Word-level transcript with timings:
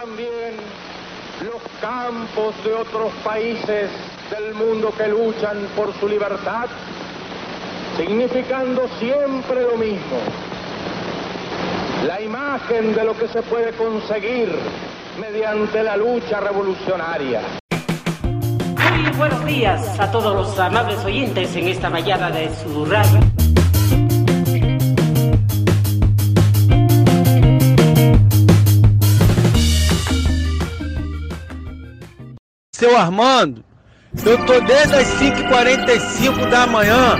también 0.00 0.56
los 1.42 1.62
campos 1.80 2.54
de 2.64 2.74
otros 2.74 3.10
países 3.24 3.90
del 4.30 4.52
mundo 4.52 4.92
que 4.94 5.08
luchan 5.08 5.56
por 5.74 5.90
su 5.98 6.06
libertad, 6.06 6.66
significando 7.96 8.88
siempre 8.98 9.62
lo 9.62 9.78
mismo, 9.78 10.18
la 12.06 12.20
imagen 12.20 12.94
de 12.94 13.04
lo 13.04 13.16
que 13.16 13.26
se 13.28 13.40
puede 13.42 13.72
conseguir 13.72 14.54
mediante 15.18 15.82
la 15.82 15.96
lucha 15.96 16.40
revolucionaria. 16.40 17.40
Muy 19.00 19.16
buenos 19.16 19.46
días 19.46 19.98
a 19.98 20.10
todos 20.10 20.34
los 20.34 20.58
amables 20.58 21.02
oyentes 21.06 21.56
en 21.56 21.68
esta 21.68 21.88
mañana 21.88 22.30
de 22.30 22.50
su. 22.54 22.86
Seu 32.86 32.96
Armando, 32.96 33.64
eu 34.24 34.38
tô 34.46 34.60
desde 34.60 34.94
as 34.94 35.08
5h45 35.18 36.48
da 36.48 36.68
manhã 36.68 37.18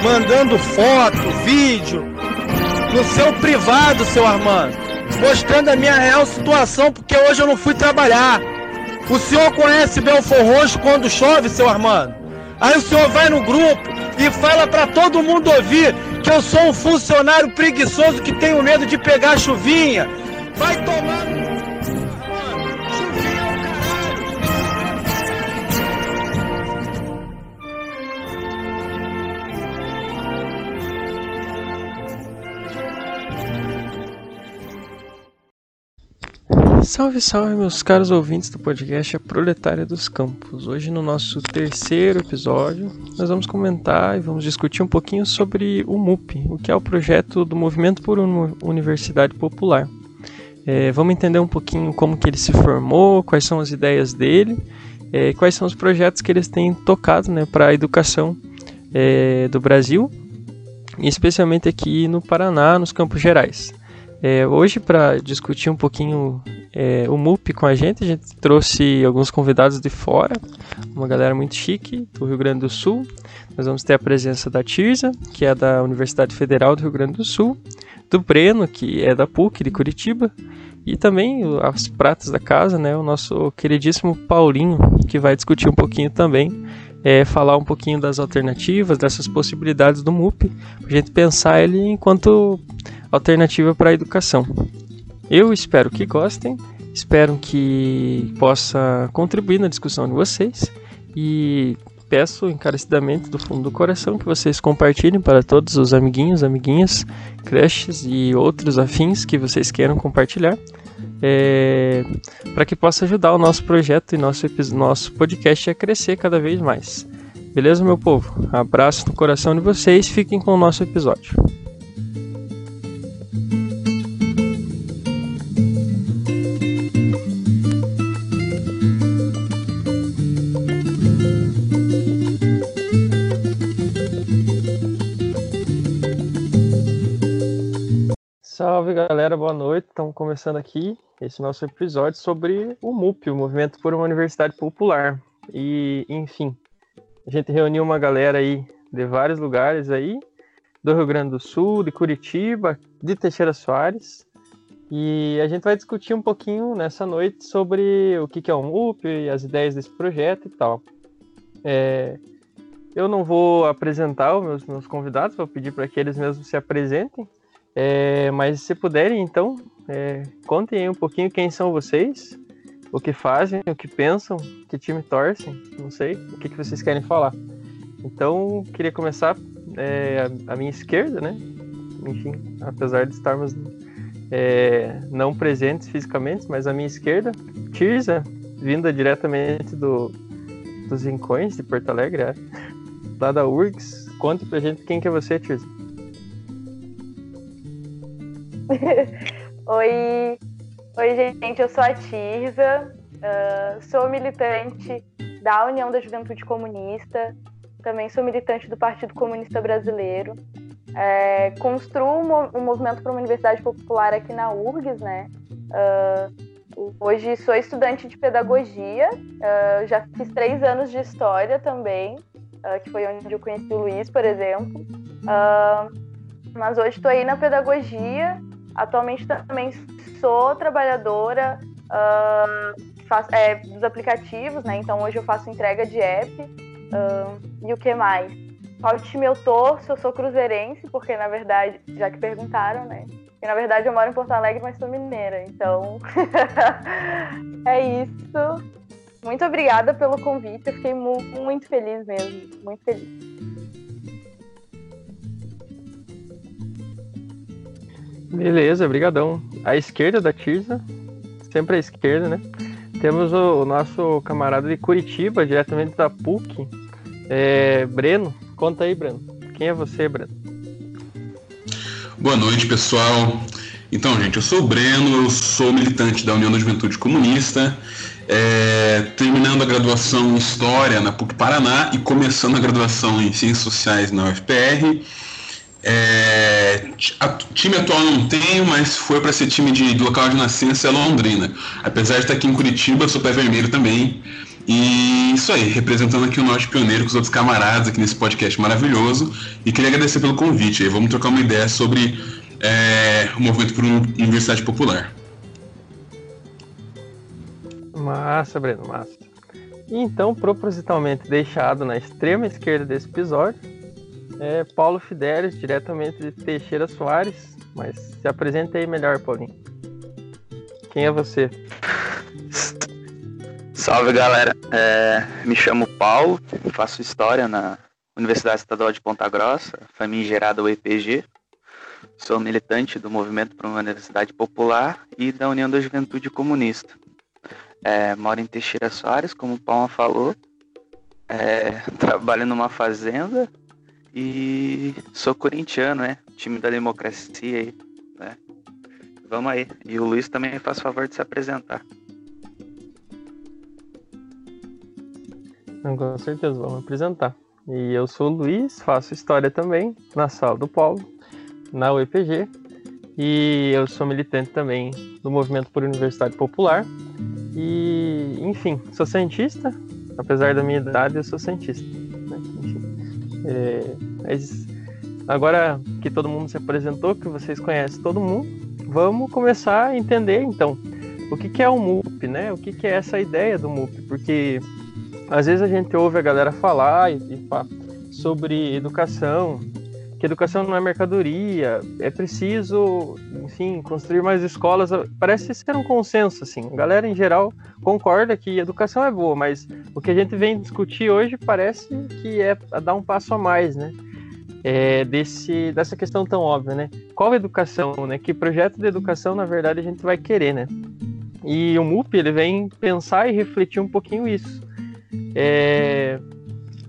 mandando 0.00 0.56
foto, 0.56 1.30
vídeo 1.44 2.04
no 2.94 3.02
seu 3.02 3.32
privado, 3.40 4.04
seu 4.04 4.24
Armando, 4.24 4.76
mostrando 5.18 5.70
a 5.70 5.76
minha 5.76 5.94
real 5.96 6.24
situação, 6.24 6.92
porque 6.92 7.16
hoje 7.16 7.42
eu 7.42 7.48
não 7.48 7.56
fui 7.56 7.74
trabalhar. 7.74 8.40
O 9.10 9.18
senhor 9.18 9.52
conhece 9.56 10.00
Belfor 10.00 10.38
Roxo 10.38 10.78
quando 10.78 11.10
chove, 11.10 11.48
seu 11.48 11.68
Armando? 11.68 12.14
Aí 12.60 12.78
o 12.78 12.80
senhor 12.80 13.08
vai 13.08 13.28
no 13.28 13.42
grupo 13.42 13.90
e 14.18 14.30
fala 14.30 14.68
para 14.68 14.86
todo 14.86 15.20
mundo 15.20 15.50
ouvir 15.50 15.96
que 16.22 16.30
eu 16.30 16.40
sou 16.40 16.68
um 16.68 16.72
funcionário 16.72 17.50
preguiçoso 17.50 18.22
que 18.22 18.32
tenho 18.34 18.62
medo 18.62 18.86
de 18.86 18.96
pegar 18.96 19.36
chuvinha. 19.36 20.08
Vai 20.54 20.76
tomar. 20.84 21.18
Mano, 21.24 21.37
Salve, 36.88 37.20
salve, 37.20 37.54
meus 37.54 37.82
caros 37.82 38.10
ouvintes 38.10 38.48
do 38.48 38.58
podcast 38.58 39.14
A 39.14 39.20
Proletária 39.20 39.84
dos 39.84 40.08
Campos. 40.08 40.66
Hoje, 40.66 40.90
no 40.90 41.02
nosso 41.02 41.42
terceiro 41.42 42.20
episódio, 42.20 42.90
nós 43.18 43.28
vamos 43.28 43.44
comentar 43.44 44.16
e 44.16 44.20
vamos 44.20 44.42
discutir 44.42 44.82
um 44.82 44.86
pouquinho 44.86 45.26
sobre 45.26 45.84
o 45.86 45.98
MUP, 45.98 46.42
o 46.48 46.56
que 46.56 46.70
é 46.70 46.74
o 46.74 46.80
projeto 46.80 47.44
do 47.44 47.54
Movimento 47.54 48.00
por 48.00 48.18
uma 48.18 48.54
Universidade 48.62 49.34
Popular. 49.34 49.86
É, 50.66 50.90
vamos 50.90 51.12
entender 51.12 51.38
um 51.38 51.46
pouquinho 51.46 51.92
como 51.92 52.16
que 52.16 52.26
ele 52.26 52.38
se 52.38 52.52
formou, 52.52 53.22
quais 53.22 53.44
são 53.44 53.60
as 53.60 53.70
ideias 53.70 54.14
dele, 54.14 54.56
é, 55.12 55.34
quais 55.34 55.54
são 55.54 55.66
os 55.66 55.74
projetos 55.74 56.22
que 56.22 56.32
eles 56.32 56.48
têm 56.48 56.72
tocado 56.72 57.30
né, 57.30 57.44
para 57.44 57.66
a 57.66 57.74
educação 57.74 58.34
é, 58.94 59.46
do 59.48 59.60
Brasil, 59.60 60.10
especialmente 60.98 61.68
aqui 61.68 62.08
no 62.08 62.22
Paraná, 62.22 62.78
nos 62.78 62.92
Campos 62.92 63.20
Gerais. 63.20 63.74
É, 64.20 64.46
hoje, 64.46 64.80
para 64.80 65.18
discutir 65.18 65.70
um 65.70 65.76
pouquinho 65.76 66.42
é, 66.72 67.08
o 67.08 67.16
MUP 67.16 67.52
com 67.52 67.66
a 67.66 67.74
gente, 67.74 68.02
a 68.02 68.06
gente 68.06 68.36
trouxe 68.36 69.04
alguns 69.04 69.30
convidados 69.30 69.80
de 69.80 69.88
fora, 69.88 70.34
uma 70.94 71.06
galera 71.06 71.34
muito 71.34 71.54
chique 71.54 72.08
do 72.14 72.26
Rio 72.26 72.36
Grande 72.36 72.60
do 72.60 72.68
Sul. 72.68 73.06
Nós 73.56 73.66
vamos 73.66 73.84
ter 73.84 73.94
a 73.94 73.98
presença 73.98 74.50
da 74.50 74.62
Tirza, 74.62 75.12
que 75.32 75.44
é 75.44 75.54
da 75.54 75.82
Universidade 75.82 76.34
Federal 76.34 76.74
do 76.74 76.82
Rio 76.82 76.90
Grande 76.90 77.12
do 77.12 77.24
Sul, 77.24 77.56
do 78.10 78.20
Breno, 78.20 78.66
que 78.66 79.04
é 79.04 79.14
da 79.14 79.26
PUC 79.26 79.62
de 79.62 79.70
Curitiba, 79.70 80.32
e 80.84 80.96
também 80.96 81.42
as 81.62 81.86
pratas 81.86 82.30
da 82.30 82.38
casa, 82.40 82.78
né, 82.78 82.96
o 82.96 83.02
nosso 83.02 83.52
queridíssimo 83.52 84.16
Paulinho, 84.16 84.78
que 85.06 85.18
vai 85.18 85.36
discutir 85.36 85.68
um 85.68 85.74
pouquinho 85.74 86.10
também, 86.10 86.64
é, 87.08 87.24
falar 87.24 87.56
um 87.56 87.64
pouquinho 87.64 87.98
das 87.98 88.18
alternativas, 88.18 88.98
dessas 88.98 89.26
possibilidades 89.26 90.02
do 90.02 90.12
MUP, 90.12 90.52
para 90.78 90.88
a 90.88 90.90
gente 90.90 91.10
pensar 91.10 91.62
ele 91.62 91.80
enquanto 91.80 92.60
alternativa 93.10 93.74
para 93.74 93.88
a 93.88 93.94
educação. 93.94 94.46
Eu 95.30 95.50
espero 95.50 95.88
que 95.88 96.04
gostem, 96.04 96.58
espero 96.92 97.38
que 97.40 98.34
possa 98.38 99.08
contribuir 99.10 99.58
na 99.58 99.68
discussão 99.68 100.06
de 100.06 100.12
vocês 100.12 100.70
e 101.16 101.78
peço 102.08 102.48
encarecidamente 102.48 103.28
do 103.28 103.38
fundo 103.38 103.62
do 103.62 103.70
coração 103.70 104.18
que 104.18 104.24
vocês 104.24 104.60
compartilhem 104.60 105.20
para 105.20 105.42
todos 105.42 105.76
os 105.76 105.92
amiguinhos, 105.92 106.42
amiguinhas, 106.42 107.04
crushes 107.44 108.04
e 108.06 108.34
outros 108.34 108.78
afins 108.78 109.24
que 109.24 109.38
vocês 109.38 109.70
queiram 109.70 109.96
compartilhar. 109.96 110.56
para 112.54 112.64
que 112.64 112.74
possa 112.74 113.04
ajudar 113.04 113.34
o 113.34 113.38
nosso 113.38 113.64
projeto 113.64 114.14
e 114.14 114.18
nosso, 114.18 114.46
nosso 114.74 115.12
podcast 115.12 115.70
a 115.70 115.74
crescer 115.74 116.16
cada 116.16 116.40
vez 116.40 116.60
mais. 116.60 117.06
Beleza, 117.54 117.84
meu 117.84 117.98
povo? 117.98 118.48
Abraço 118.52 119.08
no 119.08 119.14
coração 119.14 119.54
de 119.54 119.60
vocês, 119.60 120.08
fiquem 120.08 120.38
com 120.38 120.52
o 120.52 120.58
nosso 120.58 120.82
episódio. 120.82 121.34
Salve 138.58 138.92
galera, 138.92 139.36
boa 139.36 139.52
noite. 139.52 139.86
Estamos 139.86 140.12
começando 140.12 140.56
aqui 140.56 140.98
esse 141.20 141.40
nosso 141.40 141.64
episódio 141.64 142.18
sobre 142.18 142.76
o 142.82 142.92
MUP, 142.92 143.30
o 143.30 143.36
Movimento 143.36 143.78
por 143.80 143.94
uma 143.94 144.02
Universidade 144.02 144.56
Popular. 144.56 145.22
E, 145.54 146.04
enfim, 146.08 146.56
a 147.24 147.30
gente 147.30 147.52
reuniu 147.52 147.84
uma 147.84 148.00
galera 148.00 148.38
aí 148.38 148.66
de 148.92 149.06
vários 149.06 149.38
lugares 149.38 149.90
aí, 149.90 150.18
do 150.82 150.92
Rio 150.92 151.06
Grande 151.06 151.30
do 151.30 151.38
Sul, 151.38 151.84
de 151.84 151.92
Curitiba, 151.92 152.76
de 153.00 153.14
Teixeira 153.14 153.52
Soares. 153.52 154.26
E 154.90 155.38
a 155.40 155.46
gente 155.46 155.62
vai 155.62 155.76
discutir 155.76 156.12
um 156.12 156.20
pouquinho 156.20 156.74
nessa 156.74 157.06
noite 157.06 157.44
sobre 157.44 158.18
o 158.18 158.26
que 158.26 158.50
é 158.50 158.54
o 158.54 158.60
MUP 158.60 159.06
e 159.06 159.30
as 159.30 159.44
ideias 159.44 159.76
desse 159.76 159.90
projeto 159.90 160.48
e 160.48 160.50
tal. 160.50 160.82
É, 161.62 162.18
eu 162.92 163.06
não 163.06 163.22
vou 163.22 163.66
apresentar 163.66 164.36
os 164.36 164.44
meus, 164.44 164.66
meus 164.66 164.86
convidados, 164.88 165.36
vou 165.36 165.46
pedir 165.46 165.70
para 165.70 165.86
que 165.86 166.00
eles 166.00 166.18
mesmos 166.18 166.48
se 166.48 166.56
apresentem. 166.56 167.24
É, 167.80 168.28
mas 168.32 168.62
se 168.62 168.74
puderem, 168.74 169.22
então, 169.22 169.54
é, 169.86 170.24
contem 170.48 170.80
aí 170.80 170.88
um 170.88 170.94
pouquinho 170.94 171.30
quem 171.30 171.48
são 171.48 171.70
vocês, 171.70 172.36
o 172.90 172.98
que 172.98 173.12
fazem, 173.12 173.62
o 173.70 173.74
que 173.76 173.86
pensam, 173.86 174.36
que 174.68 174.76
time 174.76 175.00
torcem, 175.00 175.62
não 175.78 175.88
sei, 175.88 176.14
o 176.14 176.38
que, 176.38 176.48
que 176.48 176.56
vocês 176.56 176.82
querem 176.82 177.02
falar. 177.02 177.32
Então, 178.02 178.64
queria 178.74 178.90
começar 178.90 179.36
é, 179.76 180.28
a, 180.48 180.54
a 180.54 180.56
minha 180.56 180.70
esquerda, 180.70 181.20
né? 181.20 181.38
Enfim, 182.04 182.32
apesar 182.62 183.06
de 183.06 183.14
estarmos 183.14 183.54
é, 184.28 185.00
não 185.08 185.32
presentes 185.32 185.86
fisicamente, 185.88 186.48
mas 186.48 186.66
a 186.66 186.72
minha 186.72 186.88
esquerda, 186.88 187.30
Tirza, 187.70 188.24
vinda 188.56 188.92
diretamente 188.92 189.76
do, 189.76 190.08
dos 190.88 191.04
Rincões 191.04 191.56
de 191.56 191.62
Porto 191.62 191.90
Alegre, 191.90 192.22
é, 192.22 192.34
lá 193.20 193.30
da 193.30 193.46
URGS. 193.46 194.08
Conte 194.18 194.44
pra 194.46 194.58
gente 194.58 194.82
quem 194.82 195.00
que 195.00 195.06
é 195.06 195.10
você, 195.12 195.38
Tirza. 195.38 195.77
Oi, 199.66 200.38
oi 200.96 201.16
gente, 201.16 201.60
eu 201.60 201.68
sou 201.70 201.82
a 201.82 201.94
Tirza, 201.94 202.94
ah, 203.22 203.78
sou 203.80 204.10
militante 204.10 205.02
da 205.42 205.66
União 205.66 205.90
da 205.90 206.00
Juventude 206.00 206.44
Comunista, 206.44 207.34
também 207.82 208.10
sou 208.10 208.22
militante 208.22 208.68
do 208.68 208.76
Partido 208.76 209.14
Comunista 209.14 209.60
Brasileiro, 209.62 210.34
é, 210.94 211.52
construo 211.52 212.20
um, 212.20 212.58
um 212.58 212.60
movimento 212.60 213.02
para 213.02 213.10
uma 213.10 213.20
universidade 213.20 213.62
popular 213.62 214.12
aqui 214.12 214.34
na 214.34 214.52
URGS, 214.52 215.00
né? 215.00 215.30
Ah, 215.72 216.28
hoje 217.00 217.36
sou 217.36 217.54
estudante 217.54 218.06
de 218.06 218.18
pedagogia, 218.18 219.08
ah, 219.42 219.86
já 219.86 220.06
fiz 220.14 220.28
três 220.34 220.62
anos 220.62 220.90
de 220.90 220.98
história 220.98 221.58
também, 221.58 222.16
que 222.84 222.90
foi 222.90 223.06
onde 223.06 223.32
eu 223.32 223.38
conheci 223.38 223.72
o 223.72 223.78
Luiz, 223.78 224.10
por 224.10 224.24
exemplo. 224.24 224.84
Mas 226.54 226.76
hoje 226.76 226.96
estou 226.96 227.10
aí 227.10 227.24
na 227.24 227.36
pedagogia, 227.36 228.36
Atualmente 228.82 229.26
também 229.26 229.70
sou 230.20 230.54
trabalhadora 230.56 231.58
ah, 231.90 232.72
faço- 233.06 233.34
é, 233.34 233.56
dos 233.56 233.82
aplicativos, 233.82 234.62
né? 234.64 234.76
Então 234.78 235.00
hoje 235.02 235.16
eu 235.18 235.22
faço 235.22 235.50
entrega 235.50 235.84
de 235.86 236.00
app. 236.00 236.30
ah, 236.92 237.36
e 237.66 237.72
o 237.72 237.76
que 237.76 237.94
mais? 237.94 238.32
Qual 238.80 238.96
time 239.00 239.26
eu 239.26 239.34
torço? 239.34 239.90
Eu 239.92 239.96
sou 239.96 240.12
cruzeirense, 240.12 240.88
porque 240.90 241.16
na 241.16 241.26
verdade, 241.28 241.80
já 241.96 242.10
que 242.10 242.18
perguntaram, 242.18 242.84
né? 242.84 243.06
E 243.42 243.46
na 243.46 243.54
verdade 243.54 243.86
eu 243.88 243.92
moro 243.92 244.10
em 244.10 244.12
Porto 244.12 244.30
Alegre, 244.32 244.62
mas 244.62 244.76
sou 244.78 244.88
mineira. 244.88 245.42
Então 245.44 245.98
é 247.66 247.80
isso. 248.02 248.62
Muito 249.24 249.44
obrigada 249.44 249.92
pelo 249.94 250.20
convite. 250.20 250.66
Eu 250.68 250.72
fiquei 250.74 250.94
mu- 250.94 251.20
muito 251.22 251.66
feliz 251.68 252.06
mesmo. 252.06 252.62
Muito 252.64 252.82
feliz. 252.84 253.27
Beleza, 258.30 258.86
brigadão. 258.86 259.42
À 259.64 259.76
esquerda 259.76 260.20
da 260.20 260.32
Tirza, 260.32 260.80
sempre 261.50 261.76
à 261.76 261.78
esquerda, 261.78 262.28
né? 262.28 262.40
Temos 263.00 263.32
o, 263.32 263.64
nosso 263.64 264.20
camarada 264.22 264.68
de 264.68 264.76
Curitiba, 264.76 265.46
diretamente 265.46 265.96
da 265.96 266.10
PUC, 266.10 266.68
é, 267.28 267.86
Breno. 267.86 268.34
Conta 268.56 268.84
aí, 268.84 268.94
Breno. 268.94 269.20
Quem 269.56 269.68
é 269.68 269.72
você, 269.72 270.08
Breno? 270.08 270.30
Boa 272.18 272.36
noite, 272.36 272.66
pessoal. 272.66 273.40
Então, 273.90 274.20
gente, 274.20 274.36
eu 274.36 274.42
sou 274.42 274.60
o 274.60 274.66
Breno, 274.66 275.22
eu 275.22 275.30
sou 275.30 275.72
militante 275.72 276.26
da 276.26 276.34
União 276.34 276.50
da 276.50 276.58
Juventude 276.58 276.98
Comunista, 276.98 277.76
é, 278.28 279.02
terminando 279.16 279.62
a 279.62 279.64
graduação 279.64 280.32
em 280.32 280.36
História 280.36 281.00
na 281.00 281.12
PUC 281.12 281.34
Paraná 281.34 281.90
e 281.94 281.98
começando 281.98 282.56
a 282.56 282.60
graduação 282.60 283.22
em 283.22 283.32
Ciências 283.32 283.58
Sociais 283.58 284.10
na 284.10 284.24
UFPR. 284.24 285.00
É, 285.82 286.88
time 287.54 287.76
atual 287.76 288.00
não 288.00 288.28
tenho, 288.28 288.66
mas 288.66 288.96
foi 288.96 289.20
para 289.20 289.32
ser 289.32 289.46
time 289.46 289.70
de, 289.70 289.94
do 289.94 290.04
local 290.04 290.28
de 290.28 290.36
nascença 290.36 290.88
é 290.88 290.90
Londrina. 290.90 291.52
Apesar 291.84 292.14
de 292.14 292.20
estar 292.22 292.34
aqui 292.34 292.46
em 292.46 292.52
Curitiba, 292.52 293.08
sou 293.08 293.20
pé 293.20 293.32
vermelho 293.32 293.68
também. 293.68 294.22
E 294.66 295.32
isso 295.34 295.50
aí, 295.50 295.68
representando 295.70 296.26
aqui 296.26 296.40
o 296.40 296.44
Norte 296.44 296.68
Pioneiro 296.68 297.04
com 297.04 297.08
os 297.08 297.14
outros 297.14 297.32
camaradas 297.32 297.88
aqui 297.88 297.98
nesse 297.98 298.14
podcast 298.16 298.60
maravilhoso. 298.60 299.32
E 299.64 299.72
queria 299.72 299.88
agradecer 299.88 300.20
pelo 300.20 300.34
convite. 300.34 300.82
Aí 300.82 300.88
vamos 300.88 301.08
trocar 301.08 301.28
uma 301.28 301.40
ideia 301.40 301.68
sobre 301.68 302.18
é, 302.60 303.30
o 303.36 303.40
movimento 303.40 303.72
por 303.72 303.84
universidade 303.84 304.62
popular. 304.62 305.12
Massa, 307.96 308.60
Breno, 308.60 308.86
massa. 308.86 309.16
Então, 309.90 310.34
propositalmente 310.34 311.28
deixado 311.30 311.84
na 311.84 311.96
extrema 311.96 312.46
esquerda 312.46 312.84
desse 312.84 313.06
episódio, 313.06 313.58
é 314.40 314.64
Paulo 314.64 314.98
Fidelis, 314.98 315.58
diretamente 315.58 316.18
de 316.18 316.32
Teixeira 316.32 316.86
Soares. 316.86 317.56
Mas 317.74 317.96
se 317.96 318.28
apresente 318.28 318.76
aí 318.76 318.86
melhor, 318.86 319.18
Paulinho. 319.18 319.56
Quem 320.90 321.06
é 321.06 321.10
você? 321.10 321.50
Salve 323.74 324.12
galera, 324.12 324.54
é, 324.72 325.24
me 325.46 325.54
chamo 325.54 325.86
Paulo, 325.86 326.40
faço 326.72 327.00
história 327.00 327.46
na 327.46 327.78
Universidade 328.16 328.60
Estadual 328.60 328.90
de 328.90 329.00
Ponta 329.00 329.28
Grossa, 329.28 329.78
famigerada 329.94 330.62
UEPG. 330.62 331.24
Sou 332.16 332.40
militante 332.40 332.98
do 332.98 333.08
Movimento 333.08 333.54
para 333.54 333.68
uma 333.68 333.78
Universidade 333.78 334.32
Popular 334.32 335.06
e 335.16 335.30
da 335.30 335.48
União 335.48 335.70
da 335.70 335.80
Juventude 335.80 336.28
Comunista. 336.28 336.94
É, 337.84 338.16
moro 338.16 338.40
em 338.40 338.46
Teixeira 338.46 338.90
Soares, 338.90 339.32
como 339.32 339.54
o 339.54 339.60
Palma 339.60 339.88
falou. 339.88 340.34
É, 341.28 341.70
trabalho 341.98 342.44
numa 342.44 342.68
fazenda 342.68 343.48
e 344.14 344.94
sou 345.12 345.34
corintiano, 345.34 346.02
né? 346.02 346.18
Time 346.36 346.58
da 346.58 346.70
democracia 346.70 347.58
aí, 347.58 347.74
né? 348.18 348.36
Vamos 349.28 349.52
aí. 349.52 349.66
E 349.84 349.98
o 349.98 350.04
Luiz 350.04 350.28
também 350.28 350.58
faz 350.58 350.80
favor 350.80 351.06
de 351.06 351.14
se 351.14 351.22
apresentar. 351.22 351.84
Com 355.82 356.18
certeza, 356.18 356.54
vamos 356.54 356.82
apresentar. 356.84 357.34
E 357.66 357.92
eu 357.92 358.06
sou 358.06 358.30
o 358.30 358.34
Luiz, 358.34 358.80
faço 358.80 359.12
história 359.12 359.50
também 359.50 359.94
na 360.16 360.28
sala 360.28 360.56
do 360.56 360.66
Paulo, 360.66 361.00
na 361.72 361.92
UEPG. 361.92 362.48
E 363.16 363.72
eu 363.74 363.86
sou 363.86 364.06
militante 364.06 364.50
também 364.50 364.90
do 365.22 365.30
Movimento 365.30 365.70
por 365.70 365.82
Universidade 365.82 366.36
Popular. 366.36 366.84
E, 367.54 368.38
enfim, 368.40 368.80
sou 368.92 369.04
cientista, 369.04 369.74
apesar 370.16 370.54
da 370.54 370.62
minha 370.62 370.78
idade, 370.78 371.16
eu 371.16 371.24
sou 371.24 371.38
cientista. 371.38 371.97
É, 373.48 373.82
mas 374.22 374.66
agora 375.26 375.80
que 376.02 376.10
todo 376.10 376.28
mundo 376.28 376.50
se 376.50 376.58
apresentou, 376.58 377.14
que 377.14 377.28
vocês 377.28 377.58
conhecem 377.58 378.02
todo 378.02 378.20
mundo, 378.20 378.46
vamos 378.86 379.30
começar 379.30 379.86
a 379.86 379.96
entender 379.96 380.42
então 380.42 380.76
o 381.30 381.36
que, 381.36 381.48
que 381.48 381.62
é 381.62 381.68
o 381.68 381.78
MUP, 381.78 382.26
né? 382.26 382.52
O 382.52 382.58
que, 382.58 382.72
que 382.72 382.86
é 382.86 382.92
essa 382.92 383.18
ideia 383.18 383.58
do 383.58 383.70
MUP? 383.70 384.02
Porque 384.02 384.60
às 385.30 385.46
vezes 385.46 385.62
a 385.62 385.66
gente 385.66 385.96
ouve 385.96 386.18
a 386.18 386.22
galera 386.22 386.52
falar 386.52 387.10
e, 387.10 387.16
e 387.16 387.48
sobre 388.12 388.74
educação, 388.74 389.60
que 390.18 390.26
educação 390.26 390.64
não 390.64 390.74
é 390.74 390.80
mercadoria, 390.80 391.80
é 392.00 392.10
preciso, 392.10 393.14
enfim, 393.44 393.80
construir 393.80 394.20
mais 394.20 394.42
escolas. 394.42 394.90
Parece 395.18 395.54
ser 395.54 395.76
um 395.76 395.84
consenso, 395.84 396.42
assim. 396.42 396.66
A 396.72 396.76
galera, 396.76 397.06
em 397.06 397.14
geral, 397.14 397.52
concorda 397.82 398.36
que 398.36 398.58
educação 398.58 399.04
é 399.04 399.10
boa, 399.10 399.36
mas 399.36 399.68
o 399.94 400.00
que 400.00 400.10
a 400.10 400.14
gente 400.14 400.34
vem 400.34 400.60
discutir 400.60 401.08
hoje 401.08 401.36
parece 401.36 401.88
que 402.20 402.40
é 402.40 402.56
dar 402.82 402.94
um 402.94 403.02
passo 403.02 403.32
a 403.34 403.38
mais, 403.38 403.76
né? 403.76 403.92
É, 404.64 405.04
desse, 405.04 405.70
dessa 405.70 405.96
questão 405.96 406.24
tão 406.24 406.40
óbvia, 406.40 406.74
né? 406.74 406.90
Qual 407.14 407.32
educação, 407.32 407.94
né? 408.06 408.18
Que 408.18 408.34
projeto 408.34 408.76
de 408.76 408.86
educação, 408.86 409.36
na 409.36 409.44
verdade, 409.44 409.78
a 409.78 409.84
gente 409.84 410.02
vai 410.02 410.18
querer, 410.18 410.52
né? 410.52 410.66
E 411.44 411.78
o 411.78 411.84
MUP, 411.84 412.16
ele 412.16 412.32
vem 412.32 412.68
pensar 412.68 413.28
e 413.28 413.32
refletir 413.32 413.80
um 413.80 413.88
pouquinho 413.88 414.26
isso. 414.26 414.60
É, 415.34 416.18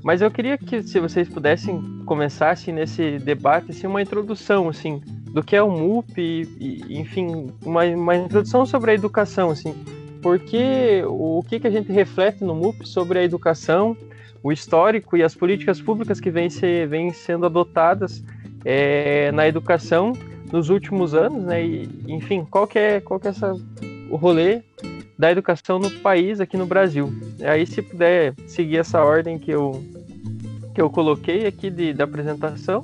mas 0.03 0.21
eu 0.21 0.31
queria 0.31 0.57
que 0.57 0.81
se 0.81 0.99
vocês 0.99 1.27
pudessem 1.27 1.81
começar 2.05 2.51
assim, 2.51 2.71
nesse 2.71 3.19
debate, 3.19 3.71
assim, 3.71 3.87
uma 3.87 4.01
introdução 4.01 4.69
assim, 4.69 5.01
do 5.33 5.43
que 5.43 5.55
é 5.55 5.61
o 5.61 5.69
MUP, 5.69 6.13
e, 6.17 6.83
e, 6.87 6.99
enfim, 6.99 7.47
uma, 7.63 7.83
uma 7.85 8.15
introdução 8.15 8.65
sobre 8.65 8.91
a 8.91 8.93
educação, 8.93 9.49
assim, 9.49 9.73
porque 10.21 11.03
o 11.07 11.43
que, 11.47 11.59
que 11.59 11.67
a 11.67 11.71
gente 11.71 11.91
reflete 11.91 12.43
no 12.43 12.55
MUP 12.55 12.87
sobre 12.87 13.19
a 13.19 13.23
educação, 13.23 13.95
o 14.41 14.51
histórico 14.51 15.17
e 15.17 15.23
as 15.23 15.35
políticas 15.35 15.81
públicas 15.81 16.19
que 16.19 16.29
vêm, 16.29 16.49
se, 16.49 16.85
vêm 16.85 17.11
sendo 17.11 17.45
adotadas 17.45 18.23
é, 18.63 19.31
na 19.31 19.47
educação 19.47 20.13
nos 20.51 20.69
últimos 20.69 21.13
anos, 21.13 21.43
né? 21.43 21.63
E, 21.63 21.89
enfim, 22.07 22.45
qual 22.49 22.65
que 22.65 22.79
é, 22.79 23.01
qual 23.01 23.19
que 23.19 23.27
é 23.27 23.31
essa, 23.31 23.53
o 24.09 24.15
rolê 24.15 24.61
da 25.19 25.29
educação 25.29 25.79
no 25.79 25.91
país, 25.91 26.39
aqui 26.39 26.55
no 26.55 26.65
Brasil. 26.65 27.13
Aí, 27.43 27.67
se 27.67 27.81
puder 27.81 28.33
seguir 28.47 28.77
essa 28.77 29.03
ordem 29.03 29.37
que 29.37 29.51
eu, 29.51 29.83
que 30.73 30.81
eu 30.81 30.89
coloquei 30.89 31.45
aqui 31.45 31.69
de, 31.69 31.91
da 31.91 32.05
apresentação, 32.05 32.81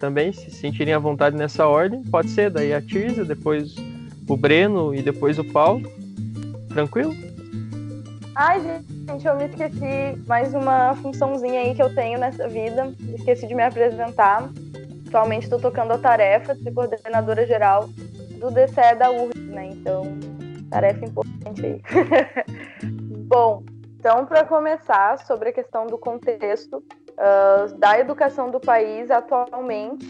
também, 0.00 0.32
se 0.32 0.50
sentirem 0.50 0.94
à 0.94 0.98
vontade 0.98 1.36
nessa 1.36 1.66
ordem, 1.66 2.02
pode 2.04 2.30
ser 2.30 2.50
daí 2.50 2.72
a 2.72 2.80
Tirza, 2.80 3.22
depois 3.22 3.76
o 4.26 4.34
Breno 4.34 4.94
e 4.94 5.02
depois 5.02 5.38
o 5.38 5.44
Paulo. 5.44 5.82
Tranquilo? 6.70 7.14
Ai, 8.34 8.58
gente, 9.06 9.26
eu 9.26 9.36
me 9.36 9.44
esqueci 9.44 10.18
mais 10.26 10.54
uma 10.54 10.94
funçãozinha 10.94 11.60
aí 11.60 11.74
que 11.74 11.82
eu 11.82 11.94
tenho 11.94 12.18
nessa 12.18 12.48
vida. 12.48 12.90
Esqueci 13.14 13.46
de 13.46 13.54
me 13.54 13.62
apresentar. 13.62 14.48
Atualmente 15.06 15.42
estou 15.42 15.60
tocando 15.60 15.92
a 15.92 15.98
tarefa 15.98 16.54
de 16.54 16.70
coordenadora 16.72 17.46
geral 17.46 17.90
do 18.40 18.50
DCE 18.50 18.96
da 18.98 19.10
URGS, 19.10 19.38
né? 19.50 19.68
Então, 19.70 20.18
tarefa 20.72 21.04
importante 21.04 21.66
aí. 21.66 21.82
Bom, 23.28 23.62
então, 23.98 24.24
para 24.26 24.44
começar, 24.44 25.18
sobre 25.18 25.50
a 25.50 25.52
questão 25.52 25.86
do 25.86 25.96
contexto 25.98 26.78
uh, 26.78 27.78
da 27.78 27.98
educação 27.98 28.50
do 28.50 28.58
país 28.58 29.10
atualmente, 29.10 30.04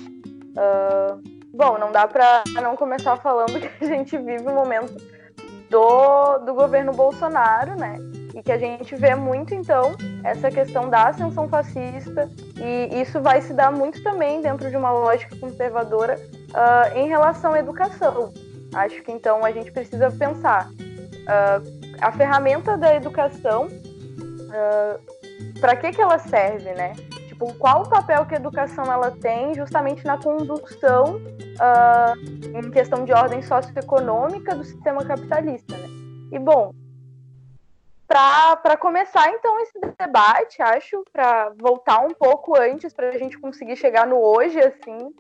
uh, 0.57 1.21
bom, 1.52 1.76
não 1.78 1.92
dá 1.92 2.09
para 2.09 2.42
não 2.62 2.75
começar 2.75 3.16
falando 3.16 3.52
que 3.61 3.85
a 3.85 3.87
gente 3.87 4.16
vive 4.16 4.49
um 4.49 4.54
momento 4.54 4.97
do, 5.69 6.38
do 6.38 6.54
governo 6.54 6.92
Bolsonaro, 6.92 7.76
né? 7.76 7.97
E 8.35 8.42
que 8.42 8.50
a 8.50 8.57
gente 8.57 8.97
vê 8.97 9.14
muito, 9.14 9.54
então, 9.54 9.92
essa 10.25 10.50
questão 10.50 10.88
da 10.88 11.09
ascensão 11.09 11.47
fascista, 11.49 12.31
e 12.57 13.02
isso 13.02 13.21
vai 13.21 13.42
se 13.42 13.52
dar 13.52 13.71
muito 13.71 14.02
também 14.02 14.40
dentro 14.40 14.71
de 14.71 14.76
uma 14.76 14.90
lógica 14.90 15.37
conservadora 15.37 16.16
uh, 16.16 16.97
em 16.97 17.09
relação 17.09 17.52
à 17.52 17.59
educação. 17.59 18.33
Acho 18.75 19.02
que 19.02 19.12
então 19.12 19.45
a 19.45 19.52
gente 19.52 19.71
precisa 19.71 20.11
pensar 20.11 20.69
uh, 20.71 21.97
a 22.00 22.12
ferramenta 22.12 22.76
da 22.76 22.95
educação, 22.95 23.67
uh, 23.67 25.61
para 25.61 25.76
que, 25.76 25.93
que 25.93 26.00
ela 26.00 26.19
serve, 26.19 26.73
né? 26.73 26.95
Tipo, 27.29 27.52
qual 27.55 27.83
o 27.83 27.88
papel 27.88 28.25
que 28.26 28.35
a 28.35 28.38
educação 28.38 28.85
ela 28.85 29.11
tem 29.11 29.55
justamente 29.55 30.05
na 30.05 30.17
condução 30.17 31.17
uh, 31.17 32.59
em 32.59 32.71
questão 32.71 33.05
de 33.05 33.12
ordem 33.12 33.43
socioeconômica 33.43 34.55
do 34.55 34.64
sistema 34.64 35.05
capitalista, 35.05 35.76
né? 35.76 35.88
E 36.33 36.38
bom, 36.38 36.73
para 38.07 38.76
começar 38.76 39.29
então 39.31 39.59
esse 39.61 39.79
debate, 39.99 40.61
acho, 40.62 41.05
para 41.12 41.52
voltar 41.59 42.00
um 42.00 42.12
pouco 42.12 42.59
antes, 42.59 42.93
para 42.93 43.09
a 43.09 43.19
gente 43.19 43.38
conseguir 43.38 43.76
chegar 43.76 44.07
no 44.07 44.17
hoje, 44.17 44.59
assim, 44.61 45.14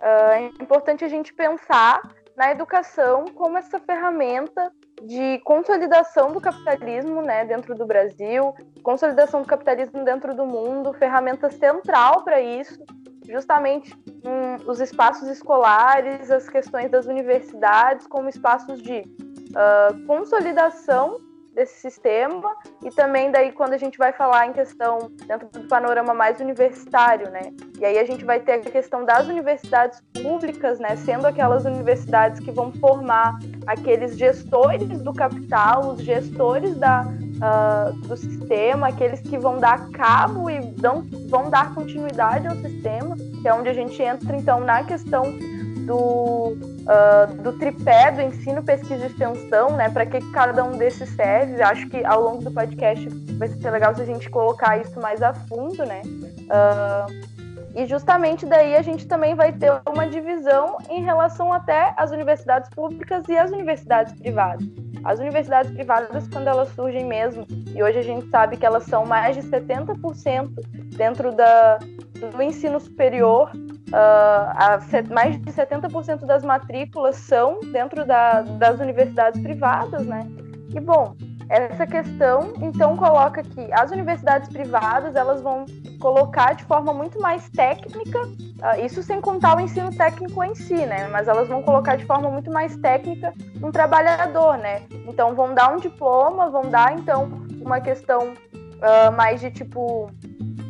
é 0.00 0.44
importante 0.62 1.04
a 1.04 1.08
gente 1.08 1.32
pensar 1.32 2.00
na 2.36 2.50
educação 2.50 3.24
como 3.34 3.56
essa 3.56 3.78
ferramenta 3.78 4.70
de 5.02 5.38
consolidação 5.44 6.32
do 6.32 6.40
capitalismo 6.40 7.22
né, 7.22 7.44
dentro 7.44 7.74
do 7.74 7.86
Brasil, 7.86 8.54
consolidação 8.82 9.42
do 9.42 9.48
capitalismo 9.48 10.04
dentro 10.04 10.34
do 10.34 10.44
mundo, 10.44 10.92
ferramenta 10.92 11.50
central 11.50 12.22
para 12.22 12.40
isso, 12.40 12.78
justamente 13.26 13.94
um, 14.24 14.70
os 14.70 14.80
espaços 14.80 15.28
escolares, 15.28 16.30
as 16.30 16.48
questões 16.48 16.90
das 16.90 17.06
universidades 17.06 18.06
como 18.06 18.28
espaços 18.28 18.82
de 18.82 19.00
uh, 19.00 20.06
consolidação 20.06 21.18
desse 21.56 21.80
sistema 21.80 22.54
e 22.84 22.90
também 22.90 23.32
daí 23.32 23.50
quando 23.50 23.72
a 23.72 23.78
gente 23.78 23.96
vai 23.96 24.12
falar 24.12 24.46
em 24.46 24.52
questão 24.52 25.10
dentro 25.26 25.48
do 25.48 25.66
panorama 25.66 26.12
mais 26.12 26.38
universitário, 26.38 27.30
né? 27.30 27.50
E 27.80 27.84
aí 27.84 27.98
a 27.98 28.04
gente 28.04 28.26
vai 28.26 28.40
ter 28.40 28.52
a 28.52 28.58
questão 28.60 29.06
das 29.06 29.26
universidades 29.26 30.02
públicas, 30.22 30.78
né? 30.78 30.96
Sendo 30.96 31.26
aquelas 31.26 31.64
universidades 31.64 32.40
que 32.40 32.52
vão 32.52 32.70
formar 32.74 33.38
aqueles 33.66 34.18
gestores 34.18 35.00
do 35.00 35.14
capital, 35.14 35.92
os 35.92 36.02
gestores 36.02 36.76
da, 36.76 37.06
uh, 37.06 37.92
do 38.06 38.16
sistema, 38.18 38.88
aqueles 38.88 39.20
que 39.20 39.38
vão 39.38 39.58
dar 39.58 39.88
cabo 39.92 40.50
e 40.50 40.60
dão, 40.60 41.06
vão 41.30 41.48
dar 41.48 41.74
continuidade 41.74 42.46
ao 42.46 42.56
sistema, 42.56 43.16
que 43.16 43.48
é 43.48 43.54
onde 43.54 43.70
a 43.70 43.74
gente 43.74 44.00
entra 44.02 44.36
então 44.36 44.60
na 44.60 44.84
questão 44.84 45.24
do, 45.86 46.54
uh, 46.86 47.34
do 47.42 47.52
tripé 47.54 48.10
do 48.12 48.22
ensino, 48.22 48.62
pesquisa 48.62 49.04
e 49.04 49.06
extensão, 49.08 49.76
né? 49.76 49.90
Para 49.90 50.06
que 50.06 50.20
cada 50.32 50.64
um 50.64 50.78
desses 50.78 51.08
serve. 51.10 51.62
Acho 51.62 51.88
que 51.88 52.04
ao 52.04 52.22
longo 52.22 52.42
do 52.42 52.50
podcast 52.50 53.08
vai 53.36 53.48
ser 53.48 53.70
legal 53.70 53.94
se 53.94 54.02
a 54.02 54.06
gente 54.06 54.30
colocar 54.30 54.78
isso 54.78 54.98
mais 55.00 55.22
a 55.22 55.34
fundo, 55.34 55.84
né? 55.84 56.02
Uh, 56.04 57.36
e 57.74 57.84
justamente 57.84 58.46
daí 58.46 58.74
a 58.74 58.80
gente 58.80 59.06
também 59.06 59.34
vai 59.34 59.52
ter 59.52 59.70
uma 59.86 60.06
divisão 60.06 60.78
em 60.88 61.02
relação 61.02 61.52
até 61.52 61.92
às 61.98 62.10
universidades 62.10 62.70
públicas 62.70 63.24
e 63.28 63.36
às 63.36 63.50
universidades 63.50 64.14
privadas. 64.14 64.66
As 65.04 65.20
universidades 65.20 65.70
privadas, 65.70 66.26
quando 66.28 66.48
elas 66.48 66.68
surgem 66.70 67.04
mesmo, 67.04 67.46
e 67.74 67.82
hoje 67.82 67.98
a 67.98 68.02
gente 68.02 68.28
sabe 68.30 68.56
que 68.56 68.64
elas 68.64 68.84
são 68.84 69.04
mais 69.04 69.36
de 69.36 69.42
70% 69.42 70.48
dentro 70.96 71.32
da, 71.32 71.78
do 72.32 72.42
ensino 72.42 72.80
superior, 72.80 73.52
uh, 73.88 75.12
mais 75.14 75.40
de 75.40 75.52
70% 75.52 76.24
das 76.24 76.44
matrículas 76.44 77.16
são 77.16 77.60
dentro 77.72 78.04
da, 78.04 78.42
das 78.42 78.80
universidades 78.80 79.40
privadas, 79.40 80.06
né? 80.06 80.26
E 80.74 80.80
bom, 80.80 81.14
essa 81.48 81.86
questão 81.86 82.54
então 82.60 82.96
coloca 82.96 83.42
que 83.42 83.72
as 83.72 83.90
universidades 83.90 84.48
privadas 84.48 85.14
elas 85.14 85.40
vão 85.40 85.64
colocar 86.00 86.54
de 86.54 86.64
forma 86.64 86.92
muito 86.92 87.20
mais 87.20 87.48
técnica, 87.50 88.20
uh, 88.20 88.84
isso 88.84 89.02
sem 89.02 89.20
contar 89.20 89.56
o 89.56 89.60
ensino 89.60 89.94
técnico 89.94 90.42
em 90.42 90.54
si, 90.54 90.86
né? 90.86 91.08
Mas 91.08 91.28
elas 91.28 91.48
vão 91.48 91.62
colocar 91.62 91.96
de 91.96 92.04
forma 92.04 92.28
muito 92.28 92.50
mais 92.50 92.76
técnica 92.76 93.32
um 93.62 93.70
trabalhador, 93.70 94.58
né? 94.58 94.82
Então 95.06 95.34
vão 95.34 95.54
dar 95.54 95.72
um 95.72 95.78
diploma, 95.78 96.50
vão 96.50 96.68
dar 96.68 96.94
então 96.98 97.30
uma 97.60 97.80
questão 97.80 98.34
uh, 98.54 99.12
mais 99.16 99.40
de 99.40 99.50
tipo, 99.50 100.10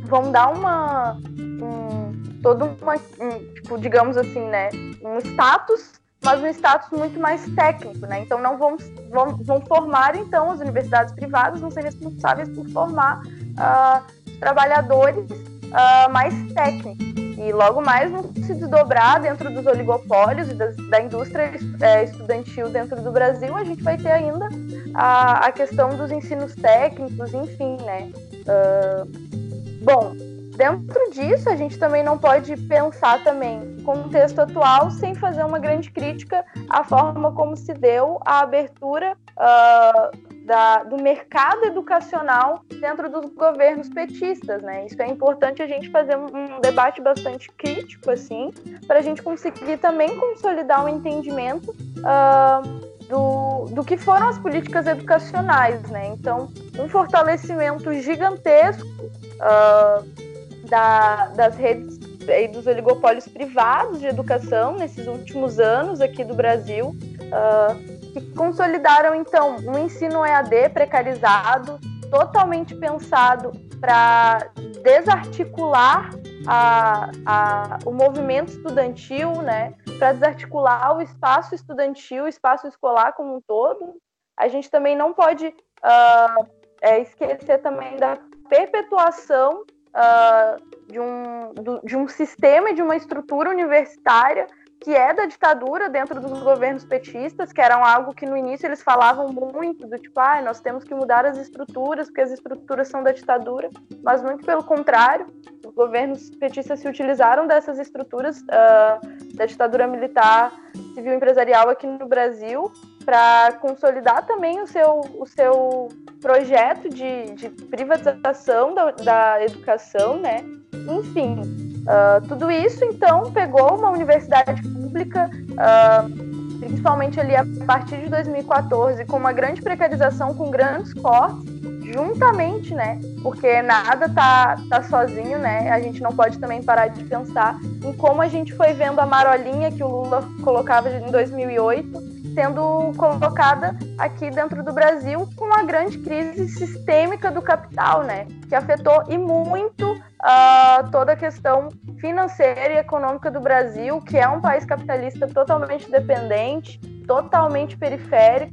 vão 0.04 0.30
dar 0.30 0.52
uma 0.52 1.18
um, 1.38 2.05
todo 2.46 2.76
uma, 2.80 2.94
um, 2.94 3.54
tipo, 3.54 3.76
digamos 3.76 4.16
assim, 4.16 4.40
né, 4.40 4.68
um 5.02 5.18
status, 5.18 5.94
mas 6.22 6.40
um 6.40 6.46
status 6.46 6.96
muito 6.96 7.18
mais 7.18 7.44
técnico, 7.56 8.06
né? 8.06 8.20
Então 8.20 8.40
não 8.40 8.56
vão, 8.56 8.76
vão, 9.10 9.36
vão 9.38 9.60
formar 9.62 10.14
então 10.14 10.52
as 10.52 10.60
universidades 10.60 11.12
privadas 11.12 11.60
vão 11.60 11.72
ser 11.72 11.82
responsáveis 11.82 12.48
por 12.50 12.64
formar 12.68 13.20
uh, 13.20 14.38
trabalhadores 14.38 15.28
uh, 15.28 16.12
mais 16.12 16.32
técnicos 16.52 17.04
e 17.36 17.52
logo 17.52 17.82
mais 17.82 18.12
vão 18.12 18.22
se 18.22 18.54
desdobrar 18.54 19.20
dentro 19.20 19.52
dos 19.52 19.66
oligopólios 19.66 20.48
e 20.48 20.54
das, 20.54 20.76
da 20.88 21.00
indústria 21.00 21.50
é, 21.80 22.04
estudantil 22.04 22.68
dentro 22.68 23.02
do 23.02 23.10
Brasil, 23.10 23.54
a 23.56 23.64
gente 23.64 23.82
vai 23.82 23.96
ter 23.98 24.12
ainda 24.12 24.48
a, 24.94 25.46
a 25.46 25.52
questão 25.52 25.88
dos 25.96 26.12
ensinos 26.12 26.54
técnicos, 26.54 27.34
enfim, 27.34 27.76
né? 27.84 28.10
Uh, 28.46 29.84
bom, 29.84 30.35
Dentro 30.56 31.10
disso, 31.10 31.50
a 31.50 31.54
gente 31.54 31.78
também 31.78 32.02
não 32.02 32.16
pode 32.16 32.56
pensar 32.56 33.22
também 33.22 33.76
contexto 33.84 34.38
atual 34.38 34.90
sem 34.90 35.14
fazer 35.14 35.44
uma 35.44 35.58
grande 35.58 35.90
crítica 35.90 36.44
à 36.70 36.82
forma 36.82 37.30
como 37.32 37.54
se 37.54 37.74
deu 37.74 38.18
a 38.24 38.40
abertura 38.40 39.14
uh, 39.36 40.46
da, 40.46 40.84
do 40.84 40.96
mercado 40.96 41.64
educacional 41.64 42.62
dentro 42.80 43.10
dos 43.10 43.30
governos 43.34 43.88
petistas, 43.90 44.62
né? 44.62 44.86
Isso 44.86 45.00
é 45.02 45.08
importante 45.08 45.60
a 45.60 45.66
gente 45.66 45.90
fazer 45.90 46.16
um, 46.16 46.60
debate 46.60 47.02
bastante 47.02 47.50
crítico, 47.50 48.10
assim, 48.10 48.50
para 48.86 49.00
a 49.00 49.02
gente 49.02 49.22
conseguir 49.22 49.76
também 49.76 50.16
consolidar 50.18 50.84
um 50.84 50.88
entendimento 50.88 51.70
uh, 51.98 52.96
do, 53.08 53.74
do 53.74 53.84
que 53.84 53.96
foram 53.96 54.28
as 54.28 54.38
políticas 54.38 54.86
educacionais, 54.86 55.82
né? 55.90 56.06
Então, 56.06 56.48
um 56.78 56.88
fortalecimento 56.88 57.92
gigantesco 57.92 58.86
uh, 58.86 60.25
da, 60.66 61.28
das 61.28 61.56
redes 61.56 61.98
e 62.28 62.48
dos 62.48 62.66
oligopólios 62.66 63.28
privados 63.28 64.00
de 64.00 64.06
educação 64.06 64.74
nesses 64.74 65.06
últimos 65.06 65.58
anos 65.60 66.00
aqui 66.00 66.24
do 66.24 66.34
Brasil, 66.34 66.88
uh, 66.88 68.12
que 68.12 68.20
consolidaram 68.34 69.14
então 69.14 69.56
um 69.56 69.78
ensino 69.78 70.24
EAD 70.24 70.70
precarizado, 70.70 71.78
totalmente 72.10 72.74
pensado 72.74 73.52
para 73.80 74.50
desarticular 74.82 76.10
a, 76.46 77.10
a, 77.24 77.78
o 77.84 77.92
movimento 77.92 78.50
estudantil, 78.50 79.42
né, 79.42 79.74
para 79.98 80.12
desarticular 80.12 80.96
o 80.96 81.02
espaço 81.02 81.54
estudantil, 81.54 82.24
o 82.24 82.28
espaço 82.28 82.66
escolar 82.66 83.12
como 83.12 83.36
um 83.36 83.40
todo. 83.40 83.96
A 84.36 84.48
gente 84.48 84.70
também 84.70 84.96
não 84.96 85.12
pode 85.12 85.46
uh, 85.46 86.46
é, 86.80 87.00
esquecer 87.00 87.58
também 87.58 87.96
da 87.96 88.18
perpetuação 88.48 89.64
uh, 89.96 90.62
de, 90.86 91.00
um, 91.00 91.54
do, 91.54 91.80
de 91.82 91.96
um 91.96 92.06
sistema 92.06 92.70
e 92.70 92.74
de 92.74 92.82
uma 92.82 92.96
estrutura 92.96 93.50
universitária 93.50 94.46
que 94.78 94.94
é 94.94 95.12
da 95.14 95.24
ditadura 95.24 95.88
dentro 95.88 96.20
dos 96.20 96.42
governos 96.42 96.84
petistas, 96.84 97.52
que 97.52 97.60
eram 97.60 97.84
algo 97.84 98.14
que 98.14 98.26
no 98.26 98.36
início 98.36 98.66
eles 98.66 98.82
falavam 98.82 99.32
muito, 99.32 99.86
do 99.86 99.98
tipo, 99.98 100.20
ah, 100.20 100.42
nós 100.42 100.60
temos 100.60 100.84
que 100.84 100.94
mudar 100.94 101.24
as 101.24 101.38
estruturas, 101.38 102.08
porque 102.08 102.20
as 102.20 102.30
estruturas 102.30 102.86
são 102.88 103.02
da 103.02 103.10
ditadura, 103.10 103.70
mas 104.02 104.22
muito 104.22 104.44
pelo 104.44 104.62
contrário, 104.62 105.26
os 105.66 105.74
governos 105.74 106.30
petistas 106.36 106.80
se 106.80 106.88
utilizaram 106.88 107.46
dessas 107.46 107.78
estruturas 107.78 108.40
uh, 108.42 109.34
da 109.34 109.46
ditadura 109.46 109.86
militar, 109.86 110.52
civil 110.94 111.14
empresarial 111.14 111.70
aqui 111.70 111.86
no 111.86 112.06
Brasil 112.06 112.70
para 113.06 113.52
consolidar 113.60 114.26
também 114.26 114.60
o 114.60 114.66
seu, 114.66 115.00
o 115.16 115.24
seu 115.24 115.88
projeto 116.20 116.88
de, 116.88 117.30
de 117.36 117.48
privatização 117.48 118.74
da, 118.74 118.90
da 118.90 119.44
educação, 119.44 120.18
né? 120.18 120.44
Enfim, 120.74 121.40
uh, 121.86 122.26
tudo 122.26 122.50
isso 122.50 122.84
então 122.84 123.30
pegou 123.32 123.78
uma 123.78 123.90
universidade 123.90 124.60
pública, 124.60 125.30
uh, 125.52 126.58
principalmente 126.58 127.20
ali 127.20 127.36
a 127.36 127.46
partir 127.64 127.98
de 127.98 128.10
2014, 128.10 129.04
com 129.04 129.18
uma 129.18 129.32
grande 129.32 129.62
precarização, 129.62 130.34
com 130.34 130.50
grandes 130.50 130.92
cortes, 130.92 131.44
juntamente, 131.84 132.74
né? 132.74 132.98
Porque 133.22 133.62
nada 133.62 134.08
tá, 134.08 134.56
tá 134.68 134.82
sozinho, 134.82 135.38
né? 135.38 135.70
A 135.70 135.78
gente 135.78 136.02
não 136.02 136.10
pode 136.10 136.38
também 136.40 136.60
parar 136.60 136.88
de 136.88 137.04
pensar 137.04 137.56
em 137.84 137.92
como 137.92 138.20
a 138.20 138.26
gente 138.26 138.52
foi 138.52 138.72
vendo 138.72 138.98
a 138.98 139.06
marolinha 139.06 139.70
que 139.70 139.84
o 139.84 139.86
Lula 139.86 140.28
colocava 140.42 140.90
em 140.90 141.08
2008 141.12 142.15
sendo 142.36 142.92
colocada 142.98 143.74
aqui 143.96 144.30
dentro 144.30 144.62
do 144.62 144.70
Brasil 144.70 145.26
com 145.34 145.46
uma 145.46 145.62
grande 145.62 145.96
crise 145.96 146.46
sistêmica 146.48 147.30
do 147.30 147.40
capital, 147.40 148.02
né? 148.02 148.26
Que 148.46 148.54
afetou 148.54 149.04
e 149.08 149.16
muito 149.16 149.92
uh, 149.92 150.90
toda 150.92 151.12
a 151.12 151.16
questão 151.16 151.70
financeira 151.98 152.74
e 152.74 152.76
econômica 152.76 153.30
do 153.30 153.40
Brasil, 153.40 154.02
que 154.02 154.18
é 154.18 154.28
um 154.28 154.42
país 154.42 154.66
capitalista 154.66 155.26
totalmente 155.26 155.90
dependente, 155.90 156.78
totalmente 157.06 157.74
periférico. 157.74 158.52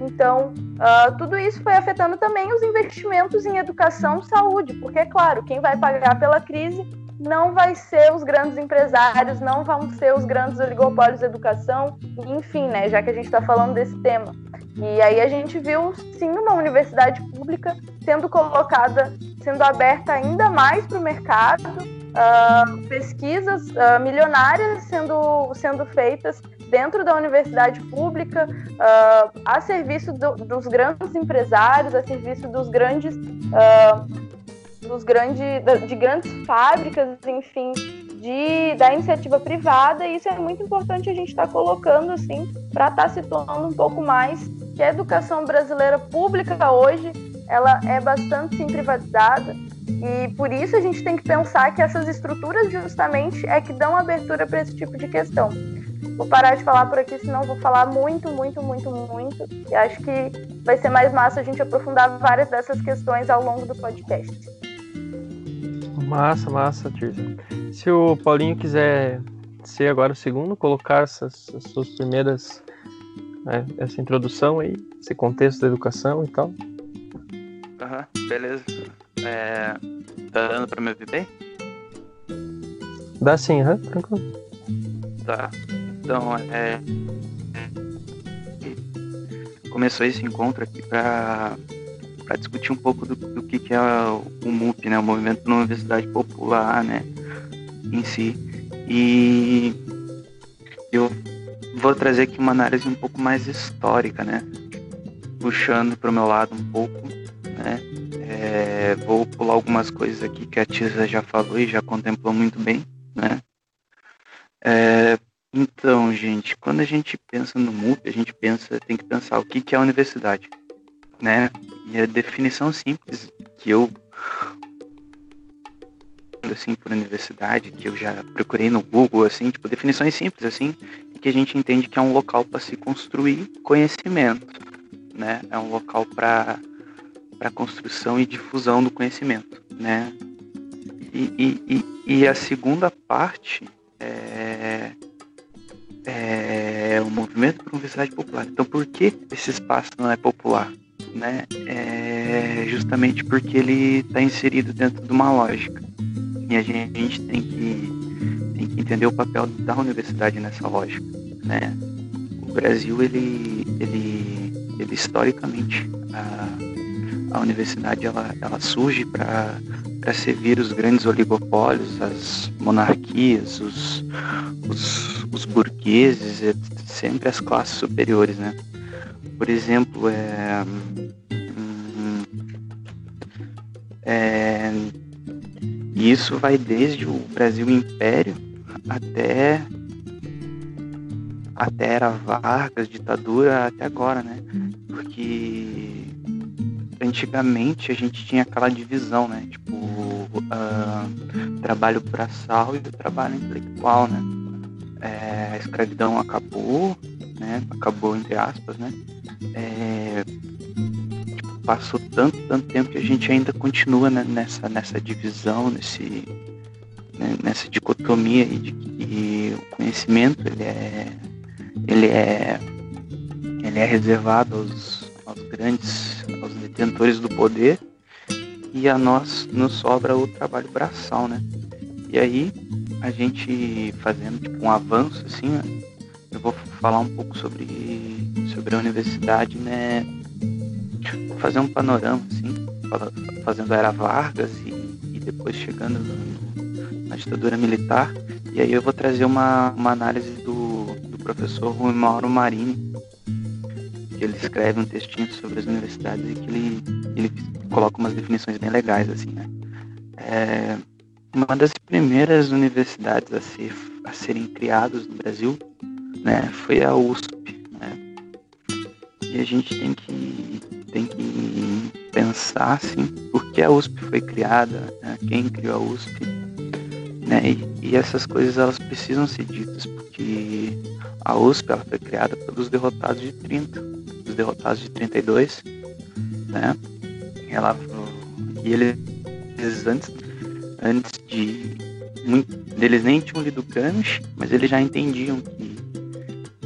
Então, 0.00 0.52
uh, 0.54 1.16
tudo 1.18 1.36
isso 1.36 1.60
foi 1.60 1.72
afetando 1.72 2.16
também 2.16 2.52
os 2.52 2.62
investimentos 2.62 3.44
em 3.44 3.58
educação 3.58 4.20
e 4.20 4.26
saúde, 4.26 4.74
porque, 4.74 5.04
claro, 5.06 5.42
quem 5.42 5.60
vai 5.60 5.76
pagar 5.76 6.20
pela 6.20 6.40
crise 6.40 6.86
não 7.18 7.52
vai 7.52 7.74
ser 7.74 8.12
os 8.12 8.22
grandes 8.22 8.58
empresários, 8.58 9.40
não 9.40 9.64
vão 9.64 9.90
ser 9.92 10.14
os 10.14 10.24
grandes 10.24 10.58
oligopólios 10.58 11.20
de 11.20 11.26
educação, 11.26 11.98
enfim, 12.26 12.68
né, 12.68 12.88
já 12.88 13.02
que 13.02 13.10
a 13.10 13.14
gente 13.14 13.26
está 13.26 13.40
falando 13.42 13.74
desse 13.74 13.96
tema. 14.02 14.32
E 14.76 15.00
aí 15.00 15.20
a 15.20 15.28
gente 15.28 15.58
viu, 15.58 15.94
sim, 16.18 16.30
uma 16.30 16.54
universidade 16.54 17.22
pública 17.30 17.76
sendo 18.04 18.28
colocada, 18.28 19.12
sendo 19.42 19.62
aberta 19.62 20.12
ainda 20.12 20.50
mais 20.50 20.84
para 20.86 20.98
o 20.98 21.00
mercado, 21.00 21.68
uh, 21.68 22.88
pesquisas 22.88 23.68
uh, 23.70 24.00
milionárias 24.00 24.82
sendo, 24.84 25.54
sendo 25.54 25.86
feitas 25.86 26.42
dentro 26.70 27.04
da 27.04 27.14
universidade 27.14 27.80
pública, 27.82 28.48
uh, 28.48 29.40
a 29.44 29.60
serviço 29.60 30.12
do, 30.12 30.32
dos 30.34 30.66
grandes 30.66 31.14
empresários, 31.14 31.94
a 31.94 32.02
serviço 32.02 32.48
dos 32.48 32.68
grandes 32.68 33.14
dos 34.88 35.04
grandes, 35.04 35.40
de 35.86 35.94
grandes 35.94 36.30
fábricas, 36.46 37.18
enfim, 37.26 37.72
de, 38.20 38.74
da 38.76 38.92
iniciativa 38.92 39.38
privada, 39.40 40.06
e 40.06 40.16
isso 40.16 40.28
é 40.28 40.38
muito 40.38 40.62
importante 40.62 41.10
a 41.10 41.14
gente 41.14 41.28
estar 41.28 41.46
tá 41.46 41.52
colocando 41.52 42.12
assim, 42.12 42.50
para 42.72 42.88
estar 42.88 43.02
tá 43.02 43.08
situando 43.08 43.68
um 43.68 43.72
pouco 43.72 44.00
mais 44.00 44.40
que 44.74 44.82
a 44.82 44.88
educação 44.88 45.44
brasileira 45.44 45.98
pública 45.98 46.70
hoje 46.72 47.12
ela 47.48 47.80
é 47.86 48.00
bastante 48.00 48.56
sim 48.56 48.66
privatizada 48.66 49.54
e 49.86 50.28
por 50.34 50.52
isso 50.52 50.76
a 50.76 50.80
gente 50.80 51.02
tem 51.04 51.16
que 51.16 51.22
pensar 51.22 51.74
que 51.74 51.82
essas 51.82 52.08
estruturas 52.08 52.70
justamente 52.70 53.46
é 53.46 53.60
que 53.60 53.72
dão 53.72 53.96
abertura 53.96 54.46
para 54.46 54.62
esse 54.62 54.74
tipo 54.74 54.96
de 54.96 55.08
questão. 55.08 55.50
Vou 56.16 56.26
parar 56.26 56.54
de 56.54 56.64
falar 56.64 56.86
por 56.86 56.98
aqui, 56.98 57.18
senão 57.18 57.42
vou 57.42 57.58
falar 57.60 57.86
muito, 57.86 58.30
muito, 58.30 58.62
muito, 58.62 58.90
muito. 58.90 59.48
E 59.68 59.74
acho 59.74 59.96
que 59.98 60.30
vai 60.64 60.78
ser 60.78 60.88
mais 60.88 61.12
massa 61.12 61.40
a 61.40 61.42
gente 61.42 61.60
aprofundar 61.60 62.18
várias 62.18 62.48
dessas 62.48 62.80
questões 62.80 63.28
ao 63.28 63.42
longo 63.42 63.66
do 63.66 63.74
podcast. 63.74 64.63
Massa, 66.02 66.50
massa, 66.50 66.90
Tirza. 66.90 67.22
Se 67.72 67.90
o 67.90 68.16
Paulinho 68.16 68.56
quiser 68.56 69.20
ser 69.64 69.88
agora 69.88 70.12
o 70.12 70.16
segundo, 70.16 70.56
colocar 70.56 71.02
essas, 71.02 71.48
essas 71.48 71.70
suas 71.72 71.88
primeiras. 71.90 72.62
Né, 73.44 73.66
essa 73.76 74.00
introdução 74.00 74.58
aí, 74.58 74.74
esse 74.98 75.14
contexto 75.14 75.60
da 75.60 75.66
educação 75.66 76.24
e 76.24 76.28
tal. 76.28 76.54
Aham, 77.78 78.06
uhum, 78.16 78.28
beleza. 78.28 78.64
É, 79.22 79.74
tá 80.32 80.48
dando 80.48 80.66
pra 80.66 80.80
me 80.80 80.88
ouvir 80.90 81.10
bem? 81.10 81.26
Dá 83.20 83.36
sim, 83.36 83.60
aham, 83.60 83.74
uhum, 83.74 83.82
tranquilo. 83.82 84.32
Tá. 85.26 85.50
Então, 86.02 86.36
é. 86.36 86.80
Começou 89.70 90.06
esse 90.06 90.24
encontro 90.24 90.64
aqui 90.64 90.82
para 90.82 91.56
para 92.24 92.36
discutir 92.36 92.72
um 92.72 92.76
pouco 92.76 93.06
do, 93.06 93.14
do 93.14 93.42
que, 93.42 93.58
que 93.58 93.74
é 93.74 93.80
o 93.80 94.50
MUP, 94.50 94.88
né, 94.88 94.98
o 94.98 95.02
Movimento 95.02 95.42
pela 95.42 95.56
Universidade 95.56 96.06
Popular, 96.08 96.82
né, 96.82 97.02
em 97.92 98.04
si. 98.04 98.34
E 98.88 99.74
eu 100.90 101.10
vou 101.76 101.94
trazer 101.94 102.22
aqui 102.22 102.38
uma 102.38 102.52
análise 102.52 102.88
um 102.88 102.94
pouco 102.94 103.20
mais 103.20 103.46
histórica, 103.46 104.24
né, 104.24 104.42
puxando 105.40 105.96
para 105.96 106.10
o 106.10 106.12
meu 106.12 106.26
lado 106.26 106.54
um 106.54 106.70
pouco, 106.70 107.08
né. 107.58 107.80
É, 108.26 108.94
vou 109.06 109.26
pular 109.26 109.54
algumas 109.54 109.90
coisas 109.90 110.22
aqui 110.22 110.46
que 110.46 110.58
a 110.58 110.64
Tisa 110.64 111.06
já 111.06 111.22
falou 111.22 111.58
e 111.58 111.66
já 111.66 111.82
contemplou 111.82 112.32
muito 112.32 112.58
bem, 112.58 112.84
né. 113.14 113.40
É, 114.64 115.18
então, 115.52 116.12
gente, 116.12 116.56
quando 116.56 116.80
a 116.80 116.84
gente 116.84 117.16
pensa 117.30 117.58
no 117.58 117.70
MUP, 117.70 118.08
a 118.08 118.12
gente 118.12 118.34
pensa, 118.34 118.80
tem 118.80 118.96
que 118.96 119.04
pensar 119.04 119.38
o 119.38 119.44
que, 119.44 119.60
que 119.60 119.74
é 119.74 119.78
a 119.78 119.80
universidade, 119.80 120.50
né? 121.22 121.48
E 121.94 122.00
a 122.00 122.06
definição 122.06 122.72
simples 122.72 123.30
que 123.56 123.70
eu 123.70 123.88
assim 126.52 126.74
por 126.74 126.90
universidade, 126.90 127.70
que 127.70 127.86
eu 127.86 127.96
já 127.96 128.12
procurei 128.34 128.68
no 128.68 128.82
Google, 128.82 129.24
assim, 129.24 129.48
tipo, 129.48 129.68
definições 129.68 130.12
simples, 130.12 130.44
assim, 130.44 130.74
que 131.22 131.28
a 131.28 131.32
gente 131.32 131.56
entende 131.56 131.88
que 131.88 131.96
é 131.96 132.02
um 132.02 132.12
local 132.12 132.44
para 132.44 132.58
se 132.58 132.76
construir 132.76 133.46
conhecimento, 133.62 134.60
né? 135.14 135.40
É 135.48 135.56
um 135.56 135.70
local 135.70 136.04
para 136.04 136.58
para 137.38 137.50
construção 137.50 138.18
e 138.18 138.26
difusão 138.26 138.82
do 138.82 138.90
conhecimento, 138.90 139.62
né? 139.70 140.12
E, 141.12 141.32
e, 141.38 141.84
e, 142.06 142.14
e 142.18 142.26
a 142.26 142.34
segunda 142.34 142.90
parte 142.90 143.62
é 144.00 144.90
é, 146.04 147.00
o 147.00 147.08
movimento 147.08 147.58
para 147.58 147.70
uma 147.70 147.76
universidade 147.76 148.10
popular. 148.10 148.46
Então, 148.46 148.64
por 148.64 148.84
que 148.84 149.16
esse 149.30 149.50
espaço 149.50 149.92
não 149.96 150.10
é 150.10 150.16
popular? 150.16 150.72
Né? 151.14 151.44
É 151.66 152.66
justamente 152.68 153.24
porque 153.24 153.58
ele 153.58 154.00
está 154.00 154.20
inserido 154.20 154.72
dentro 154.72 155.02
de 155.04 155.10
uma 155.10 155.30
lógica. 155.32 155.82
E 156.48 156.56
a 156.56 156.62
gente, 156.62 156.98
a 156.98 157.00
gente 157.00 157.20
tem, 157.20 157.42
que, 157.42 158.52
tem 158.56 158.66
que 158.66 158.80
entender 158.80 159.06
o 159.06 159.12
papel 159.12 159.46
da 159.46 159.76
universidade 159.76 160.40
nessa 160.40 160.66
lógica. 160.68 161.04
Né? 161.44 161.76
O 162.42 162.52
Brasil, 162.52 163.02
ele, 163.02 163.64
ele, 163.80 164.52
ele 164.78 164.94
historicamente, 164.94 165.88
a, 166.12 166.48
a 167.38 167.40
universidade 167.40 168.06
ela, 168.06 168.34
ela 168.40 168.60
surge 168.60 169.04
para 169.06 170.12
servir 170.12 170.58
os 170.58 170.72
grandes 170.72 171.06
oligopólios, 171.06 172.00
as 172.00 172.52
monarquias, 172.60 173.60
os, 173.60 174.04
os, 174.68 175.24
os 175.32 175.44
burgueses, 175.44 176.54
sempre 176.86 177.28
as 177.28 177.40
classes 177.40 177.76
superiores, 177.76 178.36
né? 178.36 178.54
Por 179.38 179.48
exemplo, 179.48 180.08
é, 180.08 180.64
hum, 181.32 182.22
é, 184.02 184.72
isso 185.94 186.38
vai 186.38 186.56
desde 186.56 187.06
o 187.06 187.18
Brasil 187.32 187.68
Império 187.68 188.34
até 188.88 189.62
até 191.56 191.86
era 191.86 192.10
Vargas, 192.10 192.88
ditadura, 192.88 193.66
até 193.66 193.84
agora, 193.84 194.22
né? 194.22 194.42
Porque 194.88 196.04
antigamente 197.00 197.92
a 197.92 197.94
gente 197.94 198.26
tinha 198.26 198.42
aquela 198.42 198.68
divisão, 198.68 199.28
né? 199.28 199.46
Tipo, 199.48 199.74
uh, 199.74 201.60
trabalho 201.62 202.00
braçal 202.00 202.74
e 202.74 202.80
trabalho 202.80 203.36
intelectual, 203.36 204.08
né? 204.08 204.20
É, 205.00 205.50
a 205.52 205.56
escravidão 205.58 206.18
acabou, 206.18 206.96
né? 207.44 207.62
Acabou 207.70 208.16
entre 208.16 208.34
aspas, 208.34 208.76
né? 208.78 208.92
É, 209.54 210.24
tipo, 211.36 211.58
passou 211.60 212.00
tanto, 212.12 212.36
tanto 212.48 212.66
tempo 212.66 212.90
que 212.90 212.98
a 212.98 213.02
gente 213.02 213.30
ainda 213.30 213.52
continua 213.52 214.10
né, 214.10 214.24
nessa, 214.26 214.68
nessa 214.68 215.00
divisão, 215.00 215.70
nesse, 215.70 216.24
né, 217.18 217.36
nessa 217.42 217.68
dicotomia 217.68 218.44
de 218.46 218.72
que 218.72 219.56
o 219.56 219.76
conhecimento 219.76 220.46
ele 220.46 220.62
é, 220.62 221.12
ele 221.86 222.06
é, 222.06 222.60
ele 223.62 223.78
é 223.78 223.84
reservado 223.84 224.56
aos, 224.56 225.10
aos 225.26 225.42
grandes, 225.48 226.24
aos 226.42 226.52
detentores 226.54 227.20
do 227.20 227.28
poder 227.28 227.78
e 228.72 228.88
a 228.88 228.98
nós 228.98 229.48
nos 229.52 229.74
sobra 229.74 230.16
o 230.16 230.26
trabalho 230.26 230.68
braçal, 230.68 231.28
né? 231.28 231.40
E 232.08 232.18
aí 232.18 232.52
a 233.00 233.10
gente 233.10 233.94
fazendo 234.00 234.40
tipo 234.40 234.64
um 234.64 234.70
avanço 234.70 235.24
assim, 235.26 235.48
né? 235.48 235.62
eu 236.34 236.40
vou 236.40 236.54
falar 236.84 236.98
um 236.98 237.08
pouco 237.08 237.38
sobre 237.38 237.66
sobre 238.54 238.74
a 238.74 238.78
universidade, 238.78 239.56
né? 239.56 240.04
Fazer 241.38 241.58
um 241.58 241.66
panorama 241.66 242.20
assim, 242.30 242.54
fazendo 243.42 243.72
a 243.72 243.76
era 243.78 243.90
Vargas 243.90 244.50
e, 244.66 244.68
e 245.14 245.18
depois 245.18 245.56
chegando 245.56 245.98
no, 245.98 247.08
na 247.08 247.16
ditadura 247.16 247.56
militar. 247.56 248.12
E 248.52 248.60
aí 248.60 248.70
eu 248.70 248.82
vou 248.82 248.92
trazer 248.92 249.24
uma, 249.24 249.70
uma 249.70 249.92
análise 249.92 250.30
do, 250.42 250.94
do 251.08 251.16
professor 251.16 251.70
Rui 251.70 251.94
Mauro 251.94 252.28
Marini, 252.28 252.92
que 254.18 254.22
ele 254.22 254.36
escreve 254.36 254.78
um 254.78 254.84
textinho 254.84 255.32
sobre 255.32 255.60
as 255.60 255.64
universidades 255.64 256.22
e 256.30 256.34
que 256.34 256.50
ele, 256.50 256.82
ele 257.16 257.32
coloca 257.70 257.96
umas 257.98 258.12
definições 258.12 258.58
bem 258.58 258.68
legais, 258.68 259.08
assim, 259.08 259.30
né? 259.30 259.48
É, 260.18 260.76
uma 261.34 261.56
das 261.56 261.72
primeiras 261.86 262.50
universidades 262.50 263.32
a, 263.32 263.40
ser, 263.40 263.74
a 264.04 264.12
serem 264.12 264.46
criadas 264.48 265.06
no 265.06 265.14
Brasil, 265.14 265.58
né, 266.22 266.50
foi 266.52 266.82
a 266.82 266.94
USP, 266.94 267.34
né? 267.72 267.98
E 269.22 269.40
a 269.40 269.44
gente 269.44 269.78
tem 269.78 269.94
que, 269.94 270.60
tem 270.92 271.06
que 271.06 271.90
pensar, 272.12 272.74
assim, 272.74 273.06
por 273.30 273.50
que 273.52 273.62
a 273.62 273.70
USP 273.70 274.00
foi 274.00 274.20
criada, 274.20 274.92
né? 275.02 275.18
quem 275.26 275.48
criou 275.48 275.74
a 275.74 275.78
USP, 275.78 276.24
né? 277.26 277.42
E, 277.44 277.88
e 277.88 277.96
essas 277.96 278.26
coisas, 278.26 278.58
elas 278.58 278.78
precisam 278.78 279.26
ser 279.26 279.44
ditas, 279.44 279.86
porque 279.86 280.78
a 281.24 281.36
USP, 281.36 281.72
ela 281.72 281.84
foi 281.84 281.98
criada 281.98 282.36
pelos 282.36 282.68
derrotados 282.68 283.20
de 283.20 283.32
30, 283.32 283.80
os 284.28 284.34
derrotados 284.34 284.82
de 284.82 284.90
32, 284.90 285.62
né? 286.48 286.76
Ela, 287.48 287.76
e 288.62 288.72
eles, 288.72 288.96
eles 289.58 289.86
antes, 289.86 290.10
antes 290.82 291.12
de 291.28 291.76
muito, 292.26 292.64
eles 292.80 293.02
nem 293.04 293.20
tinham 293.20 293.42
lido 293.42 293.62
Gramsci, 293.62 294.20
mas 294.36 294.52
eles 294.52 294.70
já 294.70 294.80
entendiam 294.80 295.40
que, 295.40 295.76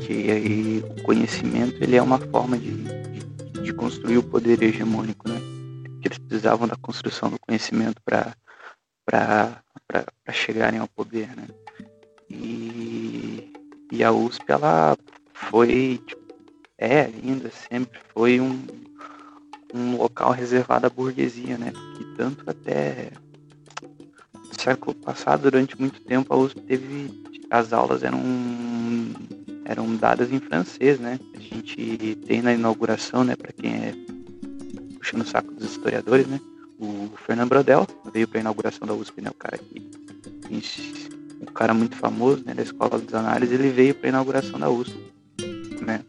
que 0.08 0.82
o 0.88 1.02
conhecimento 1.02 1.84
ele 1.84 1.94
é 1.94 2.02
uma 2.02 2.18
forma 2.18 2.56
de, 2.56 2.72
de, 2.72 3.62
de 3.62 3.72
construir 3.74 4.16
o 4.16 4.22
poder 4.22 4.62
hegemônico, 4.62 5.28
né? 5.28 5.38
Que 6.00 6.08
eles 6.08 6.16
precisavam 6.16 6.66
da 6.66 6.76
construção 6.76 7.28
do 7.28 7.38
conhecimento 7.38 8.00
para 8.02 8.34
para 9.04 9.62
chegarem 10.32 10.80
ao 10.80 10.88
poder, 10.88 11.28
né? 11.36 11.46
E, 12.30 13.52
e 13.92 14.02
a 14.02 14.10
USP 14.10 14.44
ela 14.50 14.96
foi 15.32 16.00
tipo, 16.06 16.34
é 16.78 17.02
ainda 17.02 17.50
sempre 17.50 17.98
foi 18.14 18.40
um, 18.40 18.66
um 19.74 19.96
local 19.96 20.32
reservado 20.32 20.86
à 20.86 20.90
burguesia, 20.90 21.58
né? 21.58 21.70
Que 21.96 22.04
tanto 22.16 22.48
até 22.48 23.10
no 23.82 24.60
século 24.62 24.94
passado, 24.94 25.42
durante 25.42 25.78
muito 25.78 26.00
tempo, 26.00 26.32
a 26.32 26.36
USP 26.36 26.60
teve. 26.62 27.28
As 27.50 27.72
aulas 27.72 28.02
eram, 28.02 28.20
eram 29.68 29.94
dadas 29.94 30.32
em 30.32 30.40
francês, 30.40 30.98
né? 30.98 31.20
A 31.36 31.38
gente 31.38 32.16
tem 32.26 32.42
na 32.42 32.52
inauguração, 32.52 33.22
né, 33.22 33.36
para 33.36 33.52
quem 33.52 33.72
é 33.72 33.94
puxando 34.98 35.22
o 35.22 35.26
saco 35.26 35.52
dos 35.52 35.70
historiadores, 35.70 36.26
né? 36.26 36.40
O 36.80 37.10
Fernando 37.26 37.48
Brodel 37.48 37.86
veio 38.12 38.26
para 38.26 38.38
a 38.38 38.40
inauguração 38.40 38.86
da 38.86 38.94
USP, 38.94 39.20
né? 39.20 39.30
O 39.30 39.34
cara 39.34 39.58
que. 39.58 39.88
Um 41.40 41.52
cara 41.52 41.72
muito 41.72 41.94
famoso, 41.94 42.42
né? 42.44 42.54
Da 42.54 42.62
Escola 42.62 42.98
dos 42.98 43.14
Análises, 43.14 43.58
ele 43.58 43.70
veio 43.70 43.94
para 43.94 44.08
a 44.08 44.10
inauguração 44.10 44.58
da 44.58 44.68
USP, 44.68 44.96
né? 45.84 46.00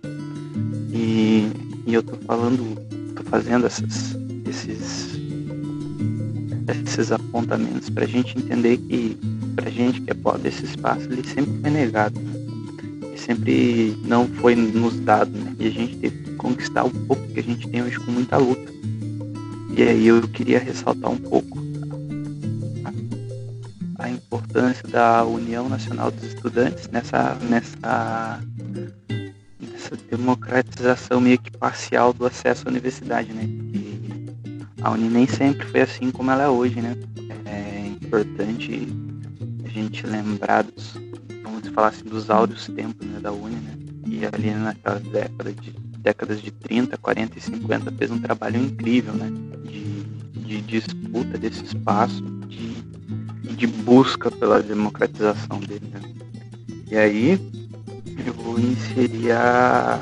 E, 0.92 1.52
e 1.86 1.94
eu 1.94 2.02
tô 2.02 2.16
falando 2.26 2.90
fazendo 3.30 3.66
essas, 3.68 4.18
esses, 4.48 5.20
esses 6.84 7.12
apontamentos 7.12 7.90
para 7.90 8.04
a 8.04 8.08
gente 8.08 8.38
entender 8.38 8.78
que, 8.78 9.18
para 9.56 9.68
a 9.68 9.72
gente 9.72 10.02
que 10.02 10.12
é 10.12 10.14
pobre, 10.14 10.50
esse 10.50 10.66
espaço 10.66 11.04
ele 11.04 11.28
sempre 11.28 11.60
foi 11.62 11.70
negado. 11.70 12.20
Esse 12.20 12.39
sempre 13.30 13.96
não 14.04 14.28
foi 14.28 14.56
nos 14.56 15.00
dado, 15.02 15.30
né? 15.30 15.56
E 15.60 15.68
a 15.68 15.70
gente 15.70 15.98
teve 15.98 16.18
que 16.24 16.34
conquistar 16.34 16.84
um 16.84 16.90
pouco 16.90 17.22
que 17.28 17.40
a 17.40 17.44
gente 17.44 17.70
tem 17.70 17.84
hoje 17.84 18.00
com 18.00 18.12
muita 18.12 18.38
luta. 18.38 18.74
E 19.78 19.84
aí 19.84 20.08
eu 20.08 20.28
queria 20.28 20.58
ressaltar 20.58 21.12
um 21.12 21.18
pouco 21.18 21.60
a, 24.00 24.10
importância 24.10 24.88
da 24.90 25.24
União 25.24 25.70
Nacional 25.70 26.10
dos 26.10 26.24
Estudantes 26.24 26.88
nessa, 26.88 27.36
nessa, 27.48 28.40
nessa 29.60 29.96
democratização 30.10 31.22
meio 31.22 31.38
que 31.38 31.52
parcial 31.52 32.12
do 32.12 32.26
acesso 32.26 32.68
à 32.68 32.72
universidade, 32.72 33.32
né? 33.32 33.44
E 33.44 34.26
a 34.82 34.90
Uni 34.90 35.08
nem 35.08 35.28
sempre 35.28 35.68
foi 35.68 35.82
assim 35.82 36.10
como 36.10 36.32
ela 36.32 36.46
é 36.46 36.50
hoje, 36.50 36.82
né? 36.82 36.98
É 37.46 37.86
importante 38.02 38.88
a 39.64 39.70
gente 39.70 40.08
lembrar 40.08 40.64
dos, 40.64 40.96
falar 41.70 41.90
assim, 41.90 42.06
dos 42.06 42.30
áureos 42.30 42.68
tempos 42.68 43.06
né, 43.08 43.20
da 43.20 43.32
Uni, 43.32 43.56
né? 43.56 43.78
E 44.08 44.26
ali 44.26 44.52
naquelas 44.52 45.02
décadas 45.04 45.56
de, 45.56 45.72
décadas 46.00 46.42
de 46.42 46.52
30, 46.52 46.98
40 46.98 47.38
e 47.38 47.42
50 47.42 47.92
fez 47.92 48.12
um 48.12 48.20
trabalho 48.20 48.62
incrível, 48.62 49.14
né? 49.14 49.30
De, 49.64 50.04
de 50.42 50.62
disputa 50.62 51.38
desse 51.38 51.64
espaço, 51.64 52.24
de, 52.48 52.82
de 53.56 53.68
busca 53.68 54.32
pela 54.32 54.62
democratização 54.62 55.60
dele, 55.60 55.88
né? 55.92 56.02
E 56.90 56.98
aí 56.98 57.40
eu 58.26 58.34
vou 58.34 58.60
inserir 58.60 59.32
a, 59.32 60.00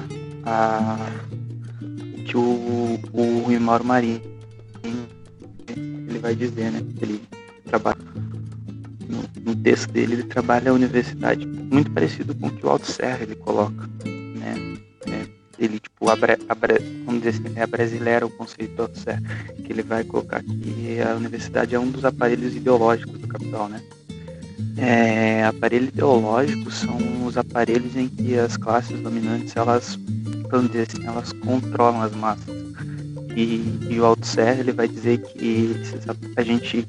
que 2.26 2.38
o, 2.38 3.00
o 3.14 3.60
Mauro 3.60 3.84
Marinho 3.84 4.22
ele 6.18 6.20
vai 6.20 6.36
dizer, 6.36 6.72
né? 6.72 6.82
Ele 7.02 7.22
trabalha 7.66 7.98
no, 9.08 9.24
no, 9.44 9.56
texto 9.56 9.92
dele, 9.92 10.14
ele 10.14 10.24
trabalha 10.24 10.72
a 10.72 10.74
universidade 10.74 11.46
muito 11.46 11.92
parecido 11.92 12.36
com 12.36 12.48
o 12.48 12.52
que 12.52 12.66
o 12.66 12.70
Alto 12.70 12.86
Serra 12.86 13.24
ele 13.24 13.36
coloca, 13.36 13.90
né? 14.06 14.78
É, 15.08 15.28
ele 15.58 15.80
tipo 15.80 16.10
abre, 16.10 16.38
abre, 16.48 16.80
vamos 17.06 17.22
dizer 17.22 17.42
assim, 17.42 17.60
é 17.60 17.66
brasileira 17.66 18.26
o 18.26 18.30
conceito 18.30 18.76
do 18.76 18.82
Alto 18.84 19.00
Serra, 19.00 19.22
que 19.64 19.72
ele 19.72 19.84
vai 19.84 20.04
colocar 20.04 20.44
que 20.44 21.02
a 21.02 21.16
universidade 21.16 21.76
é 21.76 21.80
um 21.80 21.90
dos 21.90 22.06
aparelhos 22.06 22.56
ideológicos 22.56 23.20
do 23.20 23.28
capital, 23.28 23.70
né? 23.70 23.82
É, 24.78 25.46
aparelhos 25.46 25.90
ideológicos 25.90 26.76
são 26.76 27.26
os 27.26 27.38
aparelhos 27.38 27.96
em 27.96 28.08
que 28.08 28.38
as 28.38 28.58
classes 28.58 29.00
dominantes 29.02 29.56
elas, 29.56 29.98
vamos 30.50 30.72
dizer 30.72 30.88
assim, 30.90 31.06
elas 31.06 31.32
controlam 31.34 32.02
as 32.02 32.14
massas 32.14 32.58
e, 33.38 33.62
e 33.92 34.00
o 34.00 34.06
Althusser 34.06 34.60
ele 34.60 34.72
vai 34.72 34.88
dizer 34.88 35.22
que 35.22 35.76
a 36.36 36.42
gente 36.42 36.82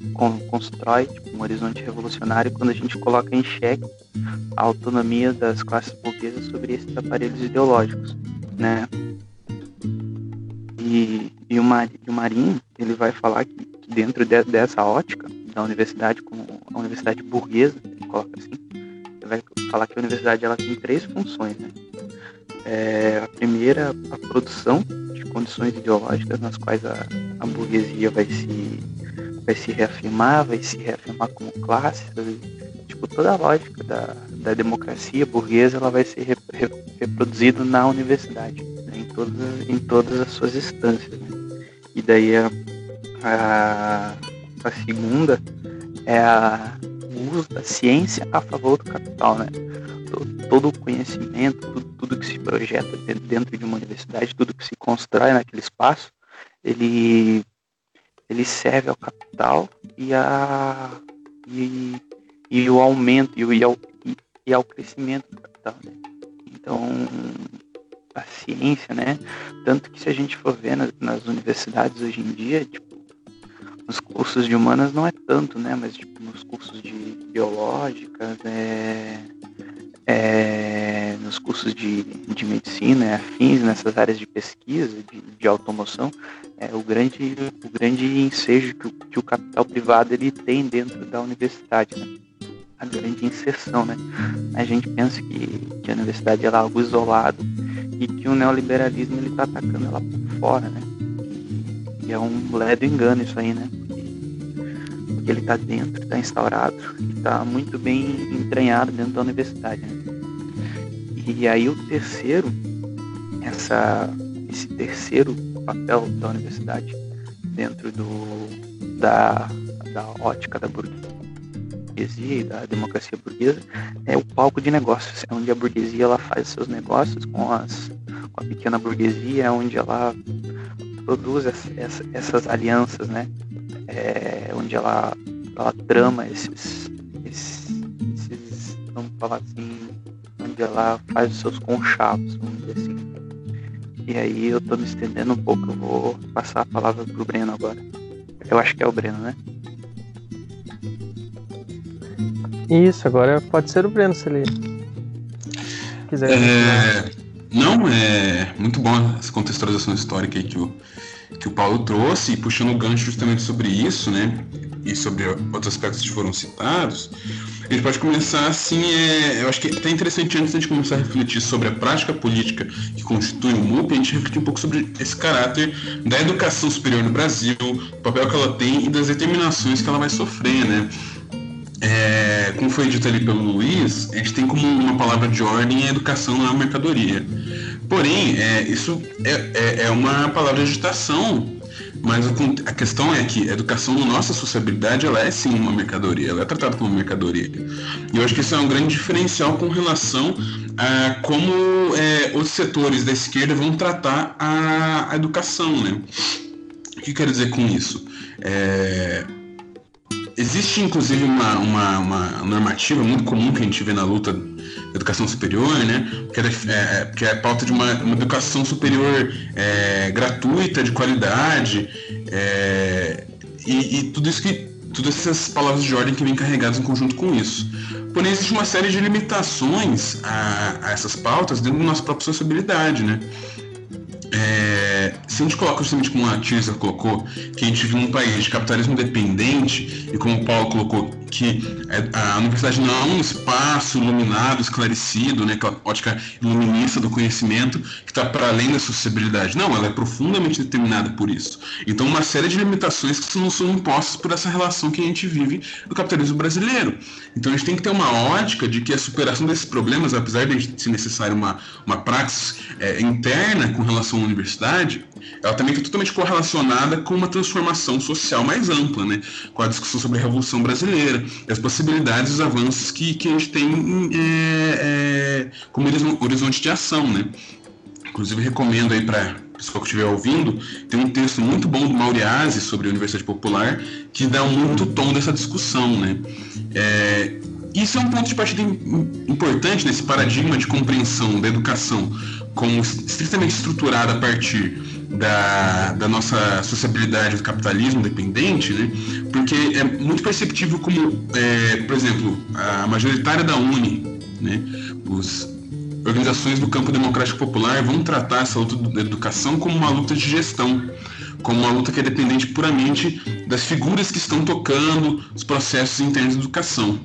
constrói 0.48 1.04
tipo, 1.04 1.36
um 1.36 1.42
horizonte 1.42 1.82
revolucionário 1.82 2.50
quando 2.50 2.70
a 2.70 2.74
gente 2.74 2.96
coloca 2.96 3.36
em 3.36 3.44
xeque 3.44 3.84
a 4.56 4.62
autonomia 4.62 5.34
das 5.34 5.62
classes 5.62 5.92
burguesas 6.02 6.46
sobre 6.46 6.72
esses 6.72 6.96
aparelhos 6.96 7.42
ideológicos, 7.42 8.16
né? 8.56 8.88
E, 10.80 11.30
e, 11.50 11.60
o, 11.60 11.62
Mar, 11.62 11.86
o 12.08 12.12
Marinho 12.12 12.58
ele 12.78 12.94
vai 12.94 13.12
falar 13.12 13.44
que, 13.44 13.52
que 13.54 13.94
dentro 13.94 14.24
de, 14.24 14.42
dessa 14.44 14.82
ótica 14.82 15.28
da 15.54 15.62
universidade 15.62 16.22
como 16.22 16.46
a 16.72 16.78
universidade 16.78 17.22
burguesa, 17.22 17.76
ele 17.84 18.06
coloca 18.06 18.30
assim, 18.38 18.52
ele 18.72 19.26
vai 19.26 19.42
falar 19.70 19.86
que 19.86 19.98
a 19.98 20.00
universidade 20.00 20.46
ela 20.46 20.56
tem 20.56 20.74
três 20.76 21.04
funções, 21.04 21.58
né? 21.58 21.68
É, 22.64 23.20
a 23.22 23.28
primeira, 23.28 23.94
a 24.10 24.18
produção 24.18 24.82
condições 25.38 25.76
ideológicas 25.76 26.40
nas 26.40 26.56
quais 26.56 26.84
a, 26.84 27.06
a 27.38 27.46
burguesia 27.46 28.10
vai 28.10 28.24
se, 28.24 28.80
vai 29.46 29.54
se 29.54 29.70
reafirmar, 29.70 30.44
vai 30.44 30.60
se 30.60 30.76
reafirmar 30.76 31.28
como 31.28 31.52
classe, 31.52 32.02
tipo 32.88 33.06
toda 33.06 33.32
a 33.32 33.36
lógica 33.36 33.84
da, 33.84 34.16
da 34.30 34.54
democracia 34.54 35.24
burguesa 35.24 35.76
ela 35.76 35.90
vai 35.90 36.04
ser 36.04 36.22
re, 36.22 36.36
re, 36.52 36.68
reproduzida 36.98 37.64
na 37.64 37.86
universidade, 37.86 38.60
né? 38.62 38.98
em, 38.98 39.04
todas, 39.04 39.68
em 39.68 39.78
todas 39.78 40.20
as 40.20 40.28
suas 40.32 40.56
instâncias. 40.56 41.12
Né? 41.20 41.66
E 41.94 42.02
daí 42.02 42.36
a, 42.36 42.50
a, 43.22 44.14
a 44.64 44.70
segunda 44.84 45.40
é 46.04 46.18
a, 46.18 46.76
o 47.14 47.38
uso 47.38 47.48
da 47.50 47.62
ciência 47.62 48.26
a 48.32 48.40
favor 48.40 48.76
do 48.76 48.84
capital, 48.84 49.38
né? 49.38 49.46
Todo 50.48 50.68
o 50.68 50.78
conhecimento, 50.78 51.60
tudo, 51.72 51.92
tudo, 51.98 52.18
que 52.18 52.26
se 52.26 52.38
projeta 52.38 52.96
dentro 52.96 53.56
de 53.56 53.64
uma 53.64 53.76
universidade, 53.76 54.34
tudo 54.34 54.54
que 54.54 54.64
se 54.64 54.76
constrói 54.76 55.32
naquele 55.32 55.60
espaço, 55.60 56.10
ele, 56.62 57.44
ele 58.28 58.44
serve 58.44 58.90
ao 58.90 58.96
capital 58.96 59.68
e, 59.96 60.14
a, 60.14 60.90
e, 61.46 61.96
e 62.50 62.70
o 62.70 62.80
aumento 62.80 63.38
e, 63.38 63.62
ao, 63.62 63.76
e, 64.04 64.16
e 64.46 64.54
ao 64.54 64.64
crescimento 64.64 65.26
do 65.30 65.40
capital. 65.40 65.76
Né? 65.84 65.92
Então, 66.52 66.88
a 68.14 68.22
ciência, 68.22 68.94
né? 68.94 69.18
Tanto 69.64 69.90
que 69.90 70.00
se 70.00 70.08
a 70.08 70.12
gente 70.12 70.36
for 70.36 70.54
ver 70.56 70.76
nas, 70.76 70.92
nas 71.00 71.26
universidades 71.26 72.02
hoje 72.02 72.20
em 72.20 72.32
dia, 72.32 72.64
tipo, 72.64 72.98
nos 73.86 74.00
cursos 74.00 74.46
de 74.46 74.54
humanas 74.54 74.92
não 74.92 75.06
é 75.06 75.12
tanto, 75.26 75.58
né? 75.58 75.74
Mas 75.74 75.94
tipo, 75.94 76.22
nos 76.22 76.42
cursos 76.42 76.82
de 76.82 76.92
biológicas, 77.32 78.38
é, 78.44 79.18
é, 80.08 81.16
nos 81.22 81.38
cursos 81.38 81.74
de, 81.74 82.02
de 82.02 82.46
medicina, 82.46 83.16
afins, 83.16 83.60
nessas 83.60 83.98
áreas 83.98 84.18
de 84.18 84.26
pesquisa, 84.26 84.96
de, 85.12 85.20
de 85.38 85.46
automoção, 85.46 86.10
é 86.56 86.74
o 86.74 86.82
grande, 86.82 87.36
o 87.62 87.68
grande 87.68 88.22
ensejo 88.22 88.74
que 88.74 88.86
o, 88.86 88.90
que 88.90 89.18
o 89.18 89.22
capital 89.22 89.66
privado 89.66 90.14
ele 90.14 90.30
tem 90.30 90.66
dentro 90.66 91.04
da 91.04 91.20
universidade, 91.20 91.94
né? 91.94 92.16
a 92.78 92.86
grande 92.86 93.26
inserção. 93.26 93.84
Né? 93.84 93.96
A 94.54 94.64
gente 94.64 94.88
pensa 94.88 95.20
que, 95.20 95.46
que 95.82 95.90
a 95.90 95.94
universidade 95.94 96.46
é 96.46 96.48
algo 96.48 96.80
isolado 96.80 97.44
e 98.00 98.06
que 98.06 98.28
o 98.30 98.34
neoliberalismo 98.34 99.20
está 99.26 99.42
atacando 99.42 99.84
ela 99.84 100.00
por 100.00 100.38
fora. 100.40 100.70
Né? 100.70 100.80
E 102.06 102.12
é 102.12 102.18
um 102.18 102.56
ledo 102.56 102.86
engano 102.86 103.22
isso 103.22 103.38
aí, 103.38 103.52
né? 103.52 103.68
Ele 105.30 105.40
está 105.40 105.56
dentro, 105.56 106.02
está 106.02 106.18
instaurado 106.18 106.76
está 107.18 107.44
muito 107.44 107.78
bem 107.78 108.32
entranhado 108.32 108.90
dentro 108.90 109.12
da 109.12 109.20
universidade. 109.20 109.82
Né? 109.82 110.14
E 111.26 111.46
aí 111.46 111.68
o 111.68 111.76
terceiro, 111.88 112.50
essa, 113.42 114.08
esse 114.48 114.66
terceiro 114.68 115.34
papel 115.66 116.08
da 116.12 116.28
universidade 116.28 116.96
dentro 117.44 117.92
do, 117.92 118.98
da, 118.98 119.48
da 119.92 120.06
ótica 120.20 120.58
da 120.58 120.68
burguesia 120.68 122.40
e 122.40 122.44
da 122.44 122.64
democracia 122.64 123.18
burguesa 123.22 123.60
é 124.06 124.16
o 124.16 124.24
palco 124.24 124.60
de 124.60 124.70
negócios, 124.70 125.24
é 125.28 125.34
onde 125.34 125.50
a 125.50 125.54
burguesia 125.54 126.04
ela 126.04 126.18
faz 126.18 126.48
seus 126.48 126.66
negócios 126.66 127.26
com, 127.26 127.52
as, 127.52 127.90
com 128.32 128.44
a 128.44 128.44
pequena 128.44 128.78
burguesia, 128.78 129.44
é 129.44 129.50
onde 129.50 129.76
ela 129.76 130.14
produz 131.04 131.46
essa, 131.46 132.04
essas 132.12 132.46
alianças, 132.46 133.08
né? 133.08 133.28
É, 133.88 134.52
onde 134.54 134.76
ela, 134.76 135.16
ela 135.56 135.72
trama 135.88 136.26
esses, 136.28 136.90
esses, 137.24 137.68
esses, 138.30 138.76
vamos 138.92 139.10
falar 139.18 139.36
assim, 139.36 139.88
onde 140.38 140.62
ela 140.62 141.00
faz 141.12 141.32
os 141.32 141.40
seus 141.40 141.58
conchavos, 141.58 142.36
vamos 142.36 142.58
dizer 142.58 142.72
assim. 142.72 143.08
E 144.06 144.16
aí 144.16 144.46
eu 144.46 144.60
tô 144.60 144.76
me 144.76 144.84
estendendo 144.84 145.32
um 145.32 145.36
pouco, 145.36 145.70
eu 145.70 145.76
vou 145.76 146.18
passar 146.32 146.60
a 146.60 146.66
palavra 146.66 147.04
pro 147.04 147.24
Breno 147.24 147.52
agora. 147.52 147.78
Eu 148.48 148.58
acho 148.58 148.76
que 148.76 148.82
é 148.82 148.86
o 148.86 148.92
Breno, 148.92 149.18
né? 149.18 149.34
Isso, 152.70 153.08
agora 153.08 153.40
pode 153.40 153.70
ser 153.70 153.86
o 153.86 153.90
Breno 153.90 154.14
se 154.14 154.28
ele 154.28 154.42
quiser. 156.08 156.30
É... 156.30 157.10
Não, 157.50 157.88
é 157.88 158.52
muito 158.58 158.78
bom 158.80 158.94
essa 159.18 159.32
contextualização 159.32 159.94
histórica 159.94 160.38
aí 160.38 160.44
que 160.44 160.58
o, 160.58 160.74
que 161.38 161.48
o 161.48 161.50
Paulo 161.50 161.80
trouxe, 161.80 162.32
e 162.32 162.36
puxando 162.36 162.70
o 162.70 162.78
gancho 162.78 163.04
justamente 163.04 163.42
sobre 163.42 163.68
isso, 163.68 164.10
né? 164.10 164.44
E 164.84 164.96
sobre 164.96 165.26
outros 165.26 165.68
aspectos 165.68 166.00
que 166.00 166.10
foram 166.10 166.32
citados, 166.32 167.10
a 167.68 167.72
gente 167.72 167.82
pode 167.82 167.98
começar 167.98 168.46
assim, 168.46 168.82
é, 168.82 169.42
eu 169.42 169.48
acho 169.48 169.60
que 169.60 169.68
é 169.68 169.72
até 169.72 169.90
interessante 169.90 170.38
antes 170.38 170.58
de 170.58 170.66
começar 170.66 170.94
a 170.94 170.98
refletir 170.98 171.40
sobre 171.42 171.68
a 171.68 171.72
prática 171.72 172.14
política 172.14 172.64
que 172.64 173.02
constitui 173.02 173.52
o 173.52 173.58
MUP, 173.58 173.92
a 173.92 173.96
gente 173.96 174.14
refletir 174.14 174.38
um 174.38 174.44
pouco 174.44 174.58
sobre 174.58 174.90
esse 174.98 175.14
caráter 175.14 175.74
da 176.06 176.18
educação 176.18 176.70
superior 176.70 177.02
no 177.02 177.10
Brasil, 177.10 177.56
o 177.60 177.96
papel 177.96 178.26
que 178.28 178.34
ela 178.34 178.54
tem 178.54 178.86
e 178.86 178.88
das 178.88 179.08
determinações 179.08 179.82
que 179.82 179.88
ela 179.88 179.98
vai 179.98 180.08
sofrer, 180.08 180.64
né? 180.64 180.88
É, 181.80 182.54
como 182.56 182.70
foi 182.70 182.88
dito 182.88 183.06
ali 183.06 183.20
pelo 183.20 183.40
Luiz, 183.40 184.10
a 184.12 184.16
gente 184.16 184.32
tem 184.32 184.46
como 184.46 184.66
uma 184.66 184.96
palavra 184.96 185.28
de 185.28 185.42
ordem 185.42 185.84
a 185.84 185.90
educação 185.90 186.36
não 186.36 186.46
é 186.46 186.50
uma 186.50 186.58
mercadoria. 186.58 187.24
Porém, 187.88 188.36
é, 188.38 188.62
isso 188.62 189.02
é, 189.24 189.50
é, 189.54 189.82
é 189.84 189.90
uma 189.90 190.28
palavra 190.28 190.56
de 190.56 190.70
agitação 190.70 191.58
mas 192.02 192.26
a 192.66 192.72
questão 192.72 193.14
é 193.14 193.24
que 193.24 193.50
a 193.50 193.52
educação 193.52 193.94
na 193.98 194.06
nossa 194.06 194.32
sociabilidade 194.32 195.06
ela 195.06 195.20
é 195.20 195.30
sim 195.30 195.50
uma 195.50 195.72
mercadoria, 195.72 196.30
ela 196.30 196.42
é 196.42 196.44
tratada 196.44 196.76
como 196.76 196.94
mercadoria. 196.94 197.50
E 198.12 198.16
eu 198.16 198.24
acho 198.24 198.34
que 198.34 198.40
isso 198.40 198.54
é 198.54 198.58
um 198.58 198.68
grande 198.68 198.94
diferencial 198.94 199.56
com 199.58 199.68
relação 199.68 200.34
a 200.76 201.16
como 201.22 201.52
é, 201.96 202.36
os 202.36 202.50
setores 202.50 203.04
da 203.04 203.12
esquerda 203.12 203.54
vão 203.54 203.76
tratar 203.76 204.36
a, 204.38 205.08
a 205.10 205.16
educação, 205.16 205.82
né? 205.82 206.00
O 206.96 207.00
que 207.00 207.12
quero 207.12 207.30
dizer 207.30 207.50
com 207.50 207.66
isso? 207.66 208.04
É, 208.40 209.24
existe 210.38 210.80
inclusive 210.80 211.24
uma, 211.24 211.58
uma, 211.58 211.98
uma, 211.98 212.26
normativa 212.44 213.02
muito 213.02 213.24
comum 213.24 213.52
que 213.52 213.60
a 213.60 213.64
gente 213.64 213.82
vê 213.82 213.92
na 213.92 214.04
luta 214.04 214.32
da 214.32 214.94
educação 214.94 215.26
superior, 215.26 215.76
né? 215.84 216.08
Que 216.32 216.40
é, 216.40 216.44
é, 216.72 217.04
que 217.16 217.24
é 217.24 217.32
a 217.32 217.36
pauta 217.36 217.66
de 217.66 217.72
uma, 217.72 217.92
uma 217.94 218.14
educação 218.14 218.64
superior 218.64 219.32
é, 219.56 220.10
gratuita, 220.12 220.82
de 220.82 220.92
qualidade, 220.92 221.88
é, 222.30 223.26
e, 223.66 223.98
e, 223.98 224.02
tudo 224.12 224.28
isso 224.28 224.40
que. 224.40 224.68
Todas 224.94 225.18
essas 225.18 225.50
palavras 225.50 225.84
de 225.84 225.94
ordem 225.94 226.14
que 226.14 226.24
vêm 226.24 226.34
carregadas 226.34 226.78
em 226.78 226.82
conjunto 226.82 227.14
com 227.14 227.34
isso. 227.34 227.70
Porém, 228.14 228.32
existe 228.32 228.52
uma 228.52 228.64
série 228.64 228.88
de 228.88 228.98
limitações 228.98 230.16
a, 230.24 230.78
a 230.80 230.92
essas 230.92 231.14
pautas 231.14 231.60
dentro 231.60 231.78
da 231.78 231.84
nossa 231.84 232.02
própria 232.02 232.24
sociabilidade, 232.24 233.02
né? 233.02 233.20
É, 234.32 235.14
se 235.26 235.42
a 235.42 235.46
gente 235.46 235.56
coloca 235.56 235.82
justamente 235.82 236.10
como 236.10 236.28
a 236.28 236.38
Tirza 236.38 236.74
colocou, 236.74 237.24
que 237.56 237.64
a 237.64 237.68
gente 237.68 237.82
vive 237.86 237.96
num 237.96 238.10
país 238.10 238.44
de 238.44 238.50
capitalismo 238.50 238.94
dependente, 238.94 240.08
e 240.12 240.18
como 240.18 240.42
o 240.42 240.44
Paulo 240.44 240.70
colocou, 240.70 241.18
que 241.30 241.62
é, 241.88 242.08
a 242.18 242.38
universidade 242.38 242.80
não 242.80 242.94
é 242.94 243.04
um 243.04 243.20
espaço 243.20 243.98
iluminado, 243.98 244.60
esclarecido, 244.60 245.44
né, 245.46 245.54
aquela 245.54 245.80
ótica 245.84 246.20
iluminista 246.42 247.00
do 247.00 247.10
conhecimento 247.10 247.78
que 247.78 248.10
está 248.10 248.24
para 248.24 248.48
além 248.48 248.72
da 248.72 248.78
sociabilidade. 248.78 249.56
Não, 249.56 249.74
ela 249.74 249.86
é 249.86 249.90
profundamente 249.90 250.62
determinada 250.62 251.10
por 251.10 251.30
isso. 251.30 251.60
Então, 251.86 252.06
uma 252.06 252.22
série 252.22 252.48
de 252.48 252.56
limitações 252.56 253.20
que 253.20 253.38
não 253.38 253.50
são 253.50 253.70
impostas 253.70 254.16
por 254.16 254.32
essa 254.32 254.48
relação 254.48 254.90
que 254.90 255.00
a 255.00 255.04
gente 255.04 255.26
vive 255.26 255.62
do 255.86 255.94
capitalismo 255.94 256.36
brasileiro. 256.36 256.98
Então, 257.36 257.52
a 257.52 257.56
gente 257.56 257.66
tem 257.66 257.76
que 257.76 257.82
ter 257.82 257.90
uma 257.90 258.10
ótica 258.10 258.66
de 258.66 258.80
que 258.80 258.92
a 258.92 258.98
superação 258.98 259.46
desses 259.46 259.64
problemas, 259.64 260.14
apesar 260.14 260.46
de 260.46 260.80
ser 260.80 260.90
necessário 260.90 261.34
uma, 261.34 261.58
uma 261.86 261.98
praxis 261.98 262.56
é, 262.80 263.00
interna 263.00 263.68
com 263.68 263.82
relação 263.82 264.17
à 264.22 264.24
universidade, 264.24 265.04
ela 265.42 265.54
também 265.54 265.72
está 265.72 265.84
totalmente 265.84 266.12
correlacionada 266.12 266.98
com 266.98 267.14
uma 267.14 267.28
transformação 267.28 268.00
social 268.00 268.44
mais 268.44 268.68
ampla, 268.68 269.04
né, 269.04 269.20
com 269.54 269.62
a 269.62 269.68
discussão 269.68 270.00
sobre 270.00 270.18
a 270.18 270.22
Revolução 270.22 270.62
Brasileira 270.62 271.24
as 271.48 271.58
possibilidades, 271.58 272.32
os 272.32 272.40
avanços 272.40 272.90
que, 272.90 273.14
que 273.14 273.28
a 273.28 273.32
gente 273.32 273.48
tem 273.48 274.10
é, 274.14 274.78
é, 274.80 275.50
como 275.72 275.88
horizonte 276.20 276.60
de 276.60 276.70
ação, 276.70 277.06
né? 277.06 277.26
Inclusive 278.08 278.42
recomendo 278.42 278.92
aí 278.92 279.04
para 279.04 279.36
pessoal 279.56 279.82
que 279.82 279.88
estiver 279.88 280.04
ouvindo, 280.04 280.60
tem 280.88 281.00
um 281.00 281.10
texto 281.10 281.40
muito 281.40 281.66
bom 281.66 281.86
do 281.86 281.92
Mauriase 281.92 282.60
sobre 282.60 282.86
a 282.86 282.90
Universidade 282.90 283.24
Popular 283.24 283.80
que 284.12 284.26
dá 284.26 284.44
muito 284.44 284.86
tom 284.86 285.12
dessa 285.12 285.32
discussão, 285.32 285.98
né? 285.98 286.16
É, 286.74 287.40
isso 287.74 287.98
é 287.98 288.00
um 288.00 288.10
ponto 288.10 288.28
de 288.28 288.34
partida 288.34 288.62
importante 288.62 289.84
nesse 289.84 290.02
paradigma 290.02 290.56
de 290.56 290.66
compreensão 290.66 291.40
da 291.40 291.48
educação 291.48 292.10
como 292.58 292.80
estritamente 292.80 293.54
estruturada 293.54 294.14
a 294.14 294.18
partir 294.18 294.82
da, 295.10 295.92
da 295.92 296.08
nossa 296.08 296.60
sociabilidade 296.64 297.36
do 297.36 297.42
capitalismo 297.44 298.02
dependente, 298.02 298.72
né? 298.72 298.90
porque 299.32 299.54
é 299.76 299.84
muito 299.84 300.24
perceptível 300.24 300.80
como, 300.80 301.24
é, 301.34 301.76
por 301.82 301.94
exemplo, 301.94 302.36
a 302.54 302.88
majoritária 302.88 303.44
da 303.44 303.54
Uni, 303.54 304.20
né? 304.40 304.60
Os, 305.08 305.48
organizações 306.04 306.58
do 306.58 306.68
campo 306.68 306.90
democrático 306.90 307.38
popular 307.38 307.82
vão 307.82 308.02
tratar 308.02 308.42
essa 308.42 308.58
luta 308.58 308.76
da 308.76 309.00
educação 309.00 309.58
como 309.58 309.76
uma 309.76 309.90
luta 309.90 310.14
de 310.14 310.28
gestão, 310.28 310.90
como 311.42 311.60
uma 311.60 311.70
luta 311.70 311.92
que 311.92 312.00
é 312.00 312.02
dependente 312.02 312.46
puramente 312.46 313.20
das 313.46 313.64
figuras 313.64 314.10
que 314.10 314.18
estão 314.18 314.44
tocando 314.44 315.22
os 315.34 315.44
processos 315.44 316.00
internos 316.00 316.34
de 316.34 316.40
educação. 316.40 316.98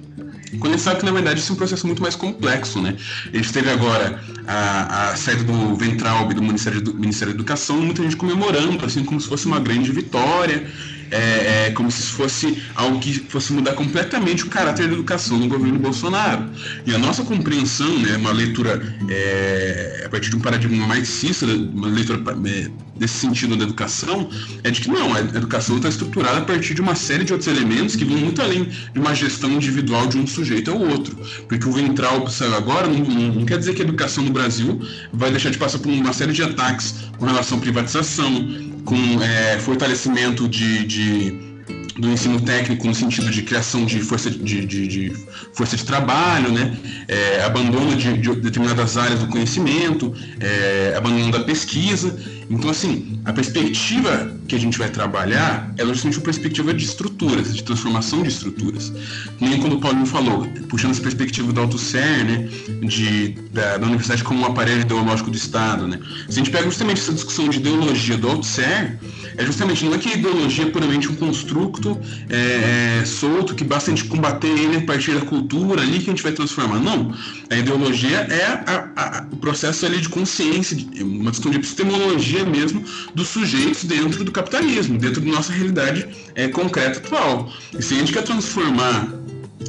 Quando 0.60 0.74
gente 0.74 0.84
sabe 0.84 1.00
que, 1.00 1.06
na 1.06 1.12
verdade, 1.12 1.39
isso 1.39 1.52
é 1.52 1.54
um 1.54 1.58
processo 1.58 1.86
muito 1.88 2.02
mais 2.02 2.16
complexo, 2.16 2.82
né? 2.82 2.96
A 3.32 3.38
teve 3.52 3.70
agora 3.70 4.24
a, 4.48 5.10
a 5.10 5.16
saída 5.16 5.44
do 5.44 5.76
Ventralbe 5.76 6.34
do 6.34 6.42
Ministério, 6.42 6.82
do 6.82 6.94
Ministério 6.94 7.34
da 7.34 7.38
Educação, 7.39 7.78
muita 7.78 8.04
gente 8.04 8.16
comemorando, 8.16 8.86
assim, 8.86 9.04
como 9.04 9.20
se 9.20 9.28
fosse 9.28 9.46
uma 9.46 9.60
grande 9.60 9.92
vitória, 9.92 10.66
é, 11.12 11.68
é, 11.68 11.72
como 11.72 11.92
se 11.92 12.02
fosse 12.04 12.62
algo 12.76 13.00
que 13.00 13.13
fosse 13.13 13.54
mudar 13.54 13.74
completamente 13.74 14.44
o 14.44 14.50
caráter 14.50 14.88
da 14.88 14.94
educação 14.94 15.38
no 15.38 15.48
governo 15.48 15.78
Bolsonaro. 15.78 16.50
E 16.86 16.94
a 16.94 16.98
nossa 16.98 17.24
compreensão, 17.24 18.00
né, 18.00 18.18
uma 18.18 18.32
leitura 18.32 18.82
é, 19.10 20.04
a 20.06 20.10
partir 20.10 20.30
de 20.30 20.36
um 20.36 20.39
paradigma 20.39 20.88
marxista, 20.88 21.46
uma 21.46 21.88
leitura 21.88 22.20
é, 22.48 22.70
desse 22.95 23.15
sentido 23.15 23.56
da 23.56 23.63
educação, 23.63 24.29
é 24.63 24.71
de 24.71 24.82
que 24.82 24.89
não, 24.89 25.13
a 25.13 25.19
educação 25.19 25.77
está 25.77 25.89
estruturada 25.89 26.39
a 26.39 26.41
partir 26.41 26.73
de 26.73 26.82
uma 26.82 26.95
série 26.95 27.23
de 27.23 27.34
outros 27.34 27.47
elementos 27.47 27.95
que 27.95 28.06
vão 28.06 28.17
muito 28.17 28.41
além 28.41 28.65
de 28.65 28.99
uma 28.99 29.13
gestão 29.15 29.51
individual 29.51 30.08
de 30.08 30.17
um 30.17 30.27
sujeito 30.27 30.71
ao 30.71 30.79
outro. 30.79 31.17
Porque 31.47 31.67
o 31.67 31.71
ventral 31.71 32.27
saiu 32.29 32.56
agora 32.56 32.88
não, 32.88 32.99
não, 32.99 33.45
quer 33.45 33.58
dizer 33.58 33.73
que 33.73 33.82
a 33.82 33.86
educação 33.86 34.23
no 34.23 34.32
Brasil 34.32 34.79
vai 35.12 35.32
deixar 35.32 35.49
de 35.49 35.58
passar 35.58 35.79
por 35.79 35.89
uma 35.89 36.13
série 36.13 36.34
de 36.34 36.43
ataques 36.43 36.95
com 37.17 37.25
relação 37.25 37.58
à 37.58 37.62
privatização, 37.62 38.47
com 38.86 39.21
é, 39.21 39.58
fortalecimento 39.60 40.47
de, 40.47 40.86
de 40.86 41.53
do 41.97 42.10
ensino 42.10 42.41
técnico 42.41 42.88
no 42.88 42.95
sentido 42.95 43.29
de 43.29 43.43
criação 43.43 43.86
de 43.86 44.01
força 44.01 44.29
de, 44.29 44.65
de, 44.65 44.88
de 44.88 45.13
força 45.53 45.77
de 45.77 45.86
trabalho, 45.86 46.51
né? 46.51 46.75
É, 47.08 47.43
abandono 47.43 47.95
de, 47.95 48.17
de, 48.17 48.36
determinadas 48.36 48.97
áreas 48.97 49.19
do 49.19 49.27
conhecimento, 49.27 50.13
é, 50.39 50.95
abandono 50.97 51.32
da 51.32 51.41
pesquisa. 51.41 52.17
Então, 52.49 52.69
assim, 52.69 53.19
a 53.25 53.34
perspectiva 53.34 54.32
que 54.47 54.56
a 54.56 54.60
gente 54.60 54.77
vai 54.77 54.89
trabalhar 54.89 55.73
é 55.77 55.86
justamente 55.86 56.17
uma 56.17 56.25
perspectiva 56.25 56.73
de 56.73 56.84
estruturas, 56.84 57.56
de 57.56 57.63
transformação 57.63 58.21
de 58.21 58.29
estruturas. 58.29 58.91
Nem 59.39 59.60
quando 59.60 59.73
o 59.73 59.79
Paulinho 59.79 60.06
falou, 60.06 60.47
puxando 60.69 60.91
essa 60.91 61.01
perspectiva 61.01 61.51
do 61.51 61.62
Althusser, 61.62 62.25
né, 62.25 62.49
de, 62.82 63.29
da, 63.51 63.77
da, 63.77 63.86
universidade 63.86 64.23
como 64.23 64.41
um 64.41 64.45
aparelho 64.45 64.82
ideológico 64.82 65.32
do 65.32 65.38
Estado, 65.38 65.88
né. 65.88 65.99
Se 66.27 66.39
a 66.39 66.43
gente 66.43 66.51
pega 66.51 66.65
justamente 66.65 66.99
essa 66.99 67.13
discussão 67.13 67.47
de 67.49 67.58
ideologia 67.58 68.17
do 68.17 68.29
Althusser, 68.29 68.99
é 69.38 69.46
justamente, 69.46 69.86
não 69.86 69.93
é 69.93 69.98
que 69.98 70.10
a 70.10 70.13
ideologia 70.13 70.65
é 70.65 70.69
puramente 70.69 71.10
um 71.10 71.15
construto 71.15 72.00
é, 72.30 73.00
é, 73.02 73.06
solto, 73.06 73.56
que 73.56 73.63
basta 73.63 73.91
a 73.91 73.96
gente 73.96 74.08
combater 74.08 74.48
ele 74.48 74.78
a 74.78 74.82
partir 74.82 75.13
da 75.13 75.22
cultura 75.22 75.82
ali 75.82 76.00
que 76.00 76.10
a 76.10 76.13
gente 76.13 76.24
vai 76.24 76.32
transformar. 76.32 76.80
Não. 76.80 77.13
A 77.50 77.58
ideologia 77.58 78.17
é 78.30 78.46
a, 78.46 78.89
a, 78.96 79.28
o 79.32 79.38
processo 79.38 79.86
ali 79.86 80.00
de 80.00 80.10
consciência, 80.10 80.78
uma 81.02 81.32
questão 81.32 81.52
de 81.52 81.58
epistemologia 81.58 82.46
mesmo 82.46 82.84
dos 83.13 83.28
sujeitos 83.30 83.84
dentro 83.84 84.24
do 84.24 84.32
capitalismo, 84.32 84.98
dentro 84.98 85.22
da 85.22 85.32
nossa 85.32 85.52
realidade 85.52 86.08
é, 86.36 86.48
concreta 86.48 87.00
atual. 87.00 87.52
E 87.78 87.82
se 87.82 87.96
a 87.96 87.98
gente 87.98 88.13
quer 88.13 88.24
transformar 88.24 89.08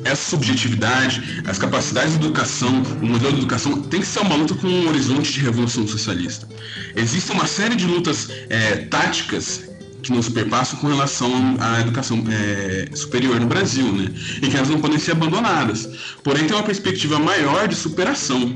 essa 0.05 0.31
subjetividade, 0.31 1.43
as 1.47 1.59
capacidades 1.59 2.19
de 2.19 2.25
educação, 2.25 2.83
o 3.03 3.07
modelo 3.07 3.33
de 3.33 3.39
educação 3.39 3.81
tem 3.83 4.01
que 4.01 4.07
ser 4.07 4.21
uma 4.21 4.35
luta 4.35 4.55
com 4.55 4.67
um 4.67 4.89
horizonte 4.89 5.33
de 5.33 5.41
revolução 5.41 5.87
socialista. 5.87 6.49
Existe 6.97 7.31
uma 7.33 7.47
série 7.47 7.75
de 7.75 7.87
lutas 7.87 8.29
é, 8.49 8.77
táticas 8.77 9.75
que 10.03 10.13
não 10.13 10.23
superpassam 10.23 10.79
com 10.79 10.87
relação 10.87 11.57
à 11.59 11.81
educação 11.81 12.23
é, 12.31 12.95
superior 12.95 13.41
no 13.41 13.47
Brasil, 13.47 13.91
né? 13.91 14.09
E 14.43 14.49
que 14.49 14.57
elas 14.57 14.69
não 14.69 14.81
podem 14.81 14.99
ser 14.99 15.13
abandonadas. 15.13 15.89
Porém, 16.23 16.47
tem 16.47 16.55
uma 16.55 16.63
perspectiva 16.63 17.19
maior 17.19 17.67
de 17.67 17.75
superação. 17.75 18.55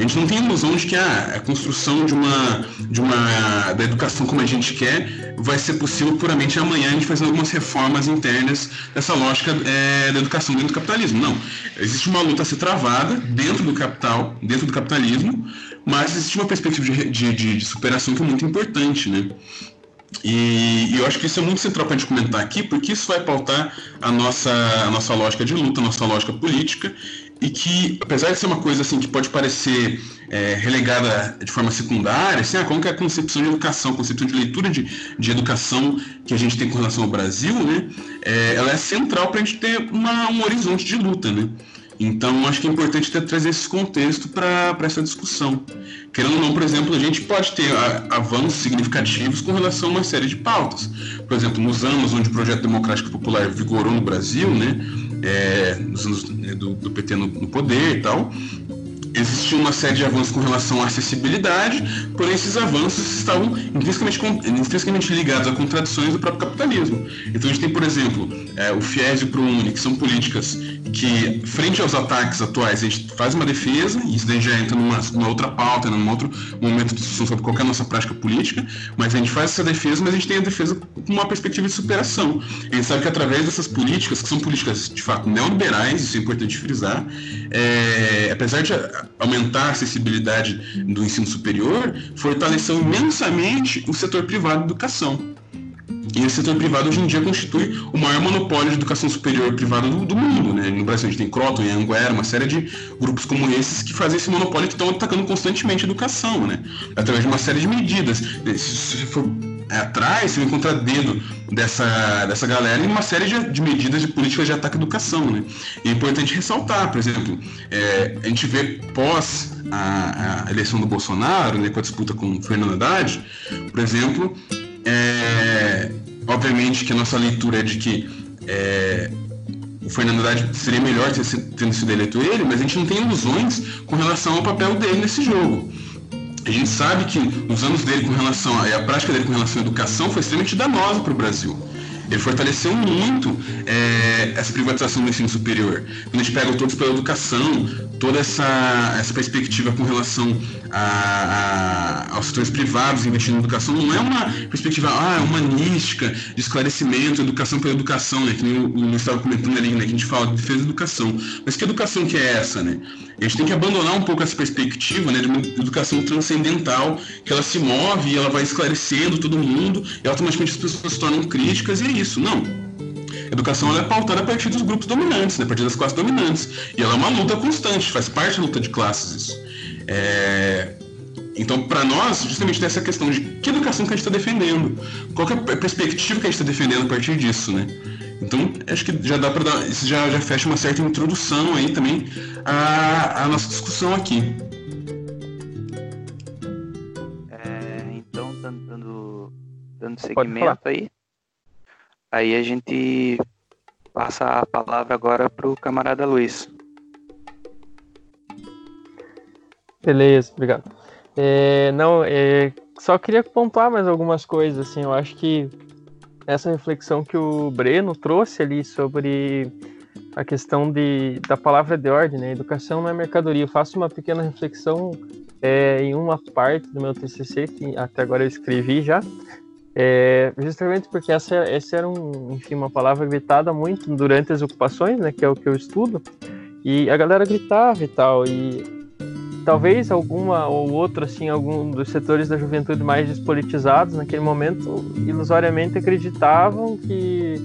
A 0.00 0.02
gente 0.02 0.16
não 0.16 0.26
tem 0.26 0.38
ilusão 0.38 0.74
de 0.74 0.86
que 0.86 0.96
ah, 0.96 1.32
a 1.36 1.40
construção 1.40 2.06
de 2.06 2.14
uma, 2.14 2.66
de 2.88 3.02
uma 3.02 3.74
da 3.74 3.84
educação 3.84 4.26
como 4.26 4.40
a 4.40 4.46
gente 4.46 4.72
quer 4.72 5.34
vai 5.36 5.58
ser 5.58 5.74
possível 5.74 6.16
puramente 6.16 6.58
amanhã 6.58 6.88
a 6.88 6.92
gente 6.92 7.04
fazendo 7.04 7.26
algumas 7.26 7.50
reformas 7.50 8.08
internas 8.08 8.70
dessa 8.94 9.12
lógica 9.12 9.50
é, 9.50 10.10
da 10.10 10.18
educação 10.18 10.54
dentro 10.54 10.68
do 10.68 10.74
capitalismo. 10.74 11.20
Não. 11.20 11.36
Existe 11.78 12.08
uma 12.08 12.22
luta 12.22 12.40
a 12.40 12.44
ser 12.46 12.56
travada 12.56 13.14
dentro 13.16 13.62
do 13.62 13.74
capital, 13.74 14.34
dentro 14.42 14.64
do 14.66 14.72
capitalismo, 14.72 15.46
mas 15.84 16.16
existe 16.16 16.38
uma 16.38 16.46
perspectiva 16.46 16.86
de, 16.86 17.10
de, 17.10 17.32
de, 17.34 17.58
de 17.58 17.64
superação 17.66 18.14
que 18.14 18.22
é 18.22 18.24
muito 18.24 18.46
importante, 18.46 19.10
né? 19.10 19.28
E, 20.24 20.88
e, 20.90 20.98
eu 20.98 21.06
acho 21.06 21.18
que 21.18 21.26
isso 21.26 21.38
é 21.38 21.42
muito 21.42 21.60
central 21.60 21.86
para 21.86 21.94
a 21.94 21.98
gente 21.98 22.08
comentar 22.08 22.40
aqui, 22.40 22.62
porque 22.62 22.92
isso 22.92 23.06
vai 23.06 23.20
pautar 23.20 23.72
a 24.02 24.10
nossa, 24.10 24.50
a 24.50 24.90
nossa 24.90 25.14
lógica 25.14 25.44
de 25.44 25.54
luta, 25.54 25.80
a 25.80 25.84
nossa 25.84 26.04
lógica 26.04 26.32
política, 26.32 26.92
e 27.40 27.48
que, 27.48 27.98
apesar 28.02 28.30
de 28.30 28.38
ser 28.38 28.46
uma 28.46 28.60
coisa 28.60 28.82
assim 28.82 29.00
que 29.00 29.08
pode 29.08 29.28
parecer 29.30 30.00
é, 30.28 30.54
relegada 30.54 31.36
de 31.42 31.50
forma 31.50 31.70
secundária, 31.70 32.40
assim, 32.40 32.56
ah, 32.56 32.64
como 32.64 32.80
que 32.80 32.88
é 32.88 32.90
a 32.90 32.94
concepção 32.94 33.42
de 33.42 33.48
educação, 33.48 33.92
a 33.92 33.96
concepção 33.96 34.26
de 34.26 34.34
leitura 34.34 34.70
de, 34.70 34.88
de 35.18 35.30
educação 35.30 36.00
que 36.24 36.34
a 36.34 36.38
gente 36.38 36.56
tem 36.56 36.68
com 36.68 36.78
relação 36.78 37.04
ao 37.04 37.10
Brasil, 37.10 37.54
né, 37.54 37.88
é, 38.22 38.54
ela 38.54 38.70
é 38.70 38.76
central 38.76 39.28
para 39.28 39.40
a 39.40 39.44
gente 39.44 39.58
ter 39.58 39.88
uma, 39.90 40.30
um 40.30 40.42
horizonte 40.44 40.84
de 40.84 40.96
luta, 40.96 41.32
né. 41.32 41.48
Então, 42.02 42.46
acho 42.46 42.62
que 42.62 42.66
é 42.66 42.70
importante 42.70 43.10
ter, 43.10 43.20
trazer 43.26 43.50
esse 43.50 43.68
contexto 43.68 44.26
para 44.28 44.74
essa 44.84 45.02
discussão. 45.02 45.62
Querendo 46.14 46.36
ou 46.36 46.40
não, 46.40 46.54
por 46.54 46.62
exemplo, 46.62 46.94
a 46.94 46.98
gente 46.98 47.20
pode 47.20 47.52
ter 47.52 47.70
a, 47.76 48.16
avanços 48.16 48.54
significativos 48.54 49.42
com 49.42 49.52
relação 49.52 49.90
a 49.90 49.92
uma 49.92 50.04
série 50.04 50.26
de 50.26 50.36
pautas. 50.36 50.88
Por 51.28 51.36
exemplo, 51.36 51.62
nos 51.62 51.84
anos 51.84 52.14
onde 52.14 52.30
o 52.30 52.32
projeto 52.32 52.62
democrático 52.62 53.10
popular 53.10 53.50
vigorou 53.50 53.92
no 53.92 54.00
Brasil, 54.00 54.48
né, 54.48 54.80
é, 55.22 55.76
né, 55.76 56.54
do, 56.54 56.74
do, 56.74 56.90
PT 56.90 57.16
no, 57.16 57.26
no, 57.26 57.48
poder 57.48 57.98
e 57.98 58.00
tal, 58.00 58.32
existia 59.14 59.58
uma 59.58 59.72
série 59.72 59.96
de 59.96 60.04
avanços 60.04 60.32
com 60.32 60.40
relação 60.40 60.82
à 60.82 60.86
acessibilidade, 60.86 61.82
porém 62.16 62.34
esses 62.34 62.56
avanços 62.56 63.18
estavam 63.18 63.56
intrinsecamente, 63.74 65.12
ligados 65.12 65.48
a 65.48 65.52
contradições 65.52 66.12
do 66.12 66.18
próprio 66.18 66.48
capitalismo. 66.48 67.06
Então 67.28 67.50
a 67.50 67.52
gente 67.52 67.60
tem, 67.60 67.70
por 67.70 67.82
exemplo, 67.82 68.28
é, 68.56 68.72
o 68.72 68.80
FIES 68.80 69.22
e 69.22 69.24
o 69.24 69.26
ProUni, 69.28 69.72
que 69.72 69.80
são 69.80 69.94
políticas 69.96 70.58
que, 70.92 71.40
frente 71.44 71.80
aos 71.80 71.94
ataques 71.94 72.40
atuais, 72.42 72.82
a 72.82 72.88
gente 72.88 73.12
faz 73.14 73.34
uma 73.34 73.44
defesa, 73.44 74.00
e 74.04 74.16
isso 74.16 74.26
daí 74.26 74.40
já 74.40 74.58
entra 74.58 74.76
numa, 74.76 74.98
numa 75.12 75.28
outra 75.28 75.48
pauta, 75.48 75.90
num 75.90 76.08
outro 76.08 76.30
momento 76.60 76.88
de 76.88 76.96
discussão 76.96 77.26
sobre 77.26 77.42
qual 77.42 77.56
a 77.60 77.64
nossa 77.64 77.84
prática 77.84 78.14
política, 78.14 78.66
mas 78.96 79.14
a 79.14 79.18
gente 79.18 79.30
faz 79.30 79.50
essa 79.50 79.64
defesa, 79.64 80.02
mas 80.02 80.14
a 80.14 80.16
gente 80.16 80.28
tem 80.28 80.38
a 80.38 80.40
defesa 80.40 80.74
com 80.74 81.12
uma 81.12 81.26
perspectiva 81.26 81.66
de 81.66 81.72
superação. 81.72 82.42
A 82.70 82.74
gente 82.74 82.86
sabe 82.86 83.02
que 83.02 83.08
através 83.08 83.44
dessas 83.44 83.68
políticas, 83.68 84.22
que 84.22 84.28
são 84.28 84.38
políticas 84.40 84.88
de 84.88 85.02
fato 85.02 85.28
neoliberais, 85.28 86.02
isso 86.02 86.16
é 86.16 86.20
importante 86.20 86.56
frisar, 86.56 87.04
é, 87.50 88.30
apesar 88.32 88.62
de 88.62 88.72
aumentar 89.18 89.66
a 89.66 89.70
acessibilidade 89.70 90.84
do 90.84 91.04
ensino 91.04 91.26
superior, 91.26 91.94
fortaleceu 92.16 92.80
imensamente 92.80 93.84
o 93.88 93.94
setor 93.94 94.24
privado 94.24 94.60
de 94.60 94.64
educação. 94.64 95.29
E 96.14 96.24
esse 96.24 96.36
setor 96.36 96.56
privado 96.56 96.88
hoje 96.88 97.00
em 97.00 97.06
dia 97.06 97.20
constitui 97.20 97.78
o 97.92 97.98
maior 97.98 98.20
monopólio 98.20 98.70
de 98.70 98.76
educação 98.76 99.08
superior 99.08 99.52
privada 99.54 99.88
do, 99.88 100.04
do, 100.04 100.16
mundo. 100.16 100.52
Né? 100.54 100.70
No 100.70 100.84
Brasil 100.84 101.08
a 101.08 101.10
gente 101.10 101.20
tem 101.20 101.30
Croton, 101.30 101.62
Anguera, 101.62 102.12
uma 102.12 102.24
série 102.24 102.46
de 102.46 102.70
grupos 103.00 103.24
como 103.24 103.48
esses 103.50 103.82
que 103.82 103.92
fazem 103.92 104.16
esse 104.16 104.30
monopólio 104.30 104.68
que 104.68 104.74
estão 104.74 104.90
atacando 104.90 105.24
constantemente 105.24 105.84
a 105.84 105.86
educação, 105.86 106.46
né? 106.46 106.58
através 106.96 107.22
de 107.22 107.28
uma 107.28 107.38
série 107.38 107.60
de 107.60 107.68
medidas. 107.68 108.18
Se 108.18 108.96
você 108.96 109.06
for 109.06 109.24
é, 109.70 109.76
atrás, 109.76 110.32
você 110.32 110.40
vai 110.40 110.48
encontrar 110.48 110.72
dedo 110.72 111.22
dessa, 111.52 112.26
dessa 112.26 112.46
galera 112.46 112.82
em 112.82 112.86
uma 112.88 113.02
série 113.02 113.26
de, 113.26 113.50
de, 113.50 113.62
medidas 113.62 114.02
de 114.02 114.08
políticas 114.08 114.46
de 114.46 114.52
ataque 114.52 114.76
à 114.76 114.80
educação. 114.80 115.30
Né? 115.30 115.44
E 115.84 115.88
é 115.88 115.92
importante 115.92 116.34
ressaltar, 116.34 116.90
por 116.90 116.98
exemplo, 116.98 117.38
é, 117.70 118.16
a 118.22 118.28
gente 118.28 118.46
vê 118.48 118.80
pós 118.94 119.52
a, 119.70 120.44
a, 120.46 120.50
eleição 120.50 120.80
do 120.80 120.86
Bolsonaro, 120.86 121.56
né, 121.56 121.68
com 121.68 121.78
a 121.78 121.82
disputa 121.82 122.12
com 122.14 122.42
Fernando 122.42 122.72
Haddad, 122.72 123.22
por 123.70 123.80
exemplo, 123.80 124.36
é, 124.90 125.90
obviamente 126.26 126.84
que 126.84 126.92
a 126.92 126.96
nossa 126.96 127.16
leitura 127.16 127.60
é 127.60 127.62
de 127.62 127.76
que 127.76 128.08
é, 128.46 129.10
o 129.84 129.88
Fernando 129.88 130.20
Haddad 130.26 130.56
seria 130.56 130.80
melhor 130.80 131.10
tendo 131.56 131.72
sido 131.72 131.90
eleito 131.92 132.20
ele, 132.20 132.44
mas 132.44 132.60
a 132.60 132.62
gente 132.62 132.78
não 132.78 132.86
tem 132.86 132.98
ilusões 133.02 133.62
com 133.86 133.96
relação 133.96 134.34
ao 134.36 134.42
papel 134.42 134.74
dele 134.74 135.00
nesse 135.00 135.22
jogo. 135.22 135.72
A 136.44 136.50
gente 136.50 136.68
sabe 136.68 137.04
que 137.04 137.18
os 137.48 137.62
anos 137.62 137.84
dele 137.84 138.06
com 138.06 138.12
relação 138.12 138.58
a, 138.58 138.76
a 138.76 138.82
prática 138.82 139.12
dele 139.12 139.24
com 139.24 139.32
relação 139.32 139.62
à 139.62 139.64
educação 139.64 140.10
foi 140.10 140.20
extremamente 140.20 140.56
danosa 140.56 141.00
para 141.00 141.12
o 141.12 141.16
Brasil. 141.16 141.56
Ele 142.10 142.18
fortaleceu 142.18 142.74
muito 142.74 143.36
é, 143.66 144.32
essa 144.36 144.52
privatização 144.52 145.02
do 145.04 145.10
ensino 145.10 145.28
superior. 145.28 145.84
Quando 146.04 146.20
a 146.20 146.24
gente 146.24 146.32
pega 146.32 146.52
todos 146.54 146.74
pela 146.74 146.90
educação, 146.90 147.68
toda 148.00 148.18
essa, 148.18 148.96
essa 148.98 149.14
perspectiva 149.14 149.70
com 149.72 149.84
relação 149.84 150.36
a, 150.70 152.08
a, 152.10 152.16
aos 152.16 152.26
setores 152.26 152.50
privados 152.50 153.06
investindo 153.06 153.36
em 153.36 153.38
educação, 153.38 153.74
não 153.74 153.94
é 153.94 154.00
uma 154.00 154.24
perspectiva 154.48 154.88
ah, 154.88 155.20
humanística, 155.22 156.08
de 156.08 156.40
esclarecimento, 156.40 157.20
educação 157.20 157.60
pela 157.60 157.74
educação, 157.74 158.24
né, 158.24 158.34
que 158.34 158.42
nem 158.42 158.58
o 158.58 158.66
Luiz 158.66 158.96
estava 158.96 159.18
comentando 159.18 159.56
ali, 159.58 159.70
né, 159.70 159.80
que 159.80 159.86
a 159.86 159.88
gente 159.88 160.06
fala 160.06 160.26
de 160.28 160.36
defesa 160.36 160.58
da 160.58 160.64
educação. 160.64 161.16
Mas 161.44 161.56
que 161.56 161.64
educação 161.64 162.06
que 162.06 162.16
é 162.16 162.32
essa? 162.32 162.62
Né? 162.62 162.78
A 163.20 163.24
gente 163.24 163.36
tem 163.36 163.46
que 163.46 163.52
abandonar 163.52 163.94
um 163.94 164.02
pouco 164.02 164.22
essa 164.22 164.34
perspectiva 164.34 165.12
né, 165.12 165.20
de 165.20 165.26
uma 165.26 165.38
educação 165.38 166.02
transcendental, 166.02 166.98
que 167.24 167.32
ela 167.32 167.42
se 167.42 167.58
move 167.58 168.10
e 168.10 168.16
ela 168.16 168.30
vai 168.30 168.42
esclarecendo 168.42 169.18
todo 169.18 169.38
mundo, 169.38 169.84
e 170.02 170.08
automaticamente 170.08 170.52
as 170.52 170.58
pessoas 170.58 170.94
se 170.94 170.98
tornam 170.98 171.22
críticas, 171.24 171.80
e 171.80 171.84
é 171.84 171.99
isso. 172.00 172.20
Não. 172.20 172.42
A 173.30 173.32
educação 173.32 173.76
é 173.78 173.82
pautada 173.82 174.20
a 174.20 174.24
partir 174.24 174.48
dos 174.48 174.62
grupos 174.62 174.86
dominantes, 174.86 175.38
né, 175.38 175.44
a 175.44 175.48
partir 175.48 175.62
das 175.62 175.76
classes 175.76 175.96
dominantes. 175.96 176.48
E 176.76 176.82
ela 176.82 176.94
é 176.94 176.96
uma 176.96 177.08
luta 177.08 177.36
constante, 177.36 177.92
faz 177.92 178.08
parte 178.08 178.36
da 178.36 178.42
luta 178.42 178.58
de 178.58 178.68
classes 178.68 179.14
isso. 179.16 179.44
É... 179.86 180.74
Então, 181.36 181.62
para 181.62 181.84
nós, 181.84 182.24
justamente 182.24 182.58
tem 182.58 182.66
essa 182.66 182.80
questão 182.80 183.08
de 183.08 183.20
que 183.20 183.50
educação 183.50 183.86
que 183.86 183.94
a 183.94 183.96
gente 183.96 184.06
está 184.06 184.10
defendendo, 184.10 184.76
qual 185.14 185.28
é 185.30 185.32
a 185.32 185.56
perspectiva 185.56 186.20
que 186.20 186.26
a 186.26 186.30
gente 186.30 186.40
está 186.40 186.44
defendendo 186.44 186.86
a 186.86 186.88
partir 186.88 187.16
disso, 187.16 187.52
né? 187.52 187.66
Então, 188.20 188.52
acho 188.70 188.84
que 188.84 189.06
já 189.06 189.16
dá 189.16 189.30
para 189.30 189.44
dar. 189.44 189.66
Isso 189.66 189.86
já, 189.86 190.10
já 190.10 190.20
fecha 190.20 190.48
uma 190.48 190.56
certa 190.56 190.82
introdução 190.82 191.54
aí 191.54 191.72
também 191.72 192.06
à, 192.44 193.24
à 193.24 193.28
nossa 193.28 193.48
discussão 193.48 193.94
aqui. 193.94 194.22
É, 197.30 197.92
então, 197.94 198.34
dando, 198.42 199.32
dando 199.78 200.00
segmento 200.00 200.60
aí, 200.66 200.90
aí 202.10 202.34
a 202.34 202.42
gente 202.42 203.18
passa 203.92 204.24
a 204.24 204.46
palavra 204.46 204.94
agora 204.94 205.28
para 205.28 205.48
o 205.48 205.56
camarada 205.56 206.06
Luiz. 206.06 206.48
Beleza, 209.82 210.32
obrigado. 210.32 210.70
É, 211.16 211.72
não, 211.72 212.04
é, 212.04 212.52
só 212.78 212.98
queria 212.98 213.22
pontuar 213.22 213.70
mais 213.70 213.86
algumas 213.88 214.24
coisas, 214.24 214.68
assim, 214.68 214.82
eu 214.82 214.92
acho 214.92 215.16
que 215.16 215.48
essa 216.26 216.50
reflexão 216.50 217.04
que 217.04 217.16
o 217.16 217.50
Breno 217.50 217.94
trouxe 217.94 218.42
ali 218.42 218.64
sobre 218.64 219.50
a 220.14 220.24
questão 220.24 220.70
de, 220.70 221.20
da 221.26 221.36
palavra 221.36 221.76
de 221.76 221.88
ordem, 221.88 222.20
né? 222.20 222.32
Educação 222.32 222.82
não 222.82 222.88
é 222.88 222.92
mercadoria. 222.92 223.44
Eu 223.44 223.48
faço 223.48 223.76
uma 223.76 223.88
pequena 223.88 224.22
reflexão 224.22 224.92
é, 225.40 225.82
em 225.82 225.94
uma 225.94 226.18
parte 226.32 226.68
do 226.68 226.80
meu 226.80 226.94
TCC, 226.94 227.46
que 227.46 227.76
até 227.76 228.02
agora 228.02 228.22
eu 228.22 228.28
escrevi 228.28 228.82
já, 228.82 229.00
é, 229.74 230.32
justamente 230.38 230.88
porque 230.88 231.12
essa, 231.12 231.36
essa 231.36 231.76
era 231.76 231.88
um, 231.88 232.32
enfim, 232.32 232.54
uma 232.54 232.70
palavra 232.70 233.06
gritada 233.06 233.52
muito 233.52 233.94
durante 233.94 234.32
as 234.32 234.42
ocupações, 234.42 234.98
né? 234.98 235.12
Que 235.12 235.24
é 235.24 235.28
o 235.28 235.34
que 235.34 235.48
eu 235.48 235.54
estudo. 235.54 236.02
E 236.64 236.90
a 236.90 236.96
galera 236.96 237.24
gritava 237.24 237.82
e 237.82 237.88
tal. 237.88 238.24
E 238.26 238.88
talvez 239.44 239.90
alguma 239.90 240.46
ou 240.48 240.70
outra, 240.72 241.04
assim, 241.04 241.28
algum 241.28 241.70
dos 241.70 241.88
setores 241.88 242.28
da 242.28 242.36
juventude 242.36 242.82
mais 242.82 243.08
despolitizados 243.08 243.94
naquele 243.94 244.22
momento, 244.22 244.92
ilusoriamente 244.96 245.78
acreditavam 245.78 246.76
que, 246.76 247.36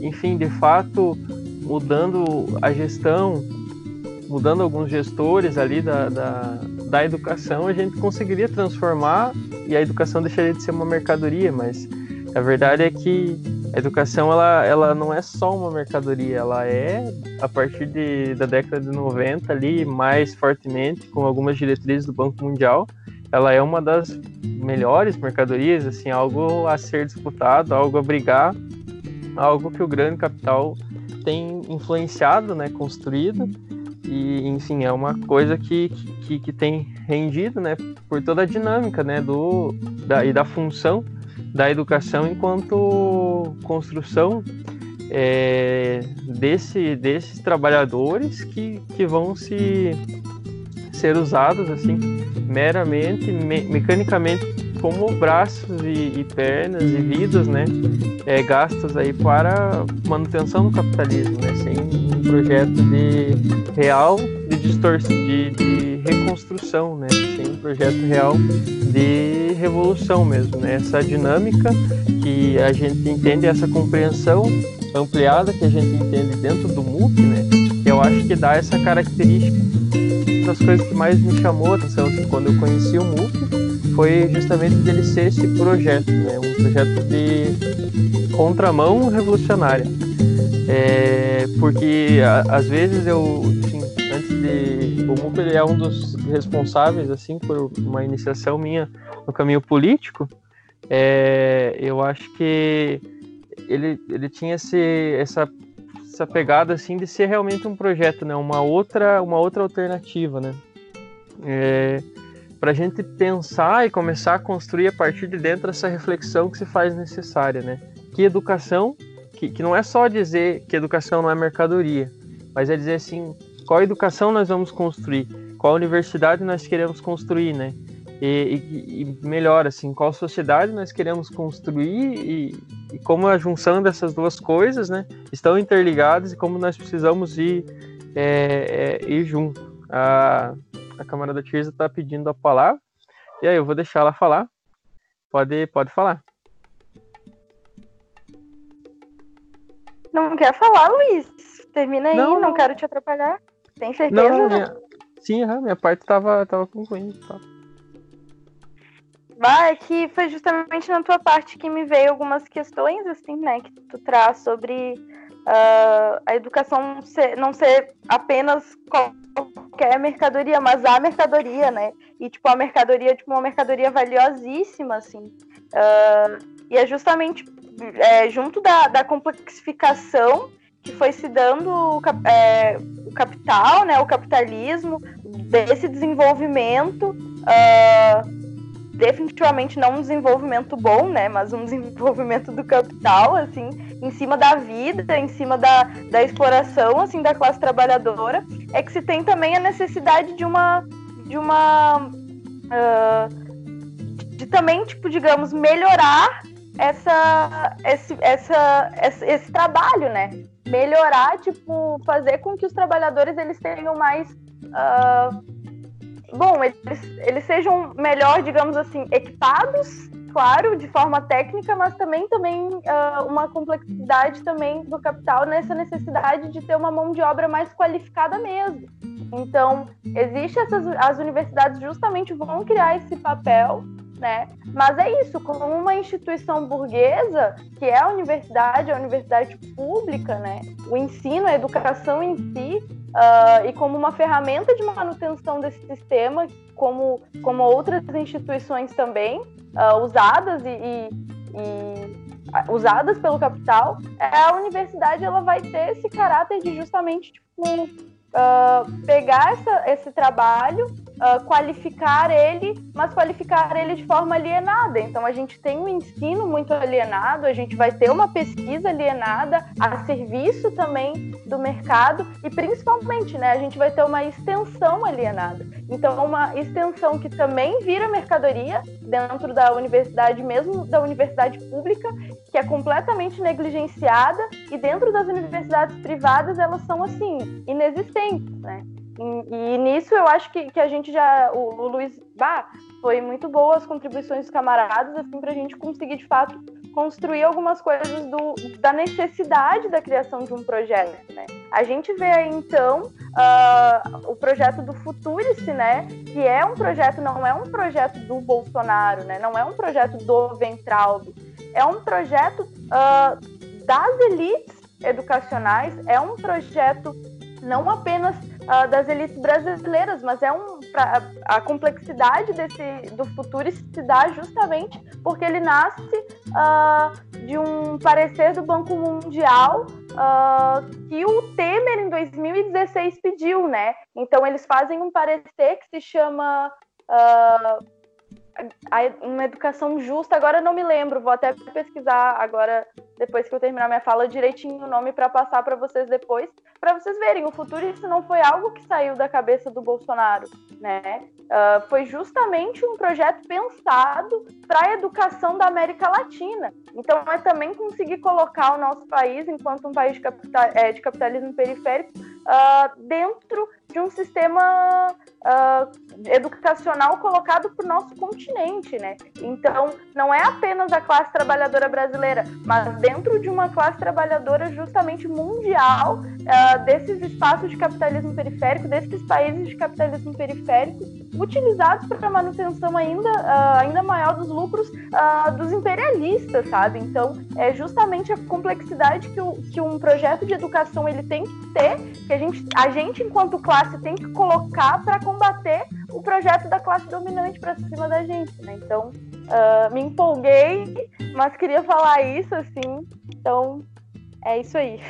enfim, 0.00 0.36
de 0.36 0.48
fato, 0.48 1.16
mudando 1.62 2.58
a 2.62 2.72
gestão, 2.72 3.44
mudando 4.28 4.62
alguns 4.62 4.90
gestores 4.90 5.58
ali 5.58 5.82
da, 5.82 6.08
da, 6.08 6.58
da 6.88 7.04
educação, 7.04 7.66
a 7.66 7.72
gente 7.72 7.96
conseguiria 7.98 8.48
transformar 8.48 9.32
e 9.66 9.76
a 9.76 9.80
educação 9.80 10.22
deixaria 10.22 10.52
de 10.52 10.62
ser 10.62 10.70
uma 10.70 10.84
mercadoria, 10.84 11.50
mas 11.50 11.88
a 12.34 12.40
verdade 12.40 12.82
é 12.82 12.90
que 12.90 13.40
a 13.72 13.78
educação 13.78 14.30
ela, 14.30 14.64
ela 14.64 14.94
não 14.94 15.12
é 15.12 15.20
só 15.20 15.56
uma 15.56 15.70
mercadoria, 15.70 16.38
ela 16.38 16.66
é, 16.66 17.04
a 17.40 17.48
partir 17.48 17.86
de, 17.86 18.34
da 18.34 18.46
década 18.46 18.80
de 18.80 18.88
90 18.88 19.52
ali, 19.52 19.84
mais 19.84 20.34
fortemente, 20.34 21.08
com 21.08 21.24
algumas 21.24 21.56
diretrizes 21.56 22.06
do 22.06 22.12
Banco 22.12 22.44
Mundial, 22.44 22.86
ela 23.32 23.52
é 23.52 23.60
uma 23.60 23.82
das 23.82 24.18
melhores 24.44 25.16
mercadorias, 25.16 25.86
assim, 25.86 26.10
algo 26.10 26.66
a 26.66 26.78
ser 26.78 27.06
disputado, 27.06 27.74
algo 27.74 27.98
a 27.98 28.02
brigar, 28.02 28.54
algo 29.36 29.70
que 29.70 29.82
o 29.82 29.88
grande 29.88 30.18
capital 30.18 30.76
tem 31.24 31.60
influenciado, 31.68 32.54
né, 32.54 32.68
construído, 32.70 33.48
e 34.06 34.46
enfim, 34.48 34.84
é 34.84 34.92
uma 34.92 35.14
coisa 35.14 35.58
que, 35.58 35.88
que, 36.22 36.38
que 36.38 36.52
tem 36.52 36.94
rendido, 37.06 37.60
né, 37.60 37.76
por 38.08 38.22
toda 38.22 38.42
a 38.42 38.46
dinâmica, 38.46 39.02
né, 39.02 39.20
do, 39.20 39.74
da, 40.06 40.24
e 40.24 40.32
da 40.32 40.44
função 40.44 41.04
da 41.54 41.70
educação 41.70 42.26
enquanto 42.30 43.56
construção 43.62 44.44
é, 45.10 46.00
desse, 46.38 46.96
desses 46.96 47.38
trabalhadores 47.40 48.44
que, 48.44 48.80
que 48.94 49.06
vão 49.06 49.34
se 49.34 49.92
ser 50.92 51.16
usados 51.16 51.70
assim 51.70 51.96
meramente 52.46 53.30
me, 53.30 53.60
mecanicamente 53.62 54.65
como 54.80 55.10
braços 55.12 55.82
e, 55.82 56.20
e, 56.20 56.24
pernas 56.24 56.82
e 56.82 56.96
vidas 56.96 57.46
né 57.46 57.64
é, 58.24 58.42
gastas 58.42 58.96
aí 58.96 59.12
para 59.12 59.84
manutenção 60.06 60.68
do 60.68 60.70
capitalismo 60.70 61.38
né 61.40 61.54
sem 61.56 61.78
um 61.78 62.22
projeto 62.22 62.70
de 62.70 63.80
real 63.80 64.16
de 64.16 64.56
distorção 64.56 65.16
de, 65.16 65.50
de 65.50 65.96
reconstrução 66.04 66.96
né 66.96 67.08
sem 67.10 67.52
um 67.52 67.56
projeto 67.56 68.06
real 68.06 68.34
de 68.36 69.46
revolução 69.56 70.24
mesmo, 70.24 70.58
né? 70.58 70.74
Essa 70.74 71.02
dinâmica 71.02 71.70
que 72.22 72.58
a 72.58 72.72
gente 72.72 73.08
entende, 73.08 73.46
essa 73.46 73.66
compreensão 73.66 74.44
ampliada 74.94 75.52
que 75.52 75.64
a 75.64 75.68
gente 75.68 76.02
entende 76.02 76.36
dentro 76.36 76.68
do 76.68 76.82
MOOC, 76.82 77.20
né? 77.20 77.65
Eu 77.96 78.02
acho 78.02 78.26
que 78.26 78.36
dá 78.36 78.56
essa 78.56 78.78
característica. 78.78 79.56
Uma 79.56 80.48
das 80.48 80.58
coisas 80.58 80.86
que 80.86 80.94
mais 80.94 81.18
me 81.18 81.40
chamou 81.40 81.72
a 81.72 81.76
atenção 81.76 82.06
assim, 82.06 82.28
quando 82.28 82.52
eu 82.52 82.60
conheci 82.60 82.98
o 82.98 83.04
MOOC 83.04 83.94
foi 83.94 84.28
justamente 84.34 84.74
dele 84.74 85.02
ser 85.02 85.28
esse 85.28 85.48
projeto, 85.56 86.12
né? 86.12 86.38
Um 86.38 86.54
projeto 86.62 87.02
de 87.04 88.36
contramão 88.36 89.08
revolucionária. 89.08 89.86
É, 90.68 91.46
porque 91.58 92.20
a, 92.22 92.56
às 92.56 92.68
vezes 92.68 93.06
eu, 93.06 93.42
antes 94.12 94.28
de 94.28 95.02
o 95.04 95.14
MUP 95.14 95.40
ele 95.40 95.54
é 95.54 95.64
um 95.64 95.78
dos 95.78 96.16
responsáveis 96.26 97.10
assim 97.10 97.38
por 97.38 97.72
uma 97.78 98.04
iniciação 98.04 98.58
minha 98.58 98.90
no 99.26 99.32
caminho 99.32 99.62
político, 99.62 100.28
é, 100.90 101.74
eu 101.80 102.02
acho 102.02 102.30
que 102.36 103.00
ele, 103.66 103.98
ele 104.10 104.28
tinha 104.28 104.56
esse, 104.56 104.78
essa, 105.18 105.48
essa 106.16 106.26
pegada 106.26 106.72
assim 106.72 106.96
de 106.96 107.06
ser 107.06 107.26
realmente 107.26 107.68
um 107.68 107.76
projeto, 107.76 108.24
né? 108.24 108.34
Uma 108.34 108.62
outra, 108.62 109.22
uma 109.22 109.38
outra 109.38 109.62
alternativa, 109.62 110.40
né? 110.40 110.54
É, 111.44 112.02
para 112.58 112.70
a 112.70 112.74
gente 112.74 113.02
pensar 113.02 113.86
e 113.86 113.90
começar 113.90 114.34
a 114.34 114.38
construir 114.38 114.88
a 114.88 114.92
partir 114.92 115.26
de 115.26 115.36
dentro 115.36 115.68
essa 115.68 115.88
reflexão 115.88 116.50
que 116.50 116.56
se 116.56 116.64
faz 116.64 116.96
necessária, 116.96 117.60
né? 117.60 117.78
Que 118.14 118.22
educação, 118.22 118.96
que, 119.34 119.50
que 119.50 119.62
não 119.62 119.76
é 119.76 119.82
só 119.82 120.08
dizer 120.08 120.64
que 120.66 120.74
educação 120.74 121.20
não 121.20 121.30
é 121.30 121.34
mercadoria, 121.34 122.10
mas 122.54 122.70
é 122.70 122.76
dizer 122.76 122.94
assim, 122.94 123.36
qual 123.66 123.82
educação 123.82 124.32
nós 124.32 124.48
vamos 124.48 124.70
construir, 124.70 125.28
qual 125.58 125.74
universidade 125.74 126.42
nós 126.42 126.66
queremos 126.66 126.98
construir, 126.98 127.54
né? 127.54 127.74
E, 128.20 128.26
e, 128.26 129.02
e 129.02 129.26
melhor, 129.26 129.66
assim, 129.66 129.92
qual 129.92 130.12
sociedade 130.12 130.72
nós 130.72 130.90
queremos 130.90 131.28
construir 131.28 132.14
e, 132.14 132.56
e, 132.92 132.98
como 133.00 133.26
a 133.26 133.36
junção 133.36 133.82
dessas 133.82 134.14
duas 134.14 134.40
coisas, 134.40 134.88
né, 134.88 135.06
estão 135.30 135.58
interligadas 135.58 136.32
e 136.32 136.36
como 136.36 136.58
nós 136.58 136.76
precisamos 136.76 137.38
ir, 137.38 137.64
é, 138.14 139.00
é, 139.02 139.10
ir 139.10 139.24
junto. 139.24 139.76
A, 139.90 140.54
a 140.98 141.04
camarada 141.04 141.42
Tirza 141.42 141.70
está 141.70 141.88
pedindo 141.88 142.30
a 142.30 142.34
palavra, 142.34 142.80
e 143.42 143.48
aí 143.48 143.56
eu 143.56 143.64
vou 143.64 143.74
deixar 143.74 144.00
ela 144.00 144.12
falar. 144.12 144.48
Pode, 145.30 145.66
pode 145.66 145.92
falar. 145.92 146.22
Não 150.10 150.34
quer 150.34 150.54
falar, 150.54 150.88
Luiz? 150.88 151.28
Termina 151.74 152.08
aí, 152.08 152.16
não, 152.16 152.40
não 152.40 152.54
quero 152.54 152.74
te 152.74 152.86
atrapalhar. 152.86 153.38
Tem 153.78 153.92
certeza? 153.92 154.28
Não, 154.30 154.48
minha... 154.48 154.74
Sim, 155.20 155.44
minha 155.60 155.76
parte 155.76 156.00
estava 156.00 156.46
tava 156.46 156.66
concluindo. 156.66 157.18
Tá. 157.26 157.38
Vai, 159.38 159.72
é 159.72 159.76
que 159.76 160.08
foi 160.08 160.28
justamente 160.30 160.88
na 160.88 161.02
tua 161.02 161.18
parte 161.18 161.58
que 161.58 161.68
me 161.68 161.84
veio 161.84 162.10
algumas 162.10 162.44
questões, 162.44 163.06
assim, 163.06 163.36
né, 163.36 163.60
que 163.60 163.70
tu 163.82 163.98
traz 163.98 164.38
sobre 164.38 164.94
uh, 164.94 166.22
a 166.24 166.34
educação 166.34 167.02
ser, 167.02 167.36
não 167.36 167.52
ser 167.52 167.94
apenas 168.08 168.64
qualquer 168.88 169.98
mercadoria, 169.98 170.58
mas 170.58 170.82
a 170.84 170.98
mercadoria, 170.98 171.70
né, 171.70 171.92
e, 172.18 172.30
tipo, 172.30 172.48
a 172.48 172.56
mercadoria, 172.56 173.14
tipo, 173.14 173.30
uma 173.30 173.42
mercadoria 173.42 173.90
valiosíssima, 173.90 174.96
assim, 174.96 175.18
uh, 175.18 176.38
e 176.70 176.78
é 176.78 176.86
justamente 176.86 177.44
é, 177.98 178.30
junto 178.30 178.60
da, 178.62 178.88
da 178.88 179.04
complexificação 179.04 180.50
que 180.82 180.92
foi 180.92 181.12
se 181.12 181.28
dando 181.28 181.68
o, 181.68 182.00
é, 182.26 182.78
o 183.06 183.12
capital, 183.12 183.84
né, 183.84 183.98
o 183.98 184.06
capitalismo, 184.06 185.00
desse 185.24 185.88
desenvolvimento, 185.88 187.10
uh, 187.10 188.45
definitivamente 188.96 189.78
não 189.78 189.96
um 189.96 190.00
desenvolvimento 190.00 190.76
bom, 190.76 191.08
né, 191.08 191.28
mas 191.28 191.52
um 191.52 191.64
desenvolvimento 191.66 192.50
do 192.50 192.64
capital, 192.64 193.36
assim, 193.36 193.70
em 194.02 194.10
cima 194.10 194.36
da 194.36 194.56
vida, 194.56 195.16
em 195.16 195.28
cima 195.28 195.56
da, 195.56 195.84
da 196.10 196.22
exploração, 196.22 197.00
assim, 197.00 197.22
da 197.22 197.34
classe 197.34 197.60
trabalhadora, 197.60 198.44
é 198.72 198.82
que 198.82 198.92
se 198.92 199.02
tem 199.02 199.22
também 199.22 199.56
a 199.56 199.60
necessidade 199.60 200.34
de 200.34 200.44
uma, 200.44 200.84
de 201.26 201.36
uma, 201.36 202.08
uh, 202.08 203.28
de 204.36 204.46
também, 204.46 204.84
tipo, 204.84 205.08
digamos, 205.08 205.52
melhorar 205.52 206.42
essa, 206.78 207.76
esse, 207.84 208.16
essa, 208.20 208.92
esse, 209.02 209.24
esse 209.24 209.52
trabalho, 209.52 210.08
né, 210.10 210.30
melhorar, 210.66 211.38
tipo, 211.38 212.00
fazer 212.04 212.38
com 212.38 212.56
que 212.56 212.66
os 212.66 212.72
trabalhadores 212.72 213.36
eles 213.38 213.58
tenham 213.60 213.96
mais 213.96 214.28
uh, 214.30 215.55
bom, 216.32 216.62
eles, 216.62 217.02
eles 217.18 217.44
sejam 217.44 217.92
melhor, 217.94 218.42
digamos 218.42 218.76
assim, 218.76 219.06
equipados, 219.10 220.08
claro, 220.32 220.76
de 220.76 220.88
forma 220.88 221.20
técnica, 221.22 221.74
mas 221.74 221.94
também, 221.96 222.28
também 222.28 222.68
uh, 222.68 223.26
uma 223.26 223.48
complexidade 223.48 224.42
também 224.42 224.84
do 224.84 225.00
capital 225.00 225.46
nessa 225.46 225.74
necessidade 225.74 226.52
de 226.52 226.60
ter 226.60 226.76
uma 226.76 226.90
mão 226.90 227.12
de 227.12 227.22
obra 227.22 227.48
mais 227.48 227.72
qualificada 227.74 228.38
mesmo. 228.38 228.86
Então, 229.32 229.86
existe 230.04 230.58
essas 230.58 230.86
as 230.98 231.18
universidades 231.18 231.80
justamente 231.80 232.34
vão 232.34 232.64
criar 232.64 232.96
esse 232.96 233.16
papel, 233.16 233.82
né? 234.18 234.48
Mas 234.66 234.98
é 234.98 235.20
isso, 235.22 235.40
como 235.40 235.64
uma 235.64 235.94
instituição 235.94 236.66
burguesa, 236.66 237.54
que 237.78 237.84
é 237.84 237.98
a 237.98 238.08
universidade, 238.08 238.90
a 238.90 238.96
universidade 238.96 239.56
pública, 239.74 240.38
né? 240.38 240.60
O 240.90 240.96
ensino, 240.96 241.46
a 241.46 241.54
educação 241.54 242.22
em 242.22 242.36
si, 242.36 242.76
uh, 242.76 243.68
e 243.68 243.72
como 243.72 243.96
uma 243.96 244.12
ferramenta 244.12 244.74
de 244.74 244.82
manutenção 244.82 245.60
desse 245.60 245.86
sistema, 245.86 246.46
como, 246.74 247.20
como 247.42 247.62
outras 247.62 248.02
instituições 248.14 248.92
também, 248.94 249.40
uh, 249.40 250.02
usadas 250.02 250.64
e, 250.64 250.68
e, 250.68 251.08
e 251.54 252.26
usadas 252.70 253.18
pelo 253.18 253.38
capital, 253.38 253.98
a 254.20 254.54
universidade 254.54 255.24
ela 255.24 255.40
vai 255.40 255.60
ter 255.60 255.90
esse 255.90 256.08
caráter 256.08 256.60
de 256.60 256.76
justamente 256.76 257.32
tipo, 257.32 257.88
uh, 258.36 259.06
pegar 259.06 259.52
essa, 259.52 259.90
esse 259.90 260.12
trabalho, 260.12 260.86
uh, 260.86 261.42
qualificar 261.44 262.30
ele, 262.30 262.74
mas 262.94 263.12
qualificar 263.14 263.74
ele 263.76 263.94
de 263.94 264.04
forma 264.04 264.34
alienada. 264.34 265.00
Então 265.00 265.24
a 265.24 265.32
gente 265.32 265.58
tem 265.58 265.78
um 265.78 265.88
ensino 265.88 266.46
muito 266.46 266.72
alienado, 266.72 267.46
a 267.46 267.52
gente 267.52 267.74
vai 267.74 267.90
ter 267.90 268.10
uma 268.10 268.28
pesquisa 268.28 268.90
alienada 268.90 269.64
a 269.80 270.04
serviço 270.04 270.70
também 270.72 271.32
do 271.46 271.58
mercado 271.58 272.26
e 272.44 272.50
principalmente, 272.50 273.38
né, 273.38 273.52
a 273.52 273.58
gente 273.58 273.78
vai 273.78 273.90
ter 273.90 274.04
uma 274.04 274.24
extensão 274.24 275.04
alienada. 275.04 275.66
Então 275.88 276.24
uma 276.24 276.54
extensão 276.56 277.18
que 277.18 277.28
também 277.28 277.80
vira 277.80 278.08
mercadoria 278.08 278.82
dentro 279.00 279.54
da 279.54 279.72
universidade, 279.72 280.42
mesmo 280.42 280.84
da 280.86 281.00
universidade 281.00 281.58
pública, 281.70 282.08
que 282.50 282.58
é 282.58 282.62
completamente 282.62 283.40
negligenciada 283.40 284.48
e 284.70 284.76
dentro 284.76 285.12
das 285.12 285.26
universidades 285.26 285.96
privadas 285.98 286.58
elas 286.58 286.82
são 286.82 287.02
assim 287.02 287.64
inexistentes 287.66 288.25
né? 288.34 288.84
E, 289.18 289.74
e, 289.74 289.78
nisso 289.78 290.14
eu 290.14 290.26
acho 290.28 290.52
que, 290.52 290.70
que 290.70 290.80
a 290.80 290.88
gente 290.88 291.12
já. 291.12 291.50
O, 291.52 291.74
o 291.74 291.88
Luiz. 291.88 292.18
Bah, 292.36 292.68
foi 293.00 293.20
muito 293.20 293.48
boa 293.48 293.76
as 293.76 293.86
contribuições 293.86 294.42
dos 294.42 294.50
camaradas, 294.50 295.16
assim, 295.16 295.40
para 295.40 295.52
a 295.52 295.54
gente 295.54 295.74
conseguir, 295.74 296.16
de 296.16 296.26
fato, 296.26 296.60
construir 296.92 297.42
algumas 297.44 297.80
coisas 297.80 298.26
do, 298.26 298.54
da 298.78 298.92
necessidade 298.92 299.88
da 299.88 300.02
criação 300.02 300.44
de 300.44 300.52
um 300.52 300.62
projeto, 300.62 301.32
né? 301.32 301.46
A 301.72 301.82
gente 301.82 302.12
vê 302.14 302.26
aí, 302.26 302.48
então, 302.48 303.02
uh, 303.02 304.30
o 304.30 304.36
projeto 304.36 304.82
do 304.82 304.92
Futurice, 304.92 305.72
né? 305.72 306.06
Que 306.26 306.40
é 306.40 306.64
um 306.64 306.74
projeto, 306.74 307.20
não 307.20 307.46
é 307.46 307.54
um 307.54 307.64
projeto 307.64 308.18
do 308.20 308.40
Bolsonaro, 308.40 309.24
né? 309.24 309.38
Não 309.38 309.52
é 309.52 309.64
um 309.64 309.74
projeto 309.74 310.18
do 310.18 310.54
Ventraldo. 310.56 311.34
É 311.74 311.84
um 311.84 312.02
projeto 312.02 312.62
uh, 312.62 313.84
das 313.84 314.20
elites 314.20 314.76
educacionais, 315.02 315.94
é 316.06 316.18
um 316.18 316.36
projeto 316.36 317.14
não 317.66 317.90
apenas 317.90 318.36
uh, 318.36 318.88
das 318.88 319.08
elites 319.08 319.36
brasileiras, 319.36 320.22
mas 320.22 320.40
é 320.42 320.52
um 320.52 320.78
pra, 320.92 321.22
a 321.44 321.60
complexidade 321.60 322.52
desse 322.52 323.10
do 323.14 323.24
futuro 323.34 323.70
se 323.70 324.02
dá 324.02 324.28
justamente 324.28 324.98
porque 325.22 325.44
ele 325.44 325.58
nasce 325.58 326.16
uh, 326.48 327.38
de 327.44 327.58
um 327.58 327.98
parecer 327.98 328.52
do 328.52 328.62
Banco 328.62 328.94
Mundial 328.94 329.86
uh, 330.12 331.08
que 331.08 331.24
o 331.24 331.54
Temer 331.56 331.98
em 331.98 332.08
2016 332.08 333.20
pediu, 333.20 333.66
né? 333.66 333.94
Então 334.14 334.46
eles 334.46 334.64
fazem 334.64 335.02
um 335.02 335.10
parecer 335.10 335.78
que 335.80 335.88
se 335.90 336.00
chama 336.00 336.70
uma 339.22 339.44
educação 339.44 339.98
justa, 340.00 340.36
agora 340.36 340.60
não 340.60 340.72
me 340.72 340.82
lembro, 340.82 341.20
vou 341.20 341.32
até 341.32 341.52
pesquisar 341.72 342.36
agora, 342.38 342.86
depois 343.18 343.48
que 343.48 343.54
eu 343.54 343.60
terminar 343.60 343.88
minha 343.88 344.00
fala, 344.00 344.28
direitinho 344.28 344.84
o 344.84 344.86
nome 344.86 345.12
para 345.12 345.28
passar 345.28 345.62
para 345.62 345.76
vocês 345.76 346.08
depois, 346.08 346.48
para 346.80 346.94
vocês 346.94 347.18
verem, 347.18 347.44
o 347.44 347.50
futuro 347.50 347.86
isso 347.86 348.06
não 348.08 348.22
foi 348.22 348.40
algo 348.40 348.72
que 348.72 348.86
saiu 348.86 349.14
da 349.14 349.28
cabeça 349.28 349.70
do 349.70 349.80
Bolsonaro, 349.82 350.48
né? 350.80 351.24
Uh, 351.46 351.88
foi 351.88 352.04
justamente 352.06 352.84
um 352.84 352.96
projeto 352.96 353.46
pensado 353.46 354.46
para 354.66 354.88
a 354.88 354.92
educação 354.94 355.56
da 355.56 355.66
América 355.66 356.08
Latina. 356.08 356.74
Então 356.92 357.22
é 357.32 357.38
também 357.38 357.72
conseguir 357.72 358.18
colocar 358.18 358.74
o 358.74 358.78
nosso 358.78 359.06
país, 359.06 359.46
enquanto 359.46 359.86
um 359.86 359.92
país 359.92 360.14
de, 360.14 360.20
capital, 360.20 360.64
é, 360.74 360.92
de 360.92 361.00
capitalismo 361.00 361.52
periférico, 361.54 362.10
uh, 362.18 363.00
dentro 363.00 363.68
de 363.96 364.00
um 364.00 364.10
sistema 364.10 365.14
uh, 365.40 366.28
educacional 366.30 367.16
colocado 367.16 367.70
para 367.70 367.84
o 367.84 367.88
nosso 367.88 368.14
continente, 368.14 368.98
né? 368.98 369.16
Então, 369.40 369.94
não 370.14 370.34
é 370.34 370.42
apenas 370.42 370.92
a 370.92 371.00
classe 371.00 371.32
trabalhadora 371.32 371.88
brasileira, 371.88 372.44
mas 372.64 372.94
dentro 372.98 373.40
de 373.40 373.48
uma 373.48 373.70
classe 373.70 373.96
trabalhadora 373.98 374.70
justamente 374.70 375.26
mundial, 375.26 376.18
uh, 376.18 376.84
desses 376.84 377.22
espaços 377.22 377.70
de 377.70 377.76
capitalismo 377.78 378.34
periférico, 378.34 378.86
desses 378.86 379.22
países 379.22 379.68
de 379.68 379.76
capitalismo 379.76 380.36
periférico, 380.36 381.02
utilizados 381.34 382.06
para 382.06 382.26
a 382.26 382.30
manutenção 382.30 382.94
ainda, 382.96 383.30
uh, 383.30 383.78
ainda 383.78 384.02
maior 384.02 384.36
dos 384.36 384.48
lucros 384.48 384.90
dos 385.56 385.72
imperialistas, 385.72 386.68
sabe? 386.68 386.98
Então, 386.98 387.34
é 387.56 387.72
justamente 387.72 388.32
a 388.32 388.36
complexidade 388.36 389.28
que, 389.30 389.40
o, 389.40 389.52
que 389.72 389.80
um 389.80 389.98
projeto 389.98 390.44
de 390.44 390.52
educação 390.52 391.08
ele 391.08 391.22
tem 391.22 391.44
que 391.44 391.66
ter, 391.72 391.96
que 392.26 392.32
a 392.32 392.38
gente, 392.38 392.64
a 392.74 392.90
gente 392.90 393.22
enquanto 393.22 393.58
classe 393.58 393.85
tem 393.98 394.14
que 394.14 394.30
colocar 394.32 395.02
para 395.04 395.20
combater 395.20 395.86
o 396.10 396.22
projeto 396.22 396.68
da 396.68 396.80
classe 396.80 397.06
dominante 397.08 397.58
para 397.60 397.76
cima 397.76 398.08
da 398.08 398.24
gente, 398.24 398.62
né? 398.62 398.74
Então, 398.74 399.10
uh, 399.10 399.92
me 399.92 400.00
empolguei, 400.00 401.10
mas 401.34 401.56
queria 401.56 401.82
falar 401.82 402.22
isso, 402.22 402.54
assim. 402.54 403.06
Então, 403.34 403.84
é 404.44 404.60
isso 404.60 404.76
aí. 404.76 405.00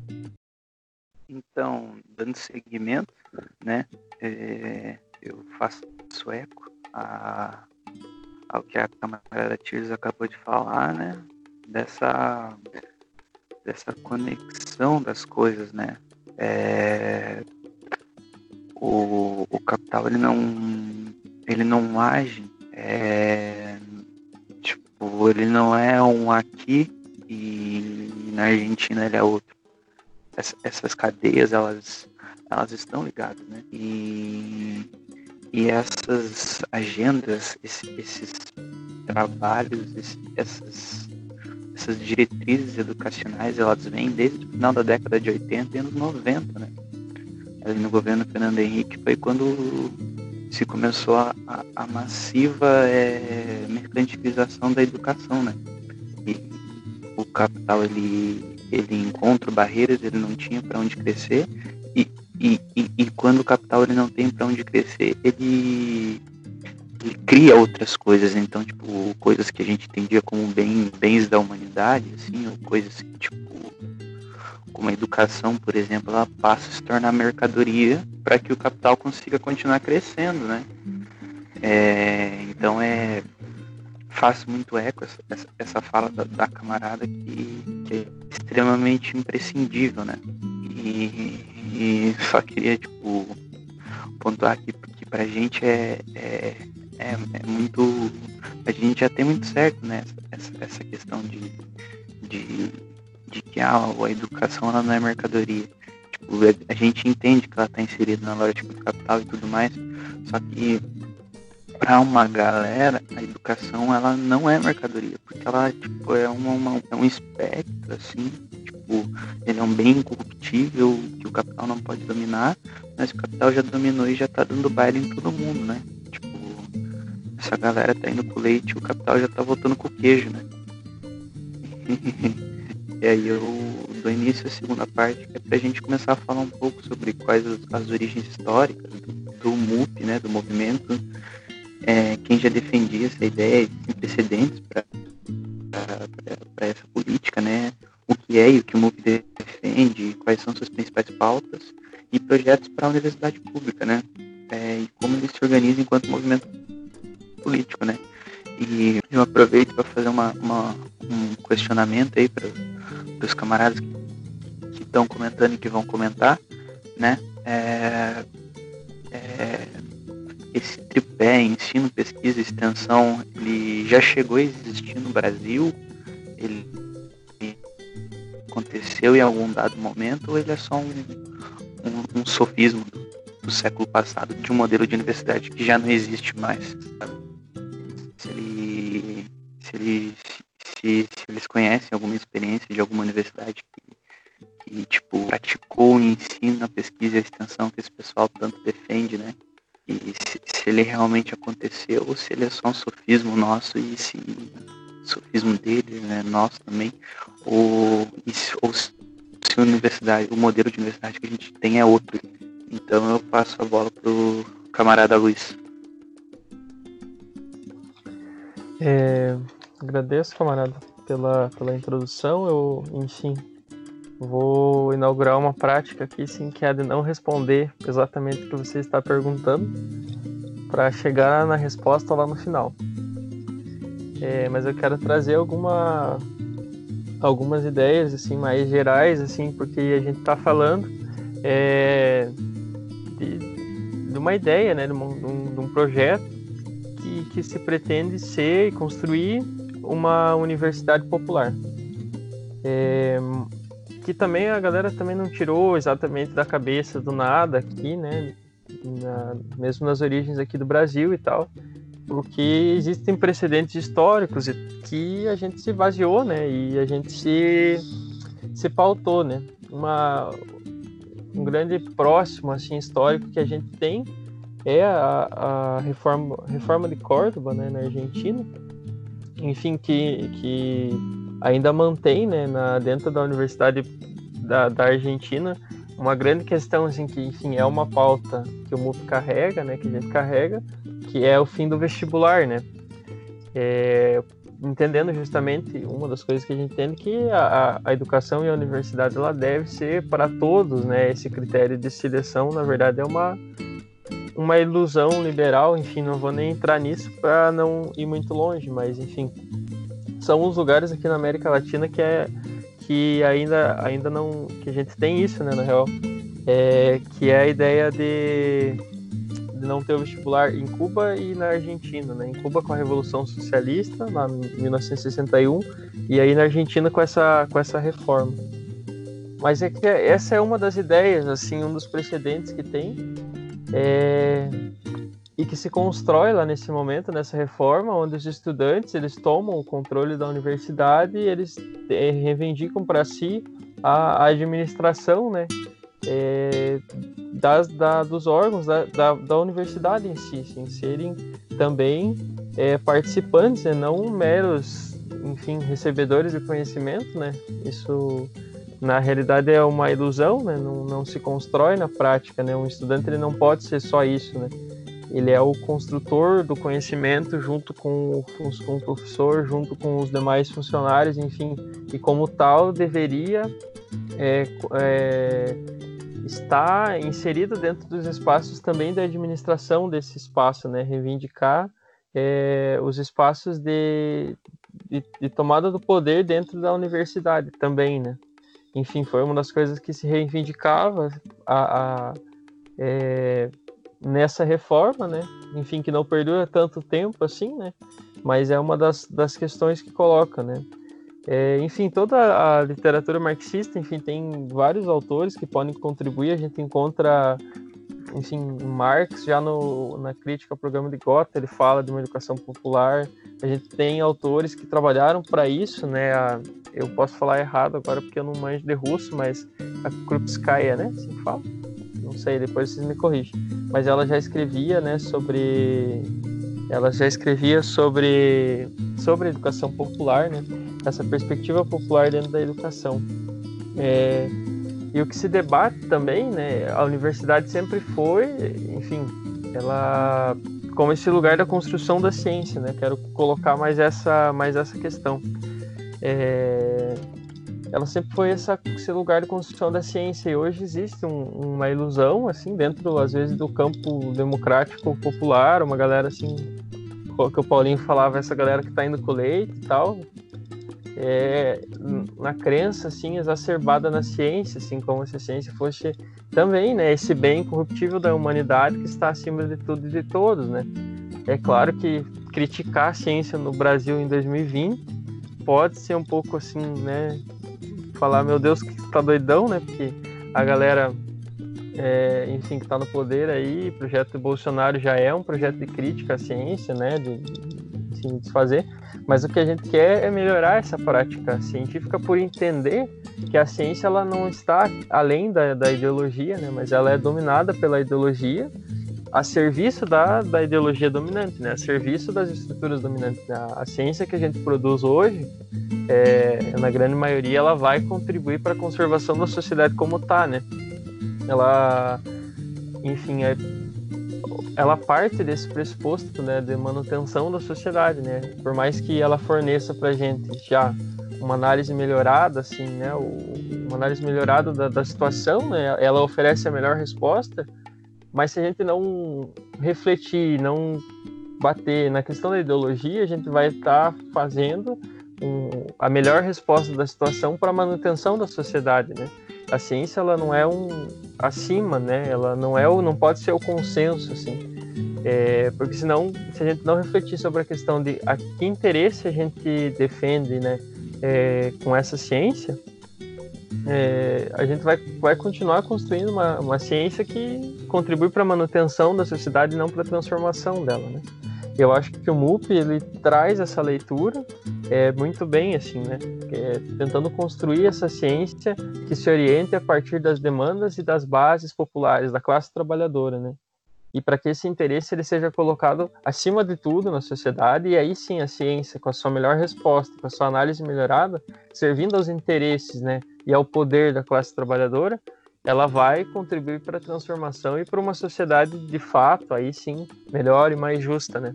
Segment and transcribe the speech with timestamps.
[1.28, 3.12] então, dando seguimento,
[3.64, 3.86] né?
[4.20, 5.82] é, eu faço
[6.30, 7.64] eco a,
[8.48, 11.22] ao que a camarada Tirza acabou de falar, né?
[11.66, 12.56] Dessa,
[13.64, 15.96] dessa conexão das coisas, né?
[16.42, 17.44] É,
[18.74, 21.14] o, o capital ele não
[21.46, 23.76] ele não age é,
[24.62, 26.90] tipo ele não é um aqui
[27.28, 29.54] e na Argentina ele é outro.
[30.34, 32.08] Essa, essas cadeias elas
[32.50, 33.62] elas estão ligadas né?
[33.70, 34.90] E
[35.52, 38.30] e essas agendas esses,
[39.06, 41.09] trabalhos esses, essas
[41.80, 46.58] essas diretrizes educacionais elas vêm desde o final da década de 80 e anos 90
[46.58, 46.68] né
[47.64, 49.90] ali no governo Fernando Henrique foi quando
[50.50, 55.54] se começou a, a, a massiva é, mercantilização da educação, né?
[56.26, 56.36] E
[57.16, 61.46] o capital ele, ele encontra barreiras, ele não tinha para onde crescer
[61.94, 66.20] e, e, e, e, quando o capital ele não tem para onde crescer, ele,
[67.02, 71.38] ele cria outras coisas, então tipo coisas que a gente entendia como bem, bens da
[71.38, 73.50] humanidade, assim, ou coisas que tipo
[74.72, 78.96] como a educação, por exemplo, ela passa a se tornar mercadoria para que o capital
[78.96, 80.64] consiga continuar crescendo, né?
[81.62, 83.22] É, então é
[84.08, 90.04] faço muito eco essa, essa, essa fala da, da camarada que, que, é extremamente imprescindível,
[90.04, 90.16] né?
[90.76, 93.26] E, e, só queria tipo
[94.18, 96.56] pontuar aqui porque pra gente é, é,
[97.00, 98.12] é, é, muito
[98.66, 101.52] a gente já tem muito certo né essa, essa questão de,
[102.22, 102.72] de
[103.30, 105.68] de que ah, a educação ela não é mercadoria.
[106.10, 106.36] Tipo,
[106.68, 109.72] a gente entende que ela está inserida na lógica do capital e tudo mais,
[110.28, 110.80] só que
[111.78, 116.82] para uma galera a educação ela não é mercadoria, porque ela tipo, é, uma, uma,
[116.90, 118.30] é um espectro assim,
[118.64, 119.08] tipo,
[119.46, 122.56] ele é um bem incorruptível que o capital não pode dominar,
[122.98, 125.80] mas o capital já dominou e já está dando baile em todo mundo, né?
[127.42, 130.44] Essa galera tá indo com leite, o capital já tá voltando com queijo, né?
[133.02, 133.40] E aí eu
[134.02, 136.82] dou início à segunda parte, que é para a gente começar a falar um pouco
[136.86, 139.12] sobre quais as, as origens históricas do,
[139.42, 141.00] do, MUP, né, do movimento,
[141.86, 144.84] é, quem já defendia essa ideia, tem precedentes para
[146.58, 147.72] essa política, né,
[148.06, 151.72] o que é e o que o MUP defende, quais são suas principais pautas
[152.12, 154.02] e projetos para a universidade pública, né,
[154.50, 156.46] é, e como ele se organiza enquanto movimento
[157.40, 157.98] político, né.
[158.60, 162.46] E eu aproveito para fazer uma, uma, um questionamento aí para
[163.22, 166.38] os camaradas que estão comentando e que vão comentar,
[166.96, 167.18] né?
[167.44, 168.24] É,
[169.10, 169.66] é,
[170.52, 175.72] esse tripé, ensino, pesquisa extensão, ele já chegou a existir no Brasil?
[176.36, 176.66] Ele
[178.50, 180.90] aconteceu em algum dado momento ou ele é só um,
[181.84, 183.06] um, um sofismo do,
[183.42, 186.76] do século passado de um modelo de universidade que já não existe mais?
[186.98, 187.29] Sabe?
[188.20, 189.26] Se ele,
[189.60, 190.14] se, ele,
[190.62, 196.64] se, se eles conhecem alguma experiência de alguma universidade que, que tipo, praticou o ensino,
[196.64, 199.34] a pesquisa e a extensão que esse pessoal tanto defende, né?
[199.88, 203.96] E se, se ele realmente aconteceu ou se ele é só um sofismo nosso e
[203.96, 204.18] se
[205.02, 206.92] sofismo dele, né, nosso também,
[207.44, 208.06] ou,
[208.62, 208.92] ou se
[209.56, 212.20] a universidade, o modelo de universidade que a gente tem é outro.
[212.70, 215.59] Então eu passo a bola pro camarada Luiz.
[218.80, 219.36] É,
[219.78, 220.74] agradeço, camarada,
[221.06, 222.46] pela, pela introdução.
[222.46, 223.34] Eu, enfim,
[224.18, 228.78] vou inaugurar uma prática aqui, sim, que é de não responder exatamente o que você
[228.78, 229.68] está perguntando,
[230.70, 232.72] para chegar na resposta lá no final.
[234.20, 236.18] É, mas eu quero trazer alguma,
[237.20, 240.86] algumas ideias assim mais gerais, assim, porque a gente está falando
[241.42, 242.28] é,
[243.18, 243.38] de,
[244.10, 246.29] de, uma ideia, né, de um, de um projeto
[247.10, 249.42] que, que se pretende ser e construir
[249.82, 251.52] uma universidade popular.
[252.62, 253.18] É,
[254.04, 258.34] que também a galera também não tirou exatamente da cabeça do nada aqui, né?
[258.84, 261.50] Na, mesmo nas origens aqui do Brasil e tal,
[262.06, 262.40] porque
[262.76, 264.48] existem precedentes históricos
[264.84, 266.48] que a gente se vaziou, né?
[266.48, 267.78] E a gente se,
[268.54, 269.42] se pautou, né?
[269.70, 270.30] Uma,
[271.34, 274.04] um grande próximo assim histórico que a gente tem
[274.64, 278.44] é a, a reforma, reforma de Córdoba, né, na Argentina,
[279.38, 280.90] enfim, que, que
[281.40, 283.82] ainda mantém, né, na, dentro da Universidade
[284.38, 285.56] da, da Argentina,
[285.96, 289.88] uma grande questão, assim, que, enfim, é uma pauta que o MUP carrega, né, que
[289.88, 290.62] a gente carrega,
[291.08, 292.62] que é o fim do vestibular, né,
[293.54, 294.22] é,
[294.62, 298.52] entendendo justamente uma das coisas que a gente entende que a, a educação e a
[298.52, 301.10] universidade ela deve ser para todos, né?
[301.10, 303.38] Esse critério de seleção, na verdade, é uma
[304.36, 308.98] uma ilusão liberal, enfim, não vou nem entrar nisso para não ir muito longe, mas
[308.98, 309.30] enfim,
[310.20, 312.28] são os lugares aqui na América Latina que é
[312.80, 315.86] que ainda ainda não que a gente tem isso, né, na real,
[316.46, 318.72] é, que é a ideia de,
[319.54, 322.28] de não ter o vestibular em Cuba e na Argentina, né?
[322.28, 325.60] Em Cuba com a Revolução Socialista, lá em 1961,
[326.08, 328.32] e aí na Argentina com essa com essa reforma.
[329.40, 333.14] Mas é que essa é uma das ideias, assim, um dos precedentes que tem
[333.72, 334.48] é,
[335.40, 339.64] e que se constrói lá nesse momento, nessa reforma, onde os estudantes eles tomam o
[339.64, 341.56] controle da universidade e eles
[341.88, 343.42] é, reivindicam para si
[343.82, 345.46] a, a, administração, né,
[346.06, 346.78] é,
[347.32, 351.16] das, da, dos órgãos da, da, da, universidade em si, em serem
[351.56, 352.16] também
[352.56, 354.94] é, participantes, né, não meros,
[355.24, 357.32] enfim, recebedores de conhecimento, né,
[357.64, 358.28] isso
[358.80, 360.56] na realidade é uma ilusão, né?
[360.56, 362.42] não, não se constrói na prática.
[362.42, 362.56] Né?
[362.56, 364.38] Um estudante ele não pode ser só isso.
[364.38, 364.48] Né?
[365.10, 368.24] Ele é o construtor do conhecimento junto com o,
[368.64, 371.56] com o professor, junto com os demais funcionários, enfim,
[371.92, 373.42] e como tal deveria
[374.16, 374.44] é,
[374.80, 375.56] é,
[376.24, 380.82] estar inserido dentro dos espaços também da administração desse espaço, né?
[380.82, 381.68] reivindicar
[382.14, 384.36] é, os espaços de,
[384.88, 388.16] de, de tomada do poder dentro da universidade também, né?
[388.74, 391.08] Enfim, foi uma das coisas que se reivindicava
[391.46, 392.14] a, a
[392.78, 393.50] é,
[394.00, 395.20] nessa reforma, né?
[395.54, 397.72] Enfim, que não perdura tanto tempo assim, né?
[398.22, 400.64] Mas é uma das, das questões que coloca, né?
[401.26, 406.32] É, enfim, toda a literatura marxista, enfim, tem vários autores que podem contribuir.
[406.32, 407.36] A gente encontra,
[408.14, 412.36] enfim, Marx já no, na crítica ao programa de Gotha, ele fala de uma educação
[412.36, 413.08] popular.
[413.42, 416.12] A gente tem autores que trabalharam para isso, né?
[416.12, 416.40] A,
[416.72, 419.46] eu posso falar errado agora porque eu não manjo de russo, mas
[419.84, 420.92] a Krupskaya, né?
[420.94, 421.42] Assim fala?
[422.02, 423.32] Não sei, depois vocês me corrigem.
[423.70, 426.02] Mas ela já escrevia, né, sobre
[426.68, 430.44] ela já escrevia sobre sobre educação popular, né?
[430.84, 433.00] Essa perspectiva popular dentro da educação.
[433.76, 434.28] É,
[434.92, 436.70] e o que se debate também, né?
[436.70, 438.26] A universidade sempre foi,
[438.76, 439.04] enfim,
[439.54, 440.36] ela
[440.74, 442.74] como esse lugar da construção da ciência, né?
[442.78, 445.20] Quero colocar mais essa mais essa questão
[446.02, 446.94] é,
[447.72, 451.24] ela sempre foi essa, esse lugar de construção da ciência e hoje existe um,
[451.54, 456.36] uma ilusão assim dentro às vezes do campo democrático popular uma galera assim
[457.32, 459.98] que o Paulinho falava essa galera que está indo com leite e tal
[460.96, 461.60] é,
[462.18, 465.92] na crença assim exacerbada na ciência assim como se a ciência fosse
[466.30, 470.48] também né esse bem corruptível da humanidade que está acima de tudo e de todos
[470.48, 470.64] né
[471.26, 474.82] é claro que criticar a ciência no Brasil em 2020
[475.44, 477.20] pode ser um pouco assim, né?
[477.94, 479.60] Falar, meu Deus, que tá doidão, né?
[479.60, 479.92] Porque
[480.32, 480.92] a galera,
[481.76, 486.14] é, enfim, que tá no poder aí, projeto Bolsonaro já é um projeto de crítica
[486.14, 486.98] à ciência, né?
[486.98, 487.18] De,
[488.00, 488.66] se desfazer.
[489.06, 492.88] Mas o que a gente quer é melhorar essa prática científica por entender
[493.30, 496.50] que a ciência ela não está além da, da ideologia, né?
[496.52, 498.50] Mas ela é dominada pela ideologia
[499.12, 501.52] a serviço da, da ideologia dominante, né?
[501.52, 503.28] a serviço das estruturas dominantes.
[503.30, 505.26] A ciência que a gente produz hoje,
[505.88, 510.42] é, na grande maioria, ela vai contribuir para a conservação da sociedade como está, né?
[511.26, 512.00] Ela,
[512.84, 513.36] enfim, é,
[514.56, 518.20] ela parte desse pressuposto né, de manutenção da sociedade, né?
[518.42, 520.74] Por mais que ela forneça para gente já
[521.20, 522.92] uma análise melhorada, assim, né?
[522.94, 525.76] Uma análise melhorada da, da situação, né?
[525.78, 527.46] Ela oferece a melhor resposta,
[528.12, 529.30] mas se a gente não
[529.60, 530.80] refletir, não
[531.40, 534.78] bater na questão da ideologia, a gente vai estar tá fazendo
[535.22, 539.08] um, a melhor resposta da situação para a manutenção da sociedade, né?
[539.50, 540.88] A ciência ela não é um
[541.18, 542.08] acima, né?
[542.08, 544.38] Ela não é o, não pode ser o consenso assim,
[545.04, 549.08] é, porque senão se a gente não refletir sobre a questão de a que interesse
[549.08, 550.58] a gente defende, né?
[551.02, 552.58] É, com essa ciência,
[553.66, 558.94] é, a gente vai, vai continuar construindo uma, uma ciência que contribui para a manutenção
[558.94, 561.00] da sociedade e não para a transformação dela, né?
[561.60, 564.24] Eu acho que o MUP ele traz essa leitura
[564.70, 565.98] é, muito bem, assim, né?
[566.32, 568.56] É, tentando construir essa ciência
[568.88, 573.34] que se oriente a partir das demandas e das bases populares da classe trabalhadora, né?
[573.92, 577.94] e para que esse interesse ele seja colocado acima de tudo na sociedade e aí
[577.96, 581.20] sim a ciência com a sua melhor resposta, com a sua análise melhorada,
[581.52, 585.00] servindo aos interesses, né, e ao poder da classe trabalhadora,
[585.44, 590.52] ela vai contribuir para a transformação e para uma sociedade de fato aí sim melhor
[590.52, 591.34] e mais justa, né?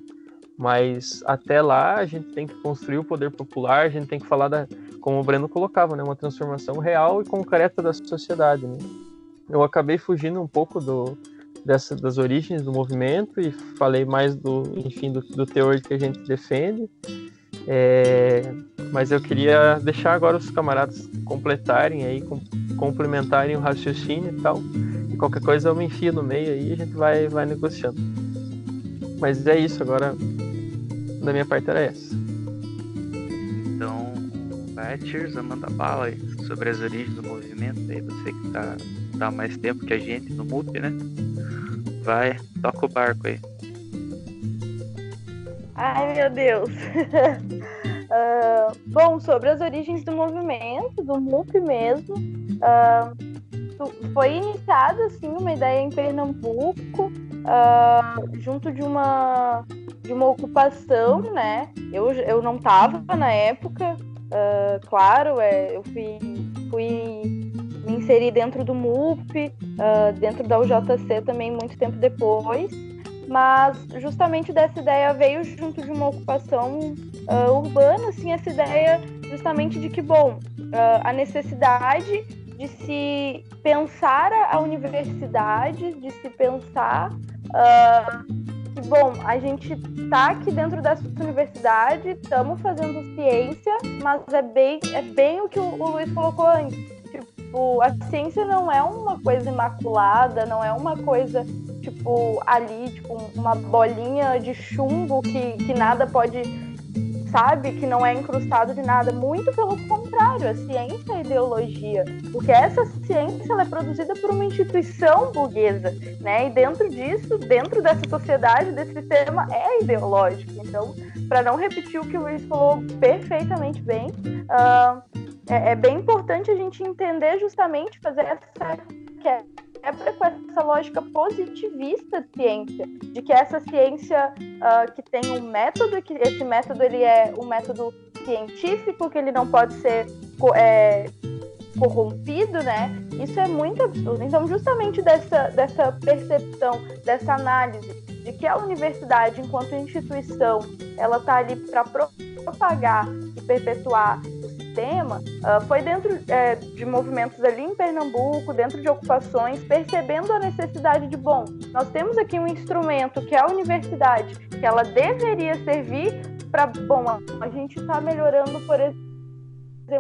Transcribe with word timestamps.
Mas 0.58 1.22
até 1.26 1.62
lá 1.62 1.96
a 1.96 2.06
gente 2.06 2.32
tem 2.32 2.48
que 2.48 2.56
construir 2.62 3.00
o 3.00 3.04
poder 3.04 3.32
popular, 3.32 3.86
a 3.86 3.90
gente 3.90 4.08
tem 4.08 4.20
que 4.20 4.28
falar 4.28 4.48
da, 4.48 4.68
como 5.02 5.20
o 5.20 5.24
Breno 5.24 5.50
colocava, 5.50 5.96
né, 5.96 6.04
uma 6.04 6.16
transformação 6.16 6.78
real 6.78 7.22
e 7.22 7.26
concreta 7.26 7.82
da 7.82 7.92
sociedade, 7.92 8.66
né? 8.66 8.78
Eu 9.50 9.64
acabei 9.64 9.98
fugindo 9.98 10.42
um 10.42 10.48
pouco 10.48 10.80
do 10.80 11.18
dessa, 11.66 11.96
das 11.96 12.20
origens 12.20 12.62
do 12.62 12.72
movimento 12.72 13.42
e 13.42 13.52
falei 13.52 14.06
mais 14.06 14.36
do, 14.36 14.64
enfim, 14.78 15.12
do, 15.12 15.22
do 15.22 15.46
teor 15.46 15.82
que 15.82 15.94
a 15.94 15.98
gente 15.98 16.20
defende. 16.28 16.88
É, 17.68 18.54
mas 18.92 19.12
eu 19.12 19.20
queria 19.20 19.80
deixar 19.80 20.14
agora 20.14 20.38
os 20.38 20.52
camaradas 20.52 21.10
completarem 21.26 22.06
aí, 22.06 22.22
com, 22.22 22.40
complementarem 22.78 23.56
o 23.56 23.60
raciocínio 23.60 24.36
e 24.38 24.42
tal. 24.42 24.62
E 25.10 25.18
qualquer 25.18 25.42
coisa 25.42 25.70
eu 25.70 25.76
me 25.76 25.86
enfio 25.86 26.14
no 26.14 26.24
meio 26.24 26.52
aí 26.52 26.70
e 26.70 26.74
a 26.74 26.76
gente 26.76 26.94
vai, 26.94 27.28
vai 27.28 27.46
negociando. 27.46 27.98
Mas 29.20 29.46
é 29.48 29.58
isso, 29.58 29.82
agora 29.82 30.16
da 31.22 31.32
minha 31.32 31.46
parte 31.46 31.70
era 31.70 31.80
essa. 31.80 32.16
Então, 33.66 34.14
vai, 34.74 34.98
Tirza, 34.98 35.42
manda 35.42 35.70
bala 35.70 36.06
aí 36.06 36.20
sobre 36.46 36.70
as 36.70 36.80
origens 36.80 37.16
do 37.16 37.24
movimento 37.24 37.80
aí, 37.90 38.02
você 38.02 38.32
que 38.32 38.50
tá, 38.52 38.78
tá 39.18 39.32
mais 39.32 39.58
tempo 39.58 39.86
que 39.86 39.94
a 39.94 39.98
gente 39.98 40.32
no 40.34 40.46
MUP, 40.46 40.80
né? 40.80 40.92
Vai, 42.04 42.38
toca 42.62 42.86
o 42.86 42.90
barco 42.90 43.28
aí. 43.28 43.40
Ai, 45.76 46.14
meu 46.14 46.30
Deus. 46.30 46.70
uh, 46.70 48.78
bom, 48.88 49.20
sobre 49.20 49.50
as 49.50 49.60
origens 49.60 50.04
do 50.04 50.12
movimento, 50.12 51.04
do 51.04 51.20
MUP 51.20 51.60
mesmo, 51.60 52.16
uh, 52.66 54.14
foi 54.14 54.38
iniciada 54.38 55.06
assim 55.06 55.28
uma 55.28 55.54
ideia 55.54 55.82
em 55.82 55.90
Pernambuco, 55.90 57.04
uh, 57.06 58.40
junto 58.40 58.72
de 58.72 58.82
uma 58.82 59.64
de 60.02 60.14
uma 60.14 60.28
ocupação, 60.28 61.22
né? 61.22 61.70
Eu, 61.92 62.12
eu 62.12 62.42
não 62.42 62.58
estava 62.58 63.16
na 63.16 63.32
época, 63.32 63.98
claro, 64.88 65.40
é, 65.40 65.76
eu 65.76 65.82
fui, 65.82 66.20
fui 66.70 67.52
me 67.84 67.96
inserir 67.96 68.30
dentro 68.30 68.64
do 68.64 68.76
MUP, 68.76 69.52
dentro 70.20 70.48
da 70.48 70.60
UJC 70.60 71.24
também 71.26 71.50
muito 71.50 71.76
tempo 71.76 71.98
depois 71.98 72.70
mas 73.28 73.78
justamente 73.98 74.54
dessa 74.54 74.80
ideia 74.80 75.14
veio 75.14 75.44
junto 75.44 75.82
de 75.82 75.92
uma 75.92 76.10
ocupação 76.10 76.94
uh, 77.28 77.52
urbana, 77.52 78.10
assim, 78.10 78.32
essa 78.32 78.50
ideia 78.50 79.02
justamente 79.30 79.80
de 79.80 79.90
que, 79.90 80.02
bom, 80.02 80.40
uh, 80.60 81.02
a 81.04 81.12
necessidade 81.12 82.45
de 82.58 82.68
se 82.68 83.44
pensar 83.62 84.32
a 84.50 84.60
universidade, 84.60 85.94
de 85.94 86.12
se 86.12 86.30
pensar 86.30 87.12
uh, 87.12 88.26
que, 88.74 88.88
bom, 88.88 89.14
a 89.26 89.38
gente 89.40 89.74
está 89.74 90.32
aqui 90.32 90.52
dentro 90.52 90.82
dessa 90.82 91.04
universidade, 91.20 92.10
estamos 92.10 92.62
fazendo 92.62 93.04
ciência, 93.16 93.78
mas 94.02 94.22
é 94.34 94.42
bem, 94.42 94.80
é 94.94 95.02
bem 95.02 95.42
o 95.42 95.50
que 95.50 95.60
o, 95.60 95.64
o 95.64 95.90
Luiz 95.92 96.12
colocou 96.14 96.48
antes. 96.48 96.78
Tipo, 97.10 97.82
a 97.82 97.94
ciência 98.10 98.46
não 98.46 98.72
é 98.72 98.82
uma 98.82 99.20
coisa 99.22 99.50
imaculada, 99.50 100.46
não 100.46 100.64
é 100.64 100.72
uma 100.72 100.98
coisa 100.98 101.46
tipo, 101.86 102.42
ali, 102.46 102.90
tipo, 102.92 103.16
uma 103.36 103.56
bolinha 103.56 104.40
de 104.40 104.54
chumbo 104.54 105.22
que, 105.22 105.54
que 105.54 105.74
nada 105.74 106.08
pode, 106.08 106.42
sabe, 107.36 107.74
que 107.74 107.86
não 107.86 108.06
é 108.06 108.14
incrustado 108.14 108.74
de 108.74 108.82
nada. 108.82 109.12
Muito 109.12 109.52
pelo 109.54 109.78
contrário, 109.90 110.50
a 110.50 110.56
ciência 110.56 111.14
é 111.14 111.20
ideologia. 111.20 112.06
Porque 112.32 112.50
essa 112.50 112.86
ciência 112.86 113.52
ela 113.52 113.64
é 113.64 113.66
produzida 113.66 114.14
por 114.16 114.30
uma 114.30 114.46
instituição 114.46 115.34
burguesa, 115.34 115.94
né? 116.22 116.48
E 116.48 116.50
dentro 116.52 116.90
disso, 116.90 117.38
dentro 117.38 117.82
dessa 117.82 118.08
sociedade, 118.10 118.72
desse 118.72 118.94
sistema, 118.94 119.46
é 119.52 119.84
ideológico. 119.84 120.54
Então, 120.66 120.96
para 121.28 121.44
não 121.44 121.58
repetir 121.58 122.00
o 122.00 122.08
que 122.08 122.18
o 122.18 122.22
Luiz 122.22 122.46
falou 122.46 122.82
perfeitamente 123.02 123.82
bem, 123.82 124.08
uh, 124.08 125.02
é, 125.50 125.72
é 125.72 125.76
bem 125.76 125.98
importante 125.98 126.50
a 126.50 126.56
gente 126.56 126.82
entender 126.84 127.38
justamente, 127.40 128.00
fazer 128.00 128.22
essa 128.22 128.48
quebra 129.86 130.14
com 130.14 130.26
essa 130.26 130.64
lógica 130.64 131.02
positivista 131.02 132.22
de 132.22 132.28
ciência, 132.34 132.88
de 132.88 133.22
que 133.22 133.32
essa 133.32 133.60
ciência 133.60 134.34
uh, 134.40 134.92
que 134.94 135.02
tem 135.04 135.30
um 135.32 135.52
método, 135.52 136.02
que 136.02 136.14
esse 136.14 136.44
método 136.44 136.82
ele 136.82 137.04
é 137.04 137.32
um 137.38 137.46
método 137.46 137.94
científico, 138.24 139.10
que 139.10 139.18
ele 139.18 139.32
não 139.32 139.46
pode 139.48 139.74
ser 139.76 140.08
é, 140.56 141.06
corrompido, 141.78 142.64
né? 142.64 142.90
Isso 143.24 143.40
é 143.40 143.48
muito 143.48 143.84
absurdo. 143.84 144.24
Então, 144.24 144.48
justamente 144.48 145.02
dessa, 145.04 145.50
dessa 145.50 145.92
percepção, 145.92 146.82
dessa 147.04 147.36
análise 147.36 148.04
de 148.24 148.34
que 148.34 148.48
a 148.48 148.58
universidade, 148.58 149.40
enquanto 149.40 149.76
instituição, 149.76 150.60
ela 150.98 151.18
está 151.18 151.36
ali 151.36 151.56
para 151.58 151.84
propagar 151.84 153.06
e 153.38 153.42
perpetuar 153.42 154.20
sistema 154.76 155.20
uh, 155.20 155.66
foi 155.68 155.82
dentro 155.82 156.20
é, 156.28 156.56
de 156.56 156.86
movimentos 156.86 157.42
ali 157.44 157.64
em 157.64 157.74
Pernambuco, 157.74 158.54
dentro 158.54 158.82
de 158.82 158.90
ocupações, 158.90 159.64
percebendo 159.64 160.34
a 160.34 160.40
necessidade 160.40 161.08
de, 161.08 161.16
bom, 161.16 161.46
nós 161.72 161.90
temos 161.92 162.18
aqui 162.18 162.38
um 162.38 162.46
instrumento 162.46 163.26
que 163.26 163.34
é 163.34 163.40
a 163.40 163.48
universidade, 163.48 164.36
que 164.50 164.66
ela 164.66 164.84
deveria 164.84 165.56
servir 165.64 166.12
para, 166.52 166.68
bom, 166.68 167.06
a, 167.42 167.50
gente 167.50 167.80
está 167.80 168.02
melhorando, 168.02 168.60
por 168.68 168.80
exemplo, 168.80 169.06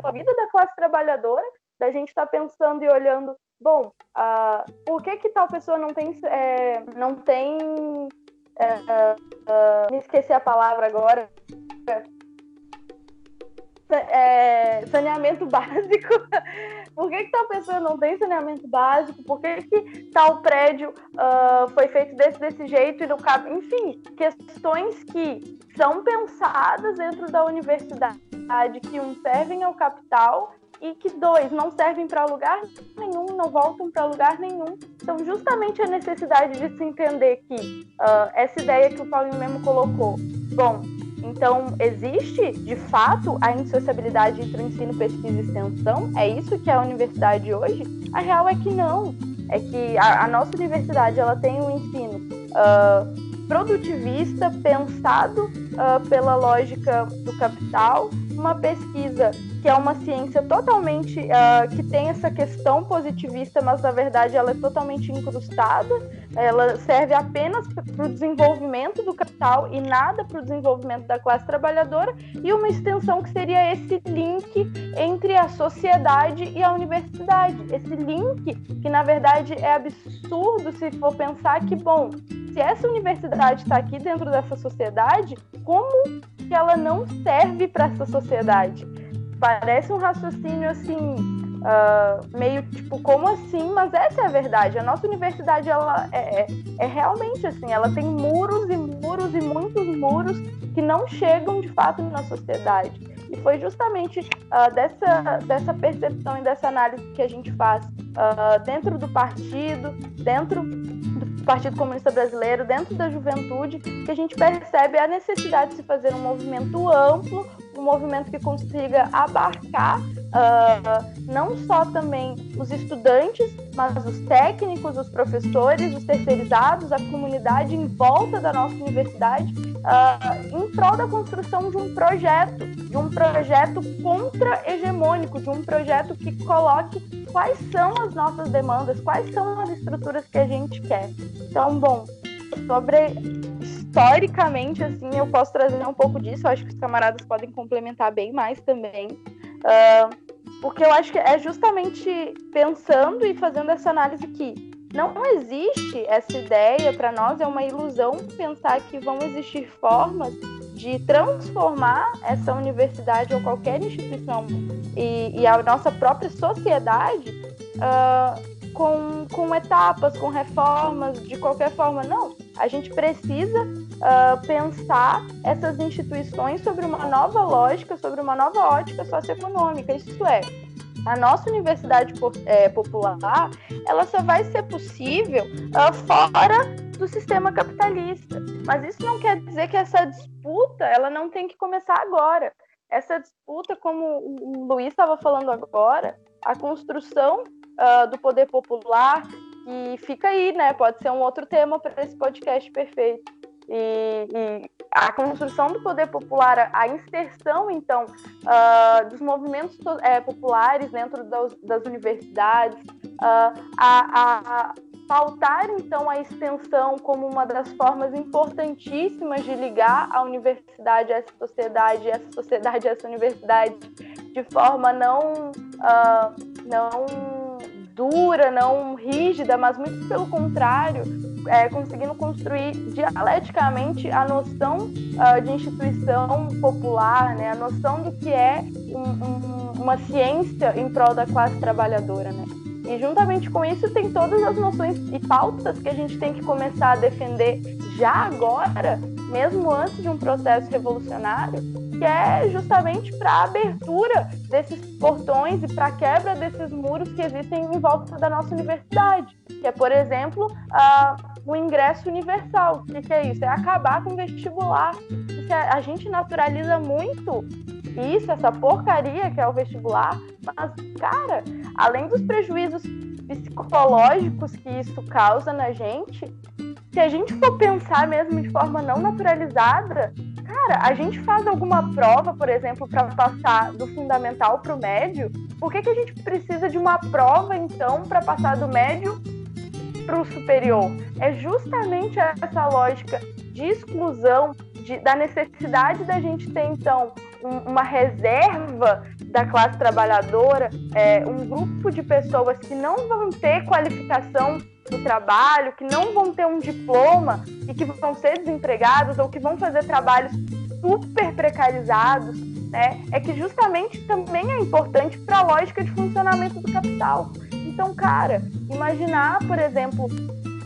a 0.03 0.11
vida 0.11 0.33
da 0.35 0.47
classe 0.49 0.75
trabalhadora, 0.75 1.45
da 1.79 1.89
gente 1.91 2.09
estar 2.09 2.25
tá 2.25 2.31
pensando 2.31 2.83
e 2.83 2.89
olhando, 2.89 3.35
bom, 3.59 3.91
uh, 4.17 4.71
por 4.85 5.01
que 5.01 5.17
que 5.17 5.29
tal 5.29 5.47
pessoa 5.47 5.77
não 5.77 5.93
tem, 5.93 6.19
é, 6.25 6.83
não 6.95 7.15
tem, 7.15 7.57
uh, 7.57 8.09
me 9.91 9.97
esqueci 9.99 10.33
a 10.33 10.39
palavra 10.39 10.87
agora, 10.87 11.29
é, 13.93 14.85
saneamento 14.87 15.45
básico. 15.47 16.27
Por 16.95 17.09
que, 17.09 17.25
que 17.25 17.31
tal 17.31 17.47
pessoa 17.47 17.79
não 17.79 17.97
tem 17.97 18.17
saneamento 18.17 18.67
básico? 18.67 19.23
Por 19.23 19.39
que, 19.39 19.61
que 19.63 20.03
tal 20.11 20.41
prédio 20.41 20.89
uh, 20.89 21.67
foi 21.73 21.87
feito 21.87 22.15
desse, 22.15 22.39
desse 22.39 22.67
jeito 22.67 23.03
e 23.03 23.07
não 23.07 23.17
cabe? 23.17 23.51
Enfim, 23.53 24.01
questões 24.15 25.03
que 25.03 25.59
são 25.75 26.03
pensadas 26.03 26.97
dentro 26.97 27.31
da 27.31 27.45
universidade, 27.45 28.79
que 28.89 28.99
um 28.99 29.15
servem 29.21 29.63
ao 29.63 29.73
capital 29.73 30.53
e 30.81 30.93
que 30.95 31.09
dois 31.09 31.51
não 31.51 31.71
servem 31.71 32.07
para 32.07 32.25
lugar 32.25 32.61
nenhum, 32.97 33.25
não 33.35 33.49
voltam 33.49 33.89
para 33.89 34.05
lugar 34.05 34.39
nenhum. 34.39 34.77
Então, 35.01 35.17
justamente 35.19 35.81
a 35.81 35.87
necessidade 35.87 36.59
de 36.59 36.77
se 36.77 36.83
entender 36.83 37.37
que 37.47 37.87
uh, 38.01 38.31
essa 38.33 38.61
ideia 38.61 38.89
que 38.89 39.01
o 39.01 39.09
Paulinho 39.09 39.39
mesmo 39.39 39.61
colocou, 39.61 40.15
bom, 40.53 40.81
então, 41.25 41.75
existe, 41.79 42.51
de 42.51 42.75
fato, 42.75 43.37
a 43.41 43.51
indissociabilidade 43.51 44.41
entre 44.41 44.61
ensino, 44.61 44.93
pesquisa 44.95 45.39
e 45.39 45.41
extensão? 45.41 46.11
É 46.15 46.27
isso 46.27 46.57
que 46.59 46.69
é 46.69 46.73
a 46.73 46.81
universidade 46.81 47.53
hoje? 47.53 47.83
A 48.13 48.19
real 48.19 48.47
é 48.47 48.55
que 48.55 48.69
não. 48.69 49.15
É 49.49 49.59
que 49.59 49.97
a, 49.97 50.25
a 50.25 50.27
nossa 50.27 50.51
universidade 50.55 51.19
ela 51.19 51.35
tem 51.35 51.59
um 51.61 51.77
ensino 51.77 52.17
uh, 52.51 53.47
produtivista, 53.47 54.51
pensado 54.63 55.45
uh, 55.45 56.07
pela 56.07 56.35
lógica 56.35 57.05
do 57.05 57.37
capital, 57.37 58.09
uma 58.31 58.55
pesquisa 58.55 59.31
que 59.61 59.69
é 59.69 59.73
uma 59.73 59.95
ciência 59.95 60.43
totalmente 60.43 61.19
uh, 61.19 61.75
que 61.75 61.81
tem 61.83 62.09
essa 62.09 62.29
questão 62.29 62.83
positivista, 62.83 63.61
mas 63.61 63.81
na 63.81 63.91
verdade 63.91 64.35
ela 64.35 64.51
é 64.51 64.53
totalmente 64.53 65.11
incrustada. 65.11 66.24
Ela 66.35 66.75
serve 66.77 67.13
apenas 67.13 67.67
para 67.73 68.05
o 68.05 68.09
desenvolvimento 68.09 69.03
do 69.03 69.13
capital 69.13 69.71
e 69.71 69.79
nada 69.79 70.23
para 70.25 70.39
o 70.39 70.41
desenvolvimento 70.41 71.07
da 71.07 71.17
classe 71.19 71.45
trabalhadora, 71.45 72.13
e 72.43 72.51
uma 72.51 72.67
extensão 72.67 73.21
que 73.23 73.29
seria 73.29 73.73
esse 73.73 74.01
link 74.05 74.71
entre 74.97 75.35
a 75.35 75.47
sociedade 75.49 76.43
e 76.43 76.63
a 76.63 76.73
universidade. 76.73 77.57
Esse 77.73 77.95
link 77.95 78.55
que 78.81 78.89
na 78.89 79.03
verdade 79.03 79.53
é 79.53 79.73
absurdo 79.73 80.71
se 80.73 80.91
for 80.91 81.15
pensar 81.15 81.65
que, 81.65 81.75
bom, 81.75 82.09
se 82.53 82.59
essa 82.59 82.87
universidade 82.87 83.63
está 83.63 83.77
aqui 83.77 83.97
dentro 83.99 84.29
dessa 84.29 84.55
sociedade, 84.55 85.35
como 85.63 86.21
que 86.37 86.53
ela 86.53 86.75
não 86.77 87.05
serve 87.23 87.67
para 87.67 87.85
essa 87.85 88.05
sociedade? 88.05 88.85
parece 89.39 89.91
um 89.91 89.97
raciocínio 89.97 90.69
assim, 90.69 91.15
uh, 91.65 92.37
meio 92.37 92.63
tipo, 92.63 93.01
como 93.01 93.27
assim? 93.27 93.71
Mas 93.73 93.93
essa 93.93 94.21
é 94.21 94.25
a 94.25 94.29
verdade. 94.29 94.77
A 94.77 94.83
nossa 94.83 95.07
universidade, 95.07 95.69
ela 95.69 96.07
é, 96.11 96.41
é, 96.41 96.47
é 96.79 96.85
realmente 96.85 97.45
assim, 97.45 97.71
ela 97.71 97.89
tem 97.89 98.03
muros 98.03 98.69
e 98.69 98.77
muros 98.77 99.33
e 99.33 99.41
muitos 99.41 99.87
muros 99.97 100.37
que 100.73 100.81
não 100.81 101.07
chegam 101.07 101.61
de 101.61 101.69
fato 101.69 102.01
na 102.03 102.23
sociedade. 102.23 103.15
E 103.29 103.37
foi 103.37 103.59
justamente 103.59 104.19
uh, 104.19 104.73
dessa, 104.73 105.39
dessa 105.45 105.73
percepção 105.73 106.37
e 106.37 106.41
dessa 106.41 106.67
análise 106.67 107.03
que 107.13 107.21
a 107.21 107.27
gente 107.27 107.51
faz 107.53 107.83
uh, 107.85 108.63
dentro 108.63 108.97
do 108.97 109.07
partido, 109.07 109.91
dentro 110.21 110.61
do 110.61 111.43
Partido 111.43 111.75
Comunista 111.75 112.11
Brasileiro, 112.11 112.65
dentro 112.65 112.95
da 112.95 113.09
juventude, 113.09 113.79
que 113.79 114.11
a 114.11 114.15
gente 114.15 114.35
percebe 114.35 114.97
a 114.97 115.07
necessidade 115.07 115.71
de 115.71 115.77
se 115.77 115.83
fazer 115.83 116.13
um 116.13 116.19
movimento 116.19 116.89
amplo, 116.91 117.47
um 117.77 117.83
movimento 117.83 118.31
que 118.31 118.39
consiga 118.39 119.09
abarcar 119.11 119.99
uh, 119.99 121.21
não 121.25 121.57
só 121.65 121.85
também 121.85 122.35
os 122.57 122.71
estudantes, 122.71 123.45
mas 123.75 123.95
os 124.05 124.19
técnicos, 124.27 124.97
os 124.97 125.09
professores, 125.09 125.95
os 125.95 126.03
terceirizados, 126.03 126.91
a 126.91 126.97
comunidade 126.97 127.75
em 127.75 127.87
volta 127.87 128.39
da 128.39 128.53
nossa 128.53 128.75
universidade, 128.75 129.53
uh, 129.53 130.57
em 130.57 130.71
prol 130.71 130.97
da 130.97 131.07
construção 131.07 131.69
de 131.69 131.77
um 131.77 131.93
projeto, 131.93 132.65
de 132.65 132.97
um 132.97 133.09
projeto 133.09 133.81
contra-hegemônico, 134.01 135.41
de 135.41 135.49
um 135.49 135.63
projeto 135.63 136.15
que 136.15 136.31
coloque 136.43 136.99
quais 137.31 137.57
são 137.71 137.93
as 138.01 138.13
nossas 138.13 138.49
demandas, 138.49 138.99
quais 139.01 139.33
são 139.33 139.59
as 139.59 139.69
estruturas 139.69 140.25
que 140.25 140.37
a 140.37 140.47
gente 140.47 140.79
quer. 140.81 141.09
Então, 141.49 141.79
bom, 141.79 142.05
sobre 142.65 142.97
historicamente, 143.61 144.83
assim, 144.83 145.09
eu 145.15 145.27
posso 145.27 145.53
trazer 145.53 145.85
um 145.87 145.93
pouco 145.93 146.19
disso, 146.19 146.45
eu 146.45 146.51
acho 146.51 146.65
que 146.65 146.73
os 146.73 146.79
camaradas 146.79 147.25
podem 147.25 147.51
complementar 147.51 148.11
bem 148.11 148.31
mais 148.33 148.59
também. 148.61 149.07
Uh, 149.11 150.35
porque 150.61 150.83
eu 150.83 150.91
acho 150.91 151.11
que 151.11 151.19
é 151.19 151.37
justamente 151.37 152.33
pensando 152.51 153.25
e 153.25 153.33
fazendo 153.33 153.71
essa 153.71 153.89
análise 153.89 154.27
que 154.27 154.75
não 154.93 155.25
existe 155.25 156.05
essa 156.07 156.37
ideia, 156.37 156.93
para 156.93 157.11
nós 157.11 157.41
é 157.41 157.45
uma 157.45 157.63
ilusão 157.63 158.17
pensar 158.37 158.79
que 158.81 158.97
vão 158.99 159.19
existir 159.21 159.67
formas 159.67 160.33
de 160.73 160.99
transformar 160.99 162.13
essa 162.23 162.53
universidade 162.53 163.33
ou 163.33 163.41
qualquer 163.41 163.81
instituição 163.81 164.45
e, 164.95 165.41
e 165.41 165.47
a 165.47 165.61
nossa 165.61 165.91
própria 165.91 166.29
sociedade 166.29 167.29
uh, 167.75 168.54
com, 168.75 169.25
com 169.31 169.55
etapas, 169.55 170.15
com 170.17 170.29
reformas, 170.29 171.19
de 171.23 171.37
qualquer 171.37 171.71
forma. 171.71 172.03
Não, 172.03 172.35
a 172.57 172.67
gente 172.67 172.89
precisa 172.91 173.63
uh, 173.63 174.45
pensar 174.45 175.25
essas 175.43 175.79
instituições 175.79 176.61
sobre 176.61 176.85
uma 176.85 177.07
nova 177.07 177.41
lógica, 177.41 177.97
sobre 177.97 178.21
uma 178.21 178.35
nova 178.35 178.59
ótica 178.59 179.03
socioeconômica. 179.05 179.95
Isso 179.95 180.23
é, 180.25 180.41
a 181.07 181.15
nossa 181.15 181.49
universidade 181.49 182.13
é, 182.45 182.67
popular, 182.69 183.49
ela 183.87 184.05
só 184.05 184.21
vai 184.21 184.43
ser 184.43 184.63
possível 184.63 185.45
uh, 185.45 185.93
fora 185.93 186.65
do 186.97 187.07
sistema 187.07 187.51
capitalista. 187.51 188.43
Mas 188.65 188.83
isso 188.83 189.05
não 189.05 189.19
quer 189.19 189.39
dizer 189.39 189.69
que 189.69 189.77
essa 189.77 190.05
disputa 190.05 190.83
ela 190.85 191.09
não 191.09 191.29
tem 191.29 191.47
que 191.47 191.57
começar 191.57 191.95
agora. 192.01 192.51
Essa 192.89 193.19
disputa, 193.19 193.75
como 193.75 194.05
o 194.05 194.67
Luiz 194.67 194.89
estava 194.89 195.17
falando 195.17 195.49
agora, 195.51 196.17
a 196.43 196.55
construção 196.55 197.43
uh, 197.79 198.09
do 198.09 198.17
poder 198.17 198.47
popular, 198.47 199.23
e 199.67 199.97
fica 199.97 200.27
aí, 200.27 200.51
né? 200.51 200.73
Pode 200.73 200.99
ser 200.99 201.09
um 201.09 201.19
outro 201.19 201.45
tema 201.45 201.79
para 201.79 202.03
esse 202.03 202.15
podcast 202.15 202.69
perfeito 202.71 203.33
e, 203.67 204.27
e, 204.31 204.69
a 204.91 205.11
construção 205.11 205.67
do 205.67 205.81
poder 205.81 206.07
popular, 206.07 206.69
a 206.71 206.87
inserção, 206.87 207.69
então, 207.69 208.05
uh, 208.05 209.09
dos 209.09 209.19
movimentos 209.19 209.77
é, 210.01 210.21
populares 210.21 210.91
dentro 210.91 211.23
das, 211.23 211.55
das 211.63 211.83
universidades, 211.83 212.81
uh, 212.83 213.59
a, 213.77 214.69
a 214.69 214.75
pautar, 215.07 215.69
então, 215.71 216.09
a 216.09 216.19
extensão 216.19 216.97
como 216.97 217.27
uma 217.27 217.45
das 217.45 217.71
formas 217.73 218.13
importantíssimas 218.13 219.43
de 219.43 219.53
ligar 219.53 220.09
a 220.11 220.21
universidade 220.21 221.11
a 221.11 221.17
essa 221.17 221.33
sociedade, 221.37 222.09
essa 222.09 222.31
sociedade 222.31 222.87
a 222.87 222.91
essa 222.91 223.07
universidade, 223.07 223.75
de 224.31 224.43
forma 224.51 224.93
não, 224.93 225.51
uh, 225.51 226.35
não 226.65 227.44
dura, 227.95 228.51
não 228.51 228.95
rígida, 228.95 229.57
mas 229.57 229.77
muito 229.77 230.07
pelo 230.09 230.27
contrário, 230.27 231.03
é, 231.47 231.69
conseguindo 231.69 232.13
construir 232.13 232.73
dialeticamente 232.93 234.11
a 234.11 234.27
noção 234.27 234.89
uh, 234.89 235.41
de 235.41 235.51
instituição 235.51 236.47
popular, 236.59 237.35
né? 237.35 237.51
a 237.51 237.55
noção 237.55 238.01
do 238.01 238.11
que 238.11 238.29
é 238.29 238.63
um, 238.89 238.99
um, 238.99 239.71
uma 239.81 239.97
ciência 239.97 240.77
em 240.77 240.89
prol 240.89 241.13
da 241.13 241.25
classe 241.25 241.55
trabalhadora. 241.59 242.31
Né? 242.33 242.43
E 242.87 242.99
juntamente 242.99 243.49
com 243.49 243.63
isso 243.63 243.89
tem 243.91 244.11
todas 244.11 244.43
as 244.43 244.57
noções 244.57 244.97
e 245.13 245.19
pautas 245.19 245.79
que 245.79 245.87
a 245.87 245.93
gente 245.93 246.17
tem 246.17 246.33
que 246.33 246.43
começar 246.43 246.91
a 246.91 246.95
defender 246.97 247.61
já 247.97 248.11
agora, 248.11 248.99
mesmo 249.31 249.71
antes 249.71 249.95
de 250.01 250.09
um 250.09 250.17
processo 250.17 250.69
revolucionário, 250.69 251.63
que 251.97 252.05
é 252.05 252.49
justamente 252.49 253.15
para 253.17 253.31
a 253.31 253.43
abertura 253.43 254.29
desses 254.49 254.79
portões 254.97 255.63
e 255.63 255.73
para 255.73 255.87
a 255.87 255.91
quebra 255.91 256.35
desses 256.35 256.71
muros 256.71 257.09
que 257.13 257.21
existem 257.21 257.63
em 257.63 257.79
volta 257.79 258.17
da 258.17 258.29
nossa 258.29 258.53
universidade, 258.53 259.37
que 259.47 259.67
é, 259.67 259.71
por 259.71 259.91
exemplo, 259.91 260.47
uh, 260.47 261.35
o 261.45 261.55
ingresso 261.55 262.09
universal. 262.09 262.77
O 262.77 262.85
que, 262.85 263.01
que, 263.01 263.13
é 263.13 263.27
isso? 263.27 263.43
É 263.43 263.47
acabar 263.47 264.03
com 264.03 264.13
o 264.13 264.15
vestibular. 264.15 264.95
Porque 264.95 265.53
a 265.53 265.79
gente 265.81 266.09
naturaliza 266.09 266.79
muito 266.79 267.45
isso, 268.15 268.31
essa 268.31 268.51
porcaria 268.51 269.31
que 269.31 269.39
é 269.39 269.47
o 269.47 269.53
vestibular, 269.53 270.19
mas, 270.45 270.71
cara, 270.99 271.43
além 271.77 272.07
dos 272.07 272.21
prejuízos 272.21 272.83
psicológicos 273.27 274.51
que 274.51 274.69
isso 274.69 275.01
causa 275.03 275.53
na 275.53 275.71
gente, 275.71 276.25
se 276.91 276.99
a 276.99 277.07
gente 277.07 277.33
for 277.35 277.57
pensar 277.57 278.07
mesmo 278.07 278.41
de 278.41 278.49
forma 278.49 278.81
não 278.81 278.97
naturalizada, 278.97 280.13
cara, 280.67 280.79
a 280.81 280.93
gente 280.93 281.19
faz 281.21 281.45
alguma 281.47 281.93
prova, 281.93 282.33
por 282.33 282.49
exemplo, 282.49 282.87
para 282.87 283.05
passar 283.05 283.71
do 283.73 283.87
fundamental 283.87 284.59
para 284.59 284.75
o 284.75 284.79
médio, 284.79 285.31
por 285.59 285.71
que, 285.71 285.81
que 285.81 285.89
a 285.89 285.93
gente 285.93 286.13
precisa 286.23 286.69
de 286.69 286.77
uma 286.77 286.97
prova, 286.97 287.55
então, 287.55 288.03
para 288.03 288.21
passar 288.21 288.57
do 288.57 288.67
médio 288.67 289.21
para 290.05 290.19
o 290.19 290.25
superior? 290.25 290.91
É 291.19 291.33
justamente 291.33 292.17
essa 292.19 292.67
lógica 292.67 293.19
de 293.51 293.63
exclusão, 293.63 294.51
de, 294.73 294.99
da 294.99 295.15
necessidade 295.15 296.03
da 296.03 296.19
gente 296.19 296.51
ter, 296.51 296.65
então, 296.65 297.11
um, 297.43 297.69
uma 297.69 297.83
reserva 297.83 299.03
da 299.25 299.45
classe 299.45 299.77
trabalhadora, 299.77 300.69
é, 300.93 301.25
um 301.25 301.47
grupo 301.47 301.91
de 301.91 302.01
pessoas 302.01 302.57
que 302.57 302.73
não 302.73 303.07
vão 303.07 303.29
ter 303.29 303.65
qualificação 303.65 304.57
no 304.91 305.03
trabalho, 305.03 305.73
que 305.73 305.83
não 305.83 306.13
vão 306.13 306.33
ter 306.33 306.45
um 306.45 306.59
diploma 306.59 307.43
e 307.67 307.73
que 307.73 307.85
vão 307.85 308.13
ser 308.13 308.37
desempregados 308.37 309.17
ou 309.17 309.29
que 309.29 309.39
vão 309.39 309.57
fazer 309.57 309.83
trabalhos 309.83 310.31
super 310.81 311.33
precarizados, 311.33 312.39
né? 312.69 313.01
É 313.11 313.19
que 313.19 313.33
justamente 313.33 313.99
também 314.05 314.49
é 314.51 314.59
importante 314.59 315.17
para 315.19 315.39
a 315.39 315.43
lógica 315.43 315.83
de 315.83 315.91
funcionamento 315.91 316.59
do 316.59 316.71
capital. 316.71 317.31
Então, 317.51 317.93
cara, 317.93 318.41
imaginar, 318.69 319.39
por 319.47 319.59
exemplo, 319.59 320.07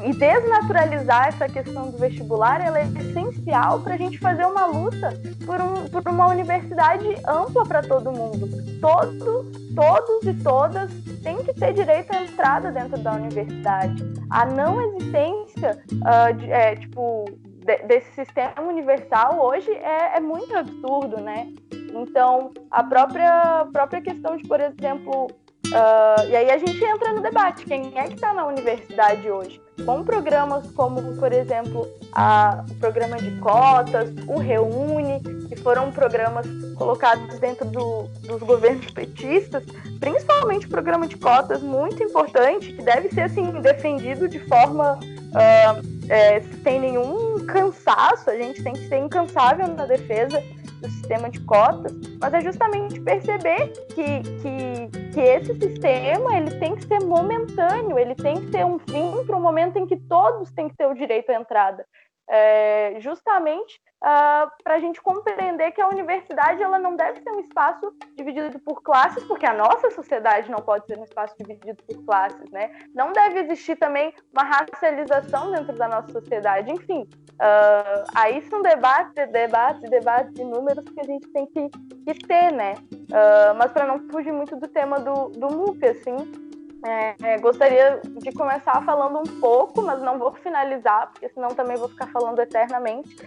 e 0.03 0.13
desnaturalizar 0.13 1.27
essa 1.27 1.49
questão 1.49 1.91
do 1.91 1.97
vestibular 1.97 2.61
ela 2.61 2.79
é 2.79 2.83
essencial 2.83 3.81
para 3.81 3.95
a 3.95 3.97
gente 3.97 4.17
fazer 4.17 4.45
uma 4.45 4.65
luta 4.65 5.13
por, 5.45 5.59
um, 5.59 5.89
por 5.89 6.07
uma 6.07 6.27
universidade 6.27 7.05
ampla 7.27 7.65
para 7.65 7.81
todo 7.81 8.11
mundo. 8.11 8.47
Todos, 8.79 9.47
todos 9.75 10.23
e 10.25 10.33
todas 10.41 10.89
têm 11.21 11.43
que 11.43 11.53
ter 11.53 11.73
direito 11.73 12.15
à 12.15 12.21
entrada 12.21 12.71
dentro 12.71 12.97
da 12.97 13.11
universidade. 13.13 14.01
A 14.29 14.45
não 14.45 14.81
existência 14.81 15.83
uh, 15.91 16.33
de, 16.33 16.49
é, 16.49 16.75
tipo, 16.77 17.25
de, 17.69 17.77
desse 17.83 18.11
sistema 18.13 18.53
universal 18.61 19.39
hoje 19.39 19.71
é, 19.71 20.17
é 20.17 20.19
muito 20.19 20.55
absurdo, 20.57 21.21
né? 21.21 21.53
Então, 21.93 22.51
a 22.71 22.83
própria, 22.83 23.67
própria 23.71 24.01
questão 24.01 24.35
de, 24.37 24.47
por 24.47 24.59
exemplo, 24.59 25.27
Uh, 25.67 26.25
e 26.27 26.35
aí 26.35 26.49
a 26.49 26.57
gente 26.57 26.83
entra 26.83 27.13
no 27.13 27.21
debate, 27.21 27.63
quem 27.63 27.91
é 27.95 28.07
que 28.07 28.15
está 28.15 28.33
na 28.33 28.43
universidade 28.47 29.29
hoje? 29.29 29.61
Com 29.85 30.03
programas 30.03 30.65
como, 30.71 31.15
por 31.17 31.31
exemplo, 31.31 31.87
a, 32.11 32.65
o 32.67 32.75
programa 32.75 33.17
de 33.17 33.39
cotas, 33.39 34.09
o 34.27 34.39
Reúne, 34.39 35.19
que 35.47 35.55
foram 35.57 35.91
programas 35.91 36.47
colocados 36.75 37.37
dentro 37.37 37.65
do, 37.65 38.05
dos 38.25 38.41
governos 38.41 38.89
petistas, 38.89 39.63
principalmente 39.99 40.65
o 40.65 40.69
programa 40.69 41.05
de 41.05 41.17
cotas, 41.17 41.61
muito 41.61 42.01
importante, 42.01 42.73
que 42.73 42.81
deve 42.81 43.09
ser 43.09 43.21
assim, 43.21 43.51
defendido 43.61 44.27
de 44.27 44.39
forma 44.39 44.97
uh, 44.97 45.98
é, 46.09 46.41
sem 46.63 46.79
nenhum 46.79 47.45
cansaço, 47.45 48.29
a 48.29 48.35
gente 48.35 48.63
tem 48.63 48.73
que 48.73 48.87
ser 48.87 48.97
incansável 48.97 49.67
na 49.67 49.85
defesa 49.85 50.41
do 50.81 50.89
sistema 50.89 51.29
de 51.29 51.39
cotas, 51.41 51.93
mas 52.19 52.33
é 52.33 52.41
justamente 52.41 52.99
perceber 53.01 53.67
que, 53.89 54.21
que, 54.21 55.11
que 55.13 55.19
esse 55.19 55.53
sistema 55.55 56.37
ele 56.37 56.51
tem 56.59 56.75
que 56.75 56.85
ser 56.85 56.99
momentâneo, 57.03 57.99
ele 57.99 58.15
tem 58.15 58.35
que 58.35 58.51
ter 58.51 58.65
um 58.65 58.79
fim 58.79 59.25
para 59.25 59.35
o 59.35 59.41
momento 59.41 59.77
em 59.77 59.85
que 59.85 59.97
todos 59.97 60.51
têm 60.51 60.69
que 60.69 60.75
ter 60.75 60.87
o 60.87 60.93
direito 60.93 61.29
à 61.29 61.35
entrada. 61.35 61.85
É, 62.31 62.97
justamente 62.99 63.81
uh, 64.03 64.05
ah, 64.05 64.51
para 64.63 64.75
a 64.75 64.79
gente 64.79 65.01
compreender 65.01 65.71
que 65.71 65.81
a 65.81 65.87
universidade 65.87 66.61
ela 66.61 66.77
não 66.77 66.95
deve 66.95 67.21
ser 67.21 67.31
um 67.31 67.39
espaço 67.39 67.91
dividido 68.15 68.59
por 68.59 68.83
classes, 68.83 69.23
porque 69.23 69.47
a 69.47 69.53
nossa 69.53 69.89
sociedade 69.91 70.49
não 70.51 70.59
pode 70.59 70.85
ser 70.85 70.99
um 70.99 71.03
espaço 71.03 71.35
dividido 71.39 71.81
por 71.83 72.05
classes, 72.05 72.49
né? 72.51 72.69
Não 72.93 73.11
deve 73.11 73.39
existir 73.39 73.77
também 73.77 74.13
uma 74.31 74.43
racialização 74.43 75.51
dentro 75.51 75.75
da 75.75 75.87
nossa 75.87 76.11
sociedade. 76.11 76.71
Enfim, 76.71 77.01
uh, 77.01 78.03
aí 78.13 78.41
são 78.43 78.61
debates, 78.61 79.15
debates, 79.31 79.89
debates 79.89 80.33
de 80.33 80.43
números 80.43 80.85
que 80.85 80.99
a 80.99 81.05
gente 81.05 81.27
tem 81.29 81.47
que, 81.47 81.69
que 81.69 82.27
ter, 82.27 82.51
né? 82.51 82.75
Uh, 82.93 83.55
mas 83.57 83.71
para 83.71 83.85
não 83.85 84.07
fugir 84.09 84.31
muito 84.31 84.55
do 84.55 84.67
tema 84.67 84.99
do, 84.99 85.29
do 85.29 85.47
MUP, 85.47 85.83
assim, 85.83 86.48
é, 86.83 87.37
gostaria 87.39 87.99
de 88.03 88.31
começar 88.31 88.81
falando 88.85 89.19
um 89.19 89.39
pouco, 89.39 89.81
mas 89.81 90.01
não 90.01 90.17
vou 90.17 90.31
finalizar, 90.33 91.09
porque 91.11 91.29
senão 91.29 91.49
também 91.49 91.77
vou 91.77 91.89
ficar 91.89 92.07
falando 92.07 92.39
eternamente, 92.39 93.17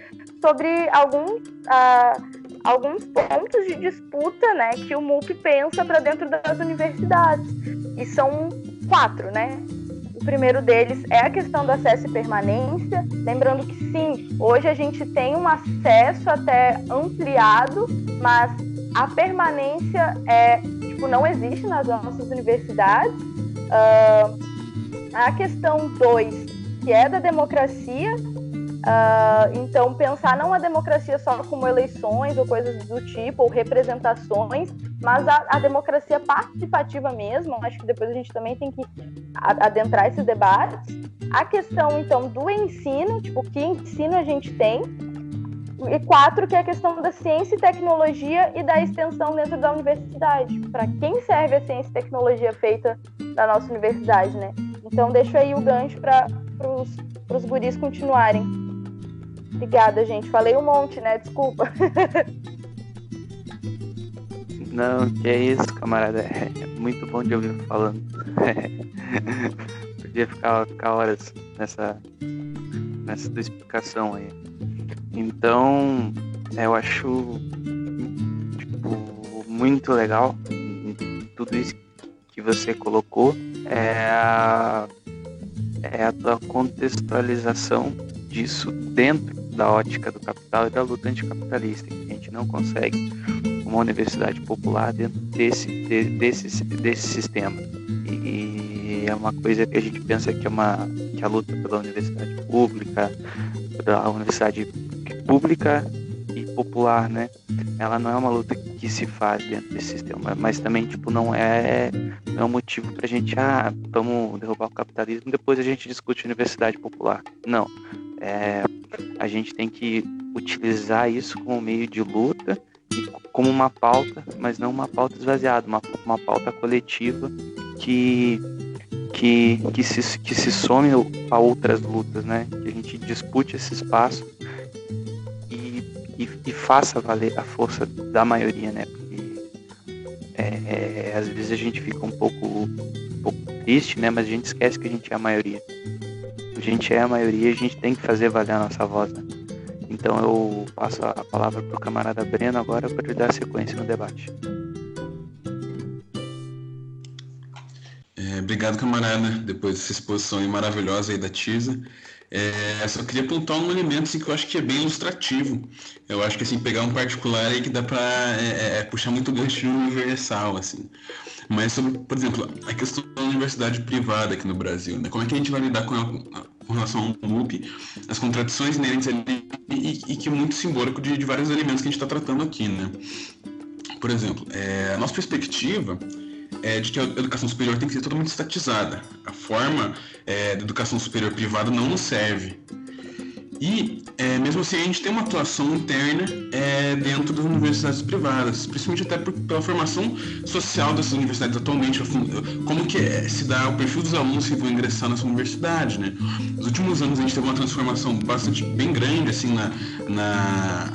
sobre 0.40 0.88
alguns, 0.90 1.42
ah, 1.68 2.14
alguns 2.64 3.04
pontos 3.04 3.66
de 3.66 3.76
disputa 3.76 4.54
né, 4.54 4.70
que 4.70 4.96
o 4.96 5.00
MUP 5.00 5.34
pensa 5.34 5.84
para 5.84 6.00
dentro 6.00 6.28
das 6.28 6.58
universidades. 6.58 7.46
E 7.96 8.06
são 8.06 8.48
quatro, 8.88 9.30
né? 9.30 9.58
O 10.14 10.24
primeiro 10.24 10.62
deles 10.62 11.04
é 11.10 11.18
a 11.18 11.30
questão 11.30 11.66
do 11.66 11.72
acesso 11.72 12.06
e 12.06 12.10
permanência. 12.10 13.04
Lembrando 13.24 13.66
que 13.66 13.74
sim, 13.92 14.36
hoje 14.40 14.68
a 14.68 14.74
gente 14.74 15.04
tem 15.06 15.36
um 15.36 15.46
acesso 15.46 16.30
até 16.30 16.80
ampliado, 16.88 17.86
mas 18.20 18.50
a 18.94 19.08
permanência 19.08 20.14
é, 20.26 20.58
tipo, 20.58 21.06
não 21.08 21.26
existe 21.26 21.66
nas 21.66 21.86
nossas 21.86 22.30
universidades 22.30 23.31
Uh, 23.72 24.38
a 25.14 25.32
questão 25.32 25.88
2, 25.94 26.46
que 26.82 26.92
é 26.92 27.08
da 27.08 27.18
democracia, 27.18 28.14
uh, 28.16 29.58
então 29.58 29.94
pensar 29.94 30.36
não 30.36 30.52
a 30.52 30.58
democracia 30.58 31.18
só 31.18 31.42
como 31.44 31.66
eleições 31.66 32.36
ou 32.36 32.46
coisas 32.46 32.84
do 32.84 33.00
tipo, 33.06 33.44
ou 33.44 33.48
representações, 33.48 34.68
mas 35.00 35.26
a, 35.26 35.46
a 35.48 35.58
democracia 35.58 36.20
participativa 36.20 37.12
mesmo, 37.12 37.56
acho 37.62 37.78
que 37.78 37.86
depois 37.86 38.10
a 38.10 38.14
gente 38.14 38.30
também 38.30 38.54
tem 38.56 38.70
que 38.70 38.82
adentrar 39.34 40.06
esses 40.06 40.24
debates. 40.24 40.78
A 41.30 41.46
questão, 41.46 41.98
então, 41.98 42.28
do 42.28 42.50
ensino, 42.50 43.22
tipo, 43.22 43.42
que 43.50 43.58
ensino 43.58 44.16
a 44.16 44.22
gente 44.22 44.52
tem, 44.52 44.82
e 45.90 45.98
quatro, 46.00 46.46
que 46.46 46.54
é 46.54 46.58
a 46.58 46.64
questão 46.64 47.00
da 47.00 47.10
ciência 47.10 47.56
e 47.56 47.58
tecnologia 47.58 48.52
e 48.54 48.62
da 48.62 48.82
extensão 48.82 49.34
dentro 49.34 49.56
da 49.56 49.72
universidade. 49.72 50.60
Para 50.70 50.86
quem 50.86 51.20
serve 51.22 51.56
a 51.56 51.60
ciência 51.60 51.90
e 51.90 51.92
tecnologia 51.92 52.52
feita 52.52 52.98
da 53.34 53.46
nossa 53.46 53.70
universidade, 53.70 54.36
né? 54.36 54.52
Então, 54.84 55.10
deixo 55.10 55.36
aí 55.36 55.54
o 55.54 55.60
gancho 55.60 56.00
para 56.00 56.26
os 57.36 57.44
guris 57.44 57.76
continuarem. 57.76 58.44
Obrigada, 59.54 60.04
gente. 60.04 60.28
Falei 60.30 60.56
um 60.56 60.62
monte, 60.62 61.00
né? 61.00 61.18
Desculpa. 61.18 61.72
Não, 64.72 65.10
que 65.10 65.28
é 65.28 65.38
isso, 65.38 65.66
camarada. 65.74 66.20
É 66.20 66.66
muito 66.78 67.06
bom 67.06 67.22
de 67.22 67.34
ouvir 67.34 67.52
falando. 67.66 68.00
Podia 70.00 70.26
ficar, 70.26 70.66
ficar 70.66 70.94
horas 70.94 71.34
nessa, 71.58 72.00
nessa 73.04 73.38
explicação 73.38 74.14
aí. 74.14 74.28
Então, 75.14 76.12
eu 76.56 76.74
acho 76.74 77.38
tipo, 78.56 79.44
muito 79.46 79.92
legal 79.92 80.34
tudo 81.36 81.56
isso 81.56 81.81
que 82.42 82.54
você 82.54 82.74
colocou. 82.74 83.34
É 83.64 84.10
a, 84.10 84.88
é 85.82 86.04
a 86.04 86.12
tua 86.12 86.38
contextualização 86.38 87.92
disso 88.28 88.72
dentro 88.72 89.34
da 89.52 89.70
ótica 89.70 90.10
do 90.10 90.18
capital 90.18 90.66
e 90.66 90.70
da 90.70 90.82
luta 90.82 91.08
anticapitalista, 91.08 91.86
que 91.86 92.02
a 92.02 92.14
gente 92.14 92.30
não 92.32 92.46
consegue 92.46 93.12
uma 93.64 93.78
universidade 93.78 94.40
popular 94.40 94.92
dentro 94.92 95.18
desse, 95.20 95.66
de, 95.66 96.04
desse, 96.18 96.64
desse 96.64 97.08
sistema. 97.08 97.60
E, 98.06 98.10
e, 98.10 99.04
é 99.06 99.14
uma 99.14 99.32
coisa 99.32 99.66
que 99.66 99.76
a 99.76 99.80
gente 99.80 100.00
pensa 100.00 100.32
que 100.32 100.46
é 100.46 100.50
uma 100.50 100.78
que 101.16 101.24
a 101.24 101.28
luta 101.28 101.54
pela 101.56 101.78
universidade 101.78 102.42
pública, 102.50 103.10
pela 103.84 104.08
universidade 104.10 104.66
pública 105.26 105.84
popular, 106.54 107.08
né? 107.08 107.28
Ela 107.78 107.98
não 107.98 108.10
é 108.10 108.16
uma 108.16 108.30
luta 108.30 108.54
que 108.54 108.88
se 108.88 109.06
faz 109.06 109.44
dentro 109.46 109.70
desse 109.70 109.88
sistema, 109.88 110.34
mas 110.36 110.58
também 110.58 110.86
tipo 110.86 111.10
não 111.10 111.34
é 111.34 111.90
não 112.32 112.42
é 112.42 112.44
um 112.44 112.48
motivo 112.48 112.92
para 112.92 113.06
a 113.06 113.08
gente 113.08 113.38
ah 113.38 113.72
vamos 113.90 114.40
derrubar 114.40 114.66
o 114.66 114.70
capitalismo 114.70 115.30
depois 115.30 115.58
a 115.58 115.62
gente 115.62 115.88
discute 115.88 116.24
universidade 116.24 116.78
popular. 116.78 117.22
Não, 117.46 117.66
é, 118.20 118.62
a 119.18 119.26
gente 119.26 119.54
tem 119.54 119.68
que 119.68 120.04
utilizar 120.34 121.10
isso 121.10 121.38
como 121.40 121.60
meio 121.60 121.86
de 121.86 122.02
luta 122.02 122.58
e 122.92 123.06
como 123.32 123.48
uma 123.48 123.70
pauta, 123.70 124.24
mas 124.38 124.58
não 124.58 124.70
uma 124.70 124.88
pauta 124.88 125.16
esvaziada, 125.16 125.66
uma, 125.66 125.80
uma 126.04 126.18
pauta 126.18 126.52
coletiva 126.52 127.30
que 127.78 128.40
que, 129.12 129.58
que, 129.74 129.84
se, 129.84 130.18
que 130.18 130.34
se 130.34 130.50
some 130.50 130.88
a 131.30 131.38
outras 131.38 131.80
lutas, 131.82 132.24
né? 132.24 132.46
Que 132.50 132.68
a 132.68 132.72
gente 132.72 132.98
dispute 132.98 133.56
esse 133.56 133.74
espaço 133.74 134.24
e, 136.18 136.28
e, 136.46 136.52
faça 136.52 137.00
valer 137.00 137.38
a 137.38 137.42
força 137.42 137.86
da 137.86 138.24
maioria, 138.24 138.70
né? 138.70 138.86
Porque 138.86 139.50
é, 140.34 141.10
é, 141.12 141.14
às 141.16 141.28
vezes 141.28 141.52
a 141.52 141.56
gente 141.56 141.80
fica 141.80 142.04
um 142.04 142.10
pouco, 142.10 142.46
um 142.46 143.22
pouco 143.22 143.38
triste, 143.64 143.98
né? 143.98 144.10
Mas 144.10 144.26
a 144.26 144.30
gente 144.30 144.46
esquece 144.46 144.78
que 144.78 144.88
a 144.88 144.90
gente 144.90 145.12
é 145.12 145.16
a 145.16 145.18
maioria. 145.18 145.62
A 146.56 146.60
gente 146.60 146.92
é 146.92 147.00
a 147.00 147.08
maioria 147.08 147.50
e 147.50 147.52
a 147.52 147.56
gente 147.56 147.76
tem 147.76 147.94
que 147.94 148.02
fazer 148.02 148.28
valer 148.28 148.52
a 148.52 148.58
nossa 148.60 148.86
voz, 148.86 149.12
né? 149.12 149.22
Então 149.88 150.18
eu 150.18 150.66
passo 150.74 151.04
a 151.04 151.24
palavra 151.24 151.62
para 151.62 151.76
o 151.76 151.80
camarada 151.80 152.24
Breno 152.24 152.58
agora 152.58 152.88
para 152.88 153.04
ele 153.04 153.14
dar 153.14 153.32
sequência 153.32 153.76
no 153.76 153.84
debate. 153.84 154.30
É, 158.16 158.38
obrigado, 158.38 158.78
camarada, 158.78 159.30
depois 159.30 159.74
dessa 159.74 159.92
exposição 159.92 160.40
maravilhosa 160.48 161.12
aí 161.12 161.18
da 161.18 161.28
Tisa. 161.28 161.78
É, 162.34 162.88
só 162.88 163.02
queria 163.02 163.24
apontar 163.24 163.58
um 163.58 163.70
elemento 163.70 164.04
assim, 164.04 164.18
que 164.18 164.26
eu 164.26 164.32
acho 164.32 164.46
que 164.46 164.56
é 164.56 164.62
bem 164.62 164.78
ilustrativo. 164.78 165.68
Eu 166.08 166.22
acho 166.22 166.38
que 166.38 166.44
assim, 166.44 166.58
pegar 166.58 166.82
um 166.82 166.90
particular 166.90 167.48
aí 167.48 167.60
que 167.60 167.68
dá 167.68 167.82
para 167.82 168.00
é, 168.00 168.40
é, 168.40 168.78
é, 168.78 168.84
puxar 168.84 169.10
muito 169.10 169.30
gancho 169.30 169.68
universal. 169.68 170.56
Assim. 170.56 170.88
Mas 171.50 171.74
sobre, 171.74 171.98
por 171.98 172.16
exemplo, 172.16 172.48
a 172.66 172.72
questão 172.72 173.04
da 173.14 173.22
universidade 173.22 173.82
privada 173.82 174.32
aqui 174.32 174.48
no 174.48 174.54
Brasil, 174.54 174.98
né? 174.98 175.10
Como 175.10 175.22
é 175.22 175.26
que 175.26 175.34
a 175.34 175.36
gente 175.36 175.50
vai 175.50 175.60
lidar 175.60 175.84
com, 175.84 175.94
a, 175.94 176.04
com 176.66 176.72
relação 176.72 177.14
ao 177.22 177.28
MUP, 177.28 177.70
as 178.08 178.18
contradições 178.18 178.76
inerentes 178.76 179.08
ali 179.08 179.46
e, 179.68 180.00
e, 180.08 180.16
que 180.16 180.30
é 180.30 180.32
muito 180.32 180.54
simbólico 180.54 181.02
de, 181.02 181.18
de 181.18 181.26
vários 181.26 181.50
elementos 181.50 181.82
que 181.82 181.88
a 181.88 181.90
gente 181.90 182.02
está 182.02 182.06
tratando 182.06 182.44
aqui, 182.44 182.66
né? 182.66 182.90
Por 184.00 184.08
exemplo, 184.10 184.46
é, 184.52 184.94
a 184.94 184.96
nossa 184.96 185.12
perspectiva 185.12 185.98
é 186.62 186.80
de 186.80 186.92
que 186.92 187.00
a 187.00 187.04
educação 187.04 187.48
superior 187.48 187.78
tem 187.78 187.88
que 187.88 187.94
ser 187.94 188.00
totalmente 188.00 188.28
estatizada. 188.28 189.02
A 189.26 189.32
forma 189.32 189.94
é, 190.26 190.56
da 190.56 190.62
educação 190.62 190.98
superior 190.98 191.32
privada 191.32 191.70
não 191.70 191.88
nos 191.88 192.00
serve. 192.00 192.58
E, 193.62 194.02
é, 194.18 194.40
mesmo 194.40 194.62
assim, 194.62 194.74
a 194.74 194.84
gente 194.84 195.00
tem 195.02 195.12
uma 195.12 195.20
atuação 195.20 195.76
interna 195.76 196.24
é, 196.50 196.96
dentro 196.96 197.32
das 197.32 197.44
universidades 197.44 198.02
privadas, 198.02 198.66
principalmente 198.66 199.04
até 199.04 199.18
por, 199.18 199.32
pela 199.32 199.62
formação 199.62 200.16
social 200.44 200.92
dessas 200.94 201.12
universidades 201.12 201.56
atualmente, 201.56 202.00
como 202.64 202.84
que 202.86 202.98
é, 202.98 203.28
se 203.28 203.44
dá 203.44 203.68
o 203.68 203.76
perfil 203.76 204.02
dos 204.02 204.14
alunos 204.14 204.48
que 204.48 204.56
vão 204.56 204.68
ingressar 204.68 205.08
nessa 205.08 205.24
universidade, 205.24 206.00
né? 206.00 206.12
Nos 206.56 206.66
últimos 206.66 207.02
anos 207.02 207.20
a 207.20 207.22
gente 207.22 207.36
teve 207.36 207.46
uma 207.46 207.54
transformação 207.54 208.18
bastante 208.18 208.64
bem 208.64 208.92
grande, 208.92 209.30
assim, 209.30 209.54
na, 209.54 209.70
na 210.08 210.92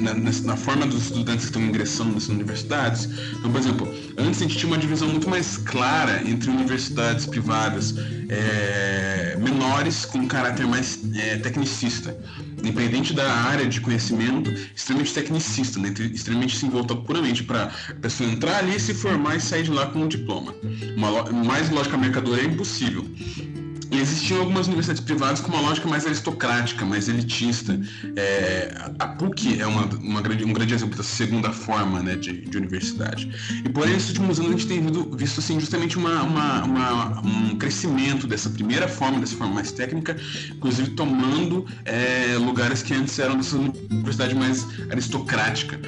na, 0.00 0.14
na, 0.14 0.56
forma 0.56 0.86
dos 0.86 1.04
estudantes 1.04 1.46
que 1.46 1.50
estão 1.50 1.62
ingressando 1.62 2.14
nessas 2.14 2.28
universidades. 2.28 3.08
Então, 3.38 3.50
por 3.50 3.60
exemplo, 3.60 3.94
antes 4.16 4.40
a 4.40 4.44
gente 4.44 4.58
tinha 4.58 4.68
uma 4.68 4.78
divisão 4.78 5.08
muito 5.08 5.28
mais 5.28 5.56
clara 5.56 6.22
entre 6.28 6.50
universidades 6.50 7.26
privadas 7.26 7.94
é, 8.28 9.36
menores 9.38 10.04
com 10.04 10.26
caráter 10.26 10.66
mais 10.66 11.00
é, 11.14 11.36
tecnicista, 11.38 12.16
independente 12.58 13.12
da 13.12 13.30
área 13.30 13.66
de 13.66 13.80
conhecimento, 13.80 14.50
extremamente 14.74 15.14
tecnicista, 15.14 15.80
né, 15.80 15.92
extremamente 16.12 16.56
se 16.56 16.66
volta 16.66 16.94
puramente 16.94 17.42
para 17.42 17.70
a 17.88 17.94
pessoa 17.94 18.30
entrar 18.30 18.58
ali, 18.58 18.78
se 18.78 18.94
formar 18.94 19.36
e 19.36 19.40
sair 19.40 19.64
de 19.64 19.70
lá 19.70 19.86
com 19.86 20.00
um 20.00 20.08
diploma. 20.08 20.54
Uma, 20.96 21.24
mais 21.32 21.70
lógica 21.70 21.96
mercadora 21.96 22.40
é 22.40 22.44
impossível. 22.44 23.04
E 23.90 23.98
existiam 23.98 24.40
algumas 24.40 24.66
universidades 24.66 25.02
privadas 25.02 25.40
com 25.40 25.50
uma 25.50 25.60
lógica 25.60 25.88
mais 25.88 26.06
aristocrática, 26.06 26.84
mais 26.84 27.08
elitista. 27.08 27.78
É, 28.16 28.72
a 28.98 29.08
PUC 29.08 29.60
é 29.60 29.66
uma, 29.66 29.84
uma 29.86 30.20
grande, 30.20 30.44
um 30.44 30.52
grande 30.52 30.74
exemplo 30.74 30.96
dessa 30.96 31.08
segunda 31.08 31.50
forma 31.52 32.00
né, 32.00 32.14
de, 32.14 32.42
de 32.42 32.56
universidade. 32.56 33.30
E 33.64 33.68
porém, 33.68 33.94
nesses 33.94 34.10
últimos 34.10 34.38
anos 34.38 34.54
a 34.54 34.58
gente 34.58 34.66
tem 34.68 34.80
visto, 34.80 35.16
visto 35.16 35.40
assim, 35.40 35.58
justamente 35.58 35.98
uma, 35.98 36.22
uma, 36.22 36.64
uma, 36.64 37.20
um 37.20 37.56
crescimento 37.56 38.26
dessa 38.26 38.48
primeira 38.48 38.86
forma, 38.86 39.18
dessa 39.18 39.36
forma 39.36 39.54
mais 39.54 39.72
técnica, 39.72 40.16
inclusive 40.50 40.90
tomando 40.90 41.66
é, 41.84 42.36
lugares 42.38 42.82
que 42.82 42.94
antes 42.94 43.18
eram 43.18 43.36
dessa 43.36 43.56
universidade 43.56 44.34
mais 44.34 44.66
aristocrática. 44.90 45.80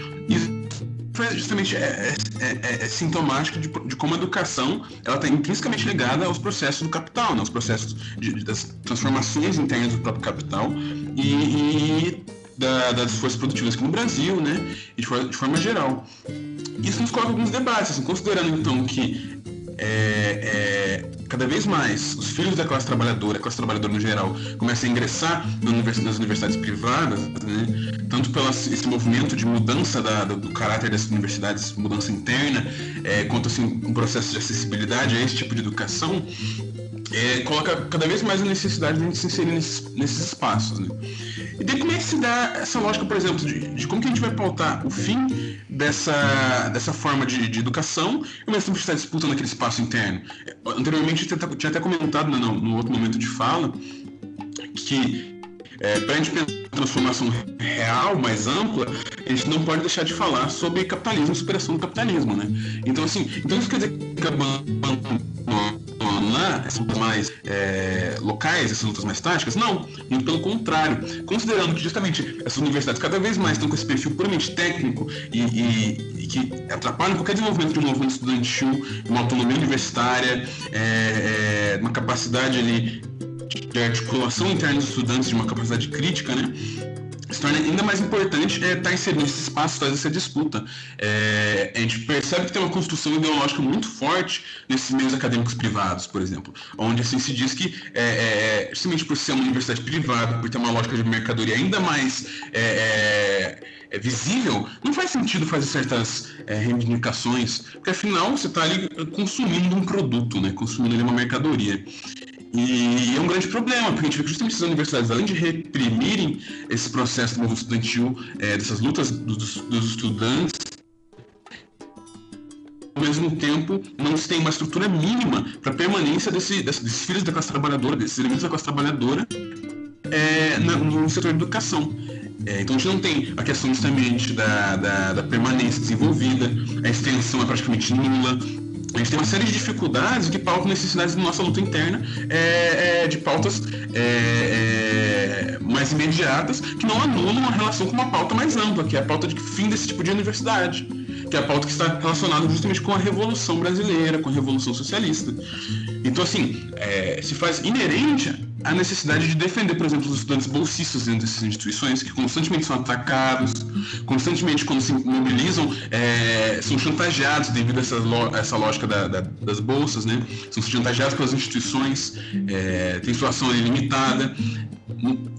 E 1.14 1.38
justamente 1.38 1.76
é, 1.76 2.14
é, 2.40 2.46
é, 2.46 2.84
é 2.84 2.88
sintomático 2.88 3.58
de, 3.58 3.68
de, 3.68 3.96
como 3.96 4.14
a 4.14 4.16
educação 4.16 4.84
ela 5.04 5.16
está 5.16 5.28
intrinsecamente 5.28 5.86
ligada 5.86 6.24
aos 6.24 6.38
processos 6.38 6.82
do 6.82 6.88
capital, 6.88 7.34
né, 7.34 7.40
aos 7.40 7.50
processos 7.50 7.94
de, 8.18 8.32
de, 8.32 8.44
das 8.44 8.74
transformações 8.84 9.58
internas 9.58 9.92
do 9.92 9.98
próprio 9.98 10.22
capital 10.22 10.72
e, 11.16 11.34
e 11.34 12.24
da, 12.56 12.92
das 12.92 13.12
forças 13.12 13.38
produtivas 13.38 13.74
aqui 13.74 13.84
no 13.84 13.90
Brasil, 13.90 14.40
né, 14.40 14.74
e 14.96 15.02
de, 15.02 15.06
forma, 15.06 15.28
de 15.28 15.36
forma 15.36 15.56
geral. 15.56 16.06
Isso 16.82 17.02
nos 17.02 17.10
coloca 17.10 17.32
alguns 17.32 17.50
debates, 17.50 17.92
assim, 17.92 18.02
considerando 18.02 18.56
então 18.58 18.84
que 18.84 19.42
é, 19.82 21.04
é, 21.04 21.04
cada 21.28 21.46
vez 21.46 21.66
mais 21.66 22.14
os 22.14 22.30
filhos 22.30 22.54
da 22.54 22.64
classe 22.64 22.86
trabalhadora, 22.86 23.38
a 23.38 23.40
classe 23.40 23.56
trabalhadora 23.56 23.92
no 23.92 23.98
geral, 23.98 24.36
começam 24.58 24.88
a 24.88 24.92
ingressar 24.92 25.46
nas 26.00 26.18
universidades 26.18 26.56
privadas, 26.56 27.18
né? 27.18 27.92
tanto 28.08 28.30
pelo 28.30 28.48
esse 28.50 28.86
movimento 28.86 29.34
de 29.34 29.44
mudança 29.44 30.00
da, 30.00 30.24
do, 30.24 30.36
do, 30.36 30.50
caráter 30.50 30.90
dessas 30.90 31.10
universidades, 31.10 31.72
mudança 31.72 32.12
interna, 32.12 32.64
é, 33.02 33.24
quanto 33.24 33.48
assim, 33.48 33.64
um 33.64 33.92
processo 33.92 34.30
de 34.30 34.38
acessibilidade 34.38 35.16
a 35.16 35.20
esse 35.20 35.34
tipo 35.34 35.54
de 35.54 35.62
educação, 35.62 36.24
é, 37.12 37.40
coloca 37.40 37.76
cada 37.86 38.06
vez 38.06 38.22
mais 38.22 38.40
a 38.40 38.44
necessidade 38.44 38.98
de 38.98 39.04
a 39.04 39.06
gente 39.06 39.18
se 39.18 39.26
inserir 39.26 39.52
nesses, 39.52 39.94
nesses 39.94 40.26
espaços. 40.26 40.78
Né? 40.78 40.88
E 41.60 41.64
daí 41.64 41.78
como 41.78 41.92
é 41.92 41.96
que 41.96 42.04
se 42.04 42.18
dá 42.18 42.54
essa 42.56 42.78
lógica, 42.78 43.04
por 43.04 43.16
exemplo, 43.16 43.46
de, 43.46 43.74
de 43.74 43.86
como 43.86 44.00
que 44.00 44.08
a 44.08 44.10
gente 44.10 44.20
vai 44.20 44.30
pautar 44.30 44.86
o 44.86 44.90
fim 44.90 45.58
dessa, 45.68 46.68
dessa 46.70 46.92
forma 46.92 47.26
de, 47.26 47.48
de 47.48 47.58
educação 47.58 48.24
e 48.24 48.50
ao 48.50 48.52
mesmo 48.52 48.74
estar 48.74 48.94
disputando 48.94 49.32
aquele 49.32 49.48
espaço 49.48 49.82
interno? 49.82 50.22
Anteriormente, 50.66 51.30
eu 51.30 51.56
tinha 51.56 51.70
até 51.70 51.80
comentado 51.80 52.30
né, 52.30 52.38
no, 52.38 52.52
no 52.60 52.76
outro 52.76 52.92
momento 52.92 53.18
de 53.18 53.26
fala 53.26 53.72
que 54.74 55.32
é, 55.80 55.98
para 56.00 56.14
a 56.14 56.16
gente 56.16 56.30
pensar 56.30 56.52
em 56.52 56.68
transformação 56.70 57.28
real, 57.58 58.16
mais 58.16 58.46
ampla, 58.46 58.86
a 59.26 59.28
gente 59.28 59.48
não 59.48 59.64
pode 59.64 59.80
deixar 59.80 60.04
de 60.04 60.14
falar 60.14 60.48
sobre 60.48 60.84
capitalismo 60.84 61.34
superação 61.34 61.74
do 61.74 61.80
capitalismo, 61.80 62.36
né? 62.36 62.46
Então, 62.86 63.02
assim, 63.04 63.28
então 63.44 63.58
isso 63.58 63.68
quer 63.68 63.76
dizer 63.76 63.90
que 63.90 64.26
abandonando 64.28 65.71
abandonar 66.22 66.66
essas 66.66 66.78
lutas 66.78 66.98
mais 66.98 67.32
é, 67.44 68.16
locais, 68.20 68.70
essas 68.70 68.82
lutas 68.82 69.04
mais 69.04 69.20
táticas? 69.20 69.56
Não, 69.56 69.86
muito 70.08 70.24
pelo 70.24 70.40
contrário. 70.40 71.24
Considerando 71.24 71.74
que 71.74 71.82
justamente 71.82 72.38
essas 72.44 72.58
universidades 72.58 73.00
cada 73.00 73.18
vez 73.18 73.36
mais 73.36 73.52
estão 73.52 73.68
com 73.68 73.74
esse 73.74 73.84
perfil 73.86 74.12
puramente 74.12 74.54
técnico 74.54 75.08
e, 75.32 75.40
e, 75.40 76.22
e 76.22 76.26
que 76.26 76.52
atrapalham 76.72 77.16
qualquer 77.16 77.34
desenvolvimento 77.34 77.72
de 77.72 77.78
um 77.80 77.82
movimento 77.82 78.10
estudantil, 78.10 78.86
uma 79.08 79.20
autonomia 79.20 79.56
universitária, 79.56 80.48
é, 80.72 81.74
é, 81.74 81.78
uma 81.80 81.90
capacidade 81.90 82.58
ali 82.58 83.02
de 83.72 83.82
articulação 83.82 84.50
interna 84.50 84.76
dos 84.76 84.90
estudantes, 84.90 85.28
de 85.28 85.34
uma 85.34 85.46
capacidade 85.46 85.88
crítica, 85.88 86.34
né? 86.34 86.52
Se 87.32 87.40
torna 87.40 87.58
ainda 87.58 87.82
mais 87.82 88.00
importante 88.00 88.62
é, 88.64 88.72
estar 88.72 88.82
tá 88.82 88.92
inserido 88.92 89.22
nesse 89.22 89.40
espaço, 89.42 89.78
fazer 89.78 89.94
essa 89.94 90.10
disputa. 90.10 90.64
É, 90.98 91.72
a 91.74 91.78
gente 91.78 92.00
percebe 92.00 92.46
que 92.46 92.52
tem 92.52 92.62
uma 92.62 92.70
construção 92.70 93.14
ideológica 93.14 93.62
muito 93.62 93.88
forte 93.88 94.44
nesses 94.68 94.90
meios 94.90 95.14
acadêmicos 95.14 95.54
privados, 95.54 96.06
por 96.06 96.20
exemplo, 96.20 96.52
onde 96.78 97.02
assim 97.02 97.18
se 97.18 97.32
diz 97.32 97.54
que, 97.54 97.74
é, 97.94 98.02
é, 98.02 98.70
justamente 98.72 99.04
por 99.04 99.16
ser 99.16 99.32
uma 99.32 99.42
universidade 99.42 99.80
privada, 99.82 100.38
por 100.38 100.50
ter 100.50 100.58
uma 100.58 100.70
lógica 100.70 100.96
de 100.96 101.04
mercadoria 101.04 101.54
ainda 101.54 101.80
mais 101.80 102.26
é, 102.52 102.60
é, 102.60 103.60
é 103.90 103.98
visível, 103.98 104.68
não 104.84 104.92
faz 104.92 105.10
sentido 105.10 105.46
fazer 105.46 105.66
certas 105.66 106.28
reivindicações, 106.46 107.60
porque 107.72 107.90
afinal 107.90 108.30
você 108.30 108.46
está 108.46 108.62
ali 108.62 108.88
consumindo 109.12 109.76
um 109.76 109.84
produto, 109.84 110.40
né, 110.40 110.52
consumindo 110.52 110.94
ali 110.94 111.02
uma 111.02 111.12
mercadoria. 111.12 111.84
E 112.54 113.16
é 113.16 113.20
um 113.20 113.26
grande 113.26 113.48
problema, 113.48 113.92
porque 113.92 114.00
a 114.00 114.10
gente 114.10 114.18
vê 114.18 114.24
que 114.24 114.28
justamente 114.28 114.54
essas 114.54 114.66
universidades, 114.66 115.10
além 115.10 115.24
de 115.24 115.32
reprimirem 115.32 116.38
esse 116.68 116.90
processo 116.90 117.34
do 117.34 117.40
movimento 117.40 117.62
estudantil, 117.62 118.18
é, 118.38 118.58
dessas 118.58 118.80
lutas 118.80 119.10
dos, 119.10 119.56
dos 119.56 119.84
estudantes, 119.86 120.60
ao 122.94 123.02
mesmo 123.02 123.34
tempo, 123.36 123.80
não 123.98 124.16
se 124.18 124.28
tem 124.28 124.38
uma 124.38 124.50
estrutura 124.50 124.86
mínima 124.86 125.46
para 125.62 125.72
a 125.72 125.74
permanência 125.74 126.30
desse, 126.30 126.62
desses 126.62 127.06
filhos 127.06 127.22
da 127.22 127.32
classe 127.32 127.48
trabalhadora, 127.48 127.96
desses 127.96 128.18
elementos 128.18 128.42
da 128.42 128.50
classe 128.50 128.64
trabalhadora 128.64 129.26
é, 130.10 130.58
no 130.58 131.08
setor 131.08 131.32
da 131.32 131.38
educação. 131.38 131.90
É, 132.44 132.60
então 132.60 132.76
a 132.76 132.78
gente 132.78 132.92
não 132.92 133.00
tem 133.00 133.32
a 133.36 133.42
questão 133.42 133.72
justamente 133.72 134.32
da, 134.32 134.76
da, 134.76 135.12
da 135.14 135.22
permanência 135.22 135.80
desenvolvida, 135.80 136.50
a 136.84 136.90
extensão 136.90 137.42
é 137.42 137.46
praticamente 137.46 137.94
nula, 137.94 138.38
a 138.94 138.98
gente 138.98 139.10
tem 139.10 139.18
uma 139.18 139.26
série 139.26 139.44
de 139.44 139.52
dificuldades 139.52 140.28
que 140.28 140.38
pautam 140.38 140.68
necessidades 140.68 141.14
da 141.14 141.22
nossa 141.22 141.42
luta 141.42 141.60
interna, 141.60 142.02
é, 142.28 143.04
é, 143.04 143.08
de 143.08 143.18
pautas 143.18 143.62
é, 143.94 145.56
é, 145.56 145.58
mais 145.60 145.92
imediatas, 145.92 146.60
que 146.60 146.84
não 146.86 147.00
anulam 147.00 147.44
a 147.44 147.50
relação 147.50 147.86
com 147.86 147.92
uma 147.92 148.10
pauta 148.10 148.34
mais 148.34 148.56
ampla, 148.56 148.84
que 148.84 148.96
é 148.96 149.00
a 149.00 149.04
pauta 149.04 149.26
de 149.26 149.40
fim 149.40 149.68
desse 149.68 149.88
tipo 149.88 150.04
de 150.04 150.10
universidade, 150.10 150.84
que 151.30 151.36
é 151.36 151.40
a 151.40 151.42
pauta 151.42 151.66
que 151.66 151.72
está 151.72 151.98
relacionada 151.98 152.46
justamente 152.48 152.82
com 152.82 152.92
a 152.92 152.98
Revolução 152.98 153.58
Brasileira, 153.58 154.18
com 154.18 154.28
a 154.28 154.32
Revolução 154.32 154.74
Socialista. 154.74 155.34
Então, 156.04 156.22
assim, 156.22 156.70
é, 156.76 157.20
se 157.22 157.34
faz 157.34 157.60
inerente 157.60 158.51
a 158.64 158.72
necessidade 158.72 159.28
de 159.28 159.34
defender, 159.34 159.74
por 159.74 159.86
exemplo, 159.86 160.10
os 160.10 160.18
estudantes 160.18 160.46
bolsistas 160.46 161.04
dentro 161.04 161.20
dessas 161.20 161.42
instituições, 161.42 162.02
que 162.02 162.12
constantemente 162.12 162.66
são 162.66 162.76
atacados, 162.76 163.52
constantemente, 164.06 164.64
quando 164.64 164.80
se 164.80 164.92
mobilizam, 164.92 165.74
é, 165.90 166.60
são 166.62 166.78
chantageados 166.78 167.50
devido 167.50 167.78
a 167.78 167.80
essa, 167.80 167.96
essa 168.38 168.56
lógica 168.56 168.86
da, 168.86 169.08
da, 169.08 169.20
das 169.20 169.60
bolsas, 169.60 170.04
né? 170.04 170.22
São 170.50 170.62
chantageados 170.62 171.14
pelas 171.14 171.32
instituições, 171.32 172.14
é, 172.48 173.00
tem 173.00 173.12
situação 173.12 173.50
ali 173.50 173.62
limitada. 173.62 174.34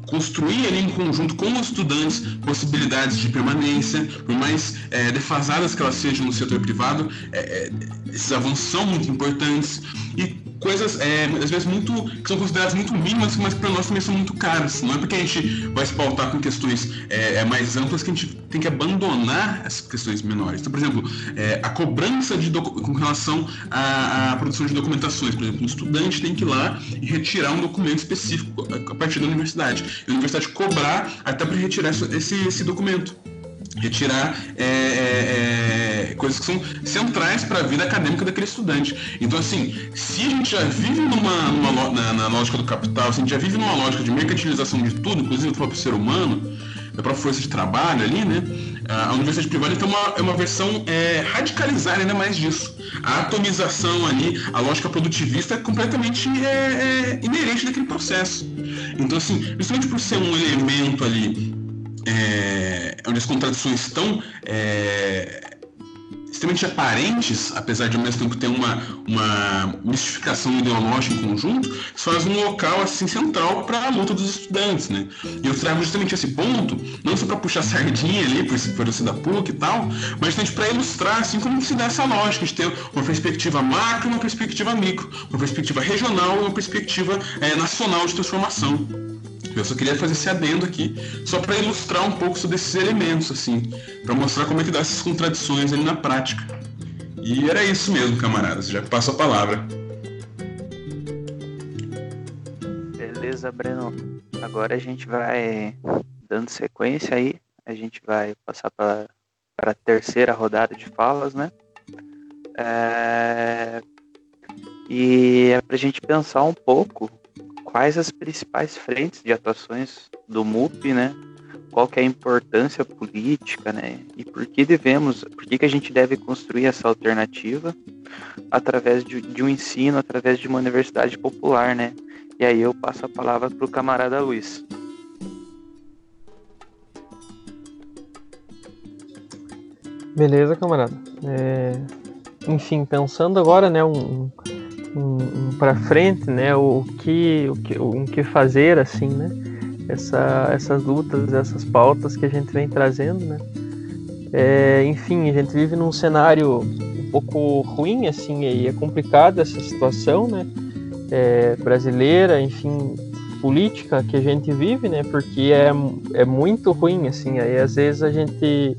Construir 0.08 0.68
ali 0.68 0.80
em 0.80 0.90
conjunto 0.90 1.36
com 1.36 1.52
os 1.54 1.68
estudantes 1.68 2.20
possibilidades 2.46 3.18
de 3.18 3.30
permanência, 3.30 4.06
por 4.26 4.36
mais 4.36 4.76
é, 4.92 5.12
defasadas 5.12 5.74
que 5.76 5.82
elas 5.82 5.96
sejam 5.96 6.26
no 6.26 6.34
setor 6.34 6.60
privado, 6.60 7.10
é, 7.32 7.40
é, 7.40 7.72
esses 8.14 8.32
avanços 8.32 8.66
são 8.66 8.86
muito 8.86 9.10
importantes. 9.10 9.82
E 10.18 10.44
coisas, 10.64 11.00
é, 11.00 11.26
às 11.44 11.52
vezes, 11.52 11.66
muito. 11.66 11.92
que 12.22 12.28
são 12.28 12.38
consideradas 12.38 12.74
muito 12.74 12.94
mínimas, 12.96 13.36
mas 13.36 13.54
para 13.54 13.70
nós 13.70 13.88
também 13.88 14.02
são 14.02 14.16
muito 14.16 14.34
caras. 14.34 14.82
Não 14.82 14.96
é 14.96 14.98
porque 14.98 15.16
a 15.16 15.20
gente 15.20 15.68
vai 15.68 15.86
se 15.86 15.94
pautar 15.94 16.32
com 16.32 16.40
questões 16.40 16.90
é, 17.10 17.36
é, 17.36 17.46
mais 17.46 17.76
amplas 17.76 18.02
que 18.02 18.10
a 18.10 18.14
gente 18.14 18.36
tem 18.50 18.62
que 18.62 18.68
abandonar 18.68 19.62
as 19.66 19.82
questões 19.82 20.22
menores. 20.22 20.62
Então, 20.62 20.72
por 20.72 20.80
exemplo, 20.80 21.04
é, 21.36 21.60
a 21.62 21.70
cobrança 21.70 22.38
de 22.38 22.50
com 22.52 22.94
relação 22.94 23.48
à, 23.70 24.32
à, 24.32 24.36
produção 24.38 24.66
de 24.66 24.74
documentações. 24.74 25.36
Por 25.36 25.44
exemplo, 25.44 25.62
um 25.62 25.66
estudante 25.66 26.22
tem 26.22 26.34
que 26.34 26.44
ir 26.44 26.48
lá 26.48 26.80
e 27.02 27.06
retirar 27.06 27.52
um 27.52 27.62
documento 27.62 27.98
específico 27.98 28.66
a 28.90 28.96
partir 28.96 29.20
da 29.20 29.26
universidade. 29.26 29.43
E 30.08 30.12
a 30.12 30.14
universidade 30.14 30.48
cobrar 30.50 31.12
até 31.24 31.46
para 31.46 31.56
retirar 31.56 31.90
esse, 31.90 32.36
esse 32.48 32.64
documento 32.64 33.16
retirar 33.78 34.38
é, 34.56 34.64
é, 34.64 36.12
é, 36.12 36.16
coisas 36.16 36.40
que 36.40 36.46
são 36.46 36.62
centrais 36.84 37.44
para 37.44 37.60
a 37.60 37.64
vida 37.64 37.84
acadêmica 37.84 38.24
daquele 38.24 38.46
estudante. 38.46 39.18
Então, 39.20 39.40
assim, 39.40 39.76
se 39.96 40.22
a 40.22 40.30
gente 40.30 40.52
já 40.52 40.64
vive 40.64 41.02
numa, 41.02 41.52
numa 41.52 41.90
na, 41.90 42.14
na, 42.14 42.28
lógica 42.28 42.58
do 42.58 42.64
capital, 42.64 43.12
se 43.12 43.20
a 43.20 43.24
gente 43.24 43.32
já 43.32 43.38
vive 43.38 43.58
numa 43.58 43.74
lógica 43.76 44.04
de 44.04 44.12
mercantilização 44.12 44.82
de 44.82 44.94
tudo, 44.96 45.22
inclusive 45.22 45.52
do 45.52 45.58
próprio 45.58 45.80
ser 45.80 45.94
humano, 45.94 46.58
da 46.94 47.02
própria 47.02 47.24
força 47.24 47.42
de 47.42 47.50
trabalho 47.50 48.04
ali, 48.04 48.24
né? 48.24 48.44
A 48.88 49.14
universidade 49.14 49.48
privada 49.48 49.76
tem 49.76 49.88
uma, 49.88 50.14
é 50.18 50.22
uma 50.22 50.34
versão 50.34 50.84
é, 50.88 51.22
radicalizada 51.22 52.02
ainda 52.02 52.14
mais 52.14 52.36
disso. 52.36 52.76
A 53.02 53.22
atomização 53.22 54.06
ali, 54.08 54.42
a 54.52 54.60
lógica 54.60 54.90
produtivista 54.90 55.56
é 55.56 55.58
completamente 55.58 56.30
é, 56.30 56.46
é, 56.46 57.20
inerente 57.24 57.66
daquele 57.66 57.86
processo. 57.86 58.46
Então, 59.00 59.18
assim, 59.18 59.40
principalmente 59.56 59.88
por 59.88 60.00
ser 60.00 60.18
um 60.18 60.36
elemento 60.38 61.04
ali 61.04 61.54
é, 62.06 62.98
onde 63.08 63.18
as 63.18 63.26
contradições 63.26 63.88
estão 63.88 64.22
é, 64.46 65.53
extremamente 66.34 66.66
aparentes, 66.66 67.52
apesar 67.56 67.88
de 67.88 67.96
ao 67.96 68.04
mesmo 68.04 68.24
tempo 68.24 68.36
ter 68.36 68.48
uma, 68.48 68.82
uma 69.08 69.80
mistificação 69.84 70.58
ideológica 70.58 71.16
em 71.16 71.20
conjunto, 71.20 71.70
isso 71.70 72.12
faz 72.12 72.26
um 72.26 72.34
local 72.34 72.82
assim 72.82 73.08
central 73.08 73.64
para 73.66 73.86
a 73.86 73.90
luta 73.90 74.14
dos 74.14 74.38
estudantes, 74.38 74.90
né? 74.90 75.08
E 75.24 75.48
eu 75.48 75.58
trago 75.58 75.82
justamente 75.84 76.16
esse 76.16 76.30
ponto, 76.30 76.76
não 77.04 77.16
só 77.16 77.28
para 77.28 77.38
puxar 77.38 77.62
sardinha 77.62 78.22
ali 78.22 78.44
por, 78.44 78.60
por 78.76 78.86
você 78.86 79.04
da 79.04 79.14
PUC 79.14 79.52
e 79.52 79.54
tal, 79.54 79.86
mas 80.20 80.34
justamente 80.34 80.52
para 80.54 80.70
ilustrar 80.70 81.20
assim 81.20 81.40
como 81.40 81.62
se 81.62 81.76
dá 81.76 81.86
essa 81.86 82.04
lógica 82.04 82.46
de 82.46 82.54
ter 82.54 82.74
uma 82.94 83.04
perspectiva 83.04 83.62
macro 83.62 84.10
e 84.10 84.14
uma 84.14 84.20
perspectiva 84.20 84.74
micro, 84.74 85.10
uma 85.30 85.38
perspectiva 85.38 85.82
regional 85.82 86.38
e 86.38 86.40
uma 86.40 86.52
perspectiva 86.52 87.20
é, 87.42 87.56
nacional 87.56 88.08
de 88.08 88.16
transformação. 88.16 89.13
Eu 89.56 89.64
só 89.64 89.76
queria 89.76 89.96
fazer 89.96 90.14
esse 90.14 90.30
adendo 90.30 90.66
aqui, 90.66 90.96
só 91.26 91.40
para 91.40 91.58
ilustrar 91.58 92.06
um 92.08 92.12
pouco 92.14 92.38
sobre 92.38 92.56
esses 92.56 92.74
elementos, 92.76 93.32
assim, 93.32 93.62
para 94.04 94.16
mostrar 94.16 94.46
como 94.46 94.62
é 94.62 94.64
que 94.64 94.72
dá 94.72 94.80
essas 94.80 95.02
contradições 95.02 95.72
ali 95.72 95.84
na 95.84 95.96
prática. 95.96 96.44
E 97.22 97.50
era 97.50 97.64
isso 97.64 97.92
mesmo, 97.92 98.18
camaradas. 98.18 98.68
Já 98.68 98.82
passo 98.82 99.12
a 99.12 99.14
palavra. 99.14 99.66
Beleza, 102.98 103.52
Breno. 103.52 103.94
Agora 104.42 104.76
a 104.76 104.78
gente 104.78 105.08
vai 105.08 105.76
dando 106.28 106.50
sequência 106.50 107.16
aí. 107.16 107.36
A 107.66 107.74
gente 107.74 108.02
vai 108.06 108.34
passar 108.46 108.70
para 108.72 109.08
a 109.58 109.74
terceira 109.74 110.34
rodada 110.34 110.76
de 110.76 110.88
falas, 110.88 111.34
né? 111.34 111.50
É... 112.58 113.82
E 114.90 115.52
é 115.56 115.62
para 115.62 115.76
a 115.76 115.80
gente 115.80 116.02
pensar 116.02 116.44
um 116.44 116.54
pouco 116.54 117.10
quais 117.74 117.98
as 117.98 118.12
principais 118.12 118.78
frentes 118.78 119.24
de 119.24 119.34
atuações 119.34 120.08
do 120.30 120.46
MUP, 120.46 120.94
né? 120.94 121.12
Qual 121.72 121.88
que 121.88 122.00
é 122.00 122.04
a 122.04 122.06
importância 122.06 122.86
política, 122.86 123.74
né? 123.74 124.00
E 124.16 124.24
por 124.24 124.46
que 124.46 124.64
devemos, 124.64 125.24
por 125.24 125.44
que, 125.44 125.58
que 125.58 125.66
a 125.66 125.70
gente 125.70 125.92
deve 125.92 126.16
construir 126.16 126.66
essa 126.66 126.88
alternativa 126.88 127.76
através 128.52 129.04
de, 129.04 129.20
de 129.20 129.42
um 129.42 129.50
ensino, 129.50 129.98
através 129.98 130.38
de 130.38 130.48
uma 130.48 130.60
universidade 130.60 131.18
popular, 131.18 131.76
né? 131.76 131.94
E 132.40 132.46
aí 132.46 132.62
eu 132.62 132.76
passo 132.76 133.08
a 133.08 133.10
palavra 133.10 133.50
para 133.50 133.66
o 133.66 133.68
camarada 133.68 134.22
Luiz. 134.22 134.64
Beleza, 140.16 140.56
camarada. 140.56 140.94
É... 141.24 141.72
Enfim, 142.48 142.86
pensando 142.86 143.40
agora, 143.40 143.68
né, 143.68 143.84
um, 143.84 144.30
um, 144.96 145.18
um 145.18 145.50
para 145.58 145.76
frente, 145.76 146.30
né? 146.30 146.56
O 146.56 146.86
que, 147.00 147.48
o 147.50 147.56
que, 147.56 147.80
o 147.80 148.06
que 148.06 148.24
fazer, 148.24 148.80
assim, 148.80 149.08
né? 149.08 149.30
Essa, 149.88 150.50
essas 150.54 150.84
lutas, 150.84 151.34
essas 151.34 151.66
pautas 151.66 152.16
que 152.16 152.26
a 152.26 152.30
gente 152.30 152.52
vem 152.52 152.68
trazendo, 152.68 153.26
né? 153.26 153.38
É, 154.32 154.84
enfim, 154.86 155.30
a 155.30 155.34
gente 155.34 155.54
vive 155.54 155.76
num 155.76 155.92
cenário 155.92 156.62
um 156.62 157.12
pouco 157.12 157.62
ruim, 157.62 158.08
assim, 158.08 158.44
e 158.44 158.68
é 158.68 158.74
complicado 158.74 159.40
essa 159.40 159.60
situação, 159.60 160.28
né? 160.28 160.46
É, 161.12 161.56
brasileira, 161.58 162.42
enfim, 162.42 162.96
política 163.42 164.02
que 164.04 164.16
a 164.16 164.22
gente 164.22 164.52
vive, 164.52 164.88
né? 164.90 165.04
Porque 165.04 165.52
é, 165.54 165.72
é 166.14 166.26
muito 166.26 166.72
ruim, 166.72 167.08
assim. 167.08 167.40
Aí 167.40 167.58
às 167.58 167.76
vezes 167.76 168.02
a 168.02 168.10
gente, 168.10 168.78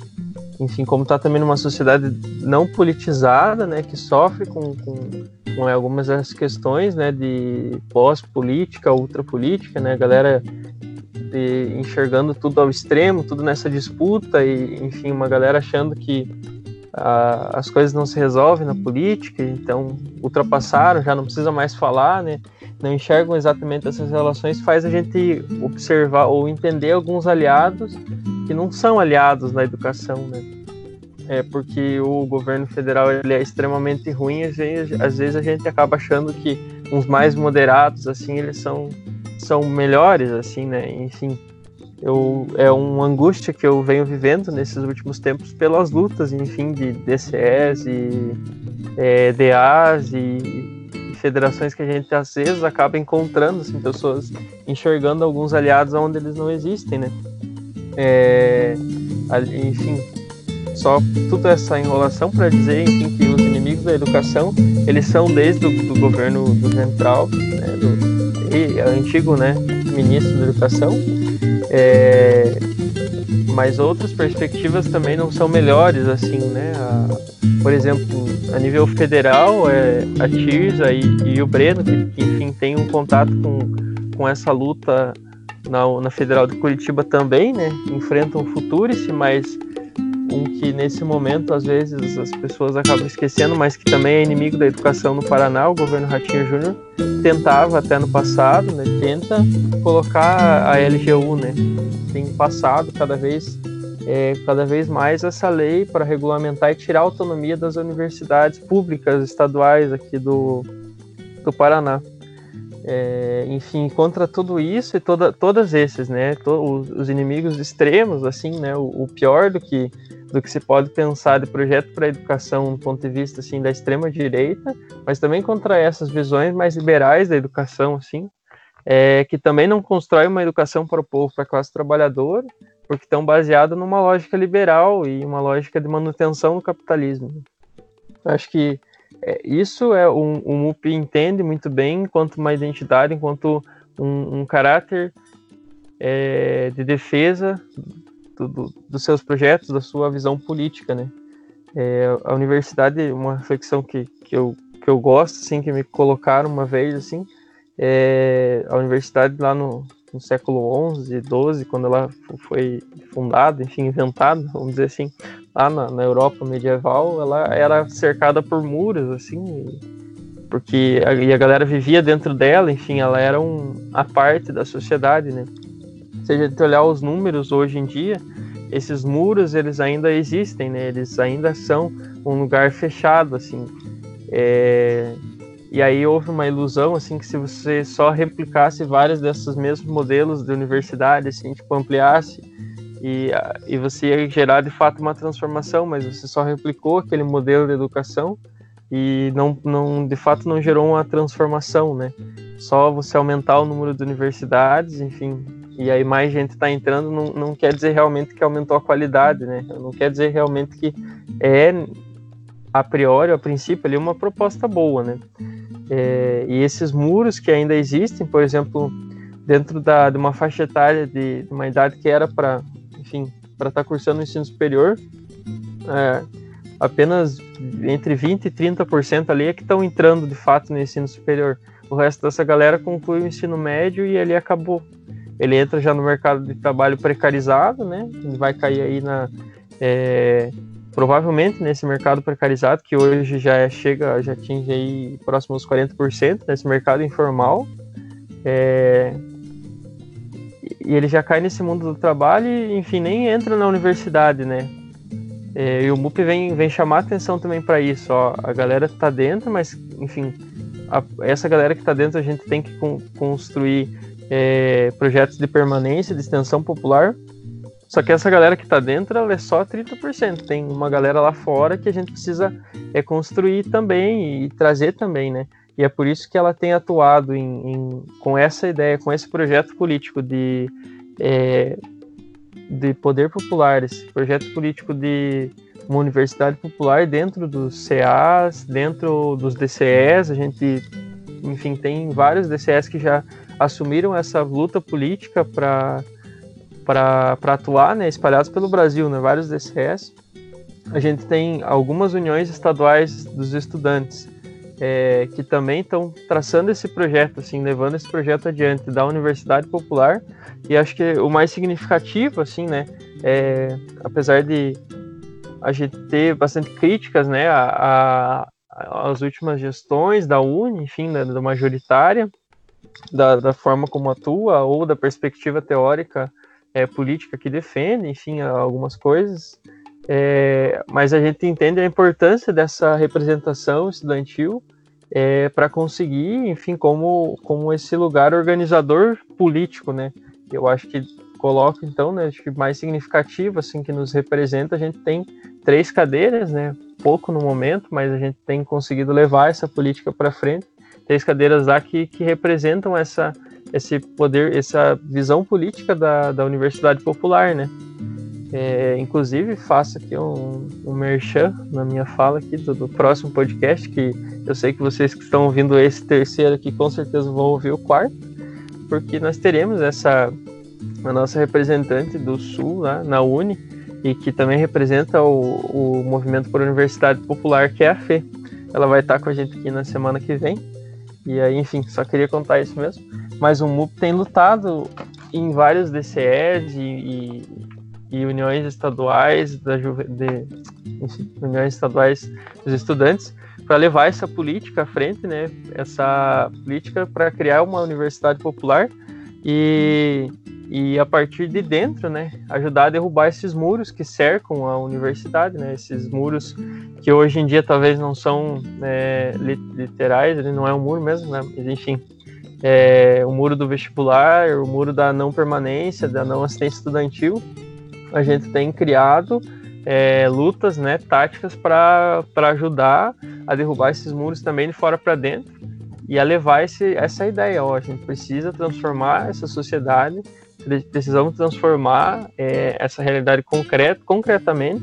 enfim, 0.59 0.85
como 0.85 1.03
está 1.03 1.19
também 1.19 1.41
numa 1.41 1.57
sociedade 1.57 2.11
não 2.41 2.66
politizada, 2.66 3.66
né? 3.66 3.82
Que 3.82 3.97
sofre 3.97 4.47
com, 4.47 4.74
com 4.74 5.24
com 5.55 5.66
algumas 5.68 6.06
das 6.06 6.32
questões 6.32 6.94
né, 6.94 7.12
de 7.12 7.78
pós-política, 7.89 8.93
ultrapolítica, 8.93 9.81
né, 9.81 9.93
a 9.93 9.97
galera 9.97 10.43
de, 11.12 11.76
enxergando 11.78 12.35
tudo 12.35 12.60
ao 12.60 12.70
extremo, 12.70 13.24
tudo 13.24 13.43
nessa 13.43 13.68
disputa 13.68 14.44
e, 14.44 14.85
enfim, 14.85 15.10
uma 15.10 15.28
galera 15.28 15.59
achando 15.59 15.94
que 15.94 16.31
a, 16.93 17.59
as 17.59 17.68
coisas 17.68 17.93
não 17.93 18.06
se 18.06 18.18
resolvem 18.18 18.66
na 18.66 18.74
política, 18.74 19.43
então 19.43 19.97
ultrapassaram, 20.22 21.02
já 21.02 21.14
não 21.14 21.24
precisa 21.24 21.51
mais 21.51 21.74
falar, 21.74 22.22
né? 22.22 22.40
Não 22.81 22.93
enxergam 22.93 23.35
exatamente 23.35 23.89
essas 23.89 24.10
relações, 24.10 24.60
faz 24.60 24.85
a 24.85 24.90
gente 24.90 25.44
observar 25.60 26.26
ou 26.26 26.48
entender 26.48 26.93
alguns 26.93 27.26
aliados 27.26 27.97
que 28.47 28.55
não 28.55 28.70
são 28.70 29.01
aliados 29.01 29.52
na 29.52 29.64
educação, 29.64 30.16
né? 30.28 30.64
É 31.28 31.42
porque 31.42 32.01
o 32.01 32.26
governo 32.26 32.66
federal 32.66 33.10
ele 33.10 33.32
é 33.32 33.40
extremamente 33.40 34.10
ruim, 34.10 34.42
às 34.42 34.56
vezes, 34.56 35.01
às 35.01 35.18
vezes 35.18 35.36
a 35.36 35.42
gente 35.42 35.66
acaba 35.66 35.96
achando 35.96 36.32
que 36.32 36.59
uns 36.92 37.06
mais 37.06 37.34
moderados 37.34 38.06
assim 38.06 38.38
eles 38.38 38.59
são 38.59 38.90
são 39.38 39.62
melhores 39.62 40.30
assim, 40.30 40.66
né? 40.66 40.90
Enfim, 40.90 41.38
eu, 42.05 42.46
é 42.56 42.70
uma 42.70 43.06
angústia 43.06 43.52
que 43.52 43.66
eu 43.66 43.82
venho 43.82 44.05
vivendo 44.05 44.52
nesses 44.52 44.76
últimos 44.76 45.18
tempos 45.18 45.55
pelas 45.55 45.90
lutas, 45.90 46.32
enfim, 46.34 46.72
de 46.72 46.92
DCS 46.92 47.86
e 47.86 48.34
é, 48.98 49.32
DAs 49.32 50.12
e, 50.12 50.18
e, 50.18 51.14
federações 51.16 51.74
que 51.74 51.82
a 51.82 51.90
gente 51.90 52.14
às 52.14 52.34
vezes 52.34 52.62
acaba 52.62 52.98
encontrando, 52.98 53.62
assim, 53.62 53.80
pessoas 53.80 54.30
enxergando 54.66 55.24
alguns 55.24 55.55
aliados 55.55 55.94
onde 55.94 56.18
eles 56.18 56.34
não 56.36 56.51
existem, 56.51 56.98
né? 56.98 57.10
É, 57.96 58.74
enfim, 59.56 59.98
só 60.74 61.01
toda 61.30 61.51
essa 61.51 61.78
enrolação 61.78 62.30
para 62.30 62.48
dizer, 62.48 62.82
enfim, 62.82 63.16
que 63.16 63.26
os 63.28 63.40
inimigos 63.40 63.84
da 63.84 63.94
educação, 63.94 64.55
eles 64.86 65.06
são 65.06 65.26
desde 65.26 65.66
o 65.66 65.98
governo 65.98 66.55
do 66.55 66.72
central, 66.72 67.28
né, 67.28 67.76
do 67.80 67.94
e, 68.55 68.80
antigo, 68.80 69.36
né, 69.36 69.55
ministro 69.94 70.36
da 70.38 70.44
educação, 70.44 70.92
é, 71.70 72.59
mas 73.55 73.78
outras 73.78 74.12
perspectivas 74.12 74.88
também 74.88 75.16
não 75.16 75.30
são 75.30 75.48
melhores, 75.48 76.06
assim, 76.06 76.38
né? 76.38 76.72
A, 76.76 77.09
por 77.62 77.72
exemplo, 77.72 78.26
a 78.52 78.59
nível 78.59 78.86
federal, 78.86 79.70
é, 79.70 80.05
a 80.20 80.28
Tirza 80.28 80.92
e, 80.92 81.02
e 81.24 81.42
o 81.42 81.46
Breno, 81.46 81.82
que, 81.82 82.06
que, 82.06 82.22
enfim, 82.22 82.52
tem 82.52 82.76
um 82.76 82.88
contato 82.88 83.32
com, 83.40 83.59
com 84.16 84.28
essa 84.28 84.52
luta 84.52 85.14
na, 85.68 86.01
na 86.01 86.10
Federal 86.10 86.46
de 86.46 86.56
Curitiba 86.56 87.02
também, 87.02 87.52
né? 87.52 87.70
Enfrentam 87.90 88.42
o 88.42 88.46
Futurice, 88.46 89.12
mas 89.12 89.59
um 90.32 90.44
que 90.44 90.72
nesse 90.72 91.05
momento 91.05 91.52
às 91.52 91.64
vezes 91.64 92.18
as 92.18 92.30
pessoas 92.30 92.76
acabam 92.76 93.06
esquecendo, 93.06 93.55
mas 93.55 93.76
que 93.76 93.84
também 93.84 94.16
é 94.16 94.22
inimigo 94.22 94.56
da 94.56 94.66
educação 94.66 95.14
no 95.14 95.22
Paraná, 95.22 95.68
o 95.68 95.74
governo 95.74 96.06
Ratinho 96.06 96.46
Júnior 96.46 96.76
tentava 97.22 97.78
até 97.78 97.98
no 97.98 98.09
passado, 98.09 98.72
né, 98.72 98.84
tenta 99.01 99.36
colocar 99.82 100.70
a 100.70 100.78
LGU, 100.78 101.36
né, 101.36 101.55
tem 102.12 102.32
passado 102.34 102.92
cada 102.92 103.16
vez 103.16 103.59
é, 104.06 104.34
cada 104.44 104.66
vez 104.66 104.88
mais 104.88 105.24
essa 105.24 105.48
lei 105.48 105.84
para 105.84 106.05
regulamentar 106.05 106.70
e 106.70 106.74
tirar 106.74 107.01
a 107.01 107.02
autonomia 107.02 107.56
das 107.56 107.76
universidades 107.76 108.59
públicas 108.59 109.24
estaduais 109.24 109.92
aqui 109.92 110.18
do, 110.18 110.62
do 111.42 111.52
Paraná. 111.52 112.02
É, 112.86 113.47
enfim, 113.48 113.89
contra 113.89 114.28
tudo 114.28 114.61
isso 114.61 114.94
e 114.94 115.01
toda, 115.01 115.32
todos 115.32 115.73
esses, 115.73 116.11
né, 116.11 116.35
to, 116.35 116.51
os, 116.51 116.90
os, 116.90 117.09
inimigos 117.09 117.59
extremos, 117.59 118.24
assim, 118.24 118.61
né, 118.61 118.77
o, 118.77 119.05
o, 119.05 119.09
pior 119.09 119.51
do 119.51 119.59
que 119.59 119.90
do 120.31 120.43
que 120.43 120.51
se 120.51 120.61
pode 120.61 120.90
pensar 120.90 121.40
de 121.40 121.47
projeto 121.47 121.94
para 121.94 122.06
a 122.06 122.09
educação 122.09 122.74
do 122.74 122.78
ponto 122.78 123.01
de 123.01 123.09
vista 123.09 123.40
assim 123.40 123.62
da 123.62 123.70
extrema 123.70 124.11
direita, 124.11 124.74
mas 125.06 125.19
também 125.19 125.40
contra 125.40 125.78
essas 125.78 126.11
visões 126.11 126.52
mais 126.52 126.77
liberais 126.77 127.28
da 127.28 127.36
educação, 127.36 127.94
assim, 127.94 128.28
é, 128.85 129.24
que 129.24 129.39
também 129.39 129.66
não 129.66 129.81
constrói 129.81 130.27
uma 130.27 130.43
educação 130.43 130.86
para 130.86 131.01
o 131.01 131.05
povo, 131.05 131.32
para 131.35 131.44
a 131.44 131.47
classe 131.47 131.73
trabalhadora, 131.73 132.47
porque 132.86 133.05
estão 133.05 133.24
baseadas 133.24 133.78
numa 133.78 134.01
lógica 134.01 134.36
liberal 134.36 135.06
e 135.06 135.24
uma 135.24 135.40
lógica 135.40 135.81
de 135.81 135.89
manutenção 135.89 136.56
do 136.56 136.62
capitalismo. 136.62 137.43
Acho 138.24 138.51
que 138.51 138.78
isso 139.44 139.94
é 139.94 140.09
um, 140.09 140.38
o 140.44 140.55
MUP 140.55 140.92
entende 140.92 141.42
muito 141.42 141.70
bem 141.70 142.02
enquanto 142.02 142.36
uma 142.36 142.52
identidade, 142.52 143.14
enquanto 143.14 143.64
um, 143.98 144.40
um 144.40 144.46
caráter 144.46 145.12
é, 145.98 146.70
de 146.70 146.84
defesa 146.84 147.60
do, 148.36 148.48
do, 148.48 148.74
dos 148.88 149.02
seus 149.02 149.22
projetos, 149.22 149.68
da 149.68 149.80
sua 149.80 150.10
visão 150.10 150.38
política, 150.38 150.94
né? 150.94 151.09
É, 151.76 152.06
a 152.24 152.34
universidade, 152.34 153.10
uma 153.10 153.36
reflexão 153.36 153.82
que, 153.82 154.05
que, 154.24 154.36
eu, 154.36 154.56
que 154.80 154.88
eu 154.88 154.98
gosto, 154.98 155.36
assim, 155.36 155.60
que 155.60 155.72
me 155.72 155.82
colocaram 155.82 156.48
uma 156.48 156.64
vez, 156.64 156.94
assim, 156.94 157.26
é, 157.76 158.64
a 158.68 158.76
universidade 158.76 159.36
lá 159.40 159.55
no, 159.55 159.84
no 160.15 160.20
século 160.20 160.95
XI, 160.95 161.20
XII, 161.20 161.65
quando 161.65 161.89
ela 161.89 162.09
foi 162.49 162.81
fundada, 163.12 163.65
enfim, 163.65 163.86
inventada, 163.86 164.49
vamos 164.53 164.70
dizer 164.70 164.85
assim, 164.85 165.11
lá 165.53 165.69
na, 165.69 165.91
na 165.91 166.05
Europa 166.05 166.45
medieval, 166.45 167.20
ela 167.20 167.53
era 167.53 167.89
cercada 167.89 168.41
por 168.41 168.62
muros, 168.62 169.11
assim, 169.11 169.77
porque 170.49 171.03
a, 171.05 171.12
e 171.15 171.32
a 171.32 171.36
galera 171.36 171.65
vivia 171.65 172.01
dentro 172.01 172.32
dela, 172.32 172.70
enfim, 172.70 173.01
ela 173.01 173.20
era 173.20 173.41
um, 173.41 173.74
a 173.93 174.05
parte 174.05 174.53
da 174.53 174.65
sociedade, 174.65 175.32
né? 175.32 175.45
Se 176.24 176.32
a 176.32 176.39
gente 176.39 176.62
olhar 176.62 176.85
os 176.85 177.03
números 177.03 177.51
hoje 177.51 177.77
em 177.77 177.85
dia, 177.85 178.16
esses 178.70 179.05
muros 179.05 179.53
eles 179.53 179.81
ainda 179.81 180.12
existem, 180.12 180.70
né? 180.70 180.89
Eles 180.89 181.19
ainda 181.19 181.55
são 181.55 181.93
um 182.24 182.41
lugar 182.41 182.70
fechado, 182.70 183.35
assim. 183.35 183.66
É... 184.31 185.12
E 185.74 185.82
aí 185.82 186.06
houve 186.06 186.30
uma 186.30 186.46
ilusão, 186.46 186.94
assim, 186.94 187.18
que 187.18 187.26
se 187.26 187.36
você 187.36 187.84
só 187.84 188.10
replicasse 188.10 188.84
vários 188.84 189.20
desses 189.20 189.56
mesmos 189.56 189.90
modelos 189.92 190.44
de 190.44 190.52
universidade, 190.52 191.26
assim, 191.26 191.52
tipo, 191.52 191.74
ampliasse 191.74 192.40
e, 193.02 193.32
e 193.66 193.76
você 193.76 194.06
ia 194.06 194.30
gerar 194.30 194.60
de 194.60 194.70
fato 194.70 195.01
uma 195.01 195.16
transformação, 195.16 195.84
mas 195.84 196.05
você 196.05 196.28
só 196.28 196.44
replicou 196.44 196.98
aquele 196.98 197.24
modelo 197.24 197.66
de 197.66 197.72
educação 197.72 198.38
e 198.88 199.32
não, 199.34 199.59
não 199.64 200.06
de 200.06 200.14
fato 200.14 200.48
não 200.48 200.62
gerou 200.62 200.90
uma 200.90 201.05
transformação, 201.05 201.92
né? 201.92 202.12
Só 202.56 202.92
você 202.92 203.16
aumentar 203.16 203.59
o 203.59 203.64
número 203.64 203.92
de 203.92 204.05
universidades, 204.05 205.01
enfim, 205.01 205.44
e 205.76 205.90
aí 205.90 206.05
mais 206.05 206.30
gente 206.30 206.51
está 206.51 206.70
entrando, 206.70 207.10
não, 207.10 207.32
não 207.32 207.52
quer 207.52 207.74
dizer 207.74 207.90
realmente 207.90 208.32
que 208.32 208.44
aumentou 208.44 208.76
a 208.76 208.80
qualidade, 208.80 209.44
né? 209.44 209.66
Não 209.68 209.90
quer 209.90 210.09
dizer 210.09 210.28
realmente 210.28 210.78
que 210.78 210.94
é 211.40 211.74
a 212.72 212.82
priori, 212.82 213.32
a 213.32 213.38
princípio, 213.38 213.88
ali 213.88 213.96
uma 213.96 214.14
proposta 214.14 214.68
boa, 214.68 215.02
né? 215.02 215.18
É, 215.90 216.47
e 216.48 216.62
esses 216.62 216.93
muros 216.93 217.39
que 217.39 217.51
ainda 217.51 217.74
existem, 217.74 218.27
por 218.27 218.43
exemplo, 218.43 218.90
dentro 219.47 219.81
da, 219.81 220.09
de 220.09 220.16
uma 220.16 220.32
faixa 220.32 220.62
etária 220.65 221.06
de, 221.06 221.43
de 221.43 221.52
uma 221.52 221.69
idade 221.69 221.97
que 221.98 222.09
era 222.09 222.27
para 222.27 222.62
enfim, 223.05 223.31
para 223.59 223.69
estar 223.69 223.85
tá 223.85 223.89
cursando 223.89 224.20
o 224.20 224.23
ensino 224.23 224.44
superior, 224.44 224.98
é, 225.86 226.23
apenas 226.81 227.39
entre 227.82 228.16
20% 228.16 228.47
e 228.47 228.51
30% 228.51 229.31
ali 229.31 229.44
é 229.44 229.52
que 229.52 229.62
estão 229.62 229.85
entrando 229.85 230.27
de 230.27 230.35
fato 230.35 230.73
no 230.73 230.78
ensino 230.78 231.06
superior. 231.06 231.59
O 231.90 231.97
resto 231.97 232.23
dessa 232.23 232.43
galera 232.43 232.78
conclui 232.78 233.20
o 233.20 233.27
ensino 233.27 233.59
médio 233.59 234.06
e 234.06 234.16
ele 234.16 234.35
acabou. 234.35 234.82
Ele 235.39 235.56
entra 235.56 235.81
já 235.81 235.93
no 235.93 236.02
mercado 236.02 236.44
de 236.44 236.55
trabalho 236.55 236.97
precarizado, 236.97 237.85
né? 237.85 238.09
Ele 238.12 238.36
vai 238.36 238.55
cair 238.55 238.81
aí 238.81 239.01
na. 239.01 239.28
É, 239.81 240.51
provavelmente 240.94 241.62
nesse 241.62 241.84
mercado 241.84 242.22
precarizado, 242.22 242.82
que 242.82 242.96
hoje 242.96 243.38
já 243.38 243.56
é, 243.56 243.68
chega, 243.68 244.22
já 244.22 244.32
atinge 244.32 244.70
aí 244.70 245.18
próximo 245.24 245.54
aos 245.54 245.66
40% 245.66 246.42
nesse 246.46 246.66
mercado 246.66 247.02
informal. 247.02 247.66
É, 248.44 249.12
e 250.84 250.94
ele 250.94 251.08
já 251.08 251.22
cai 251.22 251.40
nesse 251.40 251.62
mundo 251.62 251.92
do 251.92 251.98
trabalho 251.98 252.46
e, 252.46 252.76
enfim, 252.76 253.00
nem 253.00 253.28
entra 253.28 253.56
na 253.56 253.66
universidade, 253.66 254.44
né? 254.44 254.68
É, 255.54 255.84
e 255.84 255.90
o 255.90 255.96
MUP 255.96 256.22
vem, 256.22 256.54
vem 256.54 256.68
chamar 256.68 256.98
atenção 256.98 257.38
também 257.38 257.62
para 257.62 257.80
isso, 257.80 258.12
ó. 258.12 258.34
A 258.42 258.52
galera 258.52 258.88
tá 258.88 259.08
dentro, 259.08 259.50
mas, 259.50 259.76
enfim, 259.98 260.34
a, 260.90 261.02
essa 261.22 261.48
galera 261.48 261.74
que 261.74 261.82
tá 261.82 261.94
dentro 261.94 262.18
a 262.18 262.22
gente 262.22 262.44
tem 262.44 262.60
que 262.60 262.76
con 262.78 263.00
construir 263.16 263.88
é, 264.28 264.90
projetos 264.98 265.38
de 265.38 265.46
permanência, 265.46 266.14
de 266.14 266.20
extensão 266.20 266.62
popular. 266.62 267.14
Só 267.94 268.02
que 268.02 268.10
essa 268.10 268.28
galera 268.28 268.56
que 268.56 268.66
tá 268.66 268.80
dentro, 268.80 269.16
ela 269.16 269.32
é 269.32 269.38
só 269.38 269.64
30%. 269.64 270.44
Tem 270.44 270.64
uma 270.64 270.90
galera 270.90 271.20
lá 271.20 271.32
fora 271.32 271.78
que 271.78 271.88
a 271.88 271.92
gente 271.92 272.10
precisa 272.10 272.52
é, 272.92 273.00
construir 273.02 273.62
também 273.70 274.42
e 274.42 274.48
trazer 274.48 274.94
também, 274.94 275.30
né? 275.30 275.46
E 275.78 275.84
é 275.84 275.88
por 275.88 276.04
isso 276.04 276.28
que 276.28 276.36
ela 276.36 276.52
tem 276.52 276.72
atuado 276.72 277.36
em, 277.36 277.70
em 277.70 278.02
com 278.18 278.36
essa 278.36 278.66
ideia, 278.66 278.98
com 278.98 279.12
esse 279.12 279.30
projeto 279.30 279.76
político 279.76 280.20
de, 280.20 280.68
é, 281.20 281.78
de 282.68 282.94
poder 282.94 283.30
popular, 283.30 283.84
esse 283.84 284.06
projeto 284.06 284.52
político 284.52 284.92
de 284.92 285.50
uma 285.88 286.00
universidade 286.00 286.56
popular 286.56 287.06
dentro 287.06 287.46
dos 287.46 287.86
CAs, 287.86 288.64
dentro 288.64 289.36
dos 289.36 289.54
DCEs. 289.54 290.32
A 290.32 290.34
gente, 290.34 290.82
enfim, 291.44 291.76
tem 291.76 292.10
vários 292.10 292.48
DCEs 292.48 292.88
que 292.88 292.98
já 292.98 293.22
assumiram 293.56 294.16
essa 294.16 294.42
luta 294.42 294.80
política 294.80 295.44
para 295.44 296.02
para 296.85 297.36
atuar, 297.43 297.97
né, 297.97 298.09
espalhados 298.09 298.51
pelo 298.51 298.69
Brasil, 298.69 299.09
né, 299.09 299.19
vários 299.19 299.48
DCEs. 299.48 300.12
A 300.93 301.01
gente 301.01 301.24
tem 301.27 301.62
algumas 301.62 302.15
uniões 302.15 302.51
estaduais 302.51 303.24
dos 303.24 303.55
estudantes 303.55 304.28
é, 304.81 305.28
que 305.35 305.43
também 305.43 305.81
estão 305.81 306.12
traçando 306.28 306.70
esse 306.70 306.89
projeto, 306.89 307.40
assim, 307.40 307.62
levando 307.62 307.94
esse 307.94 308.09
projeto 308.09 308.48
adiante 308.48 308.90
da 308.90 309.06
Universidade 309.06 309.66
Popular. 309.66 310.23
E 310.69 310.77
acho 310.77 310.94
que 310.94 311.15
o 311.15 311.31
mais 311.31 311.51
significativo, 311.51 312.40
assim, 312.40 312.66
né, 312.66 312.86
é, 313.23 313.78
apesar 314.02 314.43
de 314.43 314.74
a 315.62 315.73
gente 315.73 315.97
ter 316.09 316.35
bastante 316.35 316.70
críticas, 316.70 317.27
né, 317.27 317.48
a, 317.48 318.47
a, 318.70 319.11
às 319.11 319.23
últimas 319.23 319.61
gestões 319.61 320.27
da 320.27 320.40
Uni, 320.40 320.85
enfim, 320.85 321.12
da, 321.12 321.24
da 321.24 321.40
majoritária, 321.40 322.28
da, 323.12 323.36
da, 323.36 323.52
forma 323.52 323.86
como 323.86 324.11
atua 324.11 324.62
ou 324.62 324.85
da 324.85 324.94
perspectiva 324.94 325.62
teórica 325.62 326.31
é, 326.74 326.86
política 326.86 327.38
que 327.38 327.48
defende, 327.48 328.09
enfim, 328.09 328.40
algumas 328.40 328.96
coisas. 328.96 329.59
É, 330.06 330.84
mas 330.90 331.14
a 331.14 331.20
gente 331.20 331.46
entende 331.46 331.80
a 331.80 331.86
importância 331.86 332.52
dessa 332.52 332.94
representação 332.96 333.88
estudantil 333.88 334.62
é, 335.10 335.48
para 335.48 335.68
conseguir, 335.68 336.48
enfim, 336.48 336.76
como, 336.76 337.38
como 337.42 337.72
esse 337.72 337.96
lugar 337.96 338.34
organizador 338.34 339.16
político, 339.38 339.92
né? 339.92 340.12
Eu 340.52 340.66
acho 340.66 340.88
que 340.88 341.02
coloco, 341.38 341.84
então, 341.84 342.10
né, 342.10 342.26
acho 342.26 342.42
que 342.42 342.51
mais 342.51 342.78
significativo, 342.78 343.59
assim, 343.59 343.82
que 343.82 343.92
nos 343.92 344.12
representa, 344.12 344.76
a 344.76 344.78
gente 344.78 344.98
tem 344.98 345.24
três 345.64 345.90
cadeiras, 345.90 346.51
né? 346.51 346.74
Pouco 347.02 347.30
no 347.30 347.40
momento, 347.40 347.88
mas 347.90 348.10
a 348.10 348.18
gente 348.18 348.36
tem 348.46 348.64
conseguido 348.64 349.12
levar 349.12 349.51
essa 349.51 349.68
política 349.68 350.12
para 350.12 350.32
frente. 350.32 350.66
Três 351.06 351.22
cadeiras 351.22 351.66
lá 351.66 351.80
que, 351.80 352.06
que 352.06 352.24
representam 352.24 352.96
essa, 352.96 353.32
esse 353.73 353.99
poder, 353.99 354.57
essa 354.57 354.99
visão 355.03 355.45
política 355.45 355.95
da, 355.95 356.32
da 356.32 356.45
Universidade 356.45 357.03
Popular, 357.03 357.55
né? 357.55 357.69
É, 358.53 358.97
inclusive, 358.99 359.57
faço 359.57 359.99
aqui 359.99 360.16
um, 360.16 360.69
um 360.86 360.95
merchan 360.95 361.53
na 361.73 361.85
minha 361.85 362.05
fala 362.05 362.39
aqui 362.39 362.57
do, 362.57 362.73
do, 362.73 362.89
próximo 362.89 363.31
podcast, 363.31 363.89
que 363.89 364.12
eu 364.47 364.55
sei 364.55 364.73
que 364.73 364.78
vocês 364.78 365.12
que 365.12 365.24
estão 365.24 365.45
ouvindo 365.45 365.77
esse 365.77 366.05
terceiro 366.05 366.55
aqui 366.55 366.70
com 366.70 366.89
certeza 366.89 367.28
vão 367.31 367.47
ouvir 367.47 367.73
o 367.73 367.78
quarto, 367.78 368.15
porque 368.89 369.19
nós 369.19 369.36
teremos 369.36 369.81
essa 369.81 370.32
a 371.05 371.12
nossa 371.12 371.39
representante 371.39 372.16
do 372.16 372.39
Sul 372.39 372.81
lá 372.81 373.03
na 373.03 373.20
Uni 373.20 373.59
e 374.05 374.15
que 374.15 374.31
também 374.31 374.59
representa 374.59 375.23
o, 375.23 376.01
o 376.01 376.05
movimento 376.05 376.51
por 376.51 376.61
Universidade 376.61 377.20
Popular, 377.20 377.73
que 377.73 377.82
é 377.82 377.91
a 377.91 377.97
FE. 377.97 378.24
Ela 378.73 378.86
vai 378.86 379.01
estar 379.01 379.19
com 379.19 379.31
a 379.31 379.35
gente 379.35 379.59
aqui 379.59 379.70
na 379.70 379.82
semana 379.82 380.20
que 380.20 380.36
vem. 380.36 380.59
E 381.27 381.41
aí, 381.41 381.57
enfim, 381.57 381.82
só 381.85 382.05
queria 382.05 382.28
contar 382.28 382.61
isso 382.61 382.78
mesmo. 382.78 383.03
Mas 383.40 383.61
o 383.61 383.69
MUP 383.69 383.93
tem 383.98 384.12
lutado 384.12 384.89
em 385.32 385.51
vários 385.52 385.90
DCEs 385.90 386.74
e, 386.74 386.81
e, 386.81 387.43
e 388.11 388.27
uniões 388.27 388.65
estaduais 388.66 389.59
da 389.59 389.78
juve, 389.78 390.05
de, 390.05 390.47
uniões 391.43 391.74
estaduais 391.74 392.31
dos 392.65 392.74
estudantes 392.74 393.35
para 393.66 393.77
levar 393.77 394.06
essa 394.06 394.28
política 394.28 394.82
à 394.82 394.86
frente, 394.86 395.27
né? 395.27 395.51
Essa 395.74 396.51
política 396.65 397.06
para 397.06 397.31
criar 397.31 397.62
uma 397.62 397.81
universidade 397.81 398.39
popular 398.39 398.89
e 399.44 400.31
e 400.69 400.98
a 400.98 401.05
partir 401.05 401.48
de 401.48 401.61
dentro, 401.62 402.09
né, 402.09 402.32
ajudar 402.48 402.86
a 402.86 402.90
derrubar 402.90 403.28
esses 403.28 403.52
muros 403.55 403.90
que 403.90 404.05
cercam 404.05 404.66
a 404.66 404.78
universidade, 404.78 405.59
né, 405.59 405.74
esses 405.74 406.09
muros 406.09 406.56
que 407.02 407.12
hoje 407.12 407.39
em 407.39 407.47
dia 407.47 407.62
talvez 407.62 407.98
não 407.98 408.15
são 408.15 408.62
é, 408.82 409.35
literais, 409.36 410.39
ele 410.39 410.52
não 410.52 410.66
é 410.66 410.73
um 410.73 410.81
muro 410.81 411.01
mesmo, 411.01 411.31
né, 411.31 411.40
mas 411.43 411.66
enfim, 411.66 412.01
é, 412.66 413.23
o 413.27 413.31
muro 413.31 413.55
do 413.55 413.69
vestibular, 413.69 414.49
o 414.59 414.66
muro 414.66 414.91
da 414.91 415.12
não 415.12 415.31
permanência, 415.31 416.09
da 416.09 416.24
não 416.24 416.43
assistência 416.43 416.78
estudantil, 416.78 417.43
a 418.11 418.23
gente 418.23 418.51
tem 418.53 418.73
criado 418.73 419.39
é, 419.85 420.27
lutas, 420.31 420.78
né, 420.78 420.97
táticas 420.97 421.55
para 421.55 422.24
ajudar 422.35 423.15
a 423.47 423.55
derrubar 423.55 423.91
esses 423.91 424.11
muros 424.12 424.41
também 424.41 424.69
de 424.69 424.73
fora 424.73 424.97
para 424.97 425.15
dentro 425.15 425.53
e 426.09 426.19
a 426.19 426.23
levar 426.23 426.65
esse, 426.65 426.95
essa 426.95 427.27
ideia, 427.27 427.62
ó, 427.62 427.77
a 427.77 427.81
gente 427.81 428.03
precisa 428.07 428.51
transformar 428.51 429.28
essa 429.28 429.47
sociedade 429.47 430.23
precisamos 430.91 431.36
transformar 431.36 432.31
é, 432.39 432.77
essa 432.81 433.03
realidade 433.03 433.43
concreta, 433.43 434.01
concretamente 434.03 434.82